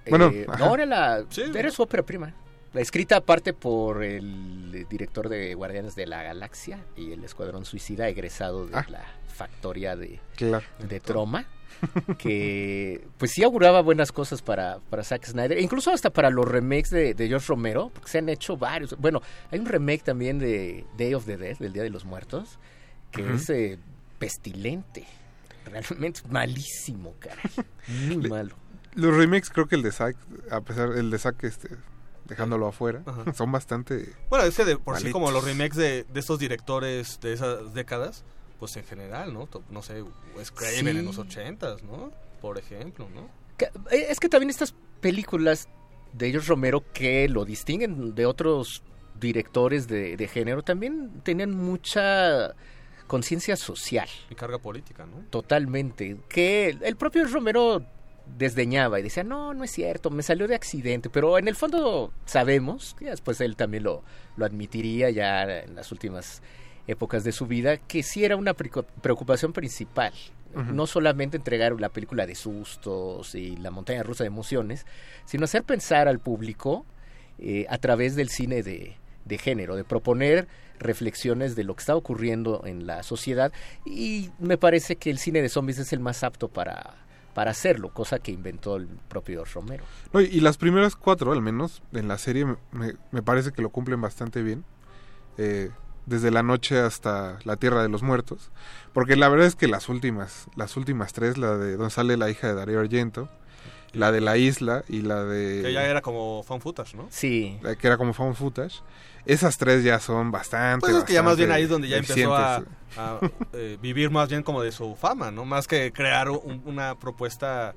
Bueno, 0.09 0.31
Eh, 0.33 0.47
ajá. 0.49 0.65
no, 0.65 0.73
era, 0.73 0.85
la, 0.87 1.25
Sí. 1.29 1.43
era 1.53 1.69
su 1.69 1.83
ópera 1.83 2.01
prima. 2.01 2.33
La 2.77 2.83
escrita 2.83 3.15
aparte 3.17 3.53
por 3.53 4.03
el 4.03 4.85
director 4.87 5.29
de 5.29 5.55
Guardianes 5.55 5.95
de 5.95 6.05
la 6.05 6.21
Galaxia 6.21 6.77
y 6.95 7.11
el 7.11 7.23
Escuadrón 7.23 7.65
Suicida, 7.65 8.07
egresado 8.07 8.67
de 8.67 8.75
Ah. 8.77 8.85
la 8.87 9.03
factoría 9.33 9.95
de, 9.95 10.19
Claro. 10.35 10.63
de 10.87 10.99
Troma, 10.99 11.47
que 12.19 13.07
pues 13.17 13.31
sí 13.31 13.41
auguraba 13.43 13.81
buenas 13.81 14.11
cosas 14.11 14.43
para, 14.43 14.77
para 14.91 15.03
Zack 15.03 15.25
Snyder, 15.25 15.57
e 15.57 15.61
incluso 15.61 15.89
hasta 15.91 16.11
para 16.11 16.29
los 16.29 16.47
remakes 16.47 16.91
de, 16.91 17.15
de 17.15 17.27
George 17.27 17.47
Romero, 17.47 17.89
porque 17.93 18.09
se 18.11 18.19
han 18.19 18.29
hecho 18.29 18.57
varios. 18.57 18.95
Bueno, 18.99 19.23
hay 19.49 19.57
un 19.57 19.65
remake 19.65 20.03
también 20.03 20.37
de 20.37 20.85
Day 20.99 21.15
of 21.15 21.25
the 21.25 21.35
Dead, 21.37 21.57
del 21.57 21.73
Día 21.73 21.81
de 21.81 21.89
los 21.89 22.05
Muertos, 22.05 22.59
que 23.11 23.27
es 23.33 23.49
eh, 23.49 23.79
pestilente. 24.19 25.03
Realmente 25.65 26.21
malísimo, 26.29 27.15
caray. 27.17 27.41
Muy 28.07 28.17
Le- 28.23 28.29
malo. 28.29 28.55
Los 28.93 29.15
remakes 29.15 29.49
creo 29.49 29.67
que 29.67 29.73
el 29.75 29.81
de 29.81 29.91
Zack, 29.91 30.15
a 30.51 30.61
pesar 30.61 30.89
el 30.95 31.09
de 31.09 31.17
Zack 31.17 31.43
este, 31.43 31.69
dejándolo 32.27 32.67
afuera, 32.67 33.01
Ajá. 33.05 33.31
son 33.33 33.51
bastante 33.51 34.13
Bueno, 34.29 34.45
es 34.45 34.55
que 34.55 34.65
de 34.65 34.77
por 34.77 34.95
sí 34.97 35.03
Malitos. 35.05 35.13
como 35.13 35.31
los 35.31 35.43
remakes 35.43 35.75
de, 35.77 36.03
de 36.03 36.19
estos 36.19 36.39
directores 36.39 37.19
de 37.21 37.33
esas 37.33 37.73
décadas, 37.73 38.23
pues 38.59 38.75
en 38.77 38.83
general, 38.83 39.33
¿no? 39.33 39.47
No 39.69 39.81
sé, 39.81 40.03
Wes 40.35 40.51
Craven 40.51 40.79
Sí. 40.85 40.89
en 40.89 41.05
los 41.05 41.17
ochentas, 41.17 41.83
¿no? 41.83 42.11
Por 42.41 42.57
ejemplo, 42.57 43.07
¿no? 43.13 43.29
Eh, 43.91 44.07
Es 44.09 44.19
que 44.19 44.29
también 44.29 44.49
estas 44.49 44.73
películas 45.01 45.67
de 46.13 46.31
George 46.31 46.47
Romero 46.49 46.83
que 46.93 47.27
lo 47.29 47.45
distinguen 47.45 48.15
de 48.15 48.25
otros 48.25 48.81
directores 49.19 49.87
de, 49.87 50.15
de 50.17 50.27
género 50.27 50.63
también 50.63 51.21
tenían 51.23 51.51
mucha 51.55 52.53
conciencia 53.07 53.55
social, 53.55 54.07
Y 54.29 54.35
carga 54.35 54.57
política, 54.59 55.05
¿no? 55.05 55.23
totalmente. 55.29 56.17
Que 56.29 56.77
el 56.81 56.95
propio 56.97 57.25
Romero 57.25 57.81
desdeñaba 58.37 58.99
y 58.99 59.03
decía, 59.03 59.23
no, 59.23 59.53
no 59.53 59.63
es 59.63 59.71
cierto, 59.71 60.09
me 60.09 60.23
salió 60.23 60.47
de 60.47 60.55
accidente, 60.55 61.09
pero 61.09 61.37
en 61.37 61.47
el 61.47 61.55
fondo 61.55 62.11
sabemos, 62.25 62.95
que 62.97 63.05
después 63.05 63.39
él 63.41 63.55
también 63.55 63.83
lo, 63.83 64.03
lo 64.35 64.45
admitiría 64.45 65.09
ya 65.09 65.43
en 65.61 65.75
las 65.75 65.91
últimas 65.91 66.41
épocas 66.87 67.23
de 67.23 67.31
su 67.31 67.47
vida, 67.47 67.77
que 67.77 68.03
sí 68.03 68.25
era 68.25 68.35
una 68.35 68.53
preocupación 68.53 69.53
principal. 69.53 70.13
No 70.55 70.87
solamente 70.87 71.37
entregar 71.37 71.79
la 71.79 71.89
película 71.89 72.25
de 72.25 72.33
sustos 72.33 73.35
y 73.35 73.57
la 73.57 73.69
montaña 73.69 74.01
rusa 74.01 74.23
de 74.23 74.29
emociones, 74.29 74.87
sino 75.25 75.43
hacer 75.43 75.63
pensar 75.63 76.07
al 76.07 76.17
público 76.17 76.83
eh, 77.37 77.67
a 77.69 77.77
través 77.77 78.15
del 78.15 78.29
cine 78.29 78.63
de, 78.63 78.95
de 79.25 79.37
género, 79.37 79.75
de 79.75 79.83
proponer 79.83 80.47
reflexiones 80.79 81.55
de 81.55 81.63
lo 81.63 81.75
que 81.75 81.81
está 81.81 81.95
ocurriendo 81.95 82.63
en 82.65 82.87
la 82.87 83.03
sociedad 83.03 83.51
y 83.85 84.31
me 84.39 84.57
parece 84.57 84.95
que 84.95 85.11
el 85.11 85.19
cine 85.19 85.41
de 85.43 85.49
zombies 85.49 85.77
es 85.77 85.93
el 85.93 85.99
más 85.99 86.23
apto 86.23 86.47
para, 86.47 86.95
para 87.37 87.51
hacerlo, 87.51 87.89
cosa 87.93 88.17
que 88.17 88.31
inventó 88.31 88.77
el 88.77 88.87
propio 88.87 89.45
Romero. 89.45 89.83
No, 90.11 90.21
y, 90.21 90.39
las 90.39 90.57
primeras 90.57 90.95
cuatro, 90.95 91.31
al 91.33 91.41
menos, 91.43 91.83
en 91.93 92.07
la 92.07 92.17
serie 92.17 92.45
me, 92.45 92.55
me- 92.71 92.95
me 93.11 93.21
parece 93.21 93.51
que 93.51 93.61
lo 93.61 93.69
cumplen 93.69 94.01
bastante 94.01 94.41
bien. 94.41 94.65
Eh, 95.37 95.69
desde 96.07 96.31
la 96.31 96.41
noche 96.41 96.79
hasta 96.79 97.37
la 97.43 97.57
Tierra 97.57 97.83
de 97.83 97.89
los 97.89 98.01
Muertos. 98.01 98.49
Porque 98.91 99.15
la 99.15 99.29
verdad 99.29 99.45
es 99.45 99.53
que 99.55 99.67
las 99.67 99.87
últimas, 99.87 100.47
las 100.55 100.77
últimas 100.77 101.13
tres, 101.13 101.37
la 101.37 101.55
de 101.57 101.77
donde 101.77 101.91
sale 101.91 102.17
la 102.17 102.31
hija 102.31 102.47
de 102.47 102.55
Darío 102.55 102.79
Argento, 102.79 103.29
la 103.93 104.11
de 104.11 104.21
la 104.21 104.37
isla 104.37 104.83
y 104.89 105.01
la 105.01 105.23
de... 105.23 105.63
Que 105.63 105.73
ya 105.73 105.83
era 105.85 106.01
como 106.01 106.43
fan 106.43 106.61
footage, 106.61 106.95
¿no? 106.95 107.07
Sí. 107.09 107.57
la 107.61 107.75
que 107.75 107.87
era 107.87 107.97
como 107.97 108.13
found 108.13 108.35
footage. 108.35 108.81
Esas 109.25 109.57
tres 109.57 109.83
ya 109.83 109.99
son 109.99 110.31
bastante. 110.31 110.85
Pues 110.85 110.95
es 110.97 111.03
que 111.03 111.13
ya 111.13 111.23
más 111.23 111.35
bien 111.37 111.51
ahí 111.51 111.63
es 111.63 111.69
donde 111.69 111.87
ya 111.89 111.97
empezó 111.97 112.33
a, 112.35 112.63
eh, 113.53 113.77
vivir 113.81 114.09
más 114.09 114.29
bien 114.29 114.41
como 114.43 114.61
de 114.61 114.71
su 114.71 114.95
fama, 114.95 115.31
¿no? 115.31 115.43
Más 115.45 115.67
que 115.67 115.91
crear 115.91 116.29
un- 116.29 116.61
una 116.65 116.95
propuesta 116.95 117.75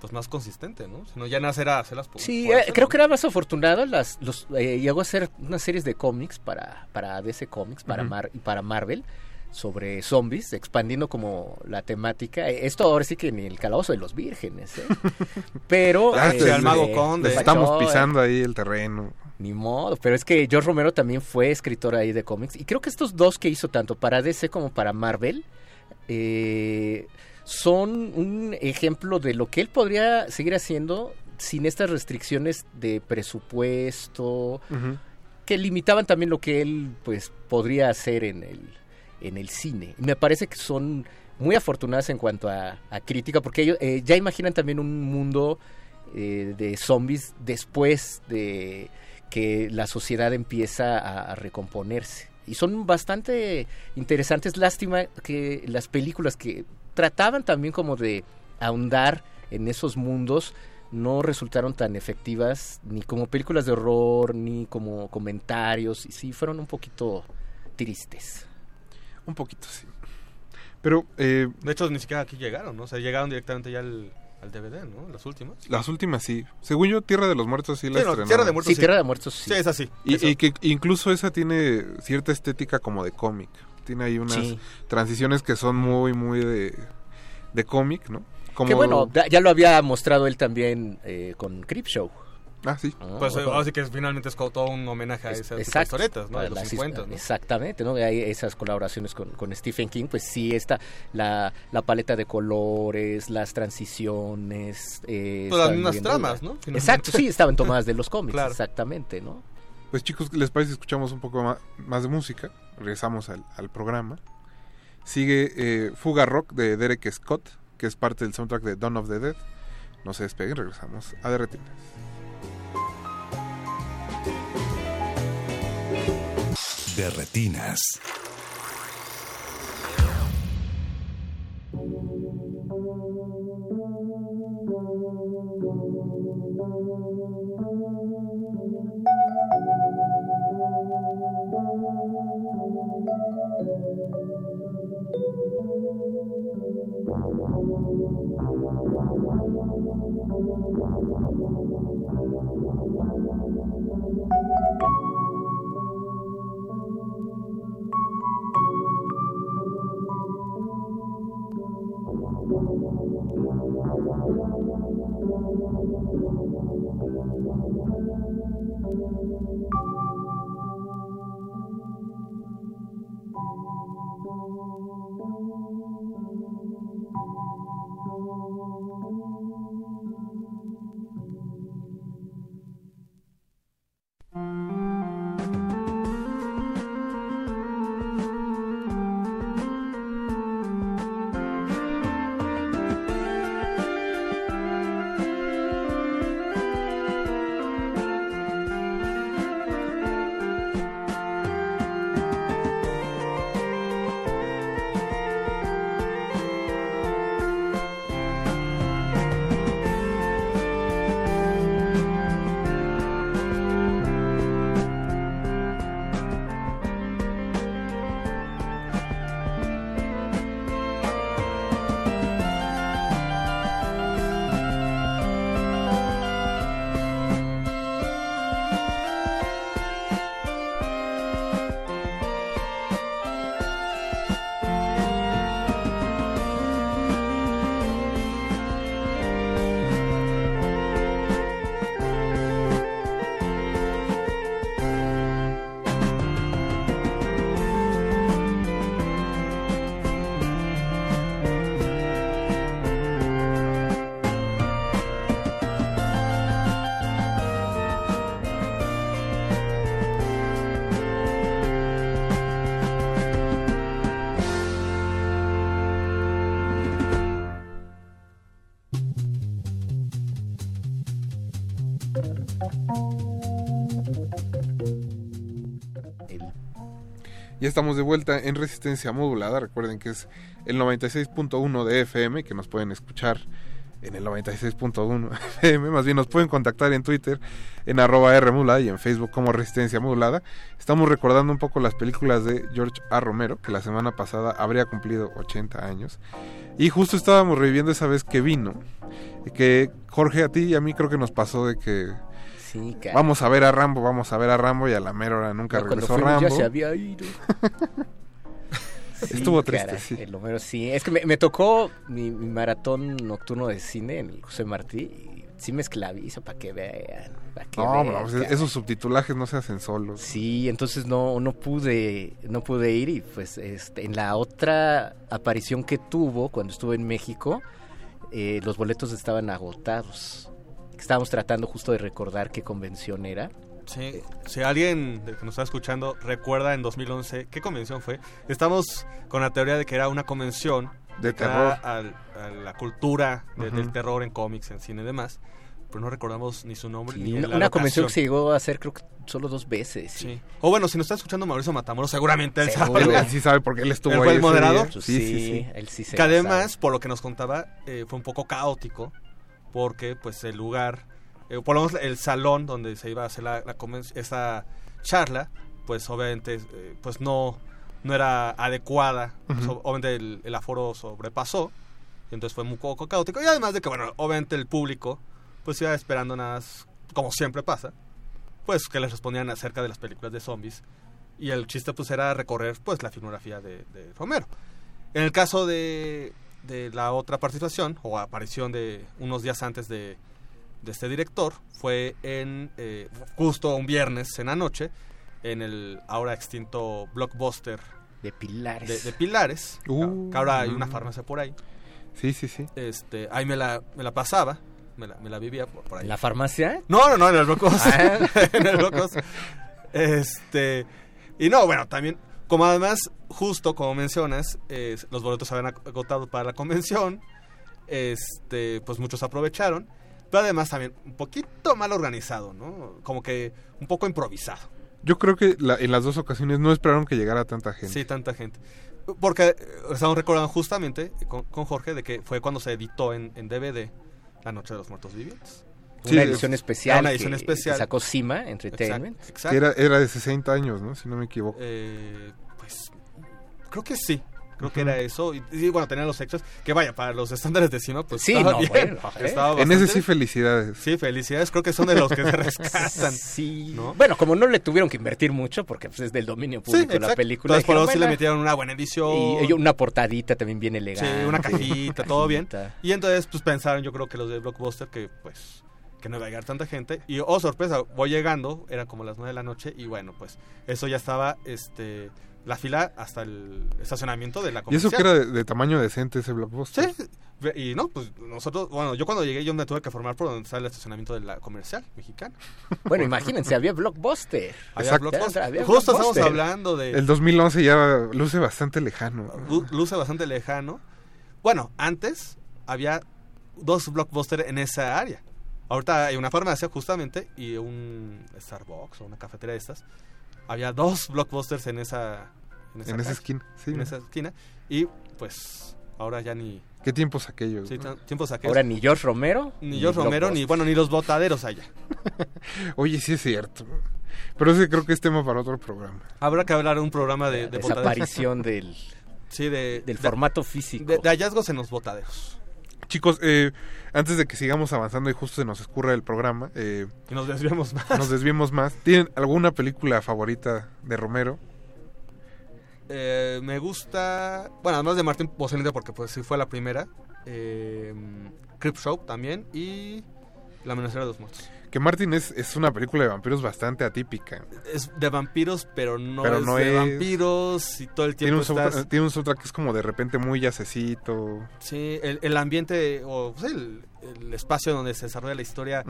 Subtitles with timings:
[0.00, 1.04] pues más consistente, ¿no?
[1.12, 3.84] Sino ya nacer a hacerlas por Sí, por eh, creo que era más afortunado.
[3.86, 8.04] Las, los, eh, llegó a hacer unas series de cómics para, para DC Comics para.
[8.04, 9.04] Mar- y para Marvel
[9.50, 12.48] sobre zombies, expandiendo como la temática.
[12.48, 14.82] Eh, Esto ahora sí que ni el calabozo de los vírgenes, ¿eh?
[15.68, 16.14] Pero...
[16.14, 17.30] Ah, al mago conde.
[17.30, 17.86] le Estamos eh.
[17.86, 19.12] pisando ahí el terreno.
[19.38, 22.56] Ni modo, pero es que George Romero también fue escritor ahí de cómics.
[22.56, 25.44] Y creo que estos dos que hizo tanto para DC como para Marvel
[26.08, 27.06] eh,
[27.44, 34.60] son un ejemplo de lo que él podría seguir haciendo sin estas restricciones de presupuesto
[35.46, 38.60] que limitaban también lo que él pues podría hacer en el,
[39.20, 39.94] en el cine.
[39.98, 41.06] Me parece que son
[41.38, 45.58] muy afortunadas en cuanto a, a crítica porque ellos eh, ya imaginan también un mundo
[46.14, 48.90] eh, de zombies después de
[49.30, 52.28] que la sociedad empieza a, a recomponerse.
[52.46, 54.56] Y son bastante interesantes.
[54.56, 56.64] Lástima que las películas que
[56.94, 58.24] trataban también como de
[58.58, 60.54] ahondar en esos mundos
[60.90, 66.06] no resultaron tan efectivas ni como películas de horror ni como comentarios.
[66.06, 67.24] Y sí, fueron un poquito
[67.76, 68.47] tristes.
[69.28, 69.86] Un poquito, sí.
[70.82, 72.84] Pero eh, De hecho, ni siquiera aquí llegaron, ¿no?
[72.84, 74.10] O sea, llegaron directamente ya al,
[74.42, 75.08] al DVD, ¿no?
[75.12, 75.68] Las últimas.
[75.68, 76.44] las últimas sí.
[76.62, 78.28] Según yo, Tierra de los Muertos sí la Sí, no, estrenaron.
[78.28, 78.80] Tierra de Muertos Sí, sí.
[78.80, 79.50] Tierra de Muertos sí.
[79.50, 79.90] Sí, es así.
[80.04, 83.50] Y, y que incluso esa tiene cierta estética como de cómic.
[83.84, 84.58] Tiene ahí unas Sí.
[84.88, 86.74] transiciones que son muy, muy de,
[87.52, 88.22] de cómic, ¿no?
[88.54, 88.68] Como...
[88.68, 92.10] Que bueno, ya- lo había mostrado él también eh, con Creepshow.
[92.64, 92.92] Ah, sí.
[93.18, 95.60] Pues Ah, eh, ahora sí que finalmente es como todo un homenaje a Es- esas
[95.60, 96.40] exacto, historietas, ¿no?
[96.40, 97.14] De los las his- 50, ¿no?
[97.14, 97.94] Exactamente, ¿no?
[97.94, 100.80] Hay esas colaboraciones con, con Stephen King, pues sí está
[101.12, 105.00] la, la paleta de colores, las transiciones.
[105.06, 106.42] Eh, Pues las mismas tramas.
[106.42, 106.56] ¿no?
[106.60, 106.78] Finalmente.
[106.78, 108.50] Exacto, sí, estaban tomadas de los cómics, Claro.
[108.50, 109.42] exactamente, ¿no?
[109.90, 112.50] Pues chicos, ¿les parece si escuchamos un poco más, de música?
[112.76, 114.18] Regresamos al, al programa.
[115.04, 117.48] Sigue eh, Fuga Rock de Derek Scott,
[117.78, 119.36] que es parte del soundtrack de Dawn of the Dead.
[120.04, 121.66] No se despeguen, regresamos a Derretinas.
[126.98, 127.78] De retinas.
[162.58, 162.70] Thank
[169.22, 169.27] you.
[277.68, 279.60] Estamos de vuelta en resistencia modulada.
[279.60, 280.26] Recuerden que es
[280.64, 283.40] el 96.1 de FM, que nos pueden escuchar
[284.00, 285.30] en el 96.1
[285.60, 285.90] FM.
[285.90, 287.38] Más bien nos pueden contactar en Twitter,
[287.84, 288.32] en arroba
[288.80, 290.42] y en Facebook como Resistencia Modulada.
[290.78, 293.20] Estamos recordando un poco las películas de George A.
[293.20, 296.18] Romero, que la semana pasada habría cumplido 80 años.
[296.78, 298.80] Y justo estábamos reviviendo esa vez que vino.
[299.44, 302.14] Y que Jorge, a ti y a mí creo que nos pasó de que
[302.72, 303.14] Sí, cara.
[303.14, 305.54] vamos a ver a Rambo, vamos a ver a Rambo y a la mera hora
[305.54, 306.48] nunca cuando regresó fuimos Rambo.
[306.48, 307.26] Ya se había ido.
[309.20, 310.16] Sí, Estuvo triste, cara, sí.
[310.16, 310.92] El Homero sí.
[310.92, 314.98] Es que me, me tocó mi, mi maratón nocturno de cine en el José Martí.
[314.98, 317.32] Y sí me esclavizo para que vean.
[317.54, 320.20] Pa' que No, vean, pues, esos subtitulajes no se hacen solos.
[320.20, 325.82] Sí, entonces no, no pude, no pude ir y pues este, en la otra aparición
[325.82, 327.60] que tuvo cuando estuvo en México,
[328.30, 330.50] eh, los boletos estaban agotados.
[330.98, 333.50] Estábamos tratando justo de recordar qué convención era.
[333.86, 339.40] Sí, si alguien que nos está escuchando recuerda en 2011 qué convención fue, estamos con
[339.40, 340.90] la teoría de que era una convención
[341.22, 341.78] De terror.
[341.82, 345.40] al- a la cultura de- del terror en cómics, en cine y demás,
[345.88, 348.56] pero no recordamos ni su nombre ni una la una convención que se llegó a
[348.56, 350.12] hacer creo que solo dos veces.
[350.12, 350.38] Sí.
[350.60, 353.00] O bueno, si nos está escuchando Mauricio Matamoros, seguramente él Seguro.
[353.06, 353.18] sabe.
[353.18, 354.90] Él sí sabe porque él estuvo Él ahí fue el moderador.
[354.90, 355.00] día.
[355.00, 355.66] Sí, sí, sí.
[355.74, 356.80] él sí se que además, sabe.
[356.82, 359.12] por lo que nos contaba, eh, fue un poco caótico
[359.72, 361.06] porque pues el lugar,
[361.50, 363.76] eh, por lo menos el salón donde se iba a hacer la, la
[364.14, 364.64] esa
[365.02, 365.50] charla,
[365.86, 367.58] pues obviamente eh, pues no,
[368.04, 369.62] no era adecuada, Ujú.
[369.64, 371.70] So- obviamente el, el aforo sobrepasó,
[372.30, 375.18] y entonces fue muy poco caótico, y además de que bueno, obviamente el público
[375.64, 377.92] pues iba esperando nada más, como siempre pasa,
[378.66, 380.82] pues que les respondían acerca de las películas de zombies,
[381.38, 384.46] y el chiste pues era recorrer pues la filmografía de, de Romero.
[385.14, 386.32] En el caso de,
[386.68, 390.16] de la otra participación o aparición de unos días antes de,
[390.82, 394.90] de este director fue en eh, justo un viernes en la noche
[395.42, 397.80] en el ahora extinto blockbuster
[398.22, 398.88] de Pilares.
[398.88, 400.76] de, de Pilares Uh, que ahora hay mm.
[400.76, 401.54] una farmacia por ahí
[402.14, 402.66] Sí, sí, sí.
[402.76, 404.58] este ahí me la, me la pasaba
[404.96, 406.82] me la, me la vivía por, por ahí ¿En la farmacia?
[406.88, 408.18] no no no en el Blocos Ah.
[408.52, 409.12] en el Blocos
[409.92, 410.86] este
[411.38, 412.18] y no bueno también
[412.48, 417.20] como además justo como mencionas eh, los boletos se habían agotado para la convención
[417.86, 419.88] este pues muchos aprovecharon
[420.30, 424.60] pero además también un poquito mal organizado no como que un poco improvisado
[425.02, 427.92] Yo creo que la- en las dos ocasiones no esperaron que llegara tanta gente.
[427.94, 428.58] sí tanta gente
[429.20, 429.56] porque eh,
[429.92, 433.90] estamos recordando justamente con, con Jorge de que fue cuando se editó en, en DVD
[434.44, 435.64] La Noche de los Muertos Vivientes.
[436.04, 437.74] Una edición especial Una edición que- especial.
[437.74, 439.16] que sacó Cima Entertainment.
[439.16, 439.50] Exacto, exacto.
[439.50, 440.94] Que era, era de 60 años, ¿no?
[440.94, 441.58] Si no me equivoco.
[441.60, 442.90] Eh, pues
[443.70, 444.22] creo que sí.
[444.56, 445.32] Creo que era eso.
[445.34, 446.42] Y, y, bueno, tenía los extras.
[446.64, 448.70] Que vaya, para los estándares de cima, pues Sí, estaba no, bien.
[448.70, 449.26] bueno, ¿eh?
[449.26, 450.78] Estaba En ese bastante sí, felicidades.
[450.78, 451.52] Sí, felicidades.
[451.52, 453.12] Creo que son de los que se rescatan.
[453.12, 453.72] Sí.
[453.76, 453.94] ¿no?
[453.94, 456.88] Bueno, como no le tuvieron que invertir mucho, porque pues, es del dominio Sí, público
[456.90, 457.14] la exacto.
[457.16, 457.54] película.
[457.54, 459.12] Entonces, por eso sí le metieron una buena edición.
[459.44, 461.20] Y, y una portadita también bien elegante.
[461.20, 462.48] Sí, una cajita, todo bien.
[462.82, 465.62] Y entonces, pues pensaron, yo creo que los de Blockbuster, que pues
[466.00, 467.02] que no iba a llegar tanta gente.
[467.06, 470.38] Y oh, sorpresa, voy llegando, era como las 9 de la noche, y bueno, pues
[470.66, 472.10] eso ya estaba, este,
[472.44, 474.92] la fila hasta el estacionamiento de la Y eso comercial.
[474.92, 476.92] que era de, de tamaño decente ese blockbuster.
[476.94, 477.04] Sí,
[477.54, 480.42] y no, pues nosotros, bueno, yo cuando llegué yo me tuve que formar por donde
[480.42, 482.34] está el estacionamiento de la comercial mexicana.
[482.84, 484.54] Bueno, imagínense, había Blockbuster.
[484.74, 485.10] Había Exacto.
[485.10, 485.42] Blockbuster.
[485.44, 486.90] Había Justo estamos hablando de...
[486.90, 489.32] El 2011 ya luce bastante lejano.
[489.48, 490.80] lu- luce bastante lejano.
[491.42, 493.02] Bueno, antes había
[493.56, 495.22] dos blockbusters en esa área.
[495.68, 499.84] Ahorita hay una farmacia justamente y un Starbucks o una cafetería de estas.
[500.48, 502.30] Había dos blockbusters en esa
[502.74, 503.82] En esa calle, esquina, sí, en ¿no?
[503.82, 504.32] esa esquina
[504.68, 504.86] y
[505.18, 507.68] pues ahora ya ni ¿Qué tiempos aquellos?
[507.68, 507.82] sí, no?
[507.96, 508.50] tan- tiempos aquellos.
[508.56, 509.52] Ahora ni George Romero.
[509.60, 511.64] ni George Romero ni bueno ni los botaderos allá.
[512.76, 513.66] Oye, sí es cierto.
[514.36, 516.00] Pero ese creo que es tema para otro programa.
[516.20, 517.68] Habrá que hablar de un programa de, de botaderos.
[517.76, 518.74] desaparición del,
[519.28, 520.84] Sí, de, del de- formato físico.
[520.84, 522.37] de- de hallazgos en los botaderos.
[522.88, 523.52] Chicos, eh,
[523.92, 527.28] antes de que sigamos avanzando y justo se nos escurra el programa, eh, Y nos
[527.28, 527.90] desviamos más.
[527.98, 528.74] nos desviemos más.
[528.82, 531.38] ¿Tienen alguna película favorita de Romero?
[532.88, 534.50] Eh, me gusta.
[534.62, 536.86] Bueno, además de Martín Bocelente, porque pues sí fue la primera.
[537.26, 537.94] Eh,
[538.58, 539.46] Crip Show también.
[539.52, 540.02] Y
[540.64, 541.50] La Amenazera de los Muertos.
[541.70, 544.44] Que Martin es, es una película de vampiros bastante atípica.
[544.72, 547.80] Es de vampiros, pero no Pero es no de es- vampiros.
[547.80, 548.72] Y todo el Tiene tiempo un, estás.
[548.74, 551.46] soundtrack, tiene un soundtrack que es como de repente muy yacecito.
[551.58, 553.02] Sí, el, el ambiente.
[553.04, 553.84] O pues, el,
[554.20, 555.84] el espacio donde se desarrolla la historia.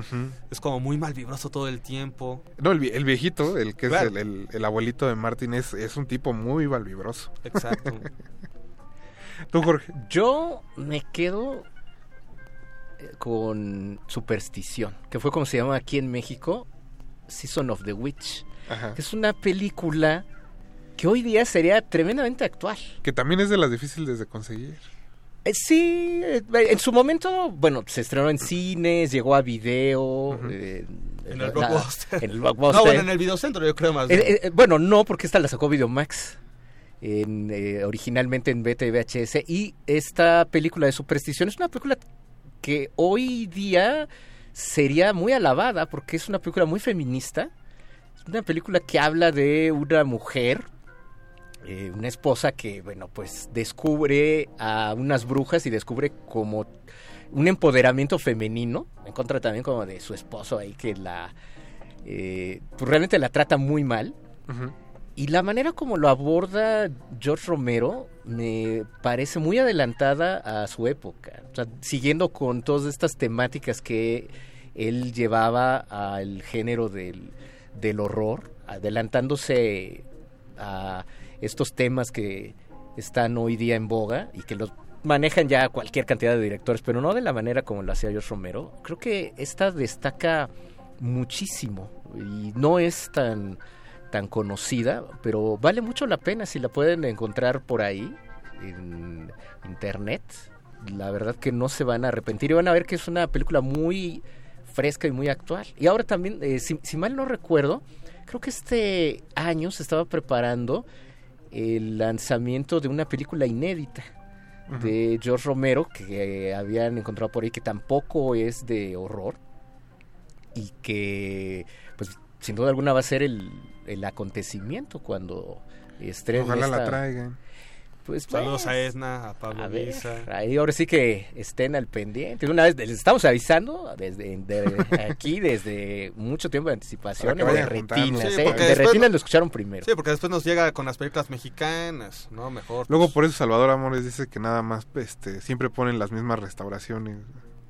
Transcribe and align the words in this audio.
Es 0.50 0.60
como 0.60 0.80
muy 0.80 0.98
malvibroso 0.98 1.50
todo 1.50 1.68
el 1.68 1.80
tiempo. 1.80 2.42
No, 2.58 2.72
el, 2.72 2.80
vie- 2.80 2.90
el 2.94 3.04
viejito, 3.04 3.56
el 3.58 3.76
que 3.76 3.88
Claro. 3.88 4.10
es 4.10 4.16
el, 4.16 4.18
el- 4.18 4.48
el 4.50 4.64
abuelito 4.64 5.06
de 5.06 5.14
Martin, 5.14 5.54
es, 5.54 5.74
es 5.74 5.96
un 5.96 6.06
tipo 6.06 6.32
muy 6.32 6.66
valvibroso. 6.66 7.32
Exacto. 7.44 7.92
Tú, 9.52 9.62
Jorge. 9.62 9.92
Yo 10.10 10.62
me 10.76 11.02
quedo 11.12 11.62
con 13.18 14.00
Superstición, 14.06 14.94
que 15.10 15.20
fue 15.20 15.30
como 15.30 15.46
se 15.46 15.56
llama 15.58 15.76
aquí 15.76 15.98
en 15.98 16.10
México, 16.10 16.66
Season 17.26 17.70
of 17.70 17.82
the 17.84 17.92
Witch. 17.92 18.44
Ajá. 18.68 18.94
Es 18.96 19.12
una 19.12 19.32
película 19.32 20.24
que 20.96 21.06
hoy 21.06 21.22
día 21.22 21.44
sería 21.44 21.80
tremendamente 21.82 22.44
actual. 22.44 22.76
Que 23.02 23.12
también 23.12 23.40
es 23.40 23.48
de 23.48 23.56
las 23.56 23.70
difíciles 23.70 24.18
de 24.18 24.26
conseguir. 24.26 24.76
Eh, 25.44 25.52
sí, 25.54 26.20
eh, 26.24 26.42
en 26.52 26.78
su 26.78 26.92
momento, 26.92 27.50
bueno, 27.50 27.84
se 27.86 28.00
estrenó 28.00 28.28
en 28.28 28.38
cines, 28.38 29.10
llegó 29.12 29.34
a 29.34 29.42
video. 29.42 30.38
eh, 30.50 30.84
En 31.26 31.40
el 31.40 31.50
Blockbuster. 31.52 32.24
En 32.24 32.30
el 32.32 32.40
Blockbuster. 32.40 32.76
No, 32.76 32.84
bueno, 32.84 33.00
en 33.00 33.08
el 33.08 33.18
videocentro, 33.18 33.64
yo 33.64 33.74
creo 33.74 33.92
más. 33.92 34.08
Bien. 34.08 34.20
eh, 34.24 34.50
bueno, 34.52 34.78
no, 34.78 35.04
porque 35.04 35.26
esta 35.26 35.38
la 35.38 35.48
sacó 35.48 35.68
Videomax. 35.68 36.36
En, 37.00 37.50
eh, 37.52 37.84
originalmente 37.84 38.50
en 38.50 38.64
beta 38.64 38.84
y 38.84 38.90
VHS. 38.90 39.44
Y 39.46 39.74
esta 39.86 40.46
película 40.50 40.86
de 40.86 40.92
Superstición 40.92 41.48
es 41.48 41.56
una 41.56 41.68
película 41.68 41.96
que 42.60 42.90
hoy 42.96 43.46
día 43.46 44.08
sería 44.52 45.12
muy 45.12 45.32
alabada 45.32 45.86
porque 45.86 46.16
es 46.16 46.28
una 46.28 46.38
película 46.38 46.66
muy 46.66 46.80
feminista. 46.80 47.50
Es 48.16 48.26
una 48.26 48.42
película 48.42 48.80
que 48.80 48.98
habla 48.98 49.30
de 49.30 49.72
una 49.72 50.04
mujer, 50.04 50.64
eh, 51.64 51.92
una 51.94 52.08
esposa 52.08 52.52
que, 52.52 52.82
bueno, 52.82 53.08
pues 53.08 53.50
descubre 53.52 54.48
a 54.58 54.94
unas 54.96 55.24
brujas 55.26 55.64
y 55.66 55.70
descubre 55.70 56.12
como 56.28 56.66
un 57.30 57.46
empoderamiento 57.46 58.18
femenino, 58.18 58.86
en 59.06 59.12
contra 59.12 59.40
también 59.40 59.62
como 59.62 59.86
de 59.86 60.00
su 60.00 60.14
esposo 60.14 60.58
ahí 60.58 60.72
que 60.72 60.94
la... 60.94 61.34
eh, 62.04 62.60
pues 62.76 62.88
realmente 62.88 63.18
la 63.18 63.28
trata 63.28 63.56
muy 63.56 63.84
mal. 63.84 64.14
Ujú. 64.48 64.72
Y 65.18 65.26
la 65.26 65.42
manera 65.42 65.72
como 65.72 65.96
lo 65.96 66.08
aborda 66.08 66.88
George 67.18 67.48
Romero 67.48 68.06
me 68.24 68.84
parece 69.02 69.40
muy 69.40 69.58
adelantada 69.58 70.36
a 70.36 70.68
su 70.68 70.86
época. 70.86 71.42
O 71.50 71.56
sea, 71.56 71.66
siguiendo 71.80 72.28
con 72.28 72.62
todas 72.62 72.86
estas 72.86 73.16
temáticas 73.16 73.82
que 73.82 74.28
él 74.76 75.12
llevaba 75.12 75.78
al 75.78 76.42
género 76.42 76.88
del, 76.88 77.32
del 77.80 77.98
horror, 77.98 78.52
adelantándose 78.68 80.04
a 80.56 81.04
estos 81.40 81.74
temas 81.74 82.12
que 82.12 82.54
están 82.96 83.38
hoy 83.38 83.56
día 83.56 83.74
en 83.74 83.88
boga 83.88 84.30
y 84.34 84.42
que 84.42 84.54
los 84.54 84.72
manejan 85.02 85.48
ya 85.48 85.68
cualquier 85.68 86.06
cantidad 86.06 86.36
de 86.36 86.42
directores, 86.42 86.80
pero 86.82 87.00
no 87.00 87.12
de 87.12 87.22
la 87.22 87.32
manera 87.32 87.62
como 87.62 87.82
lo 87.82 87.90
hacía 87.90 88.12
George 88.12 88.28
Romero. 88.30 88.72
Creo 88.84 88.98
que 88.98 89.34
esta 89.36 89.72
destaca 89.72 90.48
muchísimo 91.00 91.90
y 92.14 92.52
no 92.54 92.78
es 92.78 93.10
tan 93.12 93.58
tan 94.10 94.26
conocida, 94.26 95.04
pero 95.22 95.58
vale 95.58 95.80
mucho 95.80 96.06
la 96.06 96.16
pena 96.16 96.46
si 96.46 96.58
la 96.58 96.68
pueden 96.68 97.04
encontrar 97.04 97.62
por 97.62 97.82
ahí 97.82 98.14
en 98.62 99.32
internet. 99.66 100.22
La 100.94 101.10
verdad 101.10 101.34
que 101.34 101.52
no 101.52 101.68
se 101.68 101.84
van 101.84 102.04
a 102.04 102.08
arrepentir 102.08 102.50
y 102.50 102.54
van 102.54 102.68
a 102.68 102.72
ver 102.72 102.86
que 102.86 102.94
es 102.94 103.08
una 103.08 103.26
película 103.26 103.60
muy 103.60 104.22
fresca 104.72 105.08
y 105.08 105.10
muy 105.10 105.28
actual. 105.28 105.66
Y 105.76 105.86
ahora 105.86 106.04
también, 106.04 106.38
eh, 106.42 106.58
si, 106.58 106.78
si 106.82 106.96
mal 106.96 107.16
no 107.16 107.24
recuerdo, 107.24 107.82
creo 108.26 108.40
que 108.40 108.50
este 108.50 109.24
año 109.34 109.70
se 109.70 109.82
estaba 109.82 110.04
preparando 110.04 110.86
el 111.50 111.98
lanzamiento 111.98 112.80
de 112.80 112.88
una 112.88 113.08
película 113.08 113.46
inédita 113.46 114.04
de 114.82 115.18
George 115.22 115.46
Romero 115.46 115.88
que 115.88 116.54
habían 116.54 116.98
encontrado 116.98 117.32
por 117.32 117.42
ahí 117.42 117.50
que 117.50 117.62
tampoco 117.62 118.34
es 118.34 118.66
de 118.66 118.96
horror 118.96 119.36
y 120.54 120.72
que 120.82 121.64
pues 121.96 122.18
sin 122.38 122.54
duda 122.54 122.68
alguna 122.68 122.92
va 122.92 123.00
a 123.00 123.02
ser 123.02 123.22
el, 123.22 123.50
el 123.88 124.04
acontecimiento 124.04 124.98
cuando 125.00 125.60
estrene 126.00 126.44
Ojalá 126.44 126.68
la 126.68 126.84
traigan. 126.84 127.36
Pues, 128.06 128.22
Saludos 128.22 128.62
pues, 128.62 128.66
a 128.74 128.78
Esna, 128.78 129.28
a 129.28 129.34
Pablo 129.34 129.62
a 129.62 129.68
ver, 129.68 129.94
ahí 130.32 130.56
ahora 130.56 130.72
sí 130.72 130.86
que 130.86 131.26
estén 131.36 131.76
al 131.76 131.86
pendiente. 131.86 132.50
Una 132.50 132.62
vez 132.62 132.74
les 132.74 132.88
estamos 132.88 133.22
avisando 133.26 133.94
desde 133.98 134.34
de- 134.38 134.86
aquí 135.10 135.40
desde 135.40 136.14
mucho 136.16 136.48
tiempo 136.48 136.70
de 136.70 136.72
anticipación 136.72 137.36
de 137.36 137.66
retinas. 137.66 138.32
Sí, 138.32 138.40
¿eh? 138.40 138.54
De 138.54 138.74
retinas 138.76 138.94
no- 138.94 139.08
lo 139.10 139.16
escucharon 139.18 139.50
primero. 139.50 139.84
Sí, 139.84 139.90
porque 139.94 140.08
después 140.08 140.30
nos 140.30 140.42
llega 140.42 140.72
con 140.72 140.86
las 140.86 140.96
películas 140.96 141.28
mexicanas, 141.28 142.28
¿no? 142.30 142.50
Mejor. 142.50 142.86
Luego 142.88 143.10
por 143.10 143.26
eso 143.26 143.34
Salvador 143.34 143.68
Amores 143.68 144.06
dice 144.06 144.26
que 144.26 144.40
nada 144.40 144.62
más 144.62 144.86
este 144.94 145.42
siempre 145.42 145.68
ponen 145.68 145.98
las 145.98 146.10
mismas 146.10 146.38
restauraciones. 146.38 147.18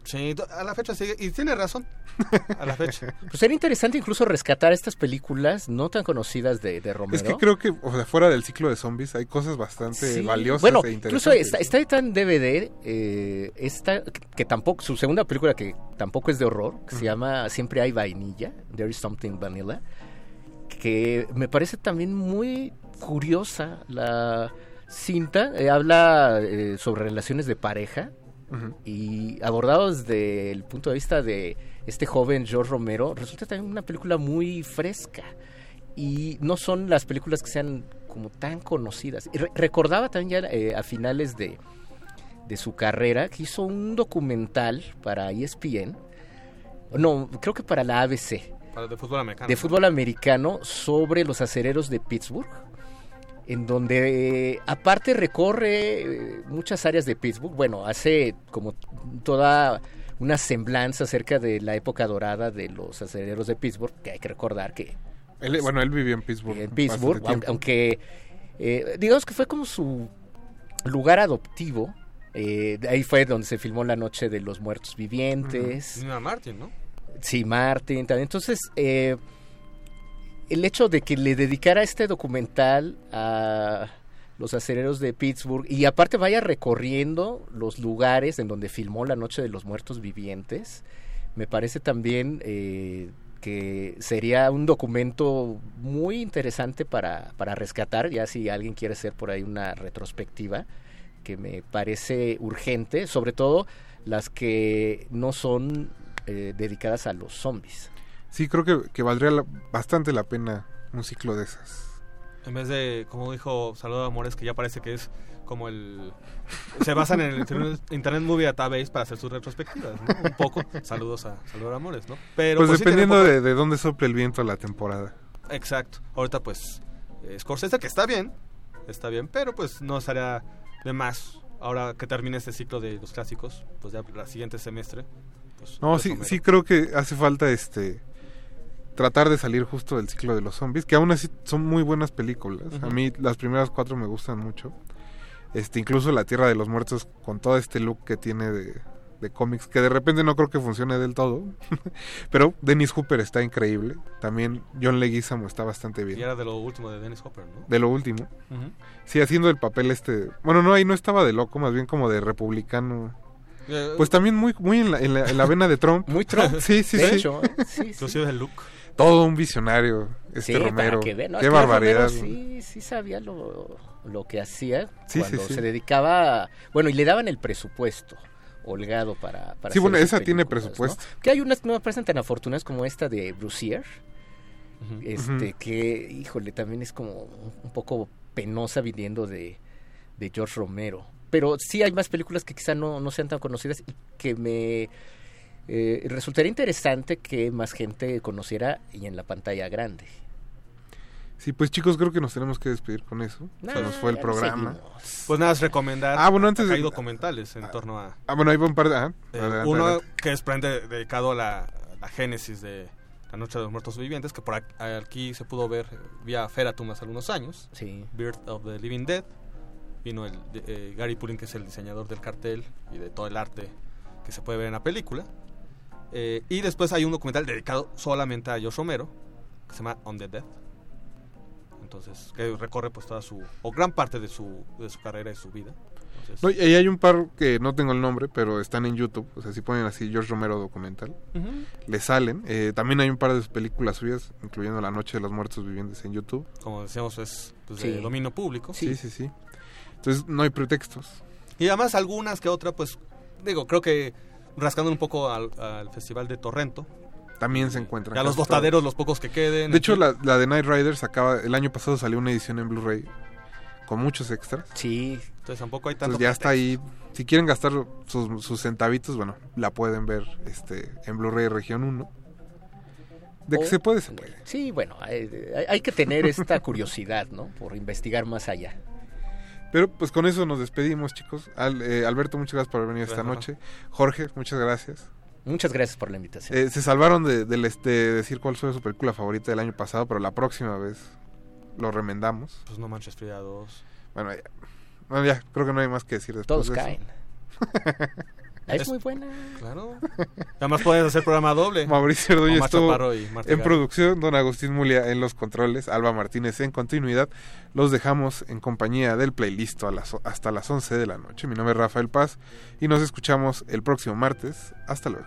Sí, 0.09 0.35
a 0.51 0.65
la 0.65 0.75
fecha 0.75 0.95
sigue. 0.95 1.15
Y 1.19 1.31
tiene 1.31 1.55
razón. 1.55 1.87
A 2.59 2.65
la 2.67 2.75
fecha. 2.75 3.15
Pues 3.29 3.39
sería 3.41 3.55
interesante 3.55 3.99
incluso 3.99 4.25
rescatar 4.25 4.73
estas 4.73 4.97
películas 4.97 5.69
no 5.69 5.91
tan 5.91 6.03
conocidas 6.03 6.63
de, 6.63 6.81
de 6.81 6.93
Romero. 6.95 7.17
Es 7.17 7.23
que 7.23 7.35
creo 7.37 7.59
que, 7.59 7.69
o 7.83 7.93
sea, 7.93 8.07
fuera 8.07 8.31
del 8.31 8.43
ciclo 8.43 8.71
de 8.71 8.77
zombies 8.77 9.15
hay 9.15 9.27
cosas 9.27 9.57
bastante 9.57 10.15
Sí. 10.15 10.23
valiosas 10.23 10.63
Bueno, 10.63 10.81
e 10.85 10.93
incluso 10.93 11.33
interesantes. 11.35 11.47
está, 11.47 11.59
está 11.59 11.77
ahorita 11.77 11.99
en 11.99 12.13
DVD, 12.15 12.71
eh, 12.85 13.53
esta, 13.57 14.03
que, 14.05 14.21
que 14.35 14.45
tampoco, 14.47 14.83
su 14.83 14.97
segunda 14.97 15.25
película 15.25 15.53
que 15.55 15.75
tampoco 15.99 16.31
es 16.31 16.39
de 16.39 16.47
horror, 16.47 16.87
que 16.89 16.95
se 16.97 17.05
llama 17.05 17.49
Siempre 17.51 17.81
hay 17.83 17.93
vainilla, 17.93 18.53
There 18.75 18.89
is 18.89 18.97
Something 18.97 19.39
Vanilla, 19.39 19.83
que 20.81 21.27
me 21.35 21.49
parece 21.49 21.77
también 21.77 22.15
muy 22.15 22.73
curiosa 23.01 23.81
la 23.89 24.53
cinta, 24.89 25.53
eh, 25.55 25.69
habla 25.71 26.41
eh, 26.43 26.77
sobre 26.79 27.03
relaciones 27.05 27.47
de 27.47 27.57
pareja 27.57 28.11
Y 28.85 29.39
abordado 29.43 29.89
desde 29.93 30.51
el 30.51 30.65
punto 30.65 30.91
de 30.91 30.95
vista 30.95 31.21
de 31.23 31.57
este 31.87 32.07
joven 32.07 32.47
George 32.47 32.71
Romero, 32.71 33.15
resulta 33.15 33.47
también 33.47 33.71
una 33.71 33.83
película 33.83 34.17
muy 34.17 34.63
fresca. 34.63 35.23
Y 35.97 36.39
no 36.41 36.57
son 36.57 36.89
las 36.89 37.05
películas 37.05 37.43
que 37.43 37.51
sean 37.51 37.85
como 38.09 38.31
tan 38.31 38.61
conocidas. 38.61 39.29
Re- 39.35 39.51
recordaba 39.55 40.09
también 40.09 40.43
ya 40.43 40.49
eh, 40.49 40.75
a 40.75 40.83
finales 40.83 41.37
de, 41.37 41.59
de 42.47 42.57
su 42.57 42.75
carrera 42.75 43.29
que 43.29 43.43
hizo 43.43 43.63
un 43.63 43.97
documental 43.97 44.83
para 45.03 45.31
ESPN. 45.33 45.97
No, 46.97 47.29
creo 47.43 47.53
que 47.53 47.63
para 47.63 47.85
la 47.85 48.01
ABC 48.03 48.51
Para 48.75 48.87
de 48.87 48.97
fútbol 48.97 49.21
americano. 49.21 49.49
de 49.49 49.57
fútbol 49.57 49.85
americano 49.85 50.59
sobre 50.63 51.25
los 51.25 51.41
acereros 51.43 51.91
de 51.91 52.01
Pittsburgh, 52.01 52.49
en 53.49 53.67
donde 53.67 54.51
eh, 54.53 54.61
aparte 54.67 55.15
recorre 55.15 56.03
eh, 56.03 56.41
muchas 56.49 56.85
áreas 56.87 57.05
de 57.07 57.17
Pittsburgh, 57.17 57.55
bueno, 57.57 57.87
hace 57.87 58.35
como 58.51 58.75
toda 59.25 59.81
una 60.21 60.37
semblanza 60.39 61.05
acerca 61.05 61.39
de 61.39 61.61
la 61.61 61.75
época 61.75 62.07
dorada 62.07 62.51
de 62.51 62.69
los 62.69 63.01
acereros 63.03 63.47
de 63.47 63.57
Pittsburgh, 63.57 63.95
que 64.03 64.11
hay 64.13 64.19
que 64.19 64.29
recordar 64.29 64.75
que 64.75 64.97
Él- 65.41 65.61
bueno, 65.63 65.81
él 65.81 65.91
vivió 65.91 66.15
en 66.15 66.23
Pittsburgh. 66.23 66.59
en 66.59 66.71
Pittsburgh, 66.71 67.23
aunque, 67.47 67.99
eh, 68.59 68.97
digamos 68.99 69.25
que 69.25 69.35
fue 69.35 69.47
como 69.47 69.65
su 69.65 70.09
lugar 70.85 71.19
adoptivo. 71.19 71.95
eh, 72.35 72.79
ahí 72.89 73.03
fue 73.03 73.25
donde 73.25 73.47
se 73.47 73.59
filmó 73.59 73.83
La 73.83 73.97
Noche 73.97 74.29
de 74.29 74.41
los 74.41 74.61
Muertos 74.61 74.95
Vivientes. 74.95 75.97
Nina 76.03 76.21
Martin, 76.21 76.59
¿no? 76.59 76.71
Sí, 77.21 77.45
Martin 77.45 78.07
también. 78.07 78.25
Entonces, 78.25 78.61
eh, 78.77 79.17
el 80.49 80.65
hecho 80.65 80.89
de 80.89 81.03
que 81.03 81.17
le 81.17 81.37
dedicara 81.37 81.83
este 81.83 82.07
documental 82.07 82.97
a 83.13 83.89
los 84.39 84.55
acereros 84.55 85.01
de 85.01 85.13
Pittsburgh 85.13 85.67
y 85.69 85.85
aparte 85.85 86.17
vaya 86.17 86.41
recorriendo 86.41 87.47
los 87.53 87.79
lugares 87.79 88.39
en 88.39 88.49
donde 88.49 88.69
filmó 88.69 89.05
La 89.05 89.17
Noche 89.17 89.43
de 89.43 89.49
los 89.49 89.65
Muertos 89.65 90.01
Vivientes, 90.01 90.85
me 91.35 91.47
parece 91.47 91.81
también 91.81 92.41
eh, 92.45 93.11
que 93.41 93.97
sería 93.99 94.51
un 94.51 94.65
documento 94.65 95.61
muy 95.81 96.23
interesante 96.23 96.85
para, 96.85 97.33
para 97.37 97.55
rescatar, 97.55 98.11
ya 98.11 98.27
si 98.27 98.49
alguien 98.49 98.75
quiere 98.75 98.95
hacer 98.95 99.13
por 99.13 99.31
ahí 99.31 99.43
una 99.43 99.75
retrospectiva, 99.75 100.67
que 101.25 101.37
me 101.37 101.63
parece 101.63 102.37
urgente, 102.41 103.07
sobre 103.07 103.33
todo 103.33 103.67
las 104.05 104.31
que 104.31 105.07
no 105.11 105.33
son 105.33 105.91
eh, 106.27 106.55
dedicadas 106.57 107.07
a 107.07 107.13
los 107.13 107.35
zombies. 107.35 107.91
Sí, 108.31 108.49
creo 108.49 108.65
que, 108.65 108.81
que 108.93 109.03
valdría 109.03 109.31
la- 109.31 109.45
bastante 109.73 110.13
la 110.13 110.25
pena 110.25 110.67
un 110.93 111.05
ciclo 111.05 111.35
de 111.37 111.45
esas. 111.45 111.87
En 112.47 112.55
vez 112.55 112.69
de, 112.69 113.07
como 113.11 113.33
dijo 113.33 113.75
Salvador 113.77 114.07
Amores, 114.07 114.37
que 114.37 114.45
ya 114.45 114.55
parece 114.55 114.81
que 114.81 114.95
es 114.95 115.11
como 115.45 115.69
el... 115.69 116.13
Se 116.85 116.95
basan 116.95 117.21
en 117.21 117.31
el 117.33 117.39
Internet- 117.91 118.23
Movie 118.23 118.47
Database 118.47 118.87
para 118.89 119.03
hacer 119.05 119.19
sus 119.19 119.31
retrospectivas, 119.33 119.95
¿no? 120.01 120.07
Un 120.25 120.35
poco. 120.37 120.63
Saludos 120.83 121.27
a 121.27 121.37
Salvador 121.47 121.75
Amores, 121.75 122.09
¿no? 122.09 122.17
Pero 122.37 122.59
pues 122.61 122.69
tiene 122.71 122.79
dependiendo 122.79 123.15
poco- 123.17 123.25
de, 123.27 123.41
de 123.41 123.55
dónde 123.55 123.79
sople 123.79 124.07
el 124.07 124.15
viento 124.15 124.41
a 124.43 124.45
la 124.45 124.57
temporada. 124.57 125.15
Exacto. 125.51 125.99
Ahorita 126.15 126.41
pues 126.43 126.83
eh, 127.25 127.37
Scorsese, 127.39 127.79
que 127.79 127.87
está 127.87 128.07
bien, 128.07 128.33
está 128.87 129.09
bien, 129.09 129.29
pero 129.29 129.55
pues 129.55 129.81
no 129.83 129.99
estaría 129.99 130.43
de 130.85 130.93
más. 130.93 131.39
Ahora 131.61 131.95
que 131.99 132.07
termine 132.07 132.37
este 132.37 132.53
ciclo 132.53 132.81
de 132.81 132.95
los 133.01 133.13
clásicos, 133.13 133.65
pues 133.81 133.93
ya 133.93 134.01
el 134.01 134.27
siguiente 134.27 134.59
semestre. 134.59 135.05
Pues, 135.59 135.81
No, 135.83 135.91
pues, 135.93 136.03
sí, 136.03 136.17
sí 136.23 136.39
creo 136.41 136.63
que 136.63 136.91
hace 136.95 137.17
falta 137.17 137.51
este 137.51 138.01
tratar 138.99 139.29
de 139.29 139.39
salir 139.39 139.63
justo 139.63 139.97
del 139.97 140.09
ciclo 140.09 140.35
de 140.35 140.41
los 140.41 140.57
zombies, 140.57 140.85
que 140.85 140.97
aún 140.97 141.13
así 141.13 141.29
son 141.45 141.65
muy 141.65 141.85
buenas 141.85 142.11
películas. 142.11 142.67
A 142.83 142.89
mí 142.89 143.13
las 143.21 143.37
primeras 143.37 143.71
cuatro 143.71 143.97
me 143.97 144.07
gustan 144.09 144.41
mucho. 144.41 144.73
Este, 145.55 145.79
incluso 145.79 146.11
La 146.11 146.25
Tierra 146.25 146.49
de 146.49 146.57
los 146.57 146.69
Muertos 146.69 147.07
con 147.25 147.39
todo 147.39 147.57
este 147.59 147.79
look 147.79 148.05
que 148.05 148.17
tiene 148.17 148.51
de, 148.51 148.83
de 149.21 149.31
cómics, 149.31 149.69
que 149.69 149.81
de 149.81 149.89
repente 149.89 150.25
no 150.25 150.35
creo 150.35 150.51
que 150.51 150.59
funcione 150.59 150.99
del 150.99 151.15
todo. 151.15 151.45
Pero 152.33 152.55
Dennis 152.61 152.91
Hooper 152.91 153.21
está 153.21 153.41
increíble. 153.41 153.95
También 154.21 154.65
John 154.83 154.99
Leguizamo 154.99 155.47
está 155.47 155.63
bastante 155.63 156.03
bien. 156.03 156.19
Y 156.19 156.23
era 156.23 156.35
de 156.35 156.45
lo 156.45 156.57
último 156.57 156.91
de 156.91 156.99
Dennis 156.99 157.21
Hopper, 157.25 157.45
¿no? 157.47 157.67
De 157.69 157.79
lo 157.79 157.89
último. 157.91 158.27
Sí, 159.05 159.21
haciendo 159.21 159.49
el 159.49 159.59
papel 159.59 159.93
este... 159.93 160.29
Bueno, 160.43 160.65
no, 160.65 160.73
ahí 160.75 160.85
no 160.85 160.93
estaba 160.93 161.25
de 161.25 161.33
loco, 161.33 161.61
más 161.61 161.73
bien 161.73 161.87
como 161.87 162.11
de 162.11 162.21
republicano. 162.21 163.15
Eh, 163.69 163.95
Pues 163.97 164.11
también 164.11 164.35
muy, 164.35 164.57
muy 164.59 164.81
en, 164.81 164.91
la, 164.91 164.99
en, 164.99 165.15
la, 165.15 165.25
en 165.31 165.37
la 165.37 165.47
vena 165.47 165.69
de 165.69 165.77
Trump. 165.77 166.09
Muy 166.11 166.25
Trump. 166.25 166.57
sí, 166.59 166.83
sí, 166.83 166.97
de 166.97 167.11
sí. 167.11 167.15
hecho, 167.17 167.41
¿eh? 167.45 167.55
sí, 167.59 167.83
sí. 167.85 167.89
Inclusive 167.91 168.29
el 168.29 168.39
look. 168.41 168.51
Todo 168.99 169.25
un 169.25 169.35
visionario, 169.37 170.09
este 170.35 170.53
Sí, 170.53 170.59
Romero. 170.59 171.01
Qué 171.01 171.13
Es 171.13 171.17
que 171.41 171.49
barbaridad. 171.49 172.09
Romero 172.11 172.27
sí, 172.27 172.61
sí 172.63 172.81
sabía 172.83 173.21
lo, 173.21 173.79
lo 174.05 174.25
que 174.25 174.41
hacía 174.41 174.89
Sí, 175.07 175.15
sí, 175.15 175.21
cuando 175.21 175.43
sí. 175.47 175.55
se 175.55 175.63
dedicaba, 175.63 176.43
a- 176.45 176.51
bueno, 176.75 176.91
y 176.91 176.93
le 176.93 177.05
daban 177.07 177.29
el 177.29 177.39
presupuesto 177.39 178.17
holgado 178.65 179.15
para, 179.15 179.55
para 179.63 179.73
Sí, 179.73 179.79
bueno, 179.79 179.97
esa 179.97 180.21
tiene 180.21 180.45
películas, 180.45 180.65
¿no? 180.65 180.71
presupuesto. 180.87 181.05
Que 181.23 181.31
hay 181.31 181.41
unas 181.41 181.61
que 181.61 181.69
no 181.69 181.75
me 181.75 181.81
parecen 181.81 182.05
tan 182.05 182.19
afortunadas 182.19 182.65
como 182.65 182.85
esta 182.85 183.09
de 183.09 183.33
Brucier, 183.33 183.85
este 185.03 185.55
que, 185.59 186.09
híjole, 186.11 186.53
también 186.53 186.83
es 186.83 186.93
como 186.93 187.13
un 187.65 187.71
poco 187.73 188.09
penosa 188.35 188.81
viniendo 188.81 189.27
de, 189.27 189.59
de 190.19 190.31
George 190.35 190.55
Romero. 190.57 191.05
Pero 191.31 191.57
sí 191.59 191.83
hay 191.83 191.93
más 191.93 192.09
películas 192.09 192.45
que 192.45 192.55
quizá 192.55 192.75
no, 192.75 193.01
no 193.01 193.11
sean 193.11 193.29
tan 193.29 193.39
conocidas 193.39 193.81
y 193.81 193.95
que 194.17 194.35
me 194.35 194.89
eh, 195.69 196.03
resultaría 196.09 196.49
interesante 196.49 197.19
que 197.19 197.51
más 197.51 197.73
gente 197.73 198.21
conociera 198.21 198.81
y 198.93 199.07
en 199.07 199.17
la 199.17 199.23
pantalla 199.23 199.69
grande. 199.69 200.07
Sí, 201.37 201.53
pues 201.53 201.71
chicos, 201.71 201.97
creo 201.97 202.11
que 202.11 202.21
nos 202.21 202.35
tenemos 202.35 202.59
que 202.59 202.69
despedir 202.69 203.05
con 203.05 203.23
eso. 203.23 203.49
Se 203.61 203.81
nos 203.81 203.95
fue 203.95 204.11
el 204.11 204.19
programa. 204.19 204.73
seguimos. 204.75 205.25
Pues 205.29 205.39
nada, 205.39 205.53
es 205.53 205.61
recomendar. 205.61 206.17
Ah, 206.19 206.29
bueno, 206.31 206.49
antes 206.49 206.67
de- 206.69 206.75
Hay 206.75 206.83
documentales 206.83 207.55
en 207.55 207.71
torno 207.71 207.99
a. 208.01 208.17
Ah, 208.27 208.35
bueno, 208.35 208.51
va 208.59 208.67
un 208.67 208.75
par 208.75 208.89
de... 208.89 208.97
ajá, 208.97 209.13
eh, 209.33 209.39
adelante, 209.39 209.69
uno 209.71 209.85
adelante. 209.87 210.13
que 210.21 210.33
es 210.33 210.43
precisamente 210.43 210.89
dedicado 210.89 211.31
a 211.31 211.35
la, 211.37 211.59
a 211.61 211.97
la 212.01 212.09
génesis 212.09 212.61
de 212.61 212.89
La 213.31 213.39
Noche 213.39 213.59
de 213.59 213.65
los 213.65 213.71
Muertos 213.71 213.97
Vivientes, 213.99 214.33
que 214.33 214.43
por 214.43 214.57
aquí, 214.57 215.33
se 215.33 215.45
pudo 215.45 215.69
ver 215.69 215.87
vía 216.25 216.49
Feratum 216.49 216.91
hace 216.91 217.05
algunos 217.05 217.31
años. 217.31 217.69
Sí. 217.71 218.05
Birth 218.15 218.49
of 218.49 218.65
the 218.65 218.79
Living 218.81 219.05
Dead. 219.07 219.25
Vino 220.05 220.27
el 220.27 220.33
de- 220.53 220.65
eh, 220.67 220.95
Gary 220.97 221.15
Pulling, 221.15 221.37
que 221.37 221.45
es 221.45 221.55
el 221.55 221.65
diseñador 221.65 222.09
del 222.09 222.21
cartel 222.21 222.65
y 222.93 222.99
de 222.99 223.11
todo 223.11 223.29
el 223.29 223.37
arte 223.37 223.69
que 224.27 224.33
se 224.33 224.43
puede 224.43 224.59
ver 224.59 224.67
en 224.67 224.73
la 224.73 224.83
película. 224.83 225.25
Eh, 226.13 226.43
y 226.49 226.61
después 226.63 226.93
hay 226.93 227.05
un 227.05 227.13
documental 227.13 227.45
dedicado 227.47 227.91
solamente 227.95 228.51
a 228.51 228.61
Josh 228.61 228.77
Romero, 228.77 229.09
que 229.69 229.73
se 229.75 229.79
llama 229.79 229.99
On 230.05 230.17
the 230.19 230.29
Dead. 230.29 230.45
Entonces, 231.83 232.33
que 232.37 232.55
recorre 232.57 232.91
pues 232.91 233.07
toda 233.07 233.23
su, 233.23 233.43
o 233.63 233.71
gran 233.71 233.93
parte 233.93 234.21
de 234.21 234.29
su, 234.29 234.65
de 234.79 234.89
su 234.91 235.01
carrera 235.01 235.31
y 235.31 235.35
su 235.35 235.51
vida. 235.51 235.75
Entonces, 236.21 236.43
No, 236.43 236.51
y 236.51 236.61
ahí 236.61 236.75
hay 236.75 236.87
un 236.89 236.99
par 236.99 237.29
que 237.37 237.59
no 237.61 237.75
tengo 237.75 237.93
el 237.93 238.01
nombre, 238.01 238.29
pero 238.29 238.61
están 238.61 238.85
en 238.85 238.95
YouTube. 238.97 239.27
O 239.37 239.41
sea, 239.43 239.53
si 239.53 239.63
ponen 239.63 239.87
así 239.87 240.11
George 240.11 240.29
Romero 240.29 240.59
documental, 240.59 241.15
le 241.87 242.01
salen. 242.01 242.43
Eh, 242.47 242.73
también 242.75 243.01
hay 243.01 243.09
un 243.09 243.17
par 243.17 243.33
de 243.33 243.39
sus 243.39 243.49
películas 243.49 243.97
suyas, 243.97 244.33
incluyendo 244.43 244.81
La 244.83 244.91
Noche 244.91 245.17
de 245.17 245.23
los 245.23 245.33
Muertos 245.33 245.65
Vivientes 245.65 246.05
en 246.05 246.13
YouTube. 246.13 246.47
como 246.63 246.83
decíamos, 246.83 247.17
es 247.19 247.55
pues, 247.67 247.81
Sí. 247.81 247.89
de 247.89 248.01
dominio 248.03 248.31
público. 248.33 248.75
Sí, 248.75 248.95
sí, 248.95 249.09
sí. 249.09 249.31
Entonces, 249.97 250.27
no 250.29 250.43
hay 250.43 250.51
pretextos. 250.51 251.09
Y 251.59 251.69
además 251.69 251.95
algunas 251.95 252.41
que 252.41 252.49
otra, 252.51 252.73
pues, 252.73 252.99
digo, 253.45 253.67
creo 253.67 253.81
que 253.81 254.13
rascando 254.57 254.91
un 254.91 254.99
poco 254.99 255.31
al, 255.31 255.51
al 255.59 255.91
Festival 255.93 256.29
de 256.29 256.37
Torrento. 256.37 256.87
También 257.39 257.71
se 257.71 257.79
encuentran. 257.79 258.17
Ya 258.17 258.23
los 258.25 258.35
botaderos, 258.37 258.83
los 258.83 258.95
pocos 258.97 259.21
que 259.21 259.31
queden. 259.31 259.71
De 259.71 259.79
hecho, 259.79 259.95
la, 259.95 260.17
la 260.25 260.39
de 260.39 260.47
Night 260.49 260.67
Riders 260.67 261.05
acaba... 261.05 261.41
El 261.41 261.55
año 261.55 261.71
pasado 261.71 261.97
salió 261.97 262.19
una 262.19 262.33
edición 262.33 262.59
en 262.59 262.69
Blu-ray 262.69 263.05
con 263.87 264.01
muchos 264.01 264.31
extras. 264.33 264.65
Sí. 264.75 265.21
Entonces 265.39 265.61
tampoco 265.61 265.89
hay 265.89 265.95
tanto... 265.95 266.07
Entonces 266.17 266.25
ya 266.27 266.31
está 266.33 266.49
ahí. 266.49 266.81
Si 267.13 267.25
quieren 267.25 267.47
gastar 267.47 267.73
sus, 268.07 268.45
sus 268.45 268.61
centavitos, 268.61 269.17
bueno, 269.17 269.37
la 269.55 269.71
pueden 269.71 270.05
ver 270.05 270.25
este 270.47 270.91
en 271.07 271.17
Blu-ray 271.17 271.47
Región 271.49 271.85
1. 271.85 272.11
De 273.47 273.59
que 273.59 273.67
se 273.67 273.79
puede, 273.79 274.01
se 274.01 274.13
puede. 274.13 274.35
Sí, 274.45 274.73
bueno, 274.73 274.97
hay, 275.01 275.31
hay- 275.57 275.65
hay 275.69 275.81
que 275.81 275.91
tener 275.93 276.27
esta 276.27 276.59
curiosidad, 276.61 277.29
¿no? 277.31 277.47
Por 277.59 277.77
investigar 277.77 278.27
más 278.27 278.49
allá. 278.49 278.77
Pero 279.73 279.89
pues 279.91 280.13
con 280.13 280.27
eso 280.27 280.47
nos 280.47 280.59
despedimos, 280.59 281.13
chicos. 281.15 281.51
Al- 281.57 281.83
eh, 281.83 282.07
Alberto, 282.07 282.39
muchas 282.39 282.55
gracias 282.55 282.73
por 282.73 282.81
haber 282.81 282.95
venido 282.95 283.07
esta 283.11 283.23
noche. 283.23 283.59
Jorge, 283.91 284.29
muchas 284.35 284.59
gracias. 284.59 285.11
Muchas 285.45 285.73
gracias 285.73 285.97
por 285.97 286.11
la 286.11 286.17
invitación. 286.17 286.59
Eh, 286.59 286.69
se 286.71 286.83
salvaron 286.83 287.25
de, 287.25 287.45
del, 287.45 287.65
este, 287.65 287.91
decir 287.91 288.41
cuál 288.41 288.57
fue 288.57 288.73
su 288.73 288.81
película 288.81 289.13
favorita 289.13 289.51
del 289.53 289.59
año 289.61 289.75
pasado, 289.77 290.07
pero 290.07 290.21
la 290.21 290.33
próxima 290.33 290.77
vez 290.79 290.99
lo 291.79 291.91
remendamos. 291.91 292.63
Pues 292.67 292.79
no 292.79 292.89
manches 292.89 293.17
Frida 293.17 293.39
2. 293.39 293.85
Bueno, 294.15 294.35
ya, 294.35 294.43
bueno, 295.09 295.25
ya, 295.25 295.43
creo 295.53 295.67
que 295.67 295.73
no 295.73 295.81
hay 295.81 295.89
más 295.89 296.05
que 296.05 296.17
decir 296.17 296.35
después 296.37 296.67
Todos 296.67 296.69
de 296.71 296.93
eso. 296.93 296.99
Es 298.69 298.89
muy 298.89 298.99
buena. 298.99 299.27
Claro. 299.59 299.99
Además 300.59 300.83
puedes 300.83 301.05
hacer 301.05 301.25
programa 301.25 301.55
doble. 301.55 301.87
Mauricio 301.87 302.43
Omar 302.43 302.65
estuvo 302.65 303.15
y 303.15 303.29
en 303.47 303.63
producción, 303.63 304.21
don 304.21 304.35
Agustín 304.35 304.73
Mulia 304.75 305.11
en 305.11 305.21
los 305.21 305.35
controles, 305.35 305.89
Alba 305.89 306.13
Martínez 306.13 306.61
en 306.61 306.71
continuidad. 306.71 307.29
Los 307.75 307.91
dejamos 307.91 308.45
en 308.49 308.61
compañía 308.61 309.17
del 309.17 309.33
playlist 309.33 309.83
a 309.85 309.91
las, 309.91 310.17
hasta 310.25 310.53
las 310.53 310.71
11 310.71 310.97
de 310.97 311.07
la 311.07 311.19
noche. 311.19 311.47
Mi 311.47 311.55
nombre 311.55 311.73
es 311.73 311.79
Rafael 311.79 312.09
Paz 312.09 312.39
y 312.81 312.89
nos 312.89 313.03
escuchamos 313.03 313.65
el 313.69 313.83
próximo 313.83 314.15
martes. 314.15 314.75
Hasta 314.87 315.11
luego. 315.11 315.27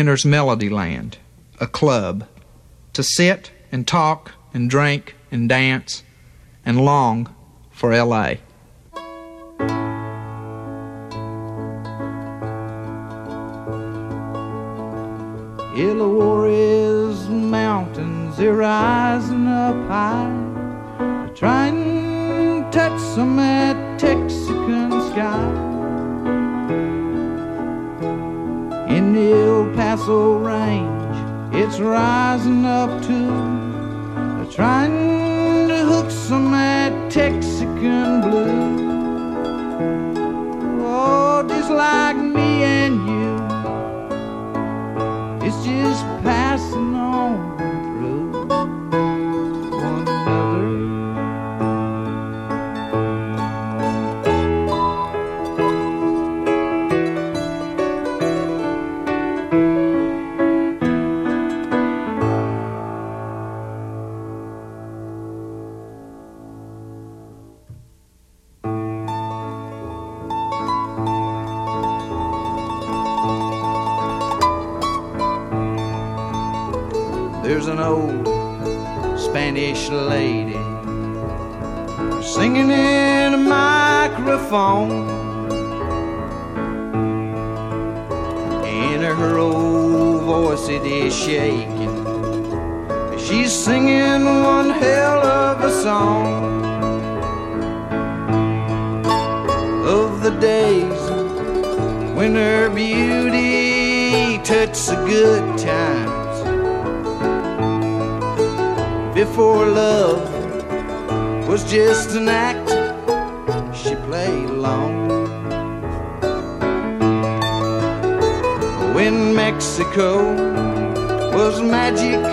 Enters 0.00 0.24
Melodyland, 0.24 1.16
a 1.60 1.66
club, 1.66 2.26
to 2.94 3.02
sit 3.02 3.52
and 3.70 3.86
talk 3.86 4.32
and 4.54 4.70
drink 4.70 5.14
and 5.30 5.46
dance 5.46 6.02
and 6.64 6.82
long 6.82 7.28
for 7.70 7.94
LA. 7.94 8.36
Illawarra's 15.76 17.28
mountains, 17.28 18.38
they're 18.38 18.54
rising 18.54 19.46
up 19.48 19.76
high. 19.86 21.30
Try 21.34 21.66
and 21.66 22.72
touch 22.72 22.98
some 22.98 23.36
that 23.36 24.00
Texican 24.00 25.12
sky. 25.12 25.69
The 29.12 29.32
El 29.32 29.74
Paso 29.74 30.38
range, 30.38 31.16
it's 31.52 31.80
rising 31.80 32.64
up 32.64 33.02
to 33.02 34.46
trying 34.54 35.66
to 35.66 35.84
hook 35.84 36.10
some 36.12 36.52
that 36.52 36.92
Texican 37.10 38.20
blue. 38.20 38.78
Oh, 40.84 41.44
just 41.48 41.70
like 41.70 42.16
me 42.16 42.62
and 42.62 42.94
you. 43.08 43.34
It's 45.44 45.64
just 45.64 46.04
passing 46.22 46.94
on 46.94 47.49
old 77.82 78.26
Spanish 79.18 79.88
lady 79.88 80.58
singing 82.22 82.70
in 82.70 83.34
a 83.34 83.36
microphone. 83.36 85.08
And 88.64 89.02
her 89.02 89.38
old 89.38 90.22
voice 90.22 90.68
it 90.68 90.84
is 90.84 91.14
shaking. 91.14 91.94
She's 93.18 93.52
singing 93.52 94.24
one 94.24 94.70
hell 94.70 95.20
of 95.24 95.60
a 95.62 95.70
song 95.82 96.64
of 99.84 100.22
the 100.22 100.30
days 100.40 101.02
when 102.16 102.34
her 102.34 102.70
beauty 102.70 104.38
touched 104.38 104.88
a 104.90 104.96
good 105.06 105.58
times 105.58 106.09
before 109.30 109.64
love 109.64 110.28
was 111.46 111.62
just 111.70 112.16
an 112.16 112.28
act 112.28 112.68
she 113.72 113.94
played 114.06 114.50
along. 114.50 115.06
When 118.92 119.32
Mexico 119.32 120.34
was 121.32 121.62
magic 121.62 122.24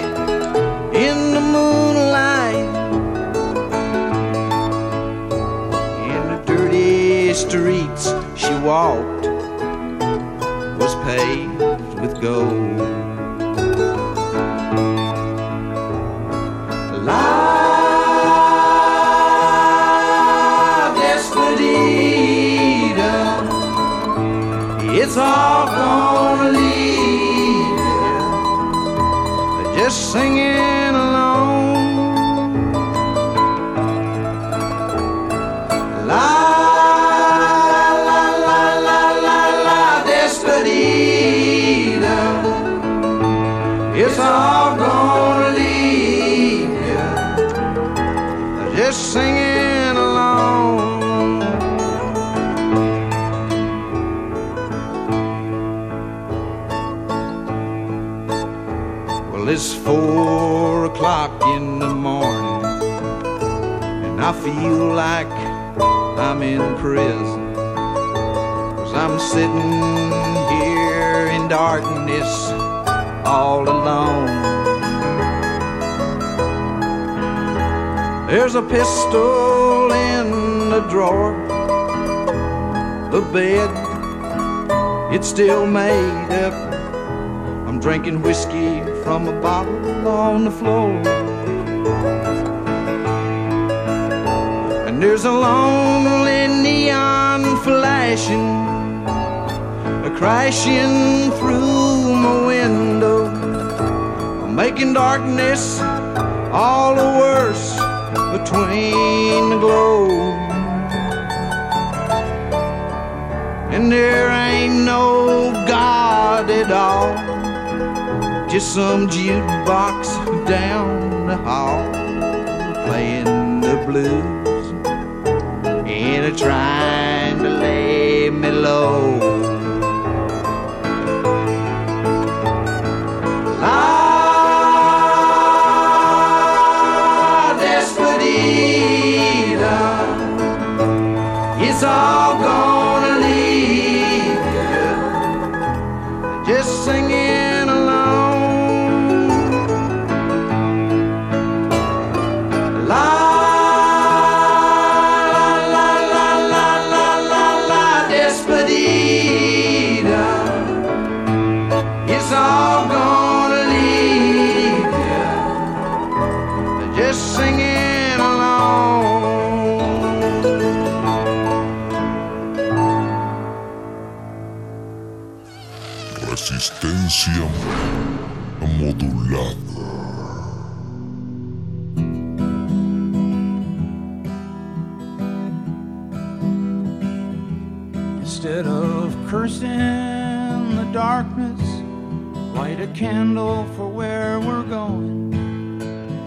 in 1.05 1.17
the 1.35 1.43
moonlight, 1.55 2.67
in 6.13 6.21
the 6.31 6.41
dirty 6.47 7.31
streets 7.35 8.05
she 8.35 8.55
walked 8.65 9.27
was 10.81 10.95
paved 11.05 11.99
with 12.01 12.19
gold. 12.19 13.06
Feel 64.53 64.93
like 64.93 65.27
I'm 65.27 66.41
in 66.41 66.61
prison. 66.77 67.53
Cause 67.53 68.93
I'm 68.93 69.19
sitting 69.19 69.71
here 70.55 71.27
in 71.35 71.49
darkness 71.49 72.31
all 73.25 73.67
alone. 73.67 74.27
There's 78.27 78.55
a 78.55 78.61
pistol 78.61 79.91
in 79.91 80.69
the 80.69 80.79
drawer. 80.89 81.33
The 83.11 83.21
bed, 83.33 83.69
it's 85.13 85.27
still 85.27 85.65
made 85.65 86.31
up. 86.45 86.53
I'm 87.67 87.79
drinking 87.81 88.21
whiskey 88.21 88.79
from 89.03 89.27
a 89.27 89.41
bottle 89.41 90.07
on 90.07 90.45
the 90.45 90.51
floor. 90.51 91.26
There's 95.07 95.23
a 95.23 95.31
lonely 95.31 96.47
neon 96.61 97.41
flashing, 97.63 98.49
a 100.03 100.13
crashing 100.17 101.31
through 101.39 102.13
my 102.13 102.45
window, 102.45 103.19
making 104.49 104.91
darkness 104.91 105.79
all 106.51 106.93
the 106.93 107.09
worse 107.23 107.71
between 108.37 109.49
the 109.51 109.57
glow. 109.57 110.09
And 113.71 113.89
there 113.89 114.29
ain't 114.29 114.83
no 114.83 115.53
God 115.65 116.49
at 116.49 116.69
all, 116.69 117.15
just 118.49 118.73
some 118.73 119.07
jukebox 119.07 120.45
down 120.45 121.27
the 121.27 121.37
hall 121.37 121.81
playing 122.85 123.61
the 123.61 123.77
blues 123.87 124.36
modulada. 178.77 179.57
Instead 188.19 188.67
of 188.67 189.15
cursing 189.27 190.75
the 190.75 190.87
darkness, 190.93 191.61
light 192.55 192.79
a 192.79 192.87
candle 192.93 193.65
for 193.75 193.87
where 193.87 194.39
we're 194.39 194.63
going. 194.63 195.31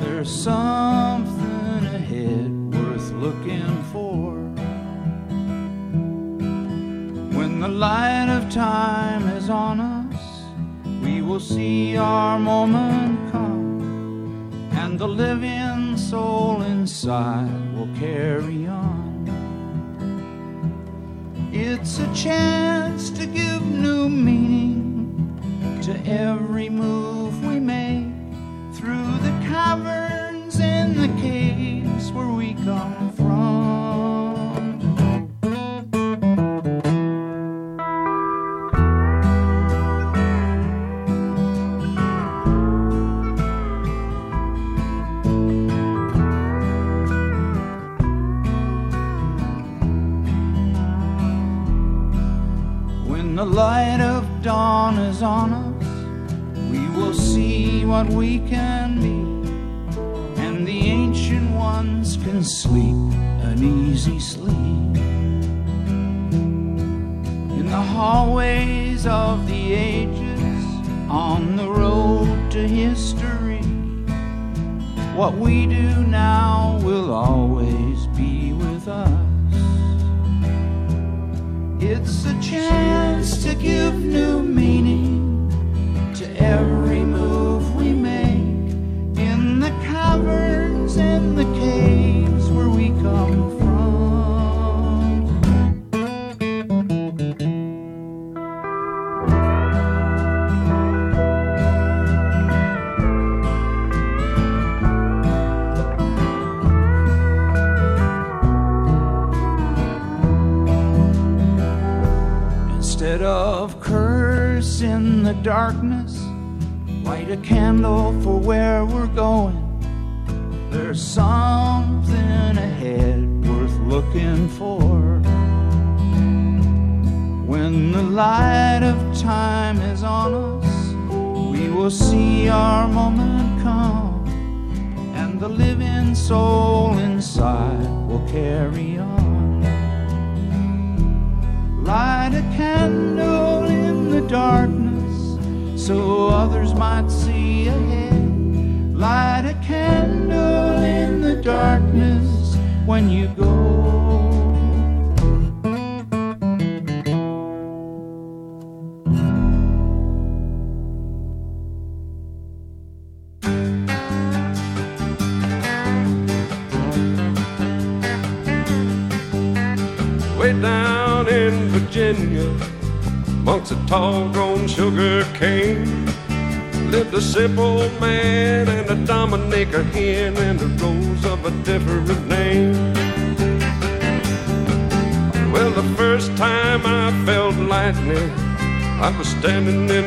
There's 0.00 0.30
something 0.30 1.86
ahead 1.98 2.50
worth 2.74 3.12
looking 3.12 3.82
for. 3.92 4.34
When 7.36 7.60
the 7.60 7.68
light 7.68 8.28
of 8.28 8.50
time 8.50 9.28
is 9.28 9.48
on 9.48 9.80
us 9.80 9.89
will 11.40 11.46
see 11.46 11.96
our 11.96 12.38
moment 12.38 13.32
come, 13.32 14.50
and 14.72 14.98
the 14.98 15.08
living 15.08 15.96
soul 15.96 16.60
inside 16.60 17.48
will 17.74 17.88
carry 17.98 18.66
on. 18.66 19.24
It's 21.50 21.98
a 21.98 22.14
chance 22.14 23.08
to 23.10 23.24
give 23.24 23.64
new 23.64 24.08
meaning 24.10 25.80
to 25.82 25.92
every 26.06 26.68
move 26.68 27.42
we 27.46 27.58
make 27.58 28.12
through 28.74 29.18
the 29.26 29.32
cavern. 29.48 29.99
we 58.10 58.40
can 58.40 58.98
meet, 58.98 59.48
and 60.38 60.66
the 60.66 60.80
ancient 60.88 61.50
ones 61.52 62.16
can 62.16 62.42
sleep 62.42 62.96
an 63.42 63.62
easy 63.62 64.18
sleep. 64.18 64.96
In 67.58 67.66
the 67.66 67.80
hallways 67.80 69.06
of 69.06 69.46
the 69.46 69.72
ages, 69.72 70.64
on 71.08 71.56
the 71.56 71.68
road 71.68 72.50
to 72.50 72.66
history, 72.66 73.62
what 75.14 75.36
we 75.36 75.66
do 75.66 76.04
now 76.06 76.80
will 76.82 77.12
always 77.12 78.06
be 78.08 78.52
with 78.52 78.88
us. 78.88 79.10
It's 81.82 82.26
a 82.26 82.40
chance 82.40 83.42
to 83.44 83.54
give 83.54 83.94
new 83.94 84.42
meaning. 84.42 84.79
standing 189.40 189.86
there. 189.86 189.99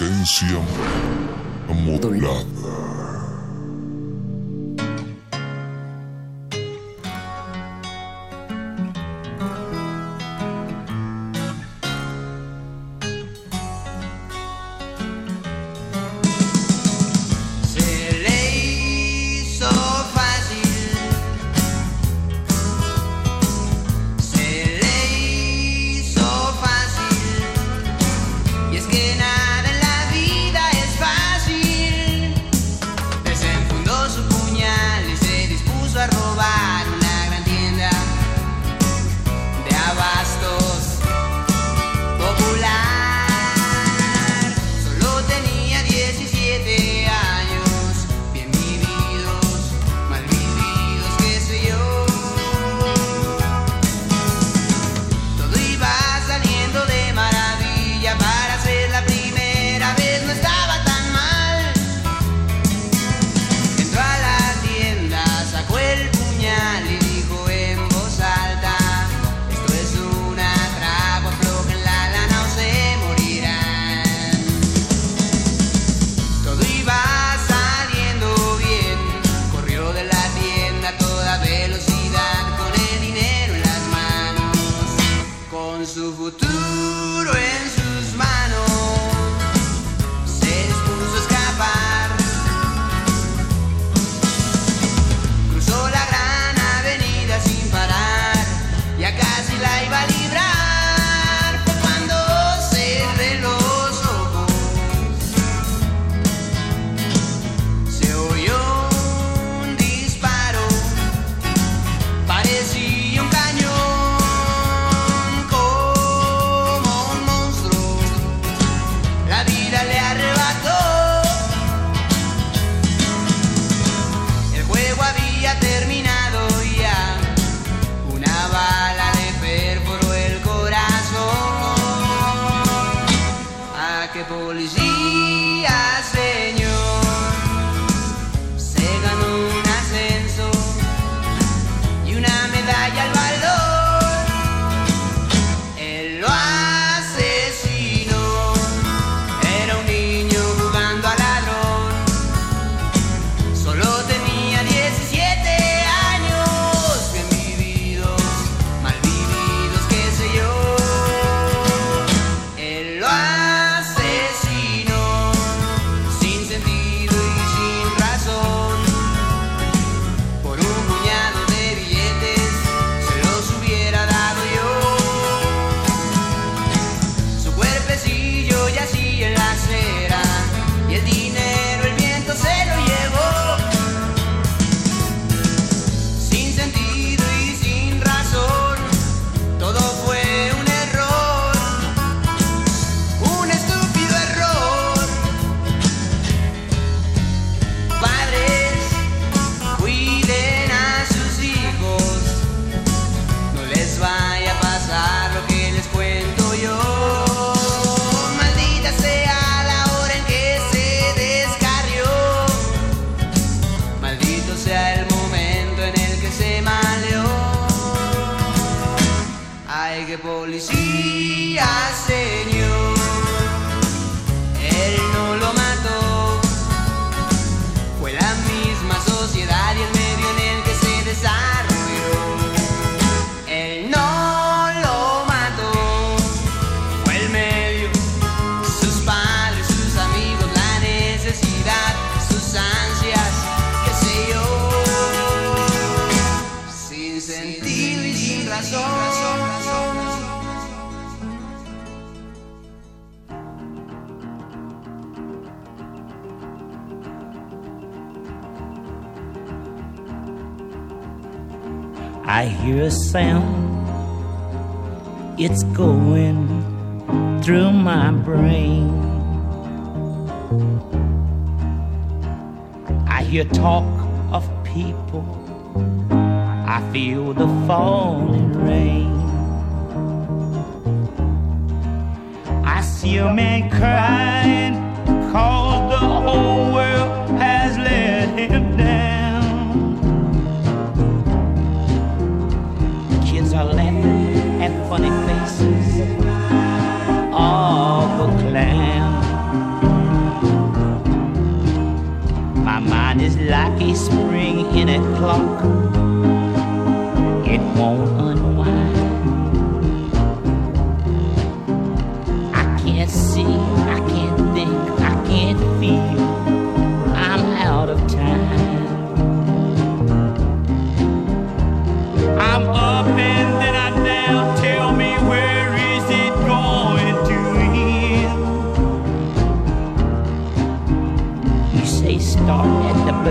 Resistencia 0.00 0.58
modulada. 1.68 2.89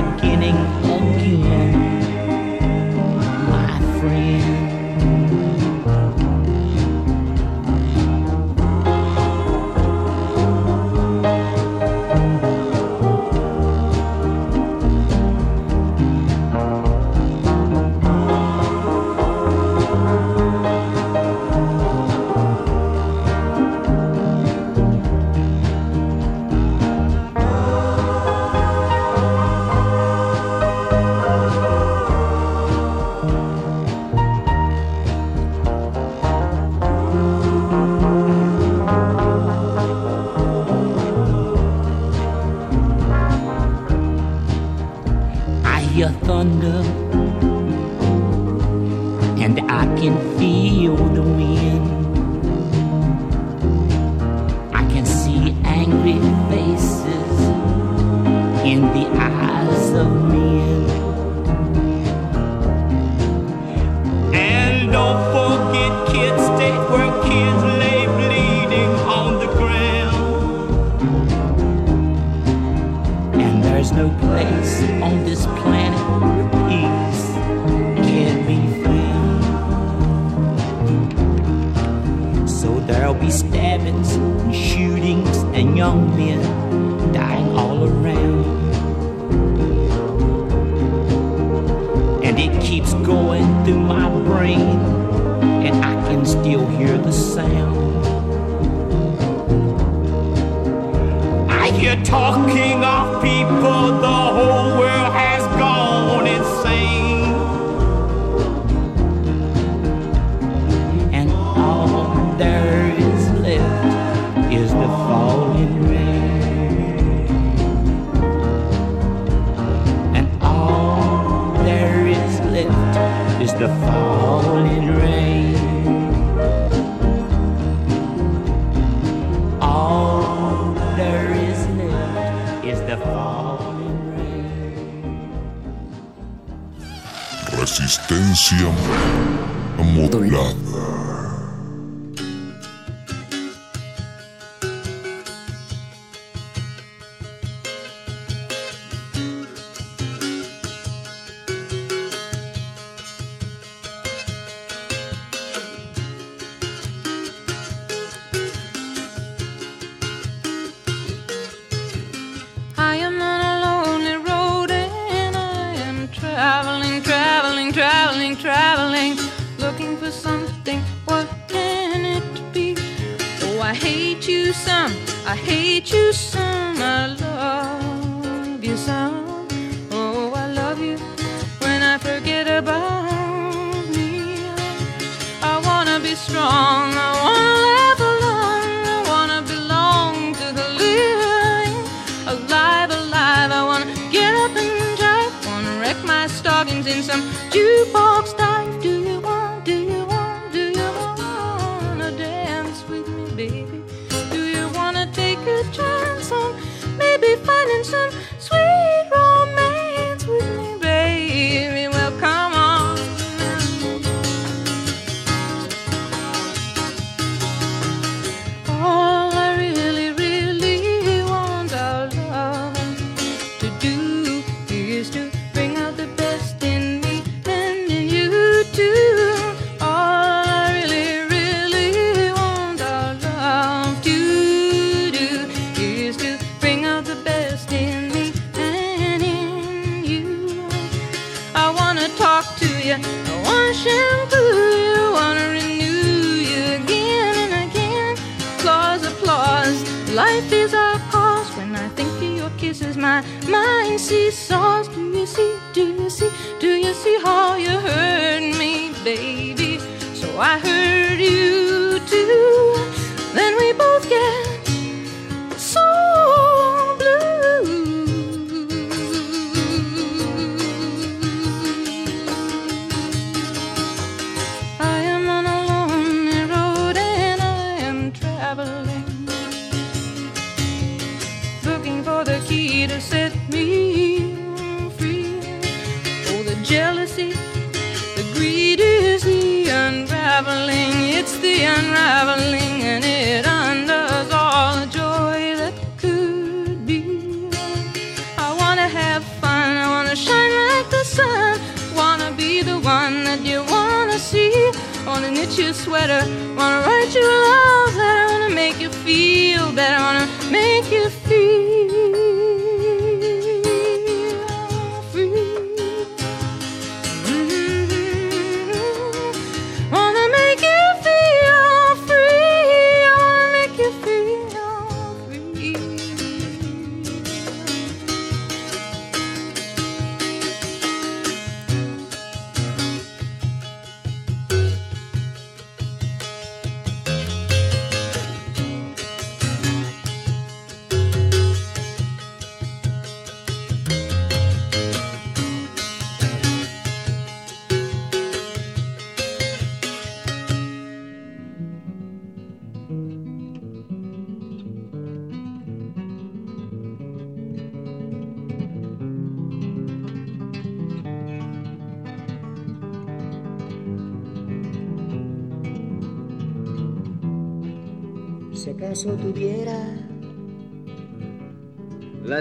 Beginning 0.01 0.78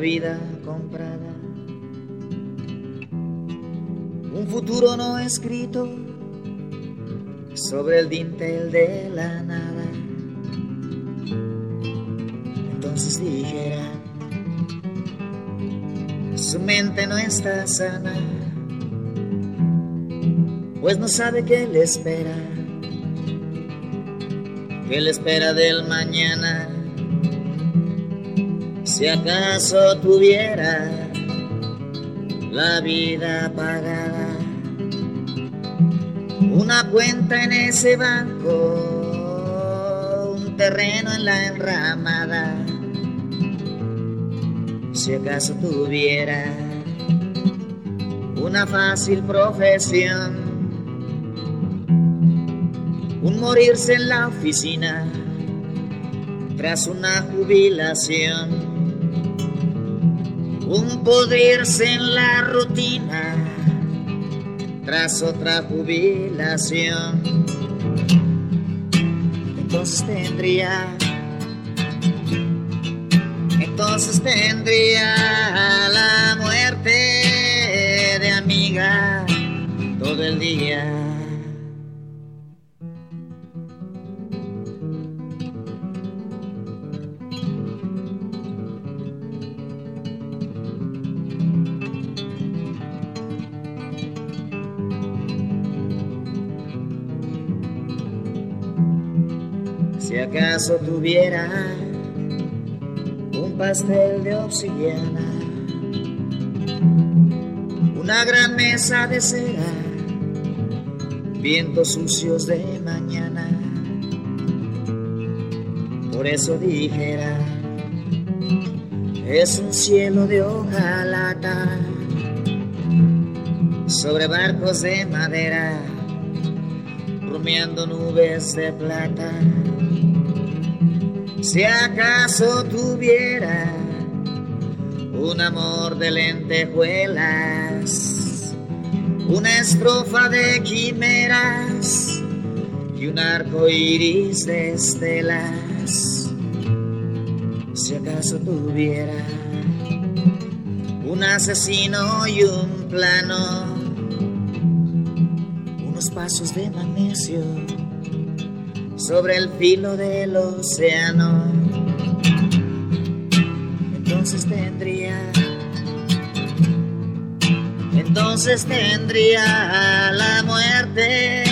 vida 0.01 0.39
comprada, 0.65 1.35
un 4.33 4.47
futuro 4.49 4.97
no 4.97 5.19
escrito 5.19 5.89
sobre 7.55 7.99
el 8.01 8.09
dintel 8.09 8.71
de 8.71 9.11
la 9.15 9.43
nada, 9.43 9.85
entonces 12.73 13.21
dijera, 13.21 13.93
su 16.37 16.61
mente 16.61 17.07
no 17.07 17.19
está 17.19 17.67
sana, 17.67 18.15
pues 20.81 20.99
no 20.99 21.09
sabe 21.09 21.45
qué 21.45 21.67
le 21.67 21.83
espera. 21.83 22.35
¿Qué 24.89 25.03
le 25.03 25.11
espera 25.11 25.53
del 25.53 25.87
mañana? 25.87 26.68
Si 28.99 29.07
acaso 29.07 29.97
tuviera 29.99 30.91
la 32.51 32.81
vida 32.81 33.49
pagada, 33.55 34.37
una 36.51 36.83
cuenta 36.91 37.45
en 37.45 37.53
ese 37.53 37.97
banco, 37.97 38.75
un 40.37 40.57
terreno 40.57 41.13
en 41.13 41.25
la 41.25 41.47
enramada. 41.47 42.57
Si 44.95 45.15
acaso 45.15 45.55
tuviera 45.61 46.47
una 48.43 48.67
fácil 48.67 49.23
profesión, 49.23 50.39
un 53.23 53.39
morirse 53.39 53.95
en 53.95 54.09
la 54.09 54.27
oficina 54.27 55.07
tras 56.57 56.89
una 56.89 57.23
jubilación, 57.23 58.68
un 60.69 61.03
podrirse 61.03 61.87
en 61.95 62.15
la 62.15 62.43
rutina 62.43 63.35
tras 64.85 65.23
otra 65.23 65.63
jubilación. 65.63 67.23
Entonces 69.59 70.07
tendría, 70.07 70.87
entonces 73.59 74.23
tendría 74.23 75.15
la 75.89 76.37
muerte 76.41 76.91
de 78.21 78.31
amiga 78.31 79.25
todo 79.99 80.23
el 80.23 80.39
día. 80.39 81.08
Acaso 100.39 100.77
tuviera 100.77 101.49
un 103.35 103.57
pastel 103.59 104.23
de 104.23 104.37
obsidiana, 104.37 105.33
una 108.01 108.25
gran 108.25 108.55
mesa 108.55 109.09
de 109.09 109.21
cera, 109.21 109.73
vientos 111.41 111.93
sucios 111.93 112.47
de 112.47 112.81
mañana. 112.85 113.49
Por 116.13 116.27
eso 116.29 116.57
dijera, 116.57 117.37
es 119.27 119.59
un 119.59 119.73
cielo 119.73 120.27
de 120.29 120.43
hojalata 120.43 121.81
sobre 123.87 124.29
barcos 124.29 124.83
de 124.83 125.05
madera, 125.07 125.81
rumiando 127.29 127.87
nubes 127.89 128.55
de 128.55 128.73
plata. 128.73 129.33
Si 131.51 131.65
acaso 131.65 132.63
tuviera 132.65 133.73
un 135.15 135.41
amor 135.41 135.97
de 135.97 136.11
lentejuelas, 136.11 138.55
una 139.29 139.59
estrofa 139.59 140.29
de 140.29 140.63
quimeras 140.63 142.21
y 142.99 143.07
un 143.07 143.19
arco 143.19 143.67
iris 143.67 144.45
de 144.45 144.75
estelas. 144.75 146.29
Si 147.73 147.95
acaso 147.95 148.39
tuviera 148.41 149.25
un 151.07 151.23
asesino 151.23 152.27
y 152.27 152.43
un 152.43 152.89
plano, 152.91 153.75
unos 155.87 156.11
pasos 156.11 156.55
de 156.55 156.71
magnesio 156.71 157.43
sobre 159.09 159.37
el 159.37 159.49
filo 159.59 159.97
del 159.97 160.37
océano. 160.37 161.51
Entonces 163.97 164.47
tendría, 164.47 165.19
entonces 167.95 168.67
tendría 168.67 170.13
la 170.13 170.43
muerte 170.45 171.43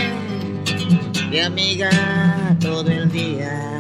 de 1.31 1.43
amiga 1.43 1.89
todo 2.61 2.91
el 2.91 3.11
día. 3.11 3.76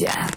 Yeah. 0.00 0.33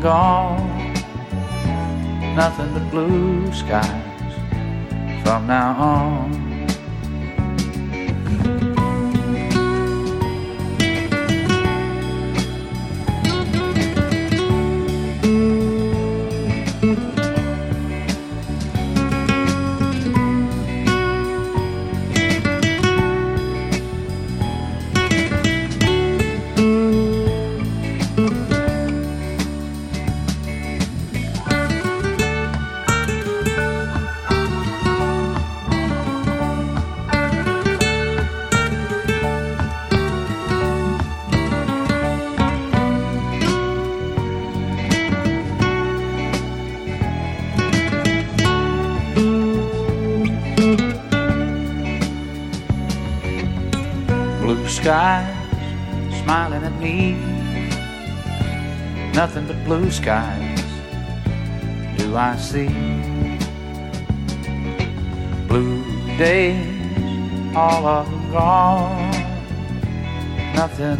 gone. 0.00 0.94
Nothing 2.36 2.72
but 2.72 2.90
blue 2.90 3.52
skies 3.52 4.34
from 5.24 5.46
now 5.46 5.74
on. 5.78 6.07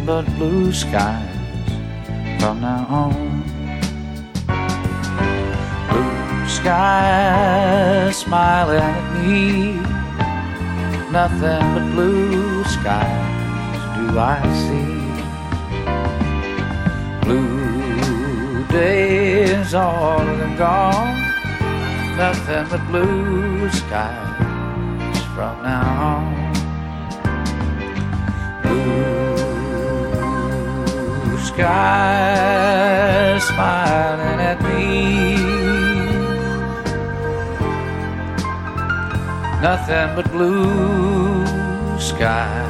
But 0.09 0.25
blue 0.37 0.73
skies 0.73 1.37
from 2.39 2.55
now 2.61 2.83
on. 2.89 3.43
Blue 5.89 6.47
skies 6.47 8.17
smiling 8.17 8.81
at 8.81 9.05
me. 9.21 9.75
Nothing 11.11 11.65
but 11.75 11.85
blue 11.93 12.63
skies 12.75 13.29
do 13.97 14.05
I 14.17 14.39
see. 14.63 14.97
Blue 17.25 18.63
days, 18.79 19.75
all 19.75 20.25
them 20.25 20.53
gone. 20.57 21.19
Nothing 22.17 22.65
but 22.71 22.83
blue 22.87 23.69
skies 23.69 25.17
from 25.35 25.55
now 25.61 25.87
on. 26.13 26.18
Skies 31.59 33.43
smiling 33.43 34.39
at 34.39 34.59
me. 34.63 35.35
Nothing 39.61 40.15
but 40.15 40.31
blue 40.31 41.45
skies 41.99 42.68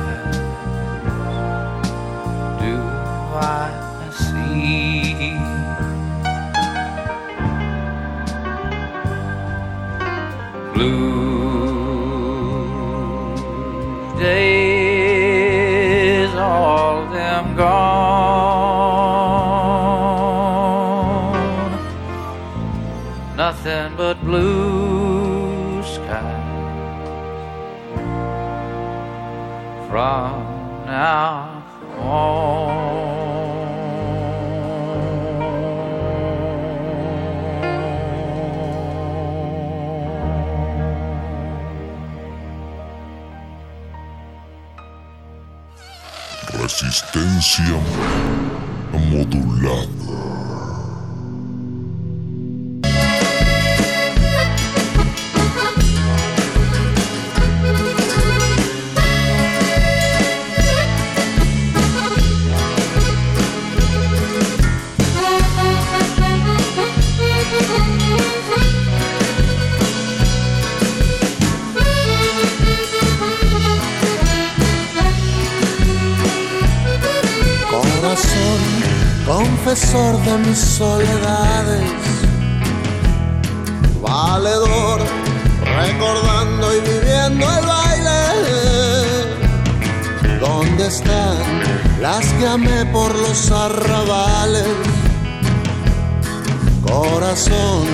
Nothing 23.40 23.96
but 23.96 24.22
blue 24.22 25.82
skies 25.82 26.20
from 29.88 30.44
now 30.86 31.64
on. 31.98 32.90
Resistencia 46.60 47.80
modulada. 48.92 49.99
Confesor 79.70 80.18
de 80.24 80.38
mis 80.40 80.58
soledades, 80.58 81.84
valedor, 84.02 85.00
recordando 85.64 86.76
y 86.76 86.80
viviendo 86.80 87.46
el 87.46 87.66
baile. 87.68 88.20
¿Dónde 90.40 90.88
están 90.88 91.38
las 92.02 92.26
que 92.26 92.48
amé 92.48 92.84
por 92.88 93.14
los 93.14 93.52
arrabales? 93.52 94.66
Corazón, 96.82 97.86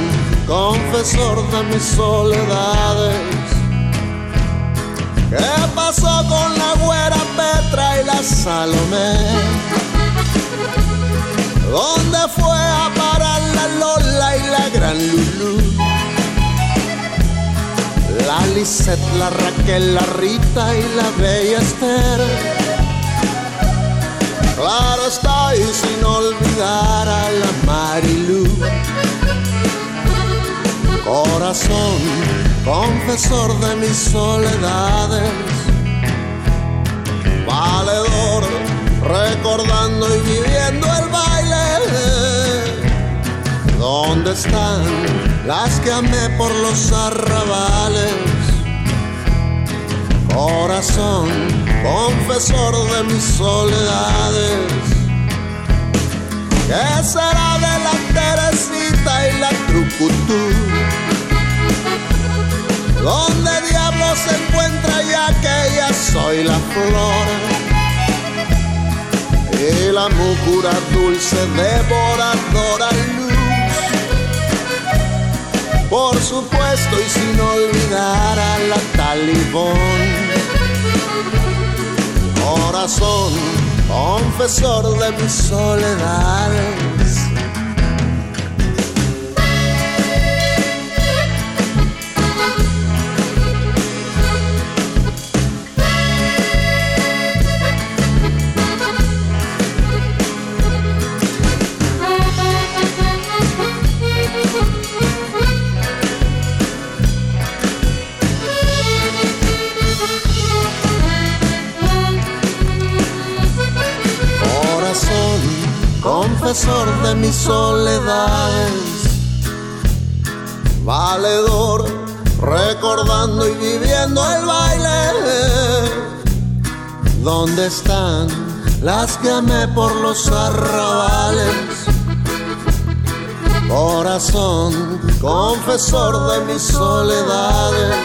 confesor 0.48 1.52
de 1.52 1.64
mis 1.74 1.84
soledades. 1.84 3.20
¿Qué 5.30 5.68
pasó 5.76 6.24
con 6.30 6.58
la 6.58 6.74
güera 6.86 7.18
Petra 7.36 8.02
y 8.02 8.06
la 8.06 8.24
Salomé? 8.24 9.75
¿Dónde 11.70 12.18
fue 12.36 12.58
a 12.58 12.92
parar 12.96 13.42
la 13.42 13.68
Lola 13.80 14.38
y 14.38 14.44
la 14.48 14.70
gran 14.70 14.98
Lulú? 15.08 15.62
La 18.28 18.46
Lisette, 18.56 19.00
la 19.18 19.30
Raquel, 19.30 19.96
la 19.96 20.02
Rita 20.20 20.76
y 20.76 20.84
la 20.96 21.10
Bella 21.18 21.60
Esther. 21.60 22.22
Claro 24.56 25.08
está, 25.08 25.56
y 25.56 25.64
sin 25.74 26.04
olvidar 26.04 27.08
a 27.08 27.32
la 27.32 27.52
Marilú. 27.66 28.48
Corazón, 31.04 32.00
confesor 32.64 33.60
de 33.60 33.76
mis 33.76 33.98
soledades, 33.98 35.30
valedor, 37.46 38.44
recordando 39.04 40.16
y 40.16 40.20
viviendo 40.22 40.88
el 40.88 41.10
baile. 41.10 41.35
¿Dónde 44.04 44.34
están 44.34 44.84
las 45.48 45.80
que 45.80 45.90
amé 45.90 46.30
por 46.38 46.52
los 46.54 46.92
arrabales? 46.92 48.14
Corazón, 50.34 51.30
confesor 51.82 52.74
de 52.92 53.04
mis 53.06 53.24
soledades. 53.24 54.60
¿Qué 56.68 57.04
será 57.14 57.52
de 57.66 57.76
la 57.88 57.96
Teresita 58.18 59.14
y 59.30 59.40
la 59.40 59.52
Trucutú? 59.68 60.44
¿Dónde 63.02 63.52
diablos 63.70 64.20
se 64.26 64.36
encuentra 64.42 64.96
ya 65.04 65.28
que 65.40 65.76
ya 65.78 65.90
soy 65.94 66.44
la 66.44 66.60
flor? 66.74 67.28
Y 69.54 69.94
la 69.94 70.10
mucura 70.10 70.72
dulce 70.94 71.38
devoradora 71.56 72.92
luz. 72.92 73.15
Por 75.96 76.18
supuesto 76.18 76.98
y 77.00 77.10
sin 77.10 77.40
olvidar 77.40 78.38
a 78.38 78.60
la 78.68 78.76
talibón. 78.98 79.78
Corazón, 82.44 83.32
confesor 83.88 85.00
de 85.00 85.24
mis 85.24 85.32
soledades. 85.32 86.95
confesor 116.46 117.02
de 117.02 117.16
mis 117.16 117.36
soledades, 117.36 118.72
valedor, 120.84 121.86
recordando 122.40 123.48
y 123.48 123.54
viviendo 123.54 124.22
el 124.32 124.46
baile. 124.46 125.10
¿Dónde 127.24 127.66
están 127.66 128.28
las 128.84 129.18
que 129.18 129.32
amé 129.32 129.68
por 129.70 129.96
los 129.96 130.28
arrabales? 130.28 131.56
Corazón, 133.68 135.02
confesor 135.20 136.32
de 136.32 136.54
mis 136.54 136.62
soledades. 136.62 137.96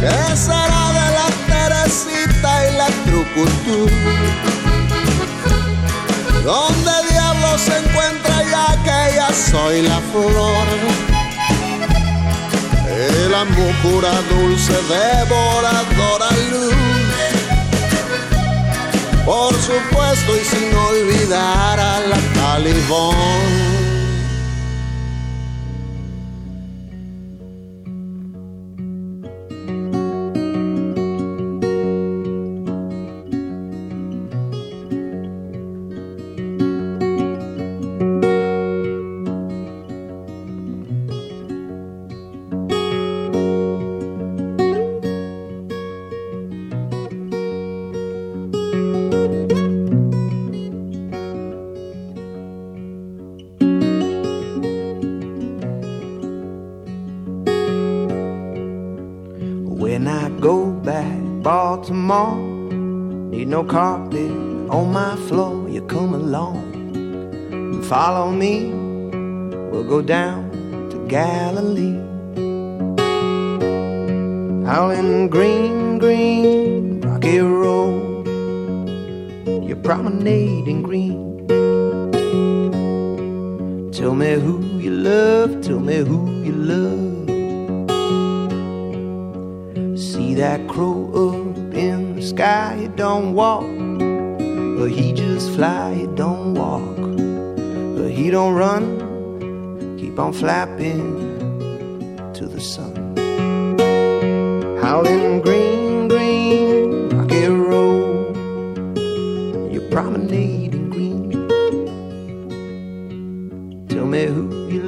¿Qué 0.00 0.36
será 0.36 0.88
de 0.98 1.08
la 1.18 1.28
Teresita 1.46 2.68
y 2.68 2.76
la 2.78 2.88
Trucutú? 3.04 4.61
¿Dónde 6.44 6.90
diablos 7.08 7.60
se 7.60 7.78
encuentra 7.78 8.42
ya 8.50 8.82
que 8.82 9.14
ya 9.14 9.32
soy 9.32 9.82
la 9.82 10.00
flor? 10.10 10.66
el 12.88 13.30
la 13.30 13.44
mucura 13.44 14.10
dulce 14.30 14.72
devoradora 14.72 16.30
luz. 16.50 16.74
Por 19.24 19.54
supuesto 19.54 20.36
y 20.36 20.44
sin 20.44 20.74
olvidar 20.74 21.78
a 21.78 22.00
la 22.00 22.18
talibón. 22.34 23.71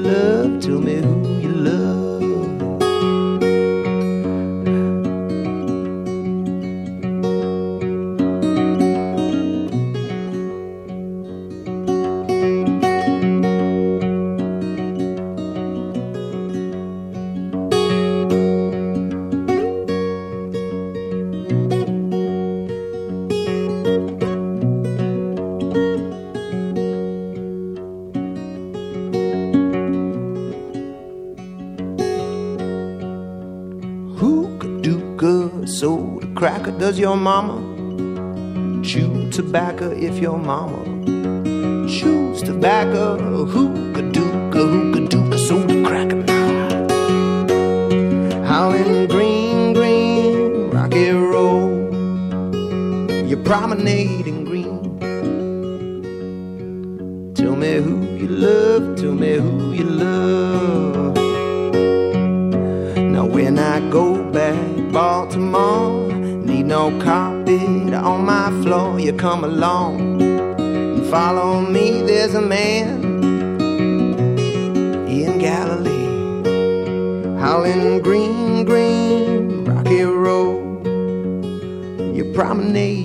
love. 0.04 0.60
Tell 0.60 0.80
me 0.80 0.96
who 0.96 1.40
you 1.40 1.48
love. 1.48 2.23
Does 36.78 36.98
your 36.98 37.16
mama 37.16 37.60
chew 38.82 39.30
tobacco 39.30 39.90
if 39.92 40.18
your 40.18 40.38
mama 40.38 40.84
chews 41.88 42.42
tobacco? 42.42 43.16
Hookah 43.46 44.02
dooka, 44.12 44.60
hookah 44.72 45.06
dooka, 45.08 45.38
soda 45.38 45.74
cracker. 45.86 46.24
Howling 48.44 49.06
green, 49.06 49.72
green, 49.72 50.70
rocky 50.70 51.10
road. 51.10 51.94
You 53.28 53.36
promenade 53.36 54.23
come 69.24 69.42
along 69.42 70.20
and 70.20 71.06
follow 71.06 71.62
me. 71.62 72.02
There's 72.02 72.34
a 72.34 72.42
man 72.42 73.02
in 75.08 75.38
Galilee, 75.38 76.42
howling 77.40 78.02
green, 78.02 78.66
green, 78.66 79.64
rocky 79.64 80.02
road. 80.02 80.86
You 82.14 82.32
promenade 82.34 83.03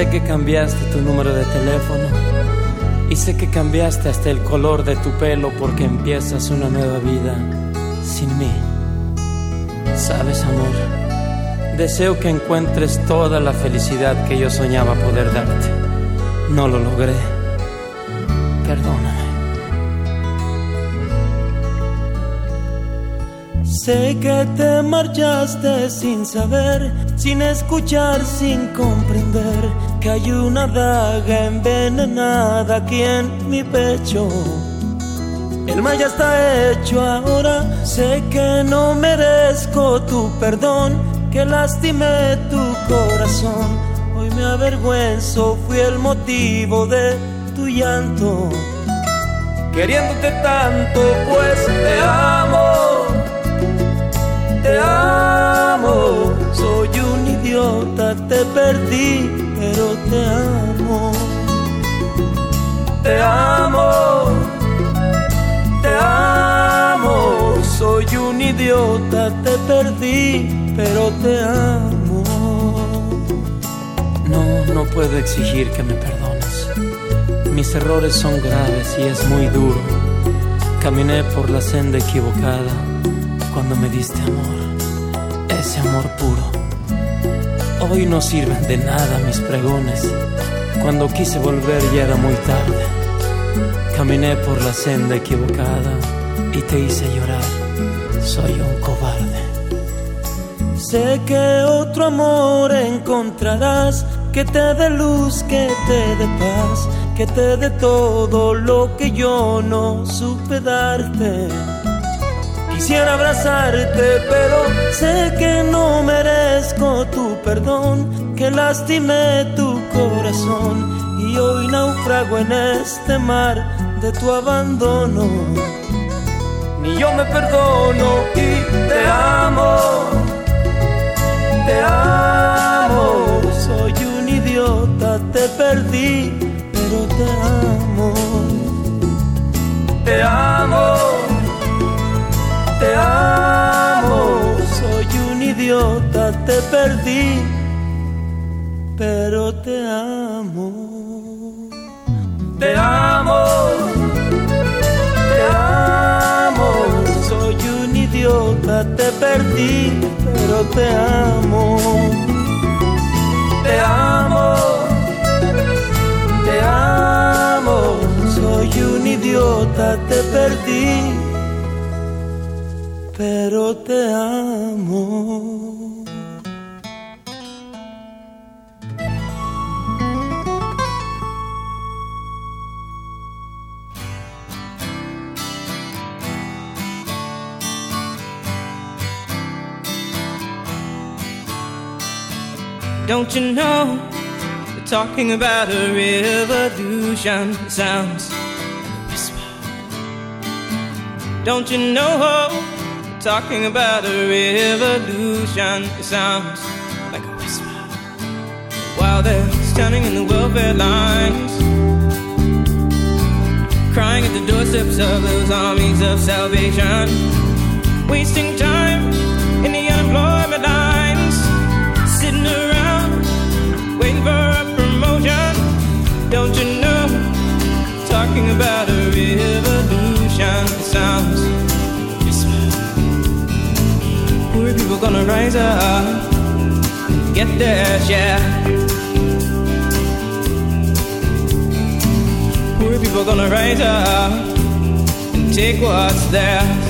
sé 0.00 0.08
que 0.08 0.22
cambiaste 0.22 0.82
tu 0.92 1.02
número 1.02 1.34
de 1.34 1.44
teléfono 1.44 2.08
y 3.10 3.16
sé 3.16 3.36
que 3.36 3.50
cambiaste 3.50 4.08
hasta 4.08 4.30
el 4.30 4.38
color 4.38 4.82
de 4.82 4.96
tu 4.96 5.10
pelo 5.18 5.52
porque 5.58 5.84
empiezas 5.84 6.48
una 6.48 6.70
nueva 6.70 6.98
vida 7.00 7.36
sin 8.02 8.38
mí. 8.38 8.50
Sabes 9.98 10.42
amor, 10.42 11.76
deseo 11.76 12.18
que 12.18 12.30
encuentres 12.30 12.98
toda 13.06 13.40
la 13.40 13.52
felicidad 13.52 14.26
que 14.26 14.38
yo 14.38 14.48
soñaba 14.48 14.94
poder 14.94 15.34
darte. 15.34 15.68
No 16.48 16.66
lo 16.66 16.78
logré. 16.78 17.12
Perdóname. 18.66 19.29
Sé 23.84 24.14
que 24.20 24.46
te 24.58 24.82
marchaste 24.82 25.88
sin 25.88 26.26
saber, 26.26 26.92
sin 27.16 27.40
escuchar, 27.40 28.22
sin 28.26 28.66
comprender 28.74 29.70
que 30.02 30.10
hay 30.10 30.30
una 30.30 30.66
daga 30.66 31.46
envenenada 31.46 32.76
aquí 32.76 33.00
en 33.00 33.48
mi 33.48 33.64
pecho. 33.64 34.28
El 35.66 35.80
mal 35.80 35.96
ya 35.96 36.08
está 36.08 36.72
hecho 36.72 37.00
ahora, 37.00 37.86
sé 37.86 38.22
que 38.30 38.62
no 38.66 38.94
merezco 38.94 40.02
tu 40.02 40.30
perdón, 40.38 41.00
que 41.32 41.46
lastimé 41.46 42.36
tu 42.50 42.62
corazón. 42.86 43.78
Hoy 44.14 44.28
me 44.32 44.44
avergüenzo, 44.44 45.56
fui 45.66 45.78
el 45.78 45.98
motivo 45.98 46.86
de 46.86 47.16
tu 47.56 47.66
llanto. 47.66 48.50
Queriéndote 49.72 50.30
tanto, 50.42 51.00
pues 51.30 51.64
te 51.64 52.00
amo 52.02 52.69
te 54.62 54.78
amo. 54.78 56.32
Soy 56.52 56.88
un 57.00 57.26
idiota, 57.26 58.14
te 58.28 58.44
perdí, 58.54 59.30
pero 59.58 59.86
te 60.10 60.24
amo. 60.26 61.12
Te 63.02 63.20
amo, 63.20 63.90
te 65.82 65.88
amo. 65.98 67.54
Soy 67.78 68.06
un 68.16 68.40
idiota, 68.40 69.30
te 69.42 69.56
perdí, 69.66 70.72
pero 70.76 71.10
te 71.22 71.42
amo. 71.42 72.24
No, 74.28 74.74
no 74.74 74.84
puedo 74.84 75.16
exigir 75.18 75.70
que 75.70 75.82
me 75.82 75.94
perdones. 75.94 76.68
Mis 77.52 77.74
errores 77.74 78.14
son 78.14 78.40
graves 78.40 78.96
y 78.98 79.02
es 79.02 79.26
muy 79.28 79.46
duro. 79.46 79.80
Caminé 80.82 81.24
por 81.24 81.50
la 81.50 81.60
senda 81.60 81.98
equivocada 81.98 82.89
cuando 83.60 83.76
me 83.76 83.90
diste 83.90 84.18
amor, 84.22 85.50
ese 85.50 85.80
amor 85.80 86.04
puro. 86.16 87.90
Hoy 87.90 88.06
no 88.06 88.22
sirven 88.22 88.66
de 88.66 88.78
nada 88.78 89.18
mis 89.26 89.38
pregones. 89.40 90.02
Cuando 90.80 91.06
quise 91.08 91.38
volver 91.38 91.82
ya 91.94 92.04
era 92.04 92.16
muy 92.16 92.32
tarde. 92.36 92.82
Caminé 93.94 94.34
por 94.36 94.58
la 94.64 94.72
senda 94.72 95.16
equivocada 95.16 95.92
y 96.54 96.62
te 96.62 96.78
hice 96.78 97.04
llorar. 97.14 97.44
Soy 98.22 98.52
un 98.52 98.80
cobarde. 98.80 99.42
Sé 100.78 101.20
que 101.26 101.62
otro 101.64 102.06
amor 102.06 102.74
encontrarás 102.74 104.06
que 104.32 104.46
te 104.46 104.72
dé 104.72 104.88
luz, 104.88 105.42
que 105.42 105.68
te 105.86 106.16
dé 106.16 106.28
paz, 106.38 106.88
que 107.14 107.26
te 107.26 107.58
dé 107.58 107.68
todo 107.72 108.54
lo 108.54 108.96
que 108.96 109.10
yo 109.10 109.60
no 109.62 110.06
supe 110.06 110.60
darte. 110.60 111.48
Quisiera 112.80 113.12
abrazarte, 113.12 114.22
pero 114.30 114.58
sé 114.90 115.34
que 115.38 115.62
no 115.70 116.02
merezco 116.02 117.04
tu 117.08 117.36
perdón, 117.44 118.34
que 118.34 118.50
lastimé 118.50 119.44
tu 119.54 119.78
corazón. 119.92 121.18
Y 121.20 121.36
hoy 121.36 121.66
naufrago 121.66 122.38
en 122.38 122.50
este 122.50 123.18
mar 123.18 123.56
de 124.00 124.10
tu 124.12 124.32
abandono. 124.32 125.26
Ni 126.80 126.96
yo 126.96 127.12
me 127.12 127.24
perdono 127.26 128.24
y 128.34 128.48
te 128.88 129.06
amo, 129.06 129.76
te 131.66 131.80
amo. 131.82 133.42
Soy 133.66 133.92
un 134.06 134.26
idiota, 134.26 135.18
te 135.34 135.46
perdí, 135.50 136.32
pero 136.72 136.98
te 137.18 137.26
amo, 137.44 138.14
te 140.02 140.22
amo 140.22 141.09
te 142.80 142.94
amo. 142.96 144.56
Soy 144.80 145.08
un 145.30 145.42
idiota, 145.42 146.32
te 146.46 146.56
perdí, 146.72 147.42
pero 148.96 149.54
te 149.54 149.76
amo. 149.86 150.66
Te 152.58 152.74
amo, 152.76 153.44
te 155.30 155.40
amo. 155.56 156.70
Soy 157.28 157.56
un 157.82 157.96
idiota, 157.96 158.84
te 158.96 159.08
perdí, 159.24 160.00
pero 160.24 160.58
te 160.76 160.86
amo. 160.88 161.78
Te 163.64 163.74
amo, 163.80 164.56
te 166.46 166.56
amo. 166.60 167.78
Soy 168.34 168.82
un 168.82 169.06
idiota, 169.06 169.96
te 170.08 170.18
perdí 170.34 171.29
pero 173.20 173.76
te 173.76 174.14
amo. 174.14 176.04
Don't 193.06 193.34
you 193.34 193.52
know 193.52 193.98
we're 194.74 194.86
talking 194.86 195.32
about 195.32 195.68
a 195.68 195.92
revolution 195.92 197.52
sounds 197.68 198.30
like 198.30 198.40
a 198.40 199.08
whisper? 199.10 199.40
Don't 201.44 201.70
you 201.70 201.92
know? 201.92 202.79
Talking 203.20 203.66
about 203.66 204.06
a 204.06 204.28
revolution. 204.30 205.84
It 206.00 206.04
sounds 206.04 206.64
like 207.12 207.22
a 207.22 207.36
whisper. 207.36 207.68
While 208.96 209.22
they're 209.22 209.46
standing 209.62 210.04
in 210.04 210.14
the 210.14 210.24
welfare 210.24 210.72
lines, 210.72 211.52
crying 213.92 214.24
at 214.24 214.32
the 214.32 214.46
doorsteps 214.50 214.98
of 214.98 215.22
those 215.22 215.50
armies 215.50 216.00
of 216.00 216.18
salvation, 216.18 218.08
wasting 218.08 218.56
time 218.56 219.12
in 219.66 219.72
the 219.72 219.86
unemployment 219.90 220.62
lines, 220.62 221.34
sitting 222.18 222.46
around 222.46 223.20
waiting 223.98 224.22
for 224.22 224.30
a 224.30 224.64
promotion. 224.78 225.52
Don't 226.30 226.56
you 226.56 226.80
know? 226.80 227.04
Talking 228.08 228.48
about 228.56 228.88
a 228.88 229.10
revolution. 229.10 230.64
It 230.64 230.84
sounds 230.84 231.69
Poor 234.70 234.78
people 234.78 234.98
gonna 234.98 235.24
rise 235.24 235.56
up, 235.56 236.32
get 237.34 237.48
their 237.58 237.98
share. 238.06 238.38
Poor 242.78 242.96
people 243.00 243.24
gonna 243.24 243.48
rise 243.50 243.80
up 243.80 244.30
and 245.34 245.52
take 245.52 245.80
what's 245.82 246.24
theirs. 246.26 246.89